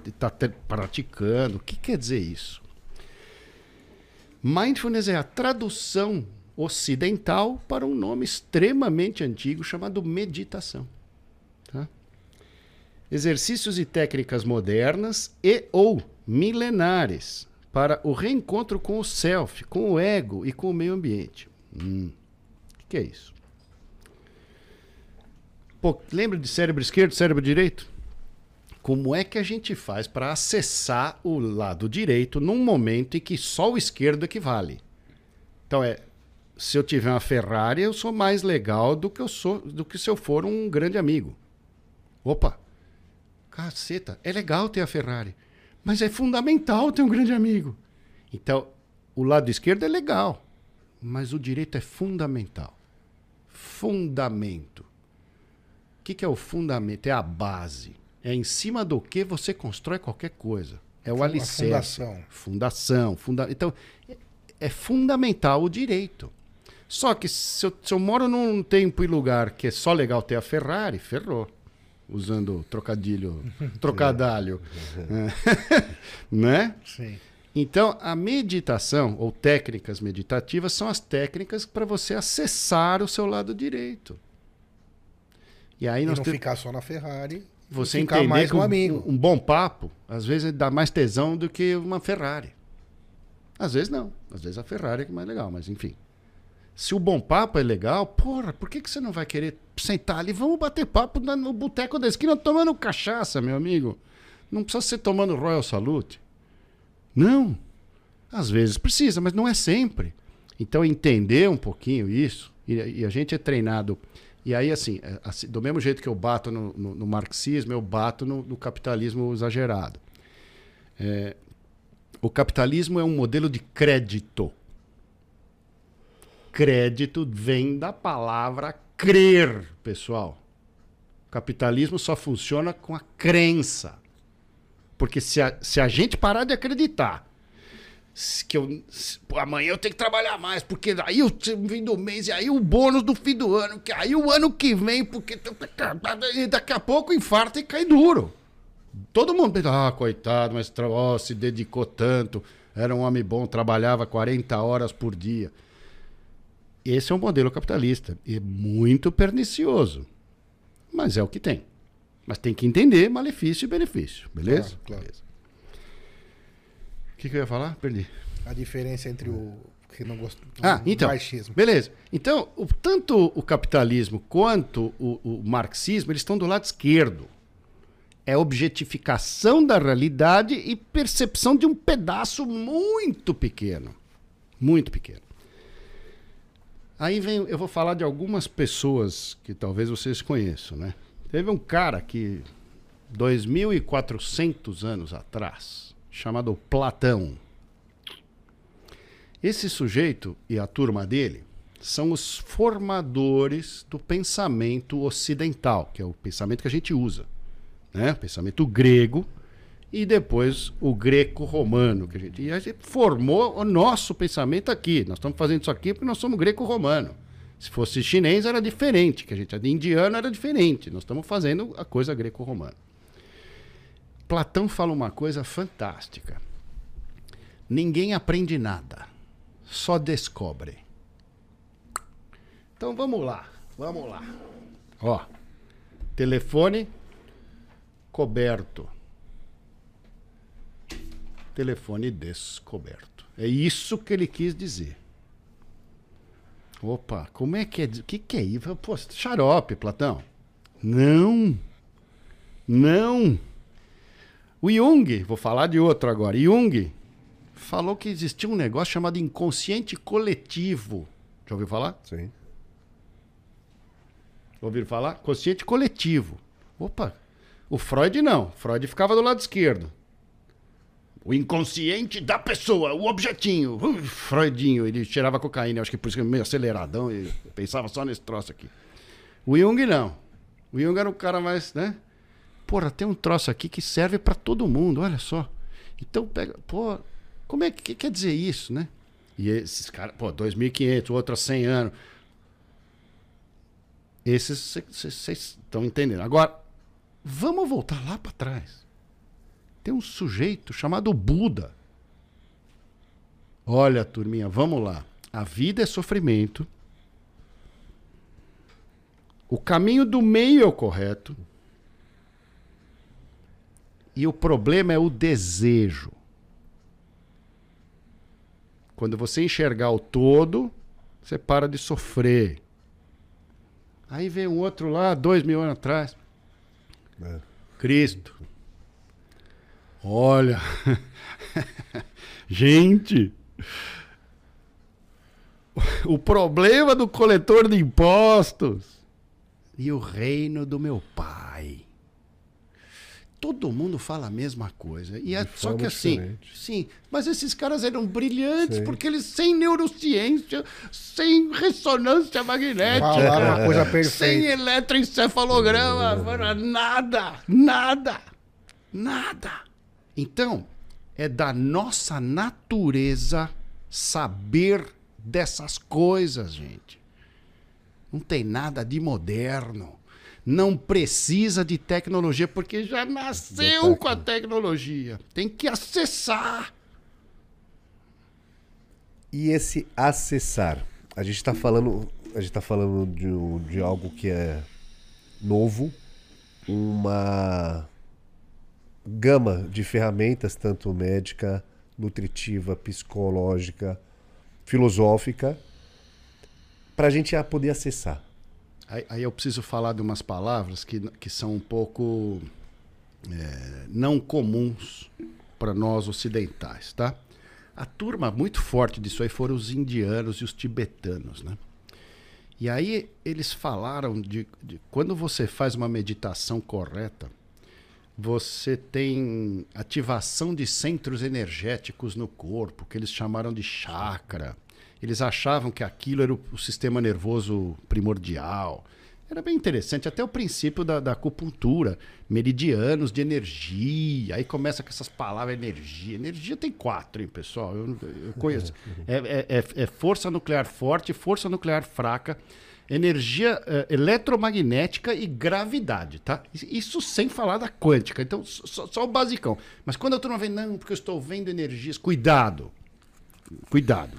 está 0.04 0.30
praticando. 0.68 1.56
O 1.56 1.60
que 1.60 1.76
quer 1.76 1.96
dizer 1.96 2.18
isso? 2.18 2.60
Mindfulness 4.42 5.08
é 5.08 5.16
a 5.16 5.22
tradução 5.22 6.26
ocidental 6.56 7.60
para 7.66 7.86
um 7.86 7.94
nome 7.94 8.24
extremamente 8.24 9.24
antigo 9.24 9.64
chamado 9.64 10.02
meditação. 10.02 10.86
Tá? 11.72 11.88
Exercícios 13.10 13.78
e 13.78 13.84
técnicas 13.84 14.44
modernas 14.44 15.34
e 15.42 15.64
ou 15.72 16.02
milenares 16.26 17.48
para 17.72 18.00
o 18.04 18.12
reencontro 18.12 18.78
com 18.78 18.98
o 18.98 19.04
self, 19.04 19.64
com 19.64 19.92
o 19.92 19.98
ego 19.98 20.46
e 20.46 20.52
com 20.52 20.70
o 20.70 20.74
meio 20.74 20.92
ambiente. 20.92 21.48
Hum. 21.74 22.10
O 22.74 22.88
que 22.88 22.96
é 22.96 23.02
isso? 23.02 23.35
Pô, 25.86 26.00
lembra 26.12 26.36
de 26.36 26.48
cérebro 26.48 26.82
esquerdo, 26.82 27.14
cérebro 27.14 27.40
direito? 27.40 27.88
Como 28.82 29.14
é 29.14 29.22
que 29.22 29.38
a 29.38 29.42
gente 29.44 29.76
faz 29.76 30.08
para 30.08 30.32
acessar 30.32 31.20
o 31.22 31.38
lado 31.38 31.88
direito 31.88 32.40
num 32.40 32.56
momento 32.56 33.16
em 33.16 33.20
que 33.20 33.38
só 33.38 33.70
o 33.70 33.78
esquerdo 33.78 34.24
equivale? 34.24 34.80
Então 35.64 35.84
é, 35.84 36.00
se 36.56 36.76
eu 36.76 36.82
tiver 36.82 37.10
uma 37.10 37.20
Ferrari, 37.20 37.82
eu 37.82 37.92
sou 37.92 38.10
mais 38.10 38.42
legal 38.42 38.96
do 38.96 39.08
que 39.08 39.22
eu 39.22 39.28
sou, 39.28 39.60
do 39.60 39.84
que 39.84 39.96
se 39.96 40.10
eu 40.10 40.16
for 40.16 40.44
um 40.44 40.68
grande 40.68 40.98
amigo. 40.98 41.36
Opa, 42.24 42.58
caceta, 43.48 44.18
é 44.24 44.32
legal 44.32 44.68
ter 44.68 44.80
a 44.80 44.88
Ferrari, 44.88 45.36
mas 45.84 46.02
é 46.02 46.08
fundamental 46.08 46.90
ter 46.90 47.02
um 47.02 47.08
grande 47.08 47.30
amigo. 47.30 47.76
Então, 48.32 48.66
o 49.14 49.22
lado 49.22 49.48
esquerdo 49.48 49.84
é 49.84 49.88
legal, 49.88 50.44
mas 51.00 51.32
o 51.32 51.38
direito 51.38 51.78
é 51.78 51.80
fundamental. 51.80 52.76
Fundamento 53.46 54.84
que, 56.06 56.14
que 56.14 56.24
é 56.24 56.28
o 56.28 56.36
fundamento? 56.36 57.08
É 57.08 57.10
a 57.10 57.20
base. 57.20 57.96
É 58.22 58.32
em 58.32 58.44
cima 58.44 58.84
do 58.84 59.00
que 59.00 59.24
você 59.24 59.52
constrói 59.52 59.98
qualquer 59.98 60.30
coisa. 60.30 60.78
É 61.04 61.12
o 61.12 61.20
alicerce. 61.20 61.64
Fundação. 61.64 62.24
Fundação. 62.28 63.16
Funda... 63.16 63.48
Então, 63.50 63.74
é, 64.08 64.16
é 64.60 64.68
fundamental 64.68 65.64
o 65.64 65.68
direito. 65.68 66.32
Só 66.86 67.12
que 67.12 67.26
se 67.26 67.66
eu, 67.66 67.76
se 67.82 67.92
eu, 67.92 67.98
moro 67.98 68.28
num 68.28 68.62
tempo 68.62 69.02
e 69.02 69.08
lugar 69.08 69.50
que 69.50 69.66
é 69.66 69.70
só 69.72 69.92
legal 69.92 70.22
ter 70.22 70.36
a 70.36 70.40
Ferrari, 70.40 71.00
ferrou. 71.00 71.48
usando 72.08 72.64
trocadilho, 72.70 73.42
trocadalho, 73.80 74.62
né? 76.30 76.76
Sim. 76.84 77.18
Então, 77.52 77.98
a 78.00 78.14
meditação 78.14 79.16
ou 79.18 79.32
técnicas 79.32 80.00
meditativas 80.00 80.72
são 80.72 80.86
as 80.86 81.00
técnicas 81.00 81.66
para 81.66 81.84
você 81.84 82.14
acessar 82.14 83.02
o 83.02 83.08
seu 83.08 83.26
lado 83.26 83.52
direito. 83.52 84.16
E 85.80 85.86
aí 85.88 86.02
E 86.04 86.06
nós 86.06 86.18
não 86.18 86.24
te- 86.24 86.30
ficar 86.30 86.56
só 86.56 86.72
na 86.72 86.80
Ferrari. 86.80 87.44
você 87.70 88.00
ficar 88.00 88.16
entender 88.18 88.28
mais 88.28 88.50
que 88.50 88.56
um 88.56 88.62
amigo. 88.62 89.02
um 89.06 89.16
bom 89.16 89.38
papo, 89.38 89.90
às 90.08 90.24
vezes 90.24 90.52
dá 90.52 90.70
mais 90.70 90.90
tesão 90.90 91.36
do 91.36 91.48
que 91.50 91.74
uma 91.76 92.00
Ferrari. 92.00 92.52
Às 93.58 93.74
vezes 93.74 93.88
não. 93.88 94.12
Às 94.30 94.42
vezes 94.42 94.58
a 94.58 94.62
Ferrari 94.64 95.02
é 95.02 95.04
que 95.06 95.10
é 95.12 95.14
mais 95.14 95.26
legal, 95.28 95.50
mas 95.50 95.68
enfim. 95.68 95.94
Se 96.74 96.94
o 96.94 96.98
bom 96.98 97.18
papo 97.18 97.58
é 97.58 97.62
legal, 97.62 98.06
porra, 98.06 98.52
por 98.52 98.68
que, 98.68 98.80
que 98.82 98.90
você 98.90 99.00
não 99.00 99.10
vai 99.10 99.24
querer 99.24 99.56
sentar 99.78 100.18
ali? 100.18 100.32
Vamos 100.32 100.58
bater 100.58 100.84
papo 100.84 101.18
no 101.20 101.52
boteco 101.52 101.98
da 101.98 102.06
esquina 102.06 102.36
tomando 102.36 102.74
cachaça, 102.74 103.40
meu 103.40 103.56
amigo. 103.56 103.98
Não 104.50 104.62
precisa 104.62 104.82
ser 104.82 104.98
tomando 104.98 105.34
Royal 105.34 105.62
Salute. 105.62 106.20
Não. 107.14 107.56
Às 108.30 108.50
vezes 108.50 108.76
precisa, 108.76 109.20
mas 109.22 109.32
não 109.32 109.48
é 109.48 109.54
sempre. 109.54 110.14
Então, 110.60 110.84
entender 110.84 111.48
um 111.48 111.56
pouquinho 111.56 112.08
isso, 112.10 112.52
e, 112.68 112.74
e 112.74 113.04
a 113.04 113.08
gente 113.08 113.34
é 113.34 113.38
treinado. 113.38 113.98
E 114.46 114.54
aí, 114.54 114.70
assim, 114.70 115.00
é, 115.02 115.18
assim, 115.24 115.48
do 115.48 115.60
mesmo 115.60 115.80
jeito 115.80 116.00
que 116.00 116.08
eu 116.08 116.14
bato 116.14 116.52
no, 116.52 116.72
no- 116.74 116.94
no 116.94 117.04
marxismo, 117.04 117.72
eu 117.72 117.80
bato 117.82 118.24
no, 118.24 118.44
no 118.44 118.56
capitalismo 118.56 119.32
exagerado. 119.32 119.98
É, 121.00 121.34
o 122.22 122.30
capitalismo 122.30 123.00
é 123.00 123.04
um 123.04 123.10
modelo 123.16 123.50
de 123.50 123.58
crédito. 123.58 124.52
Crédito 126.52 127.26
vem 127.28 127.76
da 127.76 127.92
palavra 127.92 128.72
crer, 128.96 129.66
pessoal. 129.82 130.38
Capitalismo 131.28 131.98
só 131.98 132.14
funciona 132.14 132.72
com 132.72 132.94
a 132.94 133.00
crença. 133.18 133.98
Porque 134.96 135.20
se 135.20 135.40
a, 135.42 135.58
se 135.60 135.80
a 135.80 135.88
gente 135.88 136.16
parar 136.16 136.44
de 136.44 136.54
acreditar 136.54 137.25
que 138.48 138.56
eu, 138.56 138.82
amanhã 139.36 139.68
eu 139.68 139.78
tenho 139.78 139.92
que 139.92 139.98
trabalhar 139.98 140.38
mais, 140.38 140.62
porque 140.62 140.96
aí 141.04 141.22
o 141.22 141.28
fim 141.28 141.84
do 141.84 141.98
mês, 141.98 142.28
e 142.28 142.32
aí 142.32 142.48
o 142.48 142.58
bônus 142.58 143.02
do 143.02 143.14
fim 143.14 143.36
do 143.36 143.54
ano, 143.54 143.78
que 143.78 143.92
aí 143.92 144.16
o 144.16 144.30
ano 144.30 144.50
que 144.50 144.74
vem, 144.74 145.04
porque 145.04 145.38
e 146.34 146.46
daqui 146.46 146.72
a 146.72 146.80
pouco 146.80 147.12
infarta 147.12 147.60
e 147.60 147.62
cai 147.62 147.84
duro. 147.84 148.32
Todo 149.12 149.34
mundo 149.34 149.52
pensa, 149.52 149.88
ah, 149.88 149.92
coitado, 149.92 150.54
mas 150.54 150.72
ó, 150.78 151.18
se 151.18 151.34
dedicou 151.34 151.84
tanto, 151.84 152.42
era 152.74 152.94
um 152.94 153.00
homem 153.00 153.22
bom, 153.22 153.46
trabalhava 153.46 154.06
40 154.06 154.56
horas 154.62 154.92
por 154.92 155.14
dia. 155.14 155.52
Esse 156.82 157.12
é 157.12 157.14
o 157.14 157.18
modelo 157.18 157.50
capitalista. 157.50 158.16
E 158.24 158.36
é 158.36 158.40
muito 158.40 159.12
pernicioso. 159.12 160.06
Mas 160.92 161.16
é 161.16 161.22
o 161.22 161.28
que 161.28 161.40
tem. 161.40 161.64
Mas 162.24 162.38
tem 162.38 162.54
que 162.54 162.66
entender 162.66 163.08
malefício 163.08 163.66
e 163.66 163.68
benefício. 163.68 164.30
Beleza? 164.32 164.70
Claro, 164.70 164.80
claro. 164.86 165.02
Beleza. 165.02 165.25
O 167.16 167.18
que, 167.18 167.28
que 167.30 167.36
eu 167.36 167.40
ia 167.40 167.46
falar? 167.46 167.76
Perdi. 167.76 168.06
A 168.44 168.52
diferença 168.52 169.08
entre 169.08 169.28
o 169.30 169.54
que 169.96 170.04
não 170.04 170.16
gosta 170.18 170.40
Ah, 170.62 170.82
então. 170.84 171.08
marxismo. 171.08 171.54
Beleza. 171.54 171.90
Então, 172.12 172.48
o- 172.56 172.66
tanto 172.66 173.32
o 173.34 173.42
capitalismo 173.42 174.20
quanto 174.28 174.92
o, 174.98 175.18
o 175.24 175.42
marxismo, 175.44 176.12
eles 176.12 176.20
estão 176.20 176.36
do 176.36 176.46
lado 176.46 176.64
esquerdo. 176.64 177.26
É 178.26 178.36
objetificação 178.36 179.64
da 179.64 179.78
realidade 179.78 180.54
e 180.54 180.76
percepção 180.76 181.56
de 181.56 181.64
um 181.64 181.74
pedaço 181.74 182.44
muito 182.44 183.32
pequeno. 183.32 183.94
Muito 184.60 184.90
pequeno. 184.90 185.20
Aí 186.98 187.20
vem, 187.20 187.36
eu 187.48 187.56
vou 187.58 187.68
falar 187.68 187.94
de 187.94 188.02
algumas 188.04 188.46
pessoas 188.46 189.36
que 189.44 189.54
talvez 189.54 189.88
vocês 189.88 190.20
conheçam, 190.22 190.76
né? 190.76 190.94
Teve 191.30 191.50
um 191.50 191.58
cara 191.58 192.00
que 192.00 192.40
2400 193.10 194.84
anos 194.84 195.12
atrás, 195.14 195.94
chamado 196.16 196.58
Platão. 196.70 197.36
Esse 199.42 199.68
sujeito 199.68 200.34
e 200.48 200.58
a 200.58 200.66
turma 200.66 201.06
dele 201.06 201.44
são 201.78 202.10
os 202.10 202.38
formadores 202.38 203.84
do 203.90 203.98
pensamento 203.98 205.02
ocidental, 205.02 205.90
que 205.92 206.00
é 206.00 206.04
o 206.04 206.14
pensamento 206.14 206.62
que 206.62 206.68
a 206.68 206.70
gente 206.70 206.94
usa, 206.94 207.26
né? 207.92 208.12
O 208.12 208.16
pensamento 208.16 208.66
grego 208.66 209.26
e 209.92 210.06
depois 210.06 210.72
o 210.80 210.94
greco-romano 210.94 212.08
que 212.08 212.16
a 212.16 212.20
gente. 212.20 212.42
E 212.42 212.50
a 212.50 212.58
gente 212.58 212.78
formou 212.80 213.54
o 213.54 213.62
nosso 213.62 214.14
pensamento 214.14 214.70
aqui. 214.70 215.04
Nós 215.06 215.18
estamos 215.18 215.36
fazendo 215.36 215.60
isso 215.60 215.70
aqui 215.70 215.92
porque 215.92 216.06
nós 216.06 216.16
somos 216.16 216.38
greco-romano. 216.38 217.14
Se 217.58 217.68
fosse 217.68 218.02
chinês 218.02 218.46
era 218.46 218.60
diferente, 218.60 219.24
que 219.24 219.34
a 219.34 219.36
gente 219.36 219.54
é 219.54 219.58
de 219.58 219.68
indiano 219.68 220.16
era 220.16 220.30
diferente. 220.30 220.90
Nós 220.90 221.02
estamos 221.02 221.26
fazendo 221.26 221.74
a 221.76 221.84
coisa 221.84 222.14
greco-romana. 222.14 222.74
Platão 224.28 224.68
fala 224.68 224.92
uma 224.92 225.10
coisa 225.10 225.44
fantástica. 225.44 226.40
Ninguém 227.68 228.14
aprende 228.14 228.58
nada, 228.58 229.06
só 229.64 229.98
descobre. 229.98 230.78
Então 232.76 232.94
vamos 232.94 233.24
lá, 233.24 233.48
vamos 233.78 234.08
lá. 234.08 234.22
Ó, 235.00 235.24
telefone 236.14 236.88
coberto. 238.10 238.88
Telefone 241.54 242.10
descoberto. 242.10 243.24
É 243.38 243.46
isso 243.46 243.96
que 243.98 244.12
ele 244.12 244.26
quis 244.26 244.54
dizer. 244.54 244.96
Opa, 246.82 247.28
como 247.32 247.56
é 247.56 247.64
que 247.64 247.82
é? 247.82 247.84
O 247.84 248.02
que, 248.02 248.18
que 248.18 248.36
é 248.36 248.42
isso? 248.42 248.76
Pô, 248.76 248.96
xarope, 248.96 249.74
Platão. 249.76 250.22
Não. 250.82 251.58
Não. 252.68 253.38
O 254.66 254.70
Jung, 254.72 255.22
vou 255.22 255.36
falar 255.36 255.68
de 255.68 255.78
outro 255.78 256.10
agora. 256.10 256.36
Jung 256.36 256.92
falou 257.54 257.94
que 257.94 258.08
existia 258.08 258.48
um 258.48 258.56
negócio 258.56 258.94
chamado 258.94 259.16
inconsciente 259.16 259.94
coletivo. 259.94 261.06
Já 261.46 261.54
ouviu 261.54 261.68
falar? 261.68 261.96
Sim. 262.02 262.32
Ouviram 264.60 264.84
falar? 264.84 265.14
Consciente 265.18 265.64
coletivo. 265.64 266.36
Opa, 266.80 267.14
o 267.70 267.78
Freud 267.78 268.20
não. 268.20 268.50
Freud 268.56 268.84
ficava 268.88 269.14
do 269.14 269.22
lado 269.22 269.38
esquerdo. 269.38 269.88
O 271.24 271.32
inconsciente 271.32 272.20
da 272.20 272.36
pessoa, 272.36 272.92
o 272.92 273.06
objetinho. 273.06 273.78
Ui, 273.80 274.02
Freudinho, 274.02 274.84
ele 274.84 275.04
cheirava 275.04 275.38
cocaína, 275.38 275.80
acho 275.80 275.92
que 275.92 275.96
por 275.96 276.08
isso 276.08 276.16
que 276.16 276.22
ele 276.22 276.28
meio 276.28 276.42
aceleradão 276.42 277.08
e 277.12 277.32
pensava 277.54 277.86
só 277.86 278.04
nesse 278.04 278.20
troço 278.20 278.50
aqui. 278.50 278.68
O 279.46 279.56
Jung 279.56 279.86
não. 279.86 280.16
O 280.72 280.80
Jung 280.80 280.98
era 280.98 281.08
um 281.08 281.12
cara 281.12 281.40
mais, 281.40 281.72
né? 281.72 281.94
Porra, 282.66 282.90
tem 282.90 283.06
um 283.06 283.14
troço 283.14 283.50
aqui 283.50 283.68
que 283.68 283.80
serve 283.80 284.18
para 284.18 284.34
todo 284.34 284.66
mundo, 284.66 285.00
olha 285.00 285.18
só. 285.18 285.48
Então 286.00 286.26
pega, 286.26 286.54
pô, 286.66 286.98
como 287.46 287.64
é 287.64 287.70
que, 287.70 287.82
que 287.82 287.94
quer 287.94 288.10
dizer 288.10 288.32
isso, 288.32 288.72
né? 288.72 288.88
E 289.38 289.48
esses 289.48 289.90
caras, 289.90 290.14
pô, 290.16 290.32
2.500, 290.32 291.10
outro 291.10 291.34
há 291.34 291.36
100 291.36 291.66
anos. 291.66 291.92
Esses 294.24 294.78
vocês 294.90 295.28
estão 295.28 295.84
entendendo. 295.84 296.20
Agora, 296.20 296.52
vamos 297.24 297.68
voltar 297.68 298.04
lá 298.04 298.18
para 298.18 298.32
trás. 298.32 298.84
Tem 299.84 299.94
um 299.94 300.00
sujeito 300.00 300.72
chamado 300.72 301.12
Buda. 301.14 301.72
Olha, 303.64 304.04
turminha, 304.04 304.48
vamos 304.48 304.82
lá. 304.82 305.04
A 305.32 305.44
vida 305.44 305.82
é 305.82 305.86
sofrimento. 305.86 306.66
O 309.48 309.58
caminho 309.58 310.04
do 310.04 310.20
meio 310.20 310.62
é 310.62 310.66
o 310.66 310.72
correto. 310.72 311.36
E 314.16 314.26
o 314.26 314.32
problema 314.32 314.94
é 314.94 314.98
o 314.98 315.10
desejo. 315.10 316.10
Quando 318.96 319.14
você 319.14 319.44
enxergar 319.44 319.90
o 319.90 319.98
todo, 319.98 320.72
você 321.22 321.36
para 321.36 321.68
de 321.68 321.76
sofrer. 321.76 322.62
Aí 324.08 324.30
vem 324.30 324.46
um 324.46 324.58
outro 324.58 324.88
lá, 324.88 325.12
dois 325.12 325.42
mil 325.42 325.60
anos 325.60 325.74
atrás. 325.74 326.16
É. 327.20 327.40
Cristo. 327.78 328.34
Olha. 330.02 330.60
Gente. 332.48 333.34
O 336.06 336.18
problema 336.18 336.94
do 336.94 337.06
coletor 337.06 337.68
de 337.68 337.76
impostos 337.76 338.96
e 339.76 339.92
o 339.92 339.98
reino 339.98 340.64
do 340.64 340.80
meu 340.80 341.02
pai. 341.14 341.85
Todo 343.46 343.70
mundo 343.70 343.96
fala 343.96 344.26
a 344.26 344.30
mesma 344.30 344.72
coisa. 344.76 345.20
E 345.20 345.32
é 345.36 345.44
De 345.44 345.50
só 345.54 345.74
que 345.74 345.86
assim, 345.86 346.16
diferente. 346.16 346.50
sim, 346.58 346.88
mas 347.08 347.28
esses 347.28 347.54
caras 347.54 347.84
eram 347.84 348.04
brilhantes 348.04 348.78
Sim. 348.78 348.84
porque 348.84 349.06
eles 349.06 349.24
sem 349.24 349.54
neurociência, 349.54 350.64
sem 350.90 351.52
ressonância 351.52 352.42
magnética, 352.42 353.00
Falaram 353.06 353.46
uma 353.56 353.64
coisa 353.64 353.84
sem 353.84 353.92
perfeita. 353.92 354.52
eletroencefalograma, 354.62 356.16
mano, 356.16 356.54
nada, 356.66 357.34
nada, 357.46 358.20
nada. 358.92 359.52
Então, 360.16 360.66
é 361.16 361.28
da 361.28 361.52
nossa 361.52 362.20
natureza 362.20 363.48
saber 363.88 364.86
dessas 365.18 365.78
coisas, 365.78 366.52
gente. 366.52 367.00
Não 368.12 368.18
tem 368.18 368.42
nada 368.42 368.84
de 368.84 368.98
moderno. 368.98 369.95
Não 370.46 370.76
precisa 370.76 371.64
de 371.64 371.76
tecnologia, 371.76 372.46
porque 372.46 372.84
já 372.84 373.04
nasceu 373.04 373.96
com 373.96 374.06
a 374.06 374.14
tecnologia. 374.14 375.18
Tem 375.34 375.48
que 375.48 375.66
acessar. 375.66 376.72
E 379.32 379.50
esse 379.50 379.88
acessar? 379.96 380.86
A 381.16 381.24
gente 381.24 381.36
está 381.36 381.52
falando, 381.52 382.08
a 382.32 382.40
gente 382.40 382.52
tá 382.52 382.60
falando 382.60 383.12
de, 383.12 383.72
de 383.72 383.80
algo 383.80 384.08
que 384.10 384.30
é 384.30 384.62
novo, 385.42 385.92
uma 386.68 387.88
gama 389.04 389.66
de 389.68 389.82
ferramentas, 389.82 390.54
tanto 390.54 390.94
médica, 390.94 391.62
nutritiva, 391.98 392.76
psicológica, 392.76 394.00
filosófica, 394.64 395.58
para 396.94 397.08
a 397.08 397.10
gente 397.10 397.34
poder 397.50 397.70
acessar. 397.70 398.25
Aí, 398.88 399.04
aí, 399.08 399.22
eu 399.22 399.32
preciso 399.32 399.62
falar 399.62 399.92
de 399.92 400.00
umas 400.00 400.22
palavras 400.22 400.84
que, 400.84 401.00
que 401.18 401.28
são 401.28 401.54
um 401.54 401.60
pouco 401.60 402.40
é, 403.30 403.84
não 403.88 404.20
comuns 404.20 405.10
para 405.58 405.74
nós 405.74 406.08
ocidentais, 406.08 406.92
tá? 406.92 407.14
A 407.76 407.84
turma 407.84 408.30
muito 408.30 408.62
forte 408.62 409.00
disso 409.00 409.22
aí 409.22 409.28
foram 409.28 409.54
os 409.54 409.70
indianos 409.70 410.36
e 410.36 410.44
os 410.44 410.52
tibetanos, 410.52 411.42
né? 411.42 411.58
E 412.58 412.70
aí 412.70 413.10
eles 413.24 413.52
falaram 413.52 414.20
de, 414.20 414.46
de 414.62 414.80
quando 414.90 415.14
você 415.14 415.46
faz 415.46 415.74
uma 415.74 415.88
meditação 415.88 416.58
correta, 416.60 417.30
você 418.16 418.78
tem 418.78 419.66
ativação 419.74 420.54
de 420.54 420.66
centros 420.66 421.22
energéticos 421.22 422.16
no 422.16 422.26
corpo, 422.26 422.86
que 422.86 422.96
eles 422.96 423.10
chamaram 423.10 423.52
de 423.52 423.62
chakra. 423.62 424.56
Eles 425.02 425.20
achavam 425.20 425.70
que 425.70 425.84
aquilo 425.84 426.22
era 426.22 426.32
o, 426.32 426.40
o 426.52 426.58
sistema 426.58 427.00
nervoso 427.00 427.76
primordial. 427.88 428.84
Era 429.28 429.42
bem 429.42 429.56
interessante, 429.56 430.06
até 430.06 430.22
o 430.22 430.28
princípio 430.28 430.84
da, 430.84 431.00
da, 431.00 431.12
acupuntura, 431.12 431.98
meridianos 432.30 433.10
de 433.10 433.20
energia. 433.20 434.36
Aí 434.36 434.44
começa 434.44 434.84
com 434.84 434.88
essas 434.88 435.08
palavras 435.08 435.56
energia. 435.56 436.14
Energia 436.14 436.56
tem 436.56 436.70
quatro, 436.70 437.20
hein, 437.20 437.28
pessoal? 437.28 437.74
Eu, 437.74 437.98
eu 438.24 438.32
conheço. 438.38 438.72
É, 439.06 439.16
é, 439.16 439.46
é, 439.48 439.82
é, 439.82 439.86
força 439.86 440.30
nuclear 440.30 440.64
forte, 440.64 441.12
força 441.12 441.48
nuclear 441.48 441.82
fraca, 441.82 442.38
energia 442.88 443.60
é, 443.66 443.86
eletromagnética 443.90 445.12
e 445.12 445.26
gravidade, 445.26 446.20
tá? 446.20 446.44
Isso 446.54 447.00
sem 447.00 447.28
falar 447.28 447.58
da 447.58 447.68
quântica. 447.68 448.22
Então, 448.22 448.44
só, 448.44 448.86
só 448.86 449.02
o 449.02 449.08
basicão. 449.08 449.58
Mas 449.84 449.96
quando 449.96 450.14
a 450.14 450.20
turma 450.20 450.38
vem, 450.38 450.50
não, 450.50 450.78
porque 450.78 450.92
eu 450.92 450.96
estou 450.96 451.20
vendo 451.20 451.48
energias, 451.48 451.98
cuidado. 451.98 452.70
Cuidado. 453.68 454.16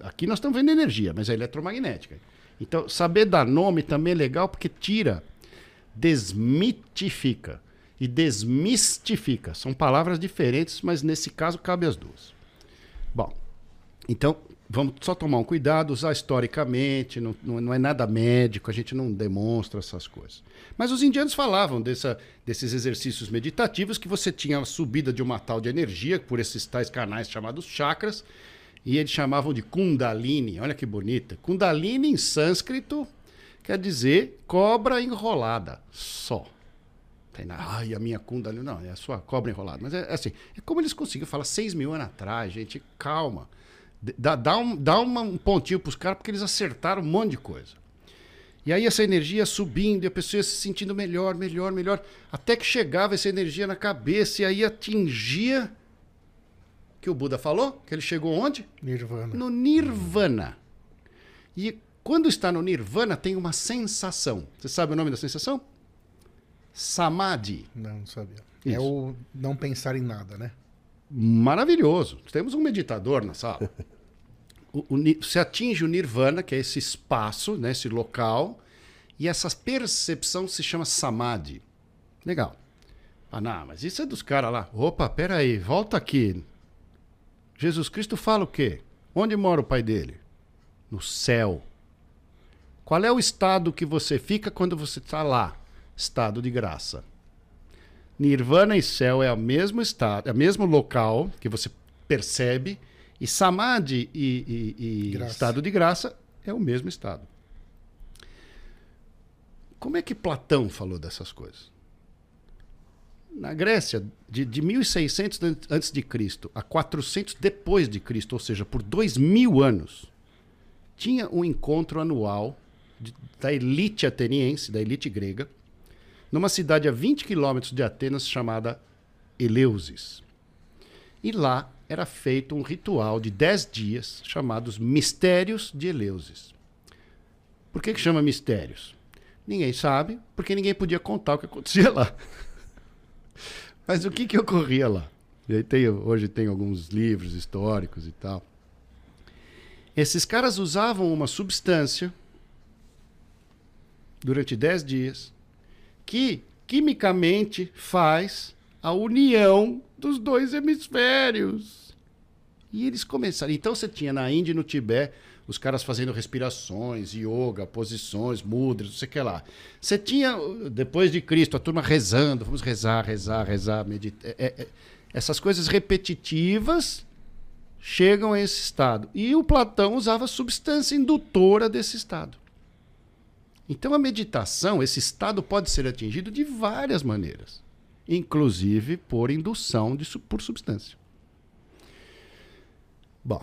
Aqui 0.00 0.26
nós 0.26 0.38
estamos 0.38 0.56
vendo 0.56 0.70
energia, 0.70 1.12
mas 1.14 1.28
é 1.28 1.34
eletromagnética. 1.34 2.18
Então, 2.60 2.88
saber 2.88 3.24
dar 3.24 3.46
nome 3.46 3.82
também 3.82 4.12
é 4.12 4.16
legal 4.16 4.48
porque 4.48 4.68
tira, 4.68 5.22
desmitifica 5.94 7.60
e 8.00 8.06
desmistifica. 8.06 9.54
São 9.54 9.72
palavras 9.72 10.18
diferentes, 10.18 10.82
mas 10.82 11.02
nesse 11.02 11.30
caso 11.30 11.58
cabe 11.58 11.86
as 11.86 11.96
duas. 11.96 12.32
Bom, 13.14 13.32
então 14.08 14.36
vamos 14.68 14.94
só 15.00 15.14
tomar 15.14 15.38
um 15.38 15.44
cuidado, 15.44 15.92
usar 15.92 16.12
historicamente, 16.12 17.20
não, 17.20 17.34
não, 17.42 17.72
é 17.72 17.78
nada 17.78 18.06
médico, 18.06 18.70
a 18.70 18.74
gente 18.74 18.94
não 18.94 19.10
demonstra 19.10 19.80
essas 19.80 20.06
coisas. 20.06 20.42
Mas 20.76 20.92
os 20.92 21.02
indianos 21.02 21.32
falavam 21.32 21.80
dessa, 21.80 22.18
desses 22.44 22.74
exercícios 22.74 23.30
meditativos 23.30 23.96
que 23.96 24.08
você 24.08 24.30
tinha 24.30 24.58
a 24.58 24.64
subida 24.64 25.12
de 25.12 25.22
uma 25.22 25.38
tal 25.38 25.60
de 25.60 25.68
energia 25.68 26.20
por 26.20 26.38
esses 26.38 26.66
tais 26.66 26.90
canais 26.90 27.30
chamados 27.30 27.64
chakras 27.64 28.24
e 28.84 28.98
eles 28.98 29.10
chamavam 29.10 29.52
de 29.52 29.62
Kundalini. 29.62 30.60
Olha 30.60 30.74
que 30.74 30.86
bonita. 30.86 31.38
Kundalini 31.42 32.08
em 32.08 32.16
sânscrito 32.16 33.06
quer 33.62 33.78
dizer 33.78 34.40
cobra 34.46 35.00
enrolada. 35.00 35.80
Só. 35.90 36.46
Tem 37.32 37.46
Ai, 37.50 37.94
a 37.94 37.98
minha 37.98 38.18
Kundalini. 38.18 38.64
Não, 38.64 38.80
é 38.84 38.90
a 38.90 38.96
sua 38.96 39.18
cobra 39.18 39.50
enrolada. 39.50 39.78
Mas 39.80 39.94
é, 39.94 40.00
é 40.08 40.14
assim. 40.14 40.32
É 40.56 40.60
como 40.60 40.80
eles 40.80 40.92
conseguiram 40.92 41.28
falar 41.28 41.44
seis 41.44 41.74
mil 41.74 41.92
anos 41.92 42.06
atrás, 42.06 42.52
gente. 42.52 42.82
Calma. 42.98 43.48
Dá, 44.16 44.36
dá, 44.36 44.56
um, 44.56 44.76
dá 44.76 45.00
um 45.00 45.36
pontinho 45.36 45.80
para 45.80 45.88
os 45.88 45.96
caras, 45.96 46.18
porque 46.18 46.30
eles 46.30 46.42
acertaram 46.42 47.02
um 47.02 47.04
monte 47.04 47.32
de 47.32 47.38
coisa. 47.38 47.74
E 48.64 48.72
aí 48.72 48.86
essa 48.86 49.02
energia 49.02 49.46
subindo, 49.46 50.04
e 50.04 50.06
a 50.06 50.10
pessoa 50.10 50.38
ia 50.38 50.42
se 50.42 50.56
sentindo 50.56 50.94
melhor, 50.94 51.34
melhor, 51.34 51.72
melhor. 51.72 52.02
Até 52.30 52.54
que 52.54 52.64
chegava 52.64 53.14
essa 53.14 53.28
energia 53.28 53.66
na 53.66 53.74
cabeça 53.74 54.42
e 54.42 54.44
aí 54.44 54.64
atingia 54.64 55.70
que 57.00 57.10
o 57.10 57.14
Buda 57.14 57.38
falou? 57.38 57.82
Que 57.86 57.94
ele 57.94 58.02
chegou 58.02 58.32
onde? 58.32 58.68
Nirvana. 58.82 59.34
No 59.34 59.48
Nirvana. 59.48 60.56
E 61.56 61.78
quando 62.02 62.28
está 62.28 62.50
no 62.50 62.62
Nirvana, 62.62 63.16
tem 63.16 63.36
uma 63.36 63.52
sensação. 63.52 64.46
Você 64.58 64.68
sabe 64.68 64.92
o 64.92 64.96
nome 64.96 65.10
da 65.10 65.16
sensação? 65.16 65.60
Samadhi. 66.72 67.66
Não, 67.74 67.98
não 67.98 68.06
sabia. 68.06 68.42
É 68.64 68.70
Isso. 68.70 68.78
É 68.78 68.80
o 68.80 69.14
não 69.34 69.56
pensar 69.56 69.96
em 69.96 70.00
nada, 70.00 70.36
né? 70.38 70.52
Maravilhoso. 71.10 72.18
Temos 72.30 72.54
um 72.54 72.60
meditador 72.60 73.24
na 73.24 73.34
sala. 73.34 73.70
o, 74.72 74.80
o, 74.88 74.98
você 75.20 75.38
atinge 75.38 75.84
o 75.84 75.88
Nirvana, 75.88 76.42
que 76.42 76.54
é 76.54 76.58
esse 76.58 76.78
espaço, 76.78 77.56
né, 77.56 77.72
esse 77.72 77.88
local, 77.88 78.58
e 79.18 79.26
essa 79.26 79.48
percepção 79.50 80.46
se 80.46 80.62
chama 80.62 80.84
Samadhi. 80.84 81.62
Legal. 82.24 82.56
Ah, 83.30 83.40
não, 83.40 83.66
mas 83.66 83.84
isso 83.84 84.02
é 84.02 84.06
dos 84.06 84.22
caras 84.22 84.52
lá. 84.52 84.68
Opa, 84.72 85.08
peraí, 85.08 85.58
volta 85.58 85.96
aqui. 85.96 86.42
Jesus 87.58 87.88
Cristo 87.88 88.16
fala 88.16 88.44
o 88.44 88.46
quê? 88.46 88.80
Onde 89.12 89.36
mora 89.36 89.60
o 89.60 89.64
pai 89.64 89.82
dele? 89.82 90.20
No 90.88 91.02
céu. 91.02 91.62
Qual 92.84 93.04
é 93.04 93.10
o 93.10 93.18
estado 93.18 93.72
que 93.72 93.84
você 93.84 94.16
fica 94.16 94.48
quando 94.48 94.76
você 94.76 95.00
está 95.00 95.24
lá? 95.24 95.56
Estado 95.96 96.40
de 96.40 96.50
graça. 96.50 97.04
Nirvana 98.16 98.76
e 98.76 98.82
céu 98.82 99.22
é 99.22 99.32
o 99.32 99.36
mesmo 99.36 99.82
estado, 99.82 100.28
é 100.28 100.32
o 100.32 100.36
mesmo 100.36 100.64
local 100.64 101.30
que 101.40 101.48
você 101.48 101.70
percebe, 102.06 102.78
e 103.20 103.26
samadhi 103.26 104.08
e, 104.14 104.74
e, 104.78 105.16
e 105.16 105.26
estado 105.26 105.60
de 105.60 105.70
graça 105.70 106.16
é 106.46 106.52
o 106.52 106.58
mesmo 106.58 106.88
estado. 106.88 107.26
Como 109.78 109.96
é 109.96 110.02
que 110.02 110.14
Platão 110.14 110.68
falou 110.68 110.98
dessas 110.98 111.30
coisas? 111.32 111.70
Na 113.38 113.54
Grécia, 113.54 114.04
de, 114.28 114.44
de 114.44 114.60
1600 114.60 115.40
antes 115.70 115.92
de 115.92 116.02
Cristo 116.02 116.50
a 116.54 116.60
400 116.60 117.36
depois 117.38 117.88
de 117.88 118.00
Cristo, 118.00 118.32
ou 118.32 118.38
seja, 118.38 118.64
por 118.64 118.82
dois 118.82 119.16
mil 119.16 119.62
anos, 119.62 120.06
tinha 120.96 121.28
um 121.30 121.44
encontro 121.44 122.00
anual 122.00 122.58
de, 123.00 123.14
da 123.40 123.52
elite 123.52 124.06
ateniense, 124.06 124.72
da 124.72 124.80
elite 124.80 125.08
grega, 125.08 125.48
numa 126.32 126.48
cidade 126.48 126.88
a 126.88 126.92
20 126.92 127.24
quilômetros 127.24 127.72
de 127.72 127.82
Atenas 127.82 128.28
chamada 128.28 128.80
Eleusis. 129.38 130.22
E 131.22 131.30
lá 131.30 131.70
era 131.88 132.04
feito 132.04 132.56
um 132.56 132.62
ritual 132.62 133.20
de 133.20 133.30
10 133.30 133.70
dias 133.70 134.20
chamados 134.24 134.78
Mistérios 134.78 135.72
de 135.72 135.88
Eleusis. 135.88 136.52
Por 137.72 137.80
que, 137.80 137.94
que 137.94 138.00
chama 138.00 138.20
mistérios? 138.20 138.96
Ninguém 139.46 139.72
sabe, 139.72 140.18
porque 140.34 140.54
ninguém 140.54 140.74
podia 140.74 140.98
contar 140.98 141.34
o 141.34 141.38
que 141.38 141.46
acontecia 141.46 141.90
lá. 141.90 142.12
Mas 143.86 144.04
o 144.04 144.10
que, 144.10 144.26
que 144.26 144.38
ocorria 144.38 144.88
lá? 144.88 145.08
Tem, 145.68 145.88
hoje 145.88 146.28
tem 146.28 146.46
alguns 146.46 146.88
livros 146.88 147.32
históricos 147.32 148.06
e 148.06 148.12
tal. 148.12 148.44
Esses 149.96 150.24
caras 150.24 150.58
usavam 150.58 151.12
uma 151.12 151.26
substância 151.26 152.12
durante 154.20 154.54
10 154.54 154.84
dias 154.84 155.32
que 156.04 156.42
quimicamente 156.66 157.72
faz 157.74 158.54
a 158.82 158.92
união 158.92 159.82
dos 159.96 160.18
dois 160.18 160.52
hemisférios. 160.54 161.96
E 162.72 162.86
eles 162.86 163.02
começaram. 163.02 163.52
Então 163.52 163.74
você 163.74 163.88
tinha 163.88 164.12
na 164.12 164.30
Índia 164.30 164.52
e 164.52 164.54
no 164.54 164.62
Tibete 164.62 165.14
os 165.48 165.56
caras 165.56 165.82
fazendo 165.82 166.12
respirações, 166.12 167.14
yoga, 167.14 167.66
posições, 167.66 168.42
mudras, 168.42 168.90
não 168.90 168.96
sei 168.96 169.08
o 169.08 169.10
que 169.10 169.20
lá. 169.20 169.42
Você 169.80 169.96
tinha, 169.96 170.36
depois 170.70 171.10
de 171.10 171.22
Cristo, 171.22 171.56
a 171.56 171.60
turma 171.60 171.80
rezando, 171.80 172.44
vamos 172.44 172.60
rezar, 172.60 173.06
rezar, 173.06 173.44
rezar, 173.44 173.86
meditar. 173.86 174.30
É, 174.38 174.54
é, 174.58 174.68
essas 175.10 175.40
coisas 175.40 175.66
repetitivas 175.66 177.06
chegam 177.80 178.34
a 178.34 178.40
esse 178.40 178.60
estado. 178.60 179.08
E 179.14 179.34
o 179.34 179.42
Platão 179.42 179.94
usava 179.94 180.26
substância 180.26 180.94
indutora 180.94 181.66
desse 181.66 181.96
estado. 181.96 182.36
Então 183.66 183.94
a 183.94 183.98
meditação, 183.98 184.82
esse 184.82 184.98
estado 184.98 185.42
pode 185.42 185.70
ser 185.70 185.86
atingido 185.86 186.30
de 186.30 186.44
várias 186.44 187.02
maneiras, 187.02 187.62
inclusive 188.06 188.98
por 188.98 189.30
indução 189.30 189.96
de, 189.96 190.06
por 190.18 190.42
substância. 190.42 190.98
Bom, 193.24 193.42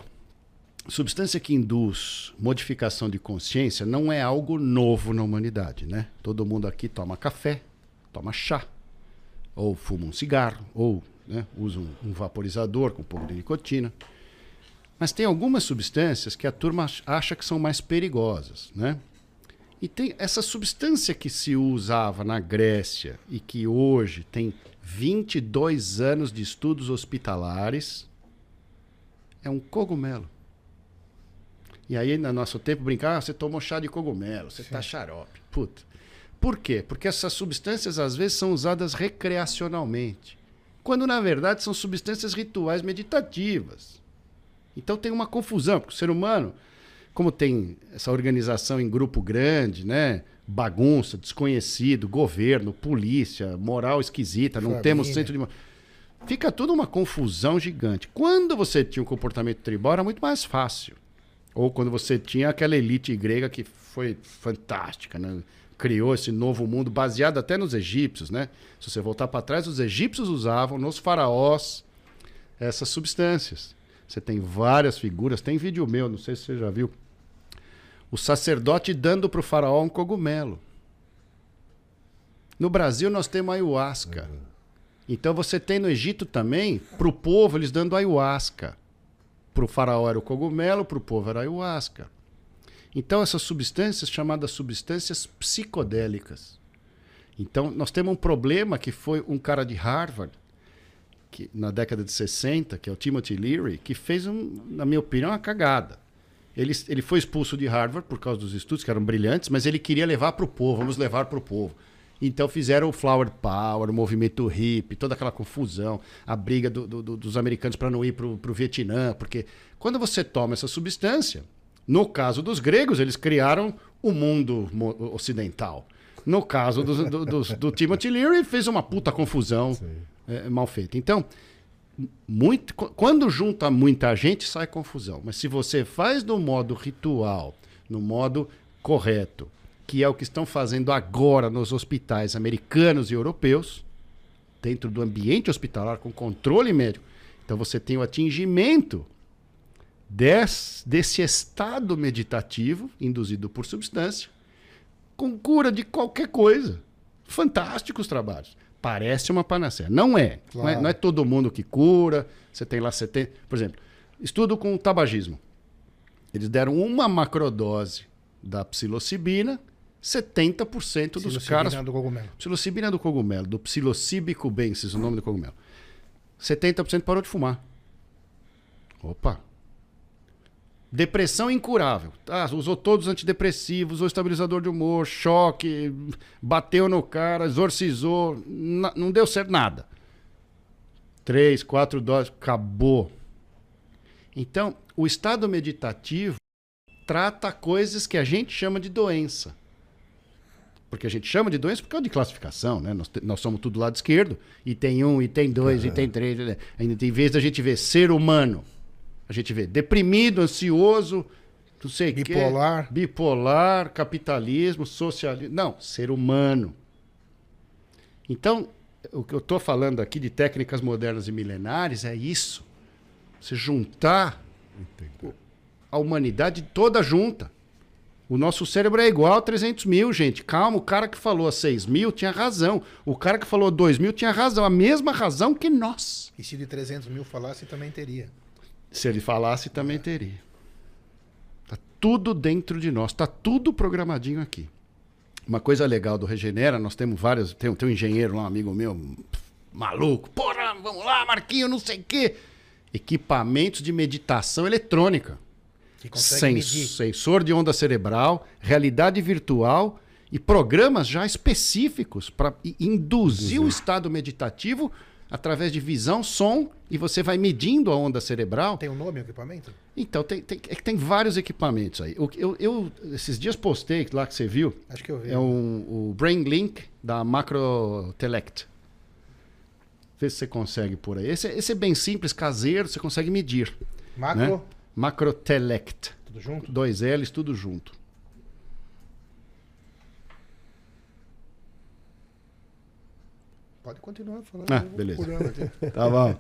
substância 0.87 1.39
que 1.39 1.53
induz 1.53 2.33
modificação 2.39 3.09
de 3.09 3.17
consciência 3.17 3.85
não 3.85 4.11
é 4.11 4.21
algo 4.21 4.57
novo 4.57 5.13
na 5.13 5.23
humanidade, 5.23 5.85
né? 5.85 6.07
Todo 6.21 6.45
mundo 6.45 6.67
aqui 6.67 6.87
toma 6.87 7.17
café, 7.17 7.61
toma 8.13 8.31
chá, 8.31 8.65
ou 9.55 9.75
fuma 9.75 10.05
um 10.05 10.11
cigarro, 10.11 10.65
ou 10.73 11.01
né, 11.27 11.47
usa 11.57 11.79
um, 11.79 11.89
um 12.03 12.11
vaporizador 12.11 12.91
com 12.91 13.01
um 13.01 13.05
pouco 13.05 13.25
de 13.25 13.33
nicotina. 13.33 13.91
Mas 14.99 15.11
tem 15.11 15.25
algumas 15.25 15.63
substâncias 15.63 16.35
que 16.35 16.47
a 16.47 16.51
turma 16.51 16.85
acha 17.05 17.35
que 17.35 17.43
são 17.43 17.59
mais 17.59 17.81
perigosas, 17.81 18.71
né? 18.75 18.99
E 19.81 19.87
tem 19.87 20.15
essa 20.17 20.41
substância 20.41 21.13
que 21.13 21.29
se 21.29 21.55
usava 21.55 22.23
na 22.23 22.39
Grécia 22.39 23.19
e 23.29 23.39
que 23.39 23.67
hoje 23.67 24.25
tem 24.31 24.53
22 24.81 25.99
anos 25.99 26.31
de 26.31 26.41
estudos 26.41 26.89
hospitalares, 26.89 28.07
é 29.43 29.49
um 29.49 29.59
cogumelo. 29.59 30.29
E 31.87 31.95
aí, 31.95 32.17
no 32.17 32.33
nosso 32.33 32.57
tempo, 32.57 32.83
brincar, 32.83 33.17
ah, 33.17 33.21
você 33.21 33.33
tomou 33.33 33.61
chá 33.61 33.79
de 33.79 33.87
cogumelo, 33.87 34.49
você 34.49 34.61
está 34.61 34.81
xarope. 34.81 35.39
Puta. 35.51 35.83
Por 36.39 36.57
quê? 36.57 36.83
Porque 36.87 37.07
essas 37.07 37.33
substâncias 37.33 37.97
às 37.99 38.15
vezes 38.15 38.37
são 38.37 38.51
usadas 38.51 38.93
recreacionalmente, 38.93 40.37
quando 40.83 41.07
na 41.07 41.19
verdade 41.21 41.63
são 41.63 41.73
substâncias 41.73 42.33
rituais 42.33 42.81
meditativas. 42.81 44.01
Então 44.75 44.97
tem 44.97 45.11
uma 45.11 45.25
confusão, 45.25 45.79
porque 45.79 45.93
o 45.93 45.97
ser 45.97 46.09
humano, 46.09 46.53
como 47.13 47.31
tem 47.31 47.77
essa 47.93 48.11
organização 48.11 48.79
em 48.79 48.89
grupo 48.89 49.21
grande, 49.21 49.85
né? 49.85 50.23
Bagunça, 50.47 51.17
desconhecido, 51.17 52.07
governo, 52.07 52.73
polícia, 52.73 53.57
moral 53.57 53.99
esquisita, 53.99 54.59
não 54.59 54.69
Família. 54.69 54.83
temos 54.83 55.07
centro 55.07 55.33
de. 55.33 55.47
Fica 56.27 56.51
tudo 56.51 56.73
uma 56.73 56.85
confusão 56.85 57.59
gigante. 57.59 58.07
Quando 58.13 58.55
você 58.55 58.83
tinha 58.83 59.01
um 59.01 59.05
comportamento 59.05 59.59
tribal, 59.59 59.93
era 59.93 60.03
muito 60.03 60.19
mais 60.19 60.43
fácil. 60.43 60.95
Ou 61.55 61.71
quando 61.71 61.89
você 61.89 62.19
tinha 62.19 62.49
aquela 62.49 62.75
elite 62.75 63.15
grega 63.15 63.49
que 63.49 63.63
foi 63.63 64.17
fantástica, 64.21 65.17
né? 65.17 65.41
criou 65.77 66.13
esse 66.13 66.31
novo 66.31 66.67
mundo 66.67 66.89
baseado 66.89 67.37
até 67.37 67.57
nos 67.57 67.73
egípcios, 67.73 68.29
né? 68.29 68.49
Se 68.79 68.89
você 68.89 69.01
voltar 69.01 69.27
para 69.27 69.41
trás, 69.41 69.67
os 69.67 69.79
egípcios 69.79 70.29
usavam 70.29 70.77
nos 70.77 70.97
faraós 70.97 71.83
essas 72.59 72.89
substâncias. 72.89 73.75
Você 74.07 74.21
tem 74.21 74.39
várias 74.39 74.97
figuras, 74.97 75.41
tem 75.41 75.57
vídeo 75.57 75.87
meu, 75.87 76.07
não 76.07 76.17
sei 76.17 76.35
se 76.35 76.43
você 76.43 76.57
já 76.57 76.69
viu. 76.69 76.91
O 78.11 78.17
sacerdote 78.17 78.93
dando 78.93 79.27
para 79.27 79.39
o 79.39 79.43
faraó 79.43 79.81
um 79.81 79.89
cogumelo. 79.89 80.59
No 82.57 82.69
Brasil 82.69 83.09
nós 83.09 83.27
temos 83.27 83.53
ayahuasca. 83.53 84.29
Então 85.07 85.33
você 85.33 85.59
tem 85.59 85.79
no 85.79 85.89
Egito 85.89 86.25
também, 86.25 86.79
para 86.97 87.07
o 87.07 87.13
povo, 87.13 87.57
eles 87.57 87.71
dando 87.71 87.95
ayahuasca. 87.95 88.77
Para 89.55 89.65
o 89.65 89.67
faraó 89.67 90.07
era 90.07 90.19
o 90.19 90.21
cogumelo, 90.21 90.85
para 90.85 90.97
o 90.97 91.01
povo 91.01 91.29
era 91.29 91.39
a 91.39 91.41
ayahuasca. 91.43 92.07
Então 92.93 93.23
essas 93.23 93.41
substâncias 93.41 94.09
chamadas 94.09 94.51
substâncias 94.51 95.25
psicodélicas. 95.25 96.59
Então 97.39 97.71
nós 97.71 97.89
temos 97.89 98.13
um 98.13 98.15
problema 98.15 98.77
que 98.77 98.91
foi 98.91 99.23
um 99.27 99.39
cara 99.39 99.63
de 99.63 99.73
Harvard, 99.73 100.33
que, 101.31 101.49
na 101.53 101.71
década 101.71 102.03
de 102.03 102.11
60, 102.11 102.77
que 102.77 102.89
é 102.89 102.93
o 102.93 102.95
Timothy 102.97 103.37
Leary, 103.37 103.77
que 103.77 103.93
fez, 103.93 104.27
um, 104.27 104.61
na 104.69 104.85
minha 104.85 104.99
opinião, 104.99 105.31
uma 105.31 105.39
cagada. 105.39 105.99
Ele, 106.55 106.73
ele 106.87 107.01
foi 107.01 107.19
expulso 107.19 107.57
de 107.57 107.65
Harvard 107.65 108.07
por 108.07 108.19
causa 108.19 108.39
dos 108.39 108.53
estudos, 108.53 108.83
que 108.83 108.91
eram 108.91 109.03
brilhantes, 109.03 109.49
mas 109.49 109.65
ele 109.65 109.79
queria 109.79 110.05
levar 110.05 110.33
para 110.33 110.45
o 110.45 110.47
povo, 110.47 110.79
vamos 110.79 110.97
levar 110.97 111.25
para 111.25 111.37
o 111.37 111.41
povo. 111.41 111.75
Então 112.21 112.47
fizeram 112.47 112.89
o 112.89 112.91
Flower 112.91 113.29
Power, 113.29 113.89
o 113.89 113.93
movimento 113.93 114.47
hippie, 114.47 114.95
toda 114.95 115.13
aquela 115.15 115.31
confusão, 115.31 115.99
a 116.25 116.35
briga 116.35 116.69
do- 116.69 116.87
do- 116.87 117.03
do- 117.03 117.17
dos 117.17 117.35
americanos 117.37 117.75
para 117.75 117.89
não 117.89 118.03
ir 118.05 118.13
para 118.13 118.25
o 118.25 118.53
Vietnã, 118.53 119.13
porque 119.13 119.45
quando 119.77 119.99
você 119.99 120.23
toma 120.23 120.53
essa 120.53 120.67
substância, 120.67 121.43
no 121.87 122.07
caso 122.07 122.41
dos 122.41 122.59
gregos, 122.59 122.99
eles 122.99 123.15
criaram 123.15 123.73
o 124.01 124.11
mundo 124.11 124.69
ocidental. 125.13 125.87
No 126.25 126.41
caso 126.41 126.83
dos- 126.83 127.09
do, 127.09 127.25
dos- 127.25 127.51
do 127.51 127.69
Timothy 127.71 128.09
Leary, 128.09 128.43
fez 128.43 128.65
uma 128.67 128.81
puta 128.81 129.11
confusão 129.11 129.77
é, 130.27 130.49
mal 130.49 130.65
feita. 130.65 130.97
Então, 130.97 131.23
muito, 132.27 132.73
qu- 132.73 132.89
quando 132.95 133.29
junta 133.29 133.69
muita 133.69 134.15
gente, 134.15 134.47
sai 134.47 134.67
confusão. 134.67 135.21
Mas 135.23 135.35
se 135.37 135.47
você 135.47 135.85
faz 135.85 136.23
no 136.23 136.39
modo 136.39 136.73
ritual, 136.73 137.55
no 137.89 138.01
modo 138.01 138.49
correto, 138.81 139.47
que 139.87 140.03
é 140.03 140.07
o 140.09 140.13
que 140.13 140.23
estão 140.23 140.45
fazendo 140.45 140.91
agora 140.91 141.49
nos 141.49 141.71
hospitais 141.71 142.35
americanos 142.35 143.11
e 143.11 143.13
europeus, 143.13 143.83
dentro 144.61 144.89
do 144.89 145.01
ambiente 145.01 145.49
hospitalar, 145.49 145.97
com 145.99 146.11
controle 146.11 146.73
médico, 146.73 147.05
então 147.45 147.55
você 147.55 147.79
tem 147.79 147.97
o 147.97 148.01
atingimento 148.01 149.05
des- 150.09 150.83
desse 150.85 151.21
estado 151.21 151.95
meditativo 151.97 152.89
induzido 152.99 153.49
por 153.49 153.65
substância, 153.65 154.29
com 155.15 155.37
cura 155.37 155.71
de 155.71 155.83
qualquer 155.83 156.27
coisa. 156.27 156.79
Fantásticos 157.25 158.07
trabalhos. 158.07 158.55
Parece 158.81 159.31
uma 159.31 159.43
panaceia. 159.43 159.89
Não 159.89 160.17
é. 160.17 160.39
Não 160.53 160.61
é, 160.61 160.71
Claro. 160.73 160.81
não 160.81 160.89
é 160.89 160.93
todo 160.93 161.25
mundo 161.25 161.49
que 161.49 161.63
cura. 161.63 162.27
Você 162.53 162.65
tem 162.65 162.79
lá 162.79 162.91
70. 162.91 163.31
Por 163.49 163.55
exemplo, 163.55 163.81
estudo 164.19 164.55
com 164.57 164.77
tabagismo. 164.77 165.39
Eles 166.33 166.49
deram 166.49 166.77
uma 166.79 167.07
macrodose 167.07 168.03
da 168.43 168.63
psilocibina, 168.63 169.59
70% 170.05 171.13
dos 171.13 171.47
caras. 171.47 171.73
do 171.73 171.91
cogumelo. 171.91 172.29
Psilocibina 172.37 172.91
do 172.91 172.99
cogumelo, 172.99 173.47
do 173.47 173.57
Psilocybe 173.57 174.35
cubensis, 174.35 174.93
o 174.93 174.99
nome 174.99 175.15
do 175.15 175.21
cogumelo. 175.23 175.55
70% 176.39 177.01
parou 177.01 177.23
de 177.23 177.27
fumar. 177.27 177.59
Opa. 179.01 179.41
Depressão 180.91 181.49
incurável. 181.49 182.13
Ah, 182.27 182.47
usou 182.53 182.77
todos 182.77 183.07
os 183.07 183.11
antidepressivos, 183.11 183.95
usou 183.95 184.05
estabilizador 184.05 184.61
de 184.61 184.69
humor, 184.69 185.07
choque, 185.07 185.91
bateu 186.39 186.87
no 186.87 187.01
cara, 187.01 187.45
exorcizou, 187.45 188.43
não 188.45 189.11
deu 189.11 189.25
certo 189.25 189.51
nada. 189.51 189.87
Três, 191.23 191.63
quatro 191.63 191.99
doses, 191.99 192.31
acabou. 192.31 193.11
Então, 194.35 194.77
o 194.95 195.07
estado 195.07 195.49
meditativo 195.49 196.35
trata 197.07 197.51
coisas 197.51 198.05
que 198.05 198.19
a 198.19 198.23
gente 198.23 198.53
chama 198.53 198.79
de 198.79 198.87
doença. 198.87 199.64
Porque 200.89 201.07
a 201.07 201.09
gente 201.09 201.27
chama 201.27 201.49
de 201.49 201.57
doença 201.57 201.81
por 201.81 201.89
causa 201.89 202.03
de 202.03 202.09
classificação, 202.09 202.79
né? 202.79 202.93
Nós, 202.93 203.09
nós 203.23 203.39
somos 203.39 203.59
tudo 203.59 203.79
lado 203.79 203.95
esquerdo, 203.95 204.37
e 204.65 204.73
tem 204.75 205.03
um, 205.03 205.21
e 205.21 205.27
tem 205.27 205.51
dois, 205.51 205.83
e 205.83 205.91
tem 205.91 206.07
três. 206.09 206.37
né? 206.37 206.57
Em 206.79 207.11
vez 207.11 207.31
da 207.31 207.39
gente 207.39 207.61
ver 207.61 207.77
ser 207.77 208.11
humano, 208.11 208.63
a 209.27 209.33
gente 209.33 209.51
vê 209.53 209.65
deprimido, 209.65 210.41
ansioso, 210.41 211.25
não 211.83 211.91
sei 211.91 212.11
o 212.11 212.15
quê, 212.15 212.23
Bipolar. 212.23 212.91
bipolar, 212.91 213.91
capitalismo, 213.91 214.85
socialismo. 214.85 215.53
Não, 215.53 215.75
ser 215.79 216.09
humano. 216.09 216.73
Então, 218.27 218.69
o 219.11 219.23
que 219.23 219.33
eu 219.33 219.39
estou 219.39 219.59
falando 219.59 219.99
aqui 220.01 220.19
de 220.19 220.29
técnicas 220.29 220.81
modernas 220.81 221.27
e 221.27 221.31
milenares 221.31 222.05
é 222.05 222.15
isso. 222.15 222.65
Você 223.39 223.55
juntar 223.55 224.43
a 225.91 225.97
humanidade 225.97 226.63
toda 226.73 227.03
junta. 227.03 227.51
O 228.27 228.37
nosso 228.37 228.65
cérebro 228.65 228.99
é 228.99 229.07
igual 229.07 229.33
a 229.33 229.41
300 229.41 229.85
mil, 229.85 230.11
gente. 230.11 230.43
Calma, 230.43 230.77
o 230.77 230.81
cara 230.81 231.07
que 231.07 231.17
falou 231.17 231.47
a 231.47 231.51
6 231.51 231.85
mil 231.85 232.11
tinha 232.11 232.31
razão. 232.31 232.81
O 233.05 233.15
cara 233.15 233.37
que 233.37 233.45
falou 233.45 233.67
a 233.67 233.71
2 233.71 233.99
mil 233.99 234.11
tinha 234.11 234.31
razão. 234.31 234.65
A 234.65 234.69
mesma 234.69 235.11
razão 235.11 235.53
que 235.53 235.69
nós. 235.69 236.33
E 236.37 236.43
se 236.43 236.57
de 236.57 236.65
300 236.65 237.07
mil 237.07 237.23
falasse, 237.23 237.65
também 237.65 237.91
teria. 237.91 238.27
Se 238.91 239.07
ele 239.07 239.19
falasse, 239.19 239.69
também 239.69 239.99
teria. 239.99 240.41
Tá 241.67 241.77
tudo 241.99 242.33
dentro 242.33 242.79
de 242.79 242.91
nós. 242.91 243.13
Tá 243.13 243.27
tudo 243.27 243.71
programadinho 243.71 244.41
aqui. 244.41 244.67
Uma 245.47 245.59
coisa 245.59 245.85
legal 245.85 246.17
do 246.17 246.25
Regenera, 246.25 246.79
nós 246.79 246.95
temos 246.95 247.19
vários. 247.19 247.53
Tem, 247.53 247.73
tem 247.75 247.89
um 247.89 247.91
engenheiro 247.91 248.35
lá, 248.35 248.43
um 248.43 248.47
amigo 248.47 248.73
meu, 248.73 248.99
maluco. 249.71 250.31
Porra, 250.31 250.73
vamos 250.81 251.05
lá, 251.05 251.23
Marquinho, 251.25 251.67
não 251.67 251.77
sei 251.77 251.99
o 251.99 252.03
quê. 252.03 252.35
Equipamentos 252.91 253.83
de 253.83 253.91
meditação 253.91 254.65
eletrônica. 254.65 255.37
Que 256.05 256.09
consegue 256.11 256.61
Sens- 256.61 256.73
medir. 256.75 256.87
sensor 256.87 257.43
de 257.43 257.51
onda 257.53 257.73
cerebral, 257.73 258.47
realidade 258.59 259.19
virtual 259.21 259.99
e 260.31 260.37
programas 260.39 261.07
já 261.07 261.25
específicos 261.25 262.29
para 262.29 262.53
induzir 262.79 263.61
o 263.61 263.67
estado 263.67 264.09
meditativo 264.09 264.91
através 265.31 265.71
de 265.71 265.79
visão, 265.79 266.21
som 266.21 266.69
e 266.89 266.97
você 266.97 267.23
vai 267.23 267.37
medindo 267.37 267.91
a 267.91 267.95
onda 267.95 268.21
cerebral. 268.21 268.77
Tem 268.77 268.89
um 268.89 268.95
nome 268.95 269.19
o 269.19 269.21
equipamento? 269.21 269.71
Então, 269.97 270.23
tem, 270.23 270.41
tem, 270.41 270.59
é 270.69 270.75
que 270.75 270.83
tem 270.83 270.95
vários 270.95 271.37
equipamentos 271.37 272.01
aí. 272.01 272.15
Eu, 272.37 272.55
eu, 272.59 272.91
esses 273.13 273.39
dias 273.39 273.55
postei 273.55 274.07
lá 274.13 274.27
que 274.27 274.35
você 274.35 274.45
viu, 274.47 274.75
Acho 274.89 275.03
que 275.03 275.11
eu 275.11 275.19
vi. 275.19 275.31
é 275.31 275.37
um, 275.39 276.09
o 276.09 276.13
Brain 276.15 276.43
Link 276.43 276.83
da 277.03 277.23
Macrotelect. 277.23 278.67
Vê 280.19 280.29
se 280.29 280.37
você 280.37 280.47
consegue 280.47 280.95
por 280.95 281.17
aí. 281.17 281.27
Esse, 281.27 281.47
é- 281.47 281.57
esse 281.57 281.71
é 281.71 281.75
bem 281.75 281.95
simples, 281.95 282.31
caseiro, 282.31 282.87
você 282.87 282.99
consegue 282.99 283.29
medir. 283.31 283.73
Macro, 284.15 284.39
né? 284.57 284.61
Macrotelect. 284.95 286.13
tudo 286.25 286.39
junto? 286.41 286.71
Dois 286.71 287.01
L's, 287.01 287.29
tudo 287.29 287.53
junto. 287.53 287.91
Pode 293.83 293.99
continuar 293.99 294.41
falando. 294.43 294.71
Ah, 294.71 294.79
beleza. 294.79 295.71
Tá 295.93 296.09
bom. 296.09 296.39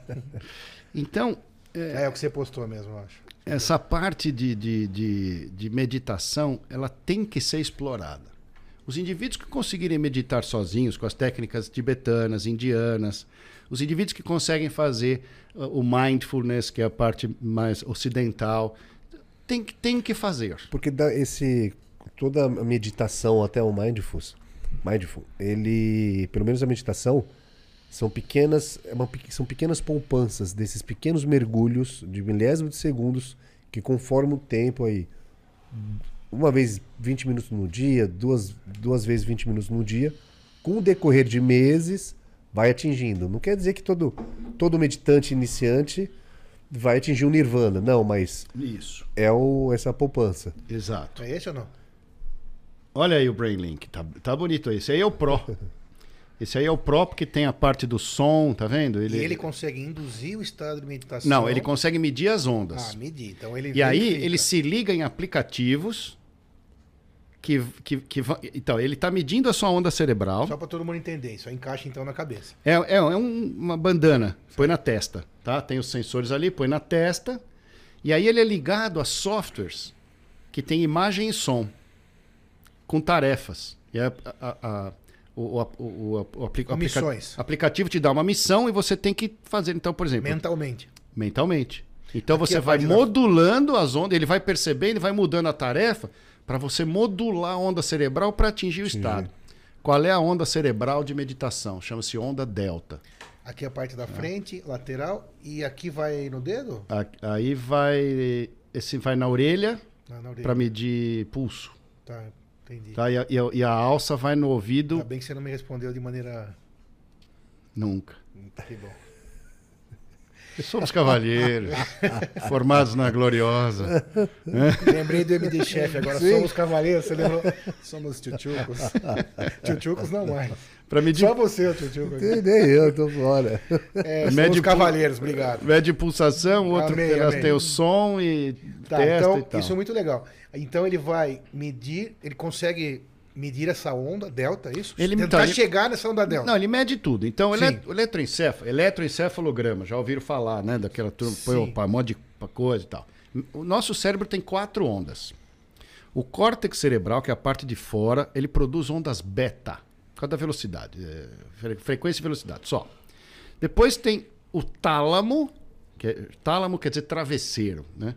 Então, 0.93 1.37
É, 1.73 2.07
o 2.07 2.11
que 2.11 2.17
você 2.19 2.29
postou 2.29 2.67
mesmo, 2.67 2.89
eu 2.91 2.99
acho. 2.99 3.19
essa 3.45 3.77
parte 3.77 4.31
de, 4.31 4.55
de, 4.55 4.87
de, 4.87 5.49
de 5.49 5.69
meditação, 5.69 6.59
ela 6.69 6.89
tem 6.89 7.23
que 7.25 7.39
ser 7.41 7.59
explorada. 7.59 8.23
Os 8.87 8.97
indivíduos 8.97 9.37
que 9.37 9.45
conseguirem 9.45 9.97
meditar 9.97 10.43
sozinhos 10.43 10.95
com 10.95 11.05
as 11.05 11.13
técnicas 11.13 11.67
tibetanas, 11.69 12.45
indianas, 12.45 13.27
os 13.69 13.81
indivíduos 13.81 14.13
que 14.13 14.23
conseguem 14.23 14.69
fazer 14.69 15.23
o 15.55 15.81
mindfulness, 15.83 16.69
que 16.69 16.81
é 16.81 16.85
a 16.85 16.89
parte 16.89 17.33
mais 17.41 17.83
ocidental, 17.83 18.75
tem, 19.47 19.63
tem 19.63 20.01
que 20.01 20.13
fazer. 20.13 20.57
Porque 20.69 20.91
esse 21.13 21.73
toda 22.17 22.45
a 22.45 22.49
meditação, 22.49 23.43
até 23.43 23.61
o 23.61 23.73
mindfulness, 23.73 24.35
mindful, 24.83 25.23
ele, 25.39 26.27
pelo 26.31 26.45
menos 26.45 26.61
a 26.63 26.65
meditação, 26.65 27.25
são 27.89 28.09
pequenas, 28.09 28.79
é 28.85 28.93
uma, 28.93 29.07
são 29.29 29.45
pequenas 29.45 29.79
poupanças 29.79 30.53
desses 30.53 30.81
pequenos 30.81 31.23
mergulhos 31.23 32.03
de 32.07 32.21
milésimos 32.21 32.71
de 32.71 32.77
segundos 32.77 33.37
que 33.71 33.81
conforme 33.81 34.33
o 34.33 34.37
tempo 34.37 34.85
aí, 34.85 35.07
uma 36.31 36.51
vez 36.51 36.79
20 36.99 37.27
minutos 37.27 37.51
no 37.51 37.67
dia, 37.67 38.07
duas, 38.07 38.55
duas 38.79 39.05
vezes 39.05 39.25
20 39.25 39.47
minutos 39.49 39.69
no 39.69 39.83
dia, 39.83 40.13
com 40.63 40.77
o 40.77 40.81
decorrer 40.81 41.25
de 41.25 41.39
meses, 41.39 42.15
vai 42.55 42.69
atingindo. 42.69 43.27
Não 43.27 43.37
quer 43.37 43.57
dizer 43.57 43.73
que 43.73 43.83
todo, 43.83 44.13
todo 44.57 44.79
meditante 44.79 45.33
iniciante 45.33 46.09
vai 46.71 46.97
atingir 46.97 47.25
o 47.25 47.27
um 47.27 47.31
nirvana, 47.31 47.81
não, 47.81 48.01
mas 48.01 48.47
isso 48.55 49.05
é 49.13 49.29
o, 49.29 49.73
essa 49.73 49.91
poupança. 49.91 50.53
Exato. 50.69 51.21
É 51.21 51.31
esse 51.31 51.49
ou 51.49 51.55
não? 51.55 51.67
Olha 52.93 53.17
aí 53.17 53.27
o 53.27 53.33
Brainlink, 53.33 53.89
tá, 53.89 54.05
tá 54.23 54.33
bonito 54.33 54.69
aí. 54.69 54.77
Esse 54.77 54.93
aí 54.93 55.01
é 55.01 55.05
o 55.05 55.11
Pro. 55.11 55.41
Esse 56.39 56.57
aí 56.57 56.65
é 56.65 56.71
o 56.71 56.77
próprio 56.77 57.15
que 57.15 57.25
tem 57.25 57.45
a 57.45 57.53
parte 57.53 57.87
do 57.87 57.97
som, 57.97 58.53
tá 58.53 58.67
vendo? 58.67 59.01
Ele, 59.01 59.17
e 59.17 59.23
ele 59.23 59.37
consegue 59.37 59.79
induzir 59.79 60.37
o 60.37 60.41
estado 60.41 60.81
de 60.81 60.87
meditação. 60.87 61.29
Não, 61.29 61.49
ele 61.49 61.61
consegue 61.61 61.97
medir 61.97 62.27
as 62.27 62.45
ondas. 62.45 62.91
Ah, 62.93 62.97
medir. 62.97 63.31
Então 63.31 63.57
ele 63.57 63.71
E 63.73 63.81
aí 63.81 64.21
ele 64.21 64.37
se 64.37 64.61
liga 64.61 64.93
em 64.93 65.01
aplicativos 65.01 66.17
que, 67.45 67.63
que, 67.83 67.97
que 67.97 68.23
então 68.55 68.79
ele 68.79 68.95
está 68.95 69.11
medindo 69.11 69.47
a 69.47 69.53
sua 69.53 69.69
onda 69.69 69.91
cerebral. 69.91 70.47
Só 70.47 70.57
para 70.57 70.65
todo 70.65 70.83
mundo 70.83 70.95
entender, 70.95 71.37
só 71.37 71.51
encaixa 71.51 71.87
então 71.87 72.03
na 72.03 72.11
cabeça. 72.11 72.55
É, 72.65 72.73
é, 72.73 72.95
é 72.95 73.15
um, 73.15 73.53
uma 73.55 73.77
bandana, 73.77 74.35
põe 74.55 74.65
na 74.65 74.77
testa, 74.77 75.23
tá? 75.43 75.61
Tem 75.61 75.77
os 75.77 75.85
sensores 75.85 76.31
ali, 76.31 76.49
põe 76.49 76.67
na 76.67 76.79
testa. 76.79 77.39
E 78.03 78.11
aí 78.11 78.27
ele 78.27 78.39
é 78.39 78.43
ligado 78.43 78.99
a 78.99 79.05
softwares 79.05 79.93
que 80.51 80.63
tem 80.63 80.81
imagem 80.81 81.29
e 81.29 81.33
som 81.33 81.69
com 82.87 82.99
tarefas. 82.99 83.77
E 83.93 83.99
a, 83.99 84.11
a, 84.41 84.57
a 84.63 84.93
o, 85.35 85.61
o, 85.61 85.71
o, 85.77 86.27
o 86.37 86.45
aplica 86.45 86.75
Missões. 86.75 87.37
aplicativo 87.37 87.89
te 87.89 87.99
dá 87.99 88.09
uma 88.09 88.23
missão 88.23 88.67
e 88.67 88.71
você 88.71 88.97
tem 88.97 89.13
que 89.13 89.35
fazer. 89.43 89.75
Então, 89.75 89.93
por 89.93 90.07
exemplo. 90.07 90.31
Mentalmente. 90.31 90.89
Mentalmente. 91.15 91.85
Então 92.13 92.37
Aqui 92.37 92.47
você 92.47 92.59
vai 92.59 92.79
modulando 92.79 93.73
da... 93.73 93.81
as 93.81 93.95
ondas, 93.95 94.15
ele 94.15 94.25
vai 94.25 94.39
percebendo, 94.39 94.91
ele 94.91 94.99
vai 94.99 95.11
mudando 95.11 95.47
a 95.47 95.53
tarefa 95.53 96.09
para 96.45 96.57
você 96.57 96.85
modular 96.85 97.53
a 97.53 97.57
onda 97.57 97.81
cerebral 97.81 98.31
para 98.33 98.49
atingir 98.49 98.83
o 98.83 98.89
Sim. 98.89 98.97
estado. 98.97 99.29
Qual 99.81 100.03
é 100.03 100.11
a 100.11 100.19
onda 100.19 100.45
cerebral 100.45 101.03
de 101.03 101.13
meditação? 101.13 101.79
Chama-se 101.79 102.17
onda 102.17 102.45
delta. 102.45 102.99
Aqui 103.43 103.63
é 103.63 103.67
a 103.67 103.71
parte 103.71 103.95
da 103.95 104.07
frente, 104.07 104.63
ah. 104.65 104.69
lateral, 104.71 105.31
e 105.43 105.63
aqui 105.63 105.89
vai 105.89 106.29
no 106.29 106.41
dedo? 106.41 106.83
Aí 107.21 107.53
vai. 107.53 108.49
Esse 108.73 108.97
vai 108.97 109.15
na 109.15 109.27
orelha, 109.27 109.79
ah, 110.09 110.19
orelha. 110.19 110.41
para 110.41 110.55
medir 110.55 111.27
pulso. 111.27 111.71
Tá. 112.03 112.23
Entendi. 112.65 112.93
Tá? 112.93 113.11
E, 113.11 113.17
a, 113.17 113.25
e, 113.29 113.37
a, 113.37 113.49
e 113.53 113.63
a 113.63 113.69
alça 113.69 114.15
vai 114.15 114.35
no 114.35 114.49
ouvido. 114.49 114.95
Ainda 114.95 115.05
bem 115.05 115.19
que 115.19 115.25
você 115.25 115.35
não 115.35 115.41
me 115.41 115.51
respondeu 115.51 115.93
de 115.93 115.99
maneira. 115.99 116.57
Nunca. 117.75 118.15
Que 118.67 118.75
bom. 118.75 118.89
Somos 120.63 120.91
cavalheiros, 120.91 121.71
formados 122.47 122.95
na 122.95 123.09
gloriosa. 123.11 124.05
Lembrei 124.85 125.23
do 125.23 125.33
MD 125.33 125.65
Chef, 125.65 125.97
agora 125.97 126.19
Sim. 126.19 126.31
somos 126.31 126.53
cavaleiros, 126.53 127.05
você 127.05 127.15
lembrou? 127.15 127.41
Somos 127.83 128.21
tchutchucos. 128.21 128.79
tchutchucos 129.63 130.11
não 130.11 130.25
mais. 130.27 130.51
Pra 130.87 131.01
medir... 131.01 131.27
Só 131.27 131.33
você, 131.33 131.67
o 131.67 131.73
tchutchuco. 131.73 132.15
Nem 132.19 132.65
eu, 132.69 132.93
tô 132.93 133.09
fora. 133.09 133.59
É, 133.95 134.29
somos 134.31 134.59
cavaleiros, 134.61 135.17
obrigado. 135.17 135.63
Mede 135.63 135.91
pulsação, 135.91 136.69
o 136.69 136.73
outro 136.73 136.93
amei, 136.93 137.19
amei. 137.19 137.41
tem 137.41 137.51
o 137.51 137.59
som 137.59 138.21
e 138.21 138.53
tá, 138.87 138.97
testa 138.97 139.17
então, 139.17 139.39
e 139.39 139.43
tal. 139.43 139.59
Isso 139.59 139.71
é 139.71 139.75
muito 139.75 139.91
legal. 139.91 140.25
Então 140.53 140.87
ele 140.87 140.97
vai 140.97 141.41
medir, 141.51 142.15
ele 142.23 142.35
consegue 142.35 143.03
medir 143.35 143.67
essa 143.67 143.93
onda 143.93 144.29
delta, 144.29 144.69
é 144.69 144.79
isso? 144.79 144.95
Ele, 144.97 145.15
Tentar 145.15 145.43
então, 145.43 145.53
chegar 145.53 145.89
nessa 145.89 146.09
onda 146.09 146.25
delta. 146.25 146.47
Não, 146.47 146.55
ele 146.55 146.67
mede 146.67 146.97
tudo. 146.97 147.27
Então, 147.27 147.51
o 147.51 147.91
eletroencefalo, 147.91 148.69
eletroencefalograma, 148.69 149.85
já 149.85 149.97
ouviram 149.97 150.21
falar, 150.21 150.63
né? 150.63 150.77
Daquela 150.77 151.11
turma, 151.11 151.35
põe 151.43 151.57
um 151.57 151.87
monte 151.87 152.07
de 152.07 152.17
coisa 152.53 152.85
e 152.85 152.87
tal. 152.87 153.07
O 153.53 153.63
nosso 153.63 153.93
cérebro 153.93 154.25
tem 154.27 154.39
quatro 154.39 154.85
ondas. 154.85 155.33
O 156.13 156.23
córtex 156.23 156.77
cerebral, 156.77 157.21
que 157.21 157.29
é 157.29 157.33
a 157.33 157.35
parte 157.35 157.65
de 157.65 157.75
fora, 157.75 158.29
ele 158.33 158.47
produz 158.47 158.89
ondas 158.89 159.19
beta, 159.19 159.79
por 160.13 160.21
causa 160.21 160.31
da 160.31 160.37
velocidade. 160.37 160.97
É, 161.03 161.75
frequência 161.75 162.21
e 162.21 162.23
velocidade, 162.23 162.61
só. 162.69 162.87
Depois 163.59 163.97
tem 163.97 164.25
o 164.53 164.63
tálamo, 164.63 165.51
que 165.97 166.07
é, 166.07 166.27
tálamo 166.41 166.79
quer 166.79 166.87
dizer 166.87 167.01
travesseiro, 167.01 167.85
né? 167.97 168.15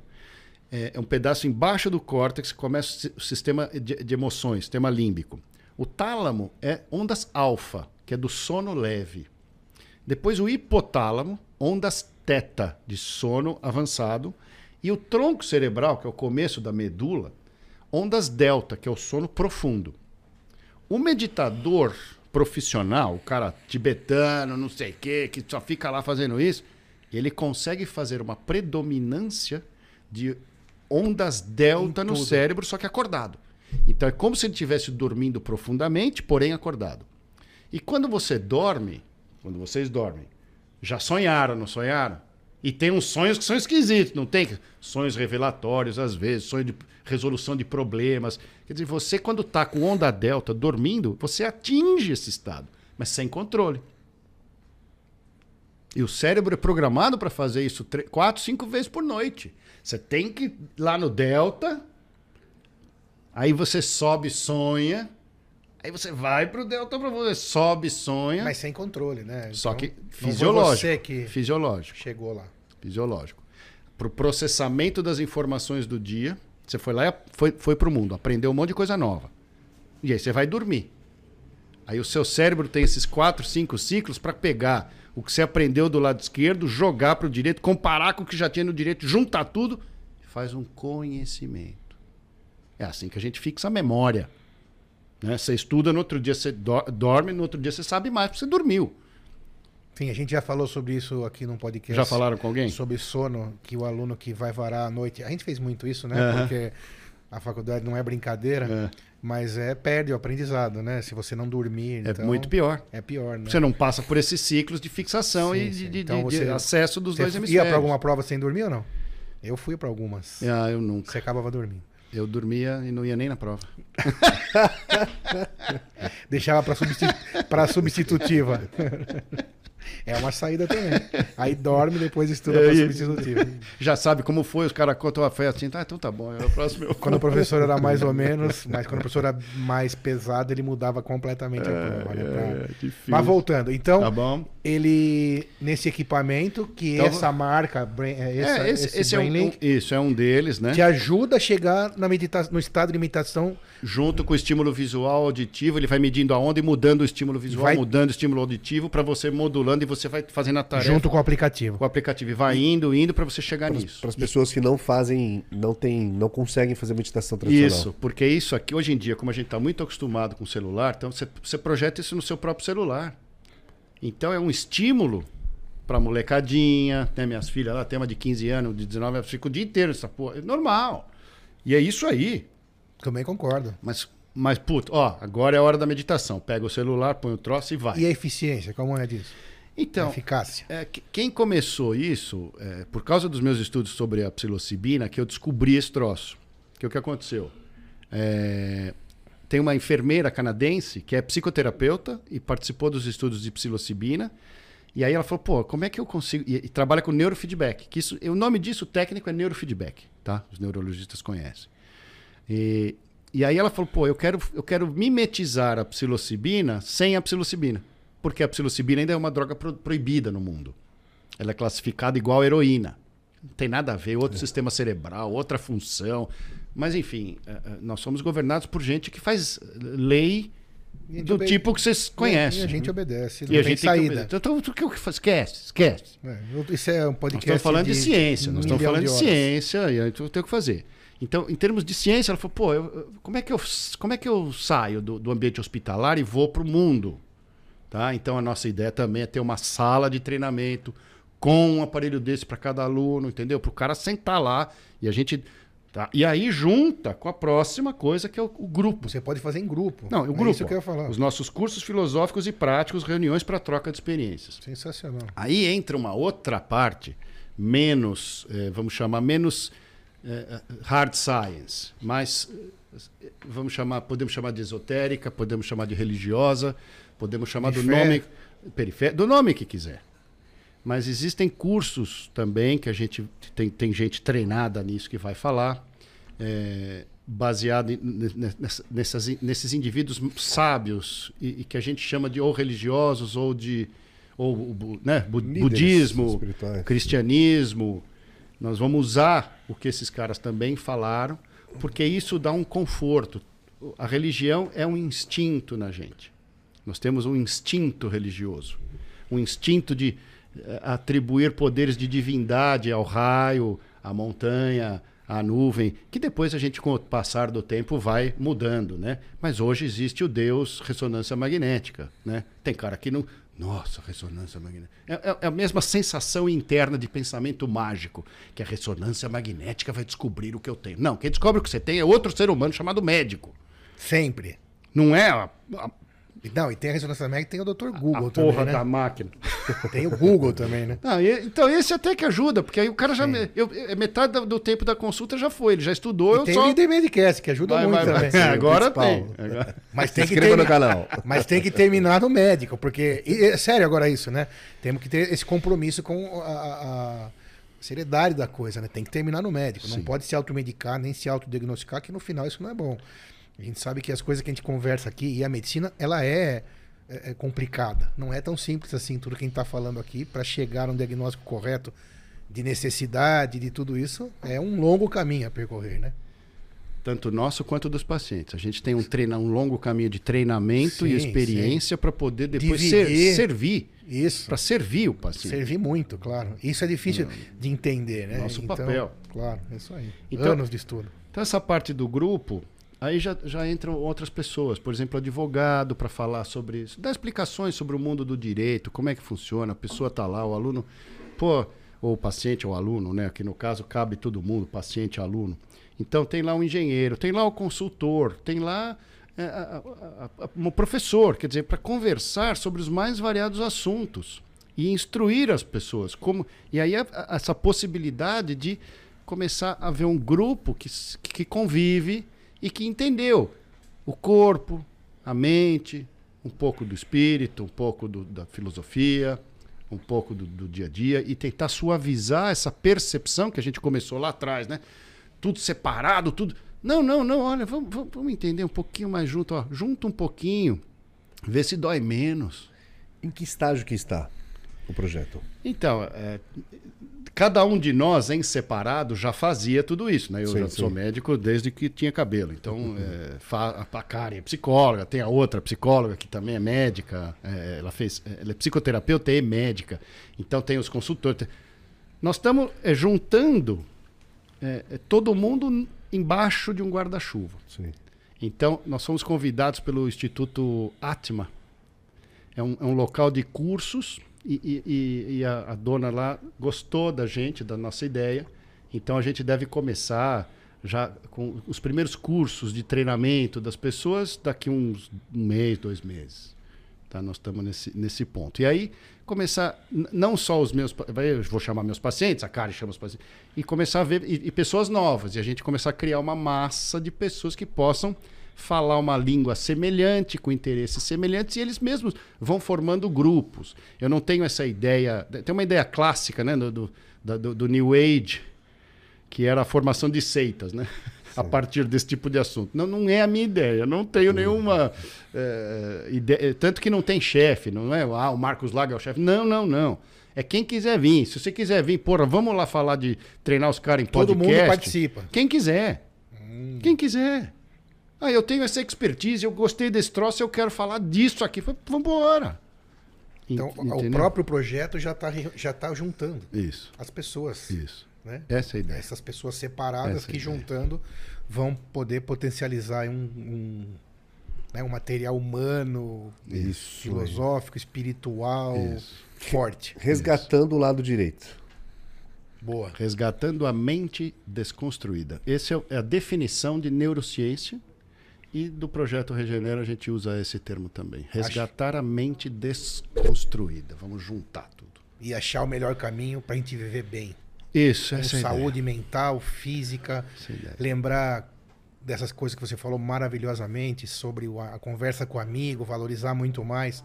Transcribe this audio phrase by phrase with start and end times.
[0.70, 4.90] É, é um pedaço embaixo do córtex que começa o sistema de, de emoções, sistema
[4.90, 5.40] límbico.
[5.76, 9.26] O tálamo é ondas alfa, que é do sono leve.
[10.06, 14.34] Depois o hipotálamo, ondas teta, de sono avançado.
[14.82, 17.32] E o tronco cerebral, que é o começo da medula,
[17.92, 19.94] ondas delta, que é o sono profundo.
[20.88, 21.94] O meditador
[22.32, 26.62] profissional, o cara tibetano, não sei o quê, que só fica lá fazendo isso,
[27.12, 29.64] ele consegue fazer uma predominância
[30.10, 30.36] de
[30.90, 33.38] ondas delta no cérebro, só que acordado.
[33.86, 37.04] Então é como se ele estivesse dormindo profundamente, porém acordado.
[37.72, 39.02] E quando você dorme,
[39.42, 40.26] quando vocês dormem,
[40.80, 42.20] já sonharam, não sonharam?
[42.62, 44.48] E tem uns sonhos que são esquisitos, não tem?
[44.80, 46.74] Sonhos revelatórios, às vezes, sonho de
[47.04, 48.38] resolução de problemas.
[48.66, 53.28] Quer dizer, você, quando está com onda delta dormindo, você atinge esse estado, mas sem
[53.28, 53.80] controle.
[55.94, 59.54] E o cérebro é programado para fazer isso quatro, cinco vezes por noite.
[59.88, 61.80] Você tem que ir lá no delta,
[63.32, 65.08] aí você sobe, sonha,
[65.82, 68.44] aí você vai pro delta para você sobe, sonha.
[68.44, 69.44] Mas sem controle, né?
[69.44, 70.76] Então, Só que fisiológico.
[70.76, 71.96] Você que fisiológico.
[71.96, 72.44] Chegou lá.
[72.82, 73.42] Fisiológico.
[73.96, 76.36] Pro processamento das informações do dia,
[76.66, 79.30] você foi lá e foi, foi pro mundo, aprendeu um monte de coisa nova.
[80.02, 80.92] E aí você vai dormir.
[81.86, 85.88] Aí o seu cérebro tem esses quatro, cinco ciclos para pegar o que você aprendeu
[85.88, 89.04] do lado esquerdo, jogar para o direito, comparar com o que já tinha no direito,
[89.04, 89.80] juntar tudo
[90.28, 91.96] faz um conhecimento.
[92.78, 94.30] É assim que a gente fixa a memória.
[95.20, 95.36] Né?
[95.36, 98.46] Você estuda, no outro dia você dorme, no outro dia você sabe mais, porque você
[98.46, 98.94] dormiu.
[99.96, 101.96] Sim, a gente já falou sobre isso aqui num podcast.
[101.96, 102.68] Já falaram com alguém?
[102.68, 105.24] Sobre sono, que o aluno que vai varar à noite.
[105.24, 106.14] A gente fez muito isso, né?
[106.14, 106.38] Uhum.
[106.38, 106.72] Porque
[107.28, 108.66] a faculdade não é brincadeira.
[108.66, 108.90] É.
[109.20, 111.02] Mas é perde o aprendizado, né?
[111.02, 112.06] Se você não dormir.
[112.06, 112.80] É então, muito pior.
[112.92, 113.50] É pior, né?
[113.50, 117.00] Você não passa por esses ciclos de fixação sim, e de, de, então de, acesso
[117.00, 117.64] dos dois hemisférios.
[117.64, 118.84] Ia para alguma prova sem dormir ou não?
[119.42, 120.42] Eu fui para algumas.
[120.42, 121.10] Ah, eu nunca.
[121.10, 121.82] Você acabava dormindo.
[122.12, 123.60] Eu dormia e não ia nem na prova.
[126.30, 127.14] Deixava para substitu
[127.72, 128.62] substitutiva.
[130.06, 131.00] É uma saída também.
[131.36, 133.46] Aí dorme depois estuda para substitutivo.
[133.78, 136.44] Já sabe como foi, os caras contam a fé assim, tá, então tá bom, é
[136.44, 136.84] o próximo.
[136.84, 140.52] Eu quando o professor era mais ou menos, mas quando o professor era mais pesado,
[140.52, 142.14] ele mudava completamente é, a prova.
[142.14, 142.40] Né, pra...
[142.42, 142.92] é, difícil.
[143.08, 144.10] Mas voltando, então, Tá
[144.64, 149.30] ele nesse equipamento que Então, essa marca, é, essa, É, esse, esse, esse é um,
[149.30, 150.72] BrainLink, isso é um deles, né?
[150.72, 155.24] te ajuda a chegar na medita no estado de meditação Junto com o estímulo visual
[155.26, 158.40] auditivo, ele vai medindo a onda e mudando o estímulo visual, Vai- mudando o estímulo
[158.40, 161.78] auditivo para você modulando e você vai fazendo a tarefa junto com o aplicativo.
[161.78, 164.00] com o aplicativo e vai indo, indo para você chegar nisso.
[164.00, 167.68] Para as pessoas que não fazem, não tem, não conseguem fazer meditação tradicional.
[167.68, 170.46] Isso, porque isso aqui, hoje em dia, como a gente está muito acostumado com o
[170.46, 173.16] celular, então você, você projeta isso no seu próprio celular.
[174.02, 175.24] Então é um estímulo
[175.86, 177.24] para molecadinha, né?
[177.24, 179.88] Minhas filhas lá, tem uma de 15 anos, de 19, elas ficam o dia inteiro
[179.88, 180.38] nessa porra.
[180.38, 181.10] É normal.
[181.64, 182.46] E é isso aí.
[182.98, 183.74] Também concordo.
[183.82, 186.38] Mas, mas puto, ó, agora é a hora da meditação.
[186.38, 187.98] Pega o celular, põe o troço e vai.
[187.98, 189.32] E a eficiência, como é disso?
[189.80, 190.66] Então, eficácia.
[190.68, 195.20] é, que- quem começou isso, é, por causa dos meus estudos sobre a psilocibina, que
[195.20, 196.36] eu descobri esse troço.
[196.78, 197.50] Que o que aconteceu?
[198.10, 198.92] É,
[199.48, 204.30] tem uma enfermeira canadense que é psicoterapeuta e participou dos estudos de psilocibina.
[204.96, 206.42] E aí ela falou, pô, como é que eu consigo...
[206.46, 207.86] E, e trabalha com neurofeedback.
[207.88, 210.44] Que isso, o nome disso técnico é neurofeedback, tá?
[210.52, 211.68] Os neurologistas conhecem.
[212.50, 212.96] E,
[213.32, 217.80] e aí ela falou, pô, eu quero, eu quero mimetizar a psilocibina sem a psilocibina.
[218.22, 220.74] Porque a psilocibina ainda é uma droga pro- proibida no mundo.
[221.38, 222.98] Ela é classificada igual heroína.
[223.42, 226.28] Não tem nada a ver, outro sistema cerebral, outra função.
[226.74, 230.50] Mas, enfim, eh, eh, nós somos governados por gente que faz lei
[231.08, 232.64] E a gente do obede- tipo que vocês E conhecem.
[232.64, 234.04] a gente obedece, não E a gente tem que saída.
[234.22, 234.36] obedecer.
[234.36, 235.10] Então, o que eu faço?
[235.10, 236.18] Esquece, esquece.
[236.24, 236.38] É,
[236.74, 239.18] isso é um Nós podcast estamos falando de, ciência, um nós estamos falando de, horas.
[239.20, 240.84] ciência e aí eu tenho que fazer.
[241.22, 243.60] Então, em termos de ciência, ela falou, pô, eu- como, é que eu,
[244.00, 247.18] como é que eu saio do, do ambiente hospitalar e vou para o mundo?
[247.90, 248.14] Tá?
[248.14, 250.94] Então, a nossa ideia também é ter uma sala de treinamento
[251.40, 253.58] com um aparelho desse para cada aluno, entendeu?
[253.58, 254.70] Para o cara sentar lá
[255.00, 255.42] e a gente...
[255.90, 256.10] Tá?
[256.12, 259.08] E aí junta com a próxima coisa, que é o, o grupo.
[259.08, 260.06] Você pode fazer em grupo.
[260.10, 260.50] Não, o É grupo.
[260.50, 261.08] isso que eu ia falar.
[261.08, 264.60] Os nossos cursos filosóficos e práticos, reuniões para troca de experiências.
[264.62, 265.26] Sensacional.
[265.34, 267.16] Aí entra uma outra parte,
[267.56, 269.72] menos, eh, vamos chamar, menos
[270.22, 272.50] eh, hard science, mas
[273.22, 276.76] eh, vamos chamar, podemos chamar de esotérica, podemos chamar de religiosa,
[277.18, 278.22] podemos chamar do nome
[278.74, 280.02] perifé- do nome que quiser.
[280.84, 283.24] Mas existem cursos também que a gente
[283.54, 285.86] tem, tem gente treinada nisso que vai falar,
[286.40, 287.98] eh, baseado
[288.90, 293.86] nessas, nesses indivíduos sábios e, e que a gente chama de ou religiosos ou de
[294.36, 296.38] ou né, bu- budismo,
[296.84, 298.02] cristianismo.
[298.60, 301.38] Nós vamos usar o que esses caras também falaram,
[301.80, 303.40] porque isso dá um conforto.
[303.98, 306.32] A religião é um instinto na gente.
[306.88, 308.78] Nós temos um instinto religioso,
[309.30, 310.16] um instinto de
[310.58, 316.80] eh, atribuir poderes de divindade ao raio, à montanha, à nuvem, que depois a gente,
[316.80, 319.18] com o passar do tempo, vai mudando, né?
[319.42, 322.44] Mas hoje existe o Deus ressonância magnética, né?
[322.64, 323.24] Tem cara que não...
[323.58, 324.94] Nossa, ressonância magnética.
[325.06, 328.24] É, é- é a mesma sensação interna de pensamento mágico,
[328.54, 330.98] que a ressonância magnética vai descobrir o que eu tenho.
[331.00, 333.52] Não, quem descobre o que você tem é outro ser humano chamado médico.
[333.96, 334.58] Sempre.
[334.94, 335.90] Não é a, a-
[336.54, 337.86] Não, e tem a ressonância magnética, tem o Dr.
[337.88, 338.72] a Google também, porra né?
[338.72, 339.30] da máquina.
[339.92, 340.98] Tem o Google também, né?
[341.02, 343.26] Não, e- então esse até que ajuda, porque aí o cara já.
[343.26, 346.38] me- eu- eu- metade do, do tempo da consulta já foi, ele já estudou, E
[346.38, 346.64] eu tem só.
[346.64, 348.30] o Líder Medicast, que ajuda Vai, muito vai, vai.
[348.30, 348.40] também.
[348.40, 349.26] É, agora tem.
[349.36, 351.08] Agora- Mas Se tem que inscreva no canal.
[351.24, 353.22] Mas tem que terminar no médico, porque.
[353.26, 354.46] e é sério agora isso, né?
[354.80, 357.30] Temos que ter esse compromisso com a, a- a
[357.80, 358.88] seriedade da coisa, né?
[358.90, 359.86] Tem que terminar no médico.
[359.88, 360.02] Não Sim.
[360.02, 362.96] pode se automedicar, nem se autodiagnosticar, que no final isso não é bom.
[363.58, 366.24] A gente sabe que as coisas que a gente conversa aqui, e a medicina, ela
[366.24, 366.62] é,
[367.08, 368.10] é- é complicada.
[368.16, 370.92] Não é tão simples assim, tudo que a gente está falando aqui, para chegar a
[370.92, 371.92] um diagnóstico correto
[372.48, 376.12] de necessidade, de tudo isso, é um longo caminho a percorrer, né?
[377.02, 378.54] Tanto nosso quanto dos pacientes.
[378.54, 382.48] A gente tem um, treina, um longo caminho de treinamento e Sim, experiência para poder
[382.48, 383.88] depois ser- servir.
[384.06, 384.46] Isso.
[384.46, 385.48] Para servir o paciente.
[385.48, 386.54] Servir muito, claro.
[386.62, 387.26] Isso é difícil
[387.58, 388.38] de entender, né?
[388.38, 389.12] Nosso Então, papel.
[389.32, 390.10] Claro, é isso aí.
[390.30, 391.08] Então- Anos de estudo.
[391.30, 392.62] Então, essa parte do grupo,
[393.00, 397.74] aí já, já entram outras pessoas, por exemplo, advogado para falar sobre isso, dar explicações
[397.74, 400.84] sobre o mundo do direito, como é que funciona, a pessoa está lá, o aluno,
[401.36, 401.66] pô,
[402.00, 403.26] ou o paciente ou o aluno, né?
[403.26, 405.56] Aqui no caso cabe todo mundo, paciente, aluno.
[405.98, 408.96] Então tem lá um engenheiro, tem lá o consultor, tem lá
[409.36, 409.82] é, a-
[410.40, 414.42] a- um professor, quer dizer, para conversar sobre os mais variados assuntos
[414.76, 416.12] e instruir as pessoas.
[416.14, 418.78] Como, e aí a- a- essa possibilidade de
[419.24, 420.88] começar a ver um grupo que,
[421.22, 422.26] que convive
[422.60, 423.54] e que entendeu
[424.04, 424.84] o corpo,
[425.24, 426.06] a mente,
[426.44, 429.38] um pouco do espírito, um pouco do- da filosofia,
[429.90, 433.80] um pouco do, do dia a dia e tentar suavizar essa percepção que a gente
[433.80, 434.80] começou lá atrás, né?
[435.40, 436.54] Tudo separado, tudo.
[436.82, 439.64] Não, não, não, olha, vamos, vamos, vamos entender um pouquinho mais junto, ó.
[439.70, 440.80] Junta um pouquinho,
[441.46, 442.70] vê se dói menos.
[443.22, 444.30] Em que estágio que está
[444.88, 445.42] o projeto?
[445.64, 446.38] Então, é,
[447.38, 450.42] cada um de nós, em separado, já fazia tudo isso, né?
[450.42, 450.76] Eu Sim, já sim.
[450.76, 452.52] sou médico desde que tinha cabelo.
[452.52, 457.36] Então, é, fa- a Karen é psicóloga, tem a outra psicóloga que também é médica.
[457.44, 460.00] é, ela fez, ela é psicoterapeuta e médica.
[460.36, 461.46] Então, tem os consultores.
[462.20, 463.84] Nós estamos é, juntando
[464.60, 467.56] é, é, todo mundo embaixo de um guarda-chuva.
[468.42, 471.48] Então, nós fomos convidados pelo Instituto Atma.
[472.56, 477.12] É um, é um local de cursos e, e- e- a, a dona lá gostou
[477.12, 478.46] da gente, da nossa ideia.
[478.92, 480.50] Então, a gente deve começar
[480.82, 486.56] já com os primeiros cursos de treinamento das pessoas daqui uns um mês, dois meses.
[487.10, 487.20] Tá?
[487.20, 488.62] Nós estamos nesse, nesse ponto.
[488.62, 488.92] E aí,
[489.26, 489.78] começar,
[490.12, 493.26] não só os meus, eu vou chamar meus pacientes, a Karen chama os pacientes,
[493.56, 496.34] e começar a ver, e, e pessoas novas, e a gente começar a criar uma
[496.34, 498.16] massa de pessoas que possam
[498.60, 503.76] falar uma língua semelhante, com interesses semelhantes, e eles mesmos vão formando grupos.
[504.00, 506.90] Eu não tenho essa ideia, tem uma ideia clássica né, do,
[507.24, 508.42] do, do- New Age,
[509.30, 510.88] que era a formação de seitas, né?
[511.36, 512.70] A partir desse tipo de assunto.
[512.74, 514.90] Não, não é a minha ideia, não tenho nenhuma
[515.32, 516.52] eh, ideia.
[516.54, 518.02] Tanto que não tem chefe, não é?
[518.02, 519.20] Ah, o Marcos Lago é o chefe.
[519.20, 519.98] Não, não, não.
[520.34, 521.26] É quem quiser vir.
[521.26, 524.52] Se você quiser vir, porra, vamos lá falar de treinar os caras em Todo podcast.
[524.60, 525.24] mundo participa.
[525.30, 526.08] Quem quiser.
[526.82, 527.52] Quem quiser.
[528.20, 531.60] Ah, eu tenho essa expertise, eu gostei desse troço, eu quero falar disso aqui.
[531.60, 532.58] Vamos embora.
[533.48, 534.10] Então, Ent- o entendeu?
[534.10, 537.70] próprio projeto já está já tá juntando Isso, as pessoas.
[537.70, 538.06] isso.
[538.24, 538.42] Né?
[538.48, 538.98] Essa é a ideia.
[538.98, 540.54] Essas pessoas separadas Essa é que ideia.
[540.56, 541.00] juntando
[541.48, 543.86] vão poder potencializar um, um,
[544.74, 547.00] né, um material humano, Isso.
[547.00, 549.14] filosófico, espiritual, Isso.
[549.38, 549.96] forte.
[549.98, 551.46] Resgatando o lado direito.
[552.60, 552.90] Boa.
[552.98, 555.40] Resgatando a mente desconstruída.
[555.46, 557.80] Essa é a definição de neurociência
[558.52, 561.26] e do projeto Regenera a gente usa esse termo também.
[561.30, 563.94] Resgatar a mente desconstruída.
[564.00, 564.88] Vamos juntar tudo.
[565.20, 567.34] E achar o melhor caminho para a gente viver bem.
[567.74, 570.24] Isso, Com essa é saúde mental, física.
[570.48, 570.76] É ideia.
[570.78, 571.52] Lembrar
[572.00, 577.04] dessas coisas que você falou maravilhosamente sobre a conversa com o amigo, valorizar muito mais.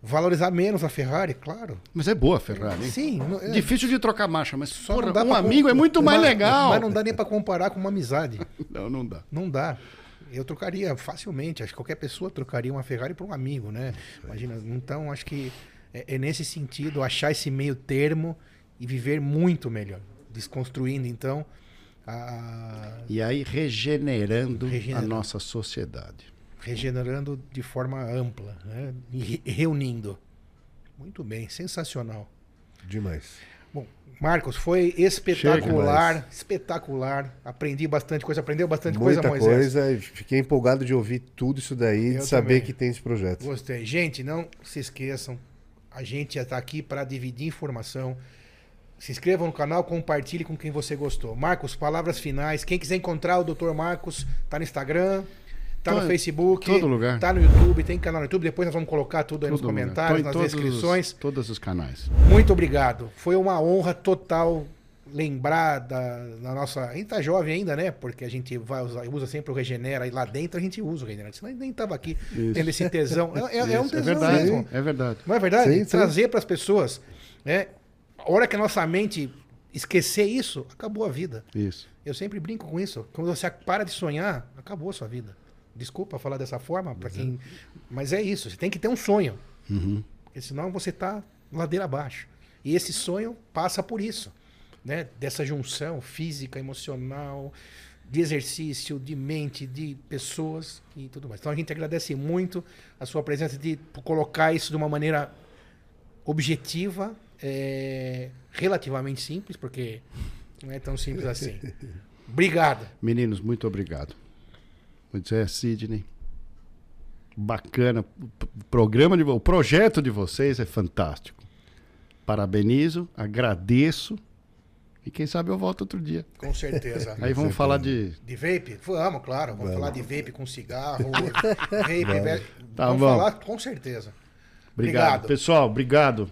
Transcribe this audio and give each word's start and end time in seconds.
Valorizar 0.00 0.52
menos 0.52 0.84
a 0.84 0.88
Ferrari, 0.88 1.34
claro. 1.34 1.80
Mas 1.92 2.06
é 2.06 2.14
boa 2.14 2.36
a 2.36 2.40
Ferrari, 2.40 2.84
hein? 2.84 2.90
Sim. 2.90 3.20
é- 3.42 3.50
Difícil 3.50 3.88
de 3.88 3.98
trocar 3.98 4.28
marcha, 4.28 4.56
mas 4.56 4.68
só 4.68 4.94
porra, 4.94 5.24
um 5.24 5.34
amigo 5.34 5.64
com- 5.64 5.70
é 5.70 5.74
muito 5.74 6.00
mais 6.00 6.20
mas- 6.20 6.28
legal. 6.30 6.68
Mas 6.70 6.80
não 6.80 6.90
dá 6.90 7.02
nem 7.02 7.12
para 7.12 7.24
comparar 7.24 7.70
com 7.70 7.80
uma 7.80 7.88
amizade. 7.88 8.38
Não, 8.70 8.88
não 8.88 9.04
dá. 9.04 9.22
Não 9.30 9.50
dá. 9.50 9.76
Eu 10.32 10.44
trocaria 10.44 10.96
facilmente. 10.96 11.62
Acho 11.62 11.72
que 11.72 11.76
qualquer 11.76 11.96
pessoa 11.96 12.30
trocaria 12.30 12.72
uma 12.72 12.82
Ferrari 12.82 13.14
por 13.14 13.24
um 13.26 13.32
amigo, 13.32 13.70
né? 13.70 13.94
Imagina. 14.24 14.54
Então, 14.64 15.10
acho 15.12 15.24
que 15.26 15.52
é, 15.92 16.14
é 16.14 16.18
nesse 16.18 16.44
sentido 16.44 17.02
achar 17.02 17.30
esse 17.32 17.50
meio 17.50 17.74
termo 17.74 18.36
e 18.80 18.86
viver 18.86 19.20
muito 19.20 19.70
melhor. 19.70 20.00
Desconstruindo, 20.30 21.06
então, 21.06 21.44
a, 22.06 22.98
E 23.08 23.20
aí 23.22 23.42
regenerando, 23.42 24.66
Regenerando. 24.66 25.06
a 25.06 25.08
nossa 25.08 25.38
sociedade. 25.38 26.32
regenerando 26.60 27.40
de 27.52 27.62
forma 27.62 28.02
ampla, 28.02 28.56
né? 28.64 28.94
E 29.12 29.18
re- 29.18 29.42
reunindo. 29.44 30.18
Muito 30.98 31.22
bem, 31.24 31.48
sensacional. 31.48 32.30
Demais. 32.86 33.38
Marcos, 34.20 34.56
foi 34.56 34.92
espetacular, 34.98 36.14
Chega 36.14 36.26
espetacular. 36.30 37.34
Aprendi 37.44 37.86
bastante 37.86 38.24
coisa, 38.24 38.40
aprendeu 38.40 38.66
bastante 38.66 38.98
Muita 38.98 39.22
coisa, 39.28 39.46
Moisés. 39.46 39.72
coisa. 39.72 40.00
Fiquei 40.00 40.40
empolgado 40.40 40.84
de 40.84 40.92
ouvir 40.92 41.20
tudo 41.36 41.58
isso 41.60 41.76
daí, 41.76 42.14
Eu 42.14 42.20
de 42.20 42.26
saber 42.26 42.46
também. 42.54 42.60
que 42.62 42.72
tem 42.72 42.88
esse 42.88 43.00
projeto. 43.00 43.44
Gostei. 43.44 43.84
Gente, 43.86 44.24
não 44.24 44.48
se 44.62 44.80
esqueçam. 44.80 45.38
A 45.90 46.02
gente 46.02 46.38
está 46.38 46.56
aqui 46.56 46.82
para 46.82 47.04
dividir 47.04 47.46
informação. 47.46 48.16
Se 48.98 49.12
inscrevam 49.12 49.46
no 49.46 49.52
canal, 49.52 49.84
compartilhe 49.84 50.42
com 50.44 50.56
quem 50.56 50.72
você 50.72 50.96
gostou. 50.96 51.36
Marcos, 51.36 51.76
palavras 51.76 52.18
finais. 52.18 52.64
Quem 52.64 52.78
quiser 52.78 52.96
encontrar 52.96 53.38
o 53.38 53.44
Dr. 53.44 53.72
Marcos, 53.72 54.26
tá 54.50 54.58
no 54.58 54.64
Instagram, 54.64 55.22
tá 55.88 55.94
no 55.94 56.00
Tô 56.02 56.06
Facebook, 56.06 56.66
todo 56.66 56.86
lugar. 56.86 57.18
tá 57.18 57.32
no 57.32 57.40
YouTube, 57.42 57.82
tem 57.84 57.98
canal 57.98 58.20
no 58.20 58.24
YouTube. 58.26 58.42
Depois 58.42 58.66
nós 58.66 58.74
vamos 58.74 58.88
colocar 58.88 59.24
tudo 59.24 59.44
aí 59.46 59.50
nos 59.50 59.60
Todo 59.60 59.70
lugar. 59.70 59.82
comentários, 59.84 60.22
nas 60.22 60.32
todos 60.32 60.52
os- 60.52 60.60
descrições. 60.60 61.12
todos 61.12 61.50
os 61.50 61.58
canais. 61.58 62.10
Muito 62.28 62.52
obrigado. 62.52 63.10
Foi 63.16 63.36
uma 63.36 63.60
honra 63.60 63.94
total 63.94 64.66
lembrar 65.10 65.78
da, 65.78 66.18
da 66.42 66.54
nossa. 66.54 66.84
A 66.84 66.94
gente 66.94 67.06
tá 67.06 67.22
jovem 67.22 67.54
ainda, 67.54 67.74
né? 67.74 67.90
Porque 67.90 68.24
a 68.24 68.30
gente 68.30 68.58
vai 68.58 68.82
usar, 68.82 69.08
usa 69.08 69.26
sempre 69.26 69.50
o 69.50 69.54
Regenera 69.54 70.06
e 70.06 70.10
lá 70.10 70.24
dentro 70.26 70.58
a 70.58 70.62
gente 70.62 70.82
usa 70.82 71.04
o 71.04 71.08
Regenera. 71.08 71.32
Senão 71.32 71.48
a 71.48 71.52
gente 71.52 71.60
nem 71.60 71.72
tava 71.72 71.94
aqui 71.94 72.16
Isso. 72.32 72.52
tendo 72.54 72.68
esse 72.68 72.88
tesão. 72.90 73.32
É, 73.34 73.56
é- 73.56 73.72
é 73.72 73.80
um 73.80 73.84
Isso, 73.86 73.90
tesão 73.90 74.04
verdade. 74.04 74.42
mesmo. 74.42 74.68
É 74.70 74.80
verdade. 74.82 75.18
Não 75.26 75.34
é 75.34 75.38
verdade? 75.38 75.72
Sim. 75.78 75.84
Trazer 75.86 76.28
para 76.28 76.38
as 76.38 76.44
pessoas. 76.44 77.00
Né? 77.44 77.68
A 78.18 78.30
hora 78.30 78.46
que 78.46 78.54
a 78.54 78.58
nossa 78.58 78.86
mente 78.86 79.32
esquecer 79.72 80.24
isso, 80.24 80.66
acabou 80.72 81.04
a 81.06 81.08
vida. 81.08 81.42
Isso. 81.54 81.88
Eu 82.04 82.12
sempre 82.12 82.38
brinco 82.40 82.66
com 82.66 82.78
isso. 82.80 83.06
Quando 83.12 83.28
você 83.28 83.50
para 83.50 83.84
de 83.84 83.90
sonhar, 83.92 84.50
acabou 84.58 84.90
a 84.90 84.92
sua 84.92 85.06
vida. 85.08 85.34
Desculpa 85.78 86.18
falar 86.18 86.36
dessa 86.36 86.58
forma 86.58 86.94
para 86.94 87.08
quem, 87.08 87.38
mas 87.90 88.12
é 88.12 88.20
isso. 88.20 88.50
Você 88.50 88.56
tem 88.56 88.68
que 88.70 88.78
ter 88.78 88.88
um 88.88 88.96
sonho, 88.96 89.38
Uhum. 89.70 90.02
porque 90.24 90.40
senão 90.40 90.70
você 90.72 90.90
tá 90.92 91.22
ladeira 91.52 91.84
abaixo. 91.84 92.26
E 92.64 92.74
esse 92.74 92.92
sonho 92.92 93.36
passa 93.52 93.82
por 93.82 94.00
isso, 94.00 94.32
né? 94.84 95.06
Dessa 95.20 95.46
junção 95.46 96.00
física, 96.00 96.58
emocional, 96.58 97.52
de 98.10 98.20
exercício, 98.20 98.98
de 98.98 99.14
mente, 99.14 99.66
de 99.66 99.96
pessoas 100.08 100.82
e 100.96 101.08
tudo 101.08 101.28
mais. 101.28 101.40
Então 101.40 101.52
a 101.52 101.54
gente 101.54 101.70
agradece 101.72 102.14
muito 102.14 102.64
a 102.98 103.06
sua 103.06 103.22
presença 103.22 103.56
de 103.56 103.78
colocar 104.02 104.52
isso 104.52 104.70
de 104.70 104.76
uma 104.76 104.88
maneira 104.88 105.32
objetiva, 106.24 107.14
é, 107.42 108.30
relativamente 108.52 109.20
simples, 109.20 109.56
porque 109.56 110.00
não 110.64 110.72
é 110.72 110.78
tão 110.78 110.96
simples 110.96 111.24
assim. 111.26 111.58
Obrigado. 112.28 112.86
Meninos, 113.00 113.40
muito 113.40 113.66
obrigado. 113.66 114.14
Moisés, 115.18 115.52
Sidney. 115.52 116.04
Bacana. 117.36 118.04
O 118.20 118.64
programa 118.70 119.16
de 119.16 119.22
o 119.22 119.40
projeto 119.40 120.02
de 120.02 120.10
vocês 120.10 120.58
é 120.58 120.64
fantástico. 120.64 121.42
Parabenizo, 122.26 123.08
agradeço. 123.16 124.18
E 125.06 125.10
quem 125.10 125.26
sabe 125.26 125.50
eu 125.50 125.56
volto 125.56 125.82
outro 125.82 126.00
dia. 126.00 126.26
Com 126.36 126.52
certeza. 126.52 127.16
Aí 127.20 127.32
vamos 127.32 127.54
falar 127.54 127.78
de. 127.78 128.10
De 128.24 128.36
vape? 128.36 128.78
Vamos, 128.84 129.22
claro. 129.24 129.52
Vamos, 129.52 129.68
Vamos. 129.72 129.80
falar 129.80 129.90
de 129.90 130.02
vape 130.02 130.32
com 130.32 130.44
cigarro. 130.44 131.10
vape, 131.70 132.04
velho. 132.20 132.44
Tá 132.76 132.86
vamos 132.88 133.00
bom. 133.00 133.16
falar 133.16 133.32
com 133.32 133.58
certeza. 133.58 134.12
Obrigado. 134.74 135.04
Obrigado. 135.06 135.26
Pessoal, 135.26 135.66
obrigado. 135.66 136.30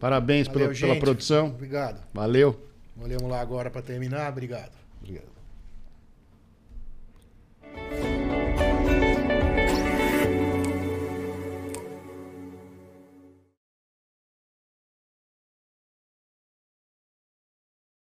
Parabéns 0.00 0.46
Valeu, 0.48 0.68
pela, 0.68 0.80
pela 0.80 0.96
produção. 1.00 1.48
Obrigado. 1.48 2.00
Valeu. 2.14 2.58
Olhamos 2.98 3.28
lá 3.28 3.40
agora 3.40 3.70
para 3.70 3.82
terminar. 3.82 4.30
Obrigado. 4.30 4.72
Obrigado. 5.02 5.34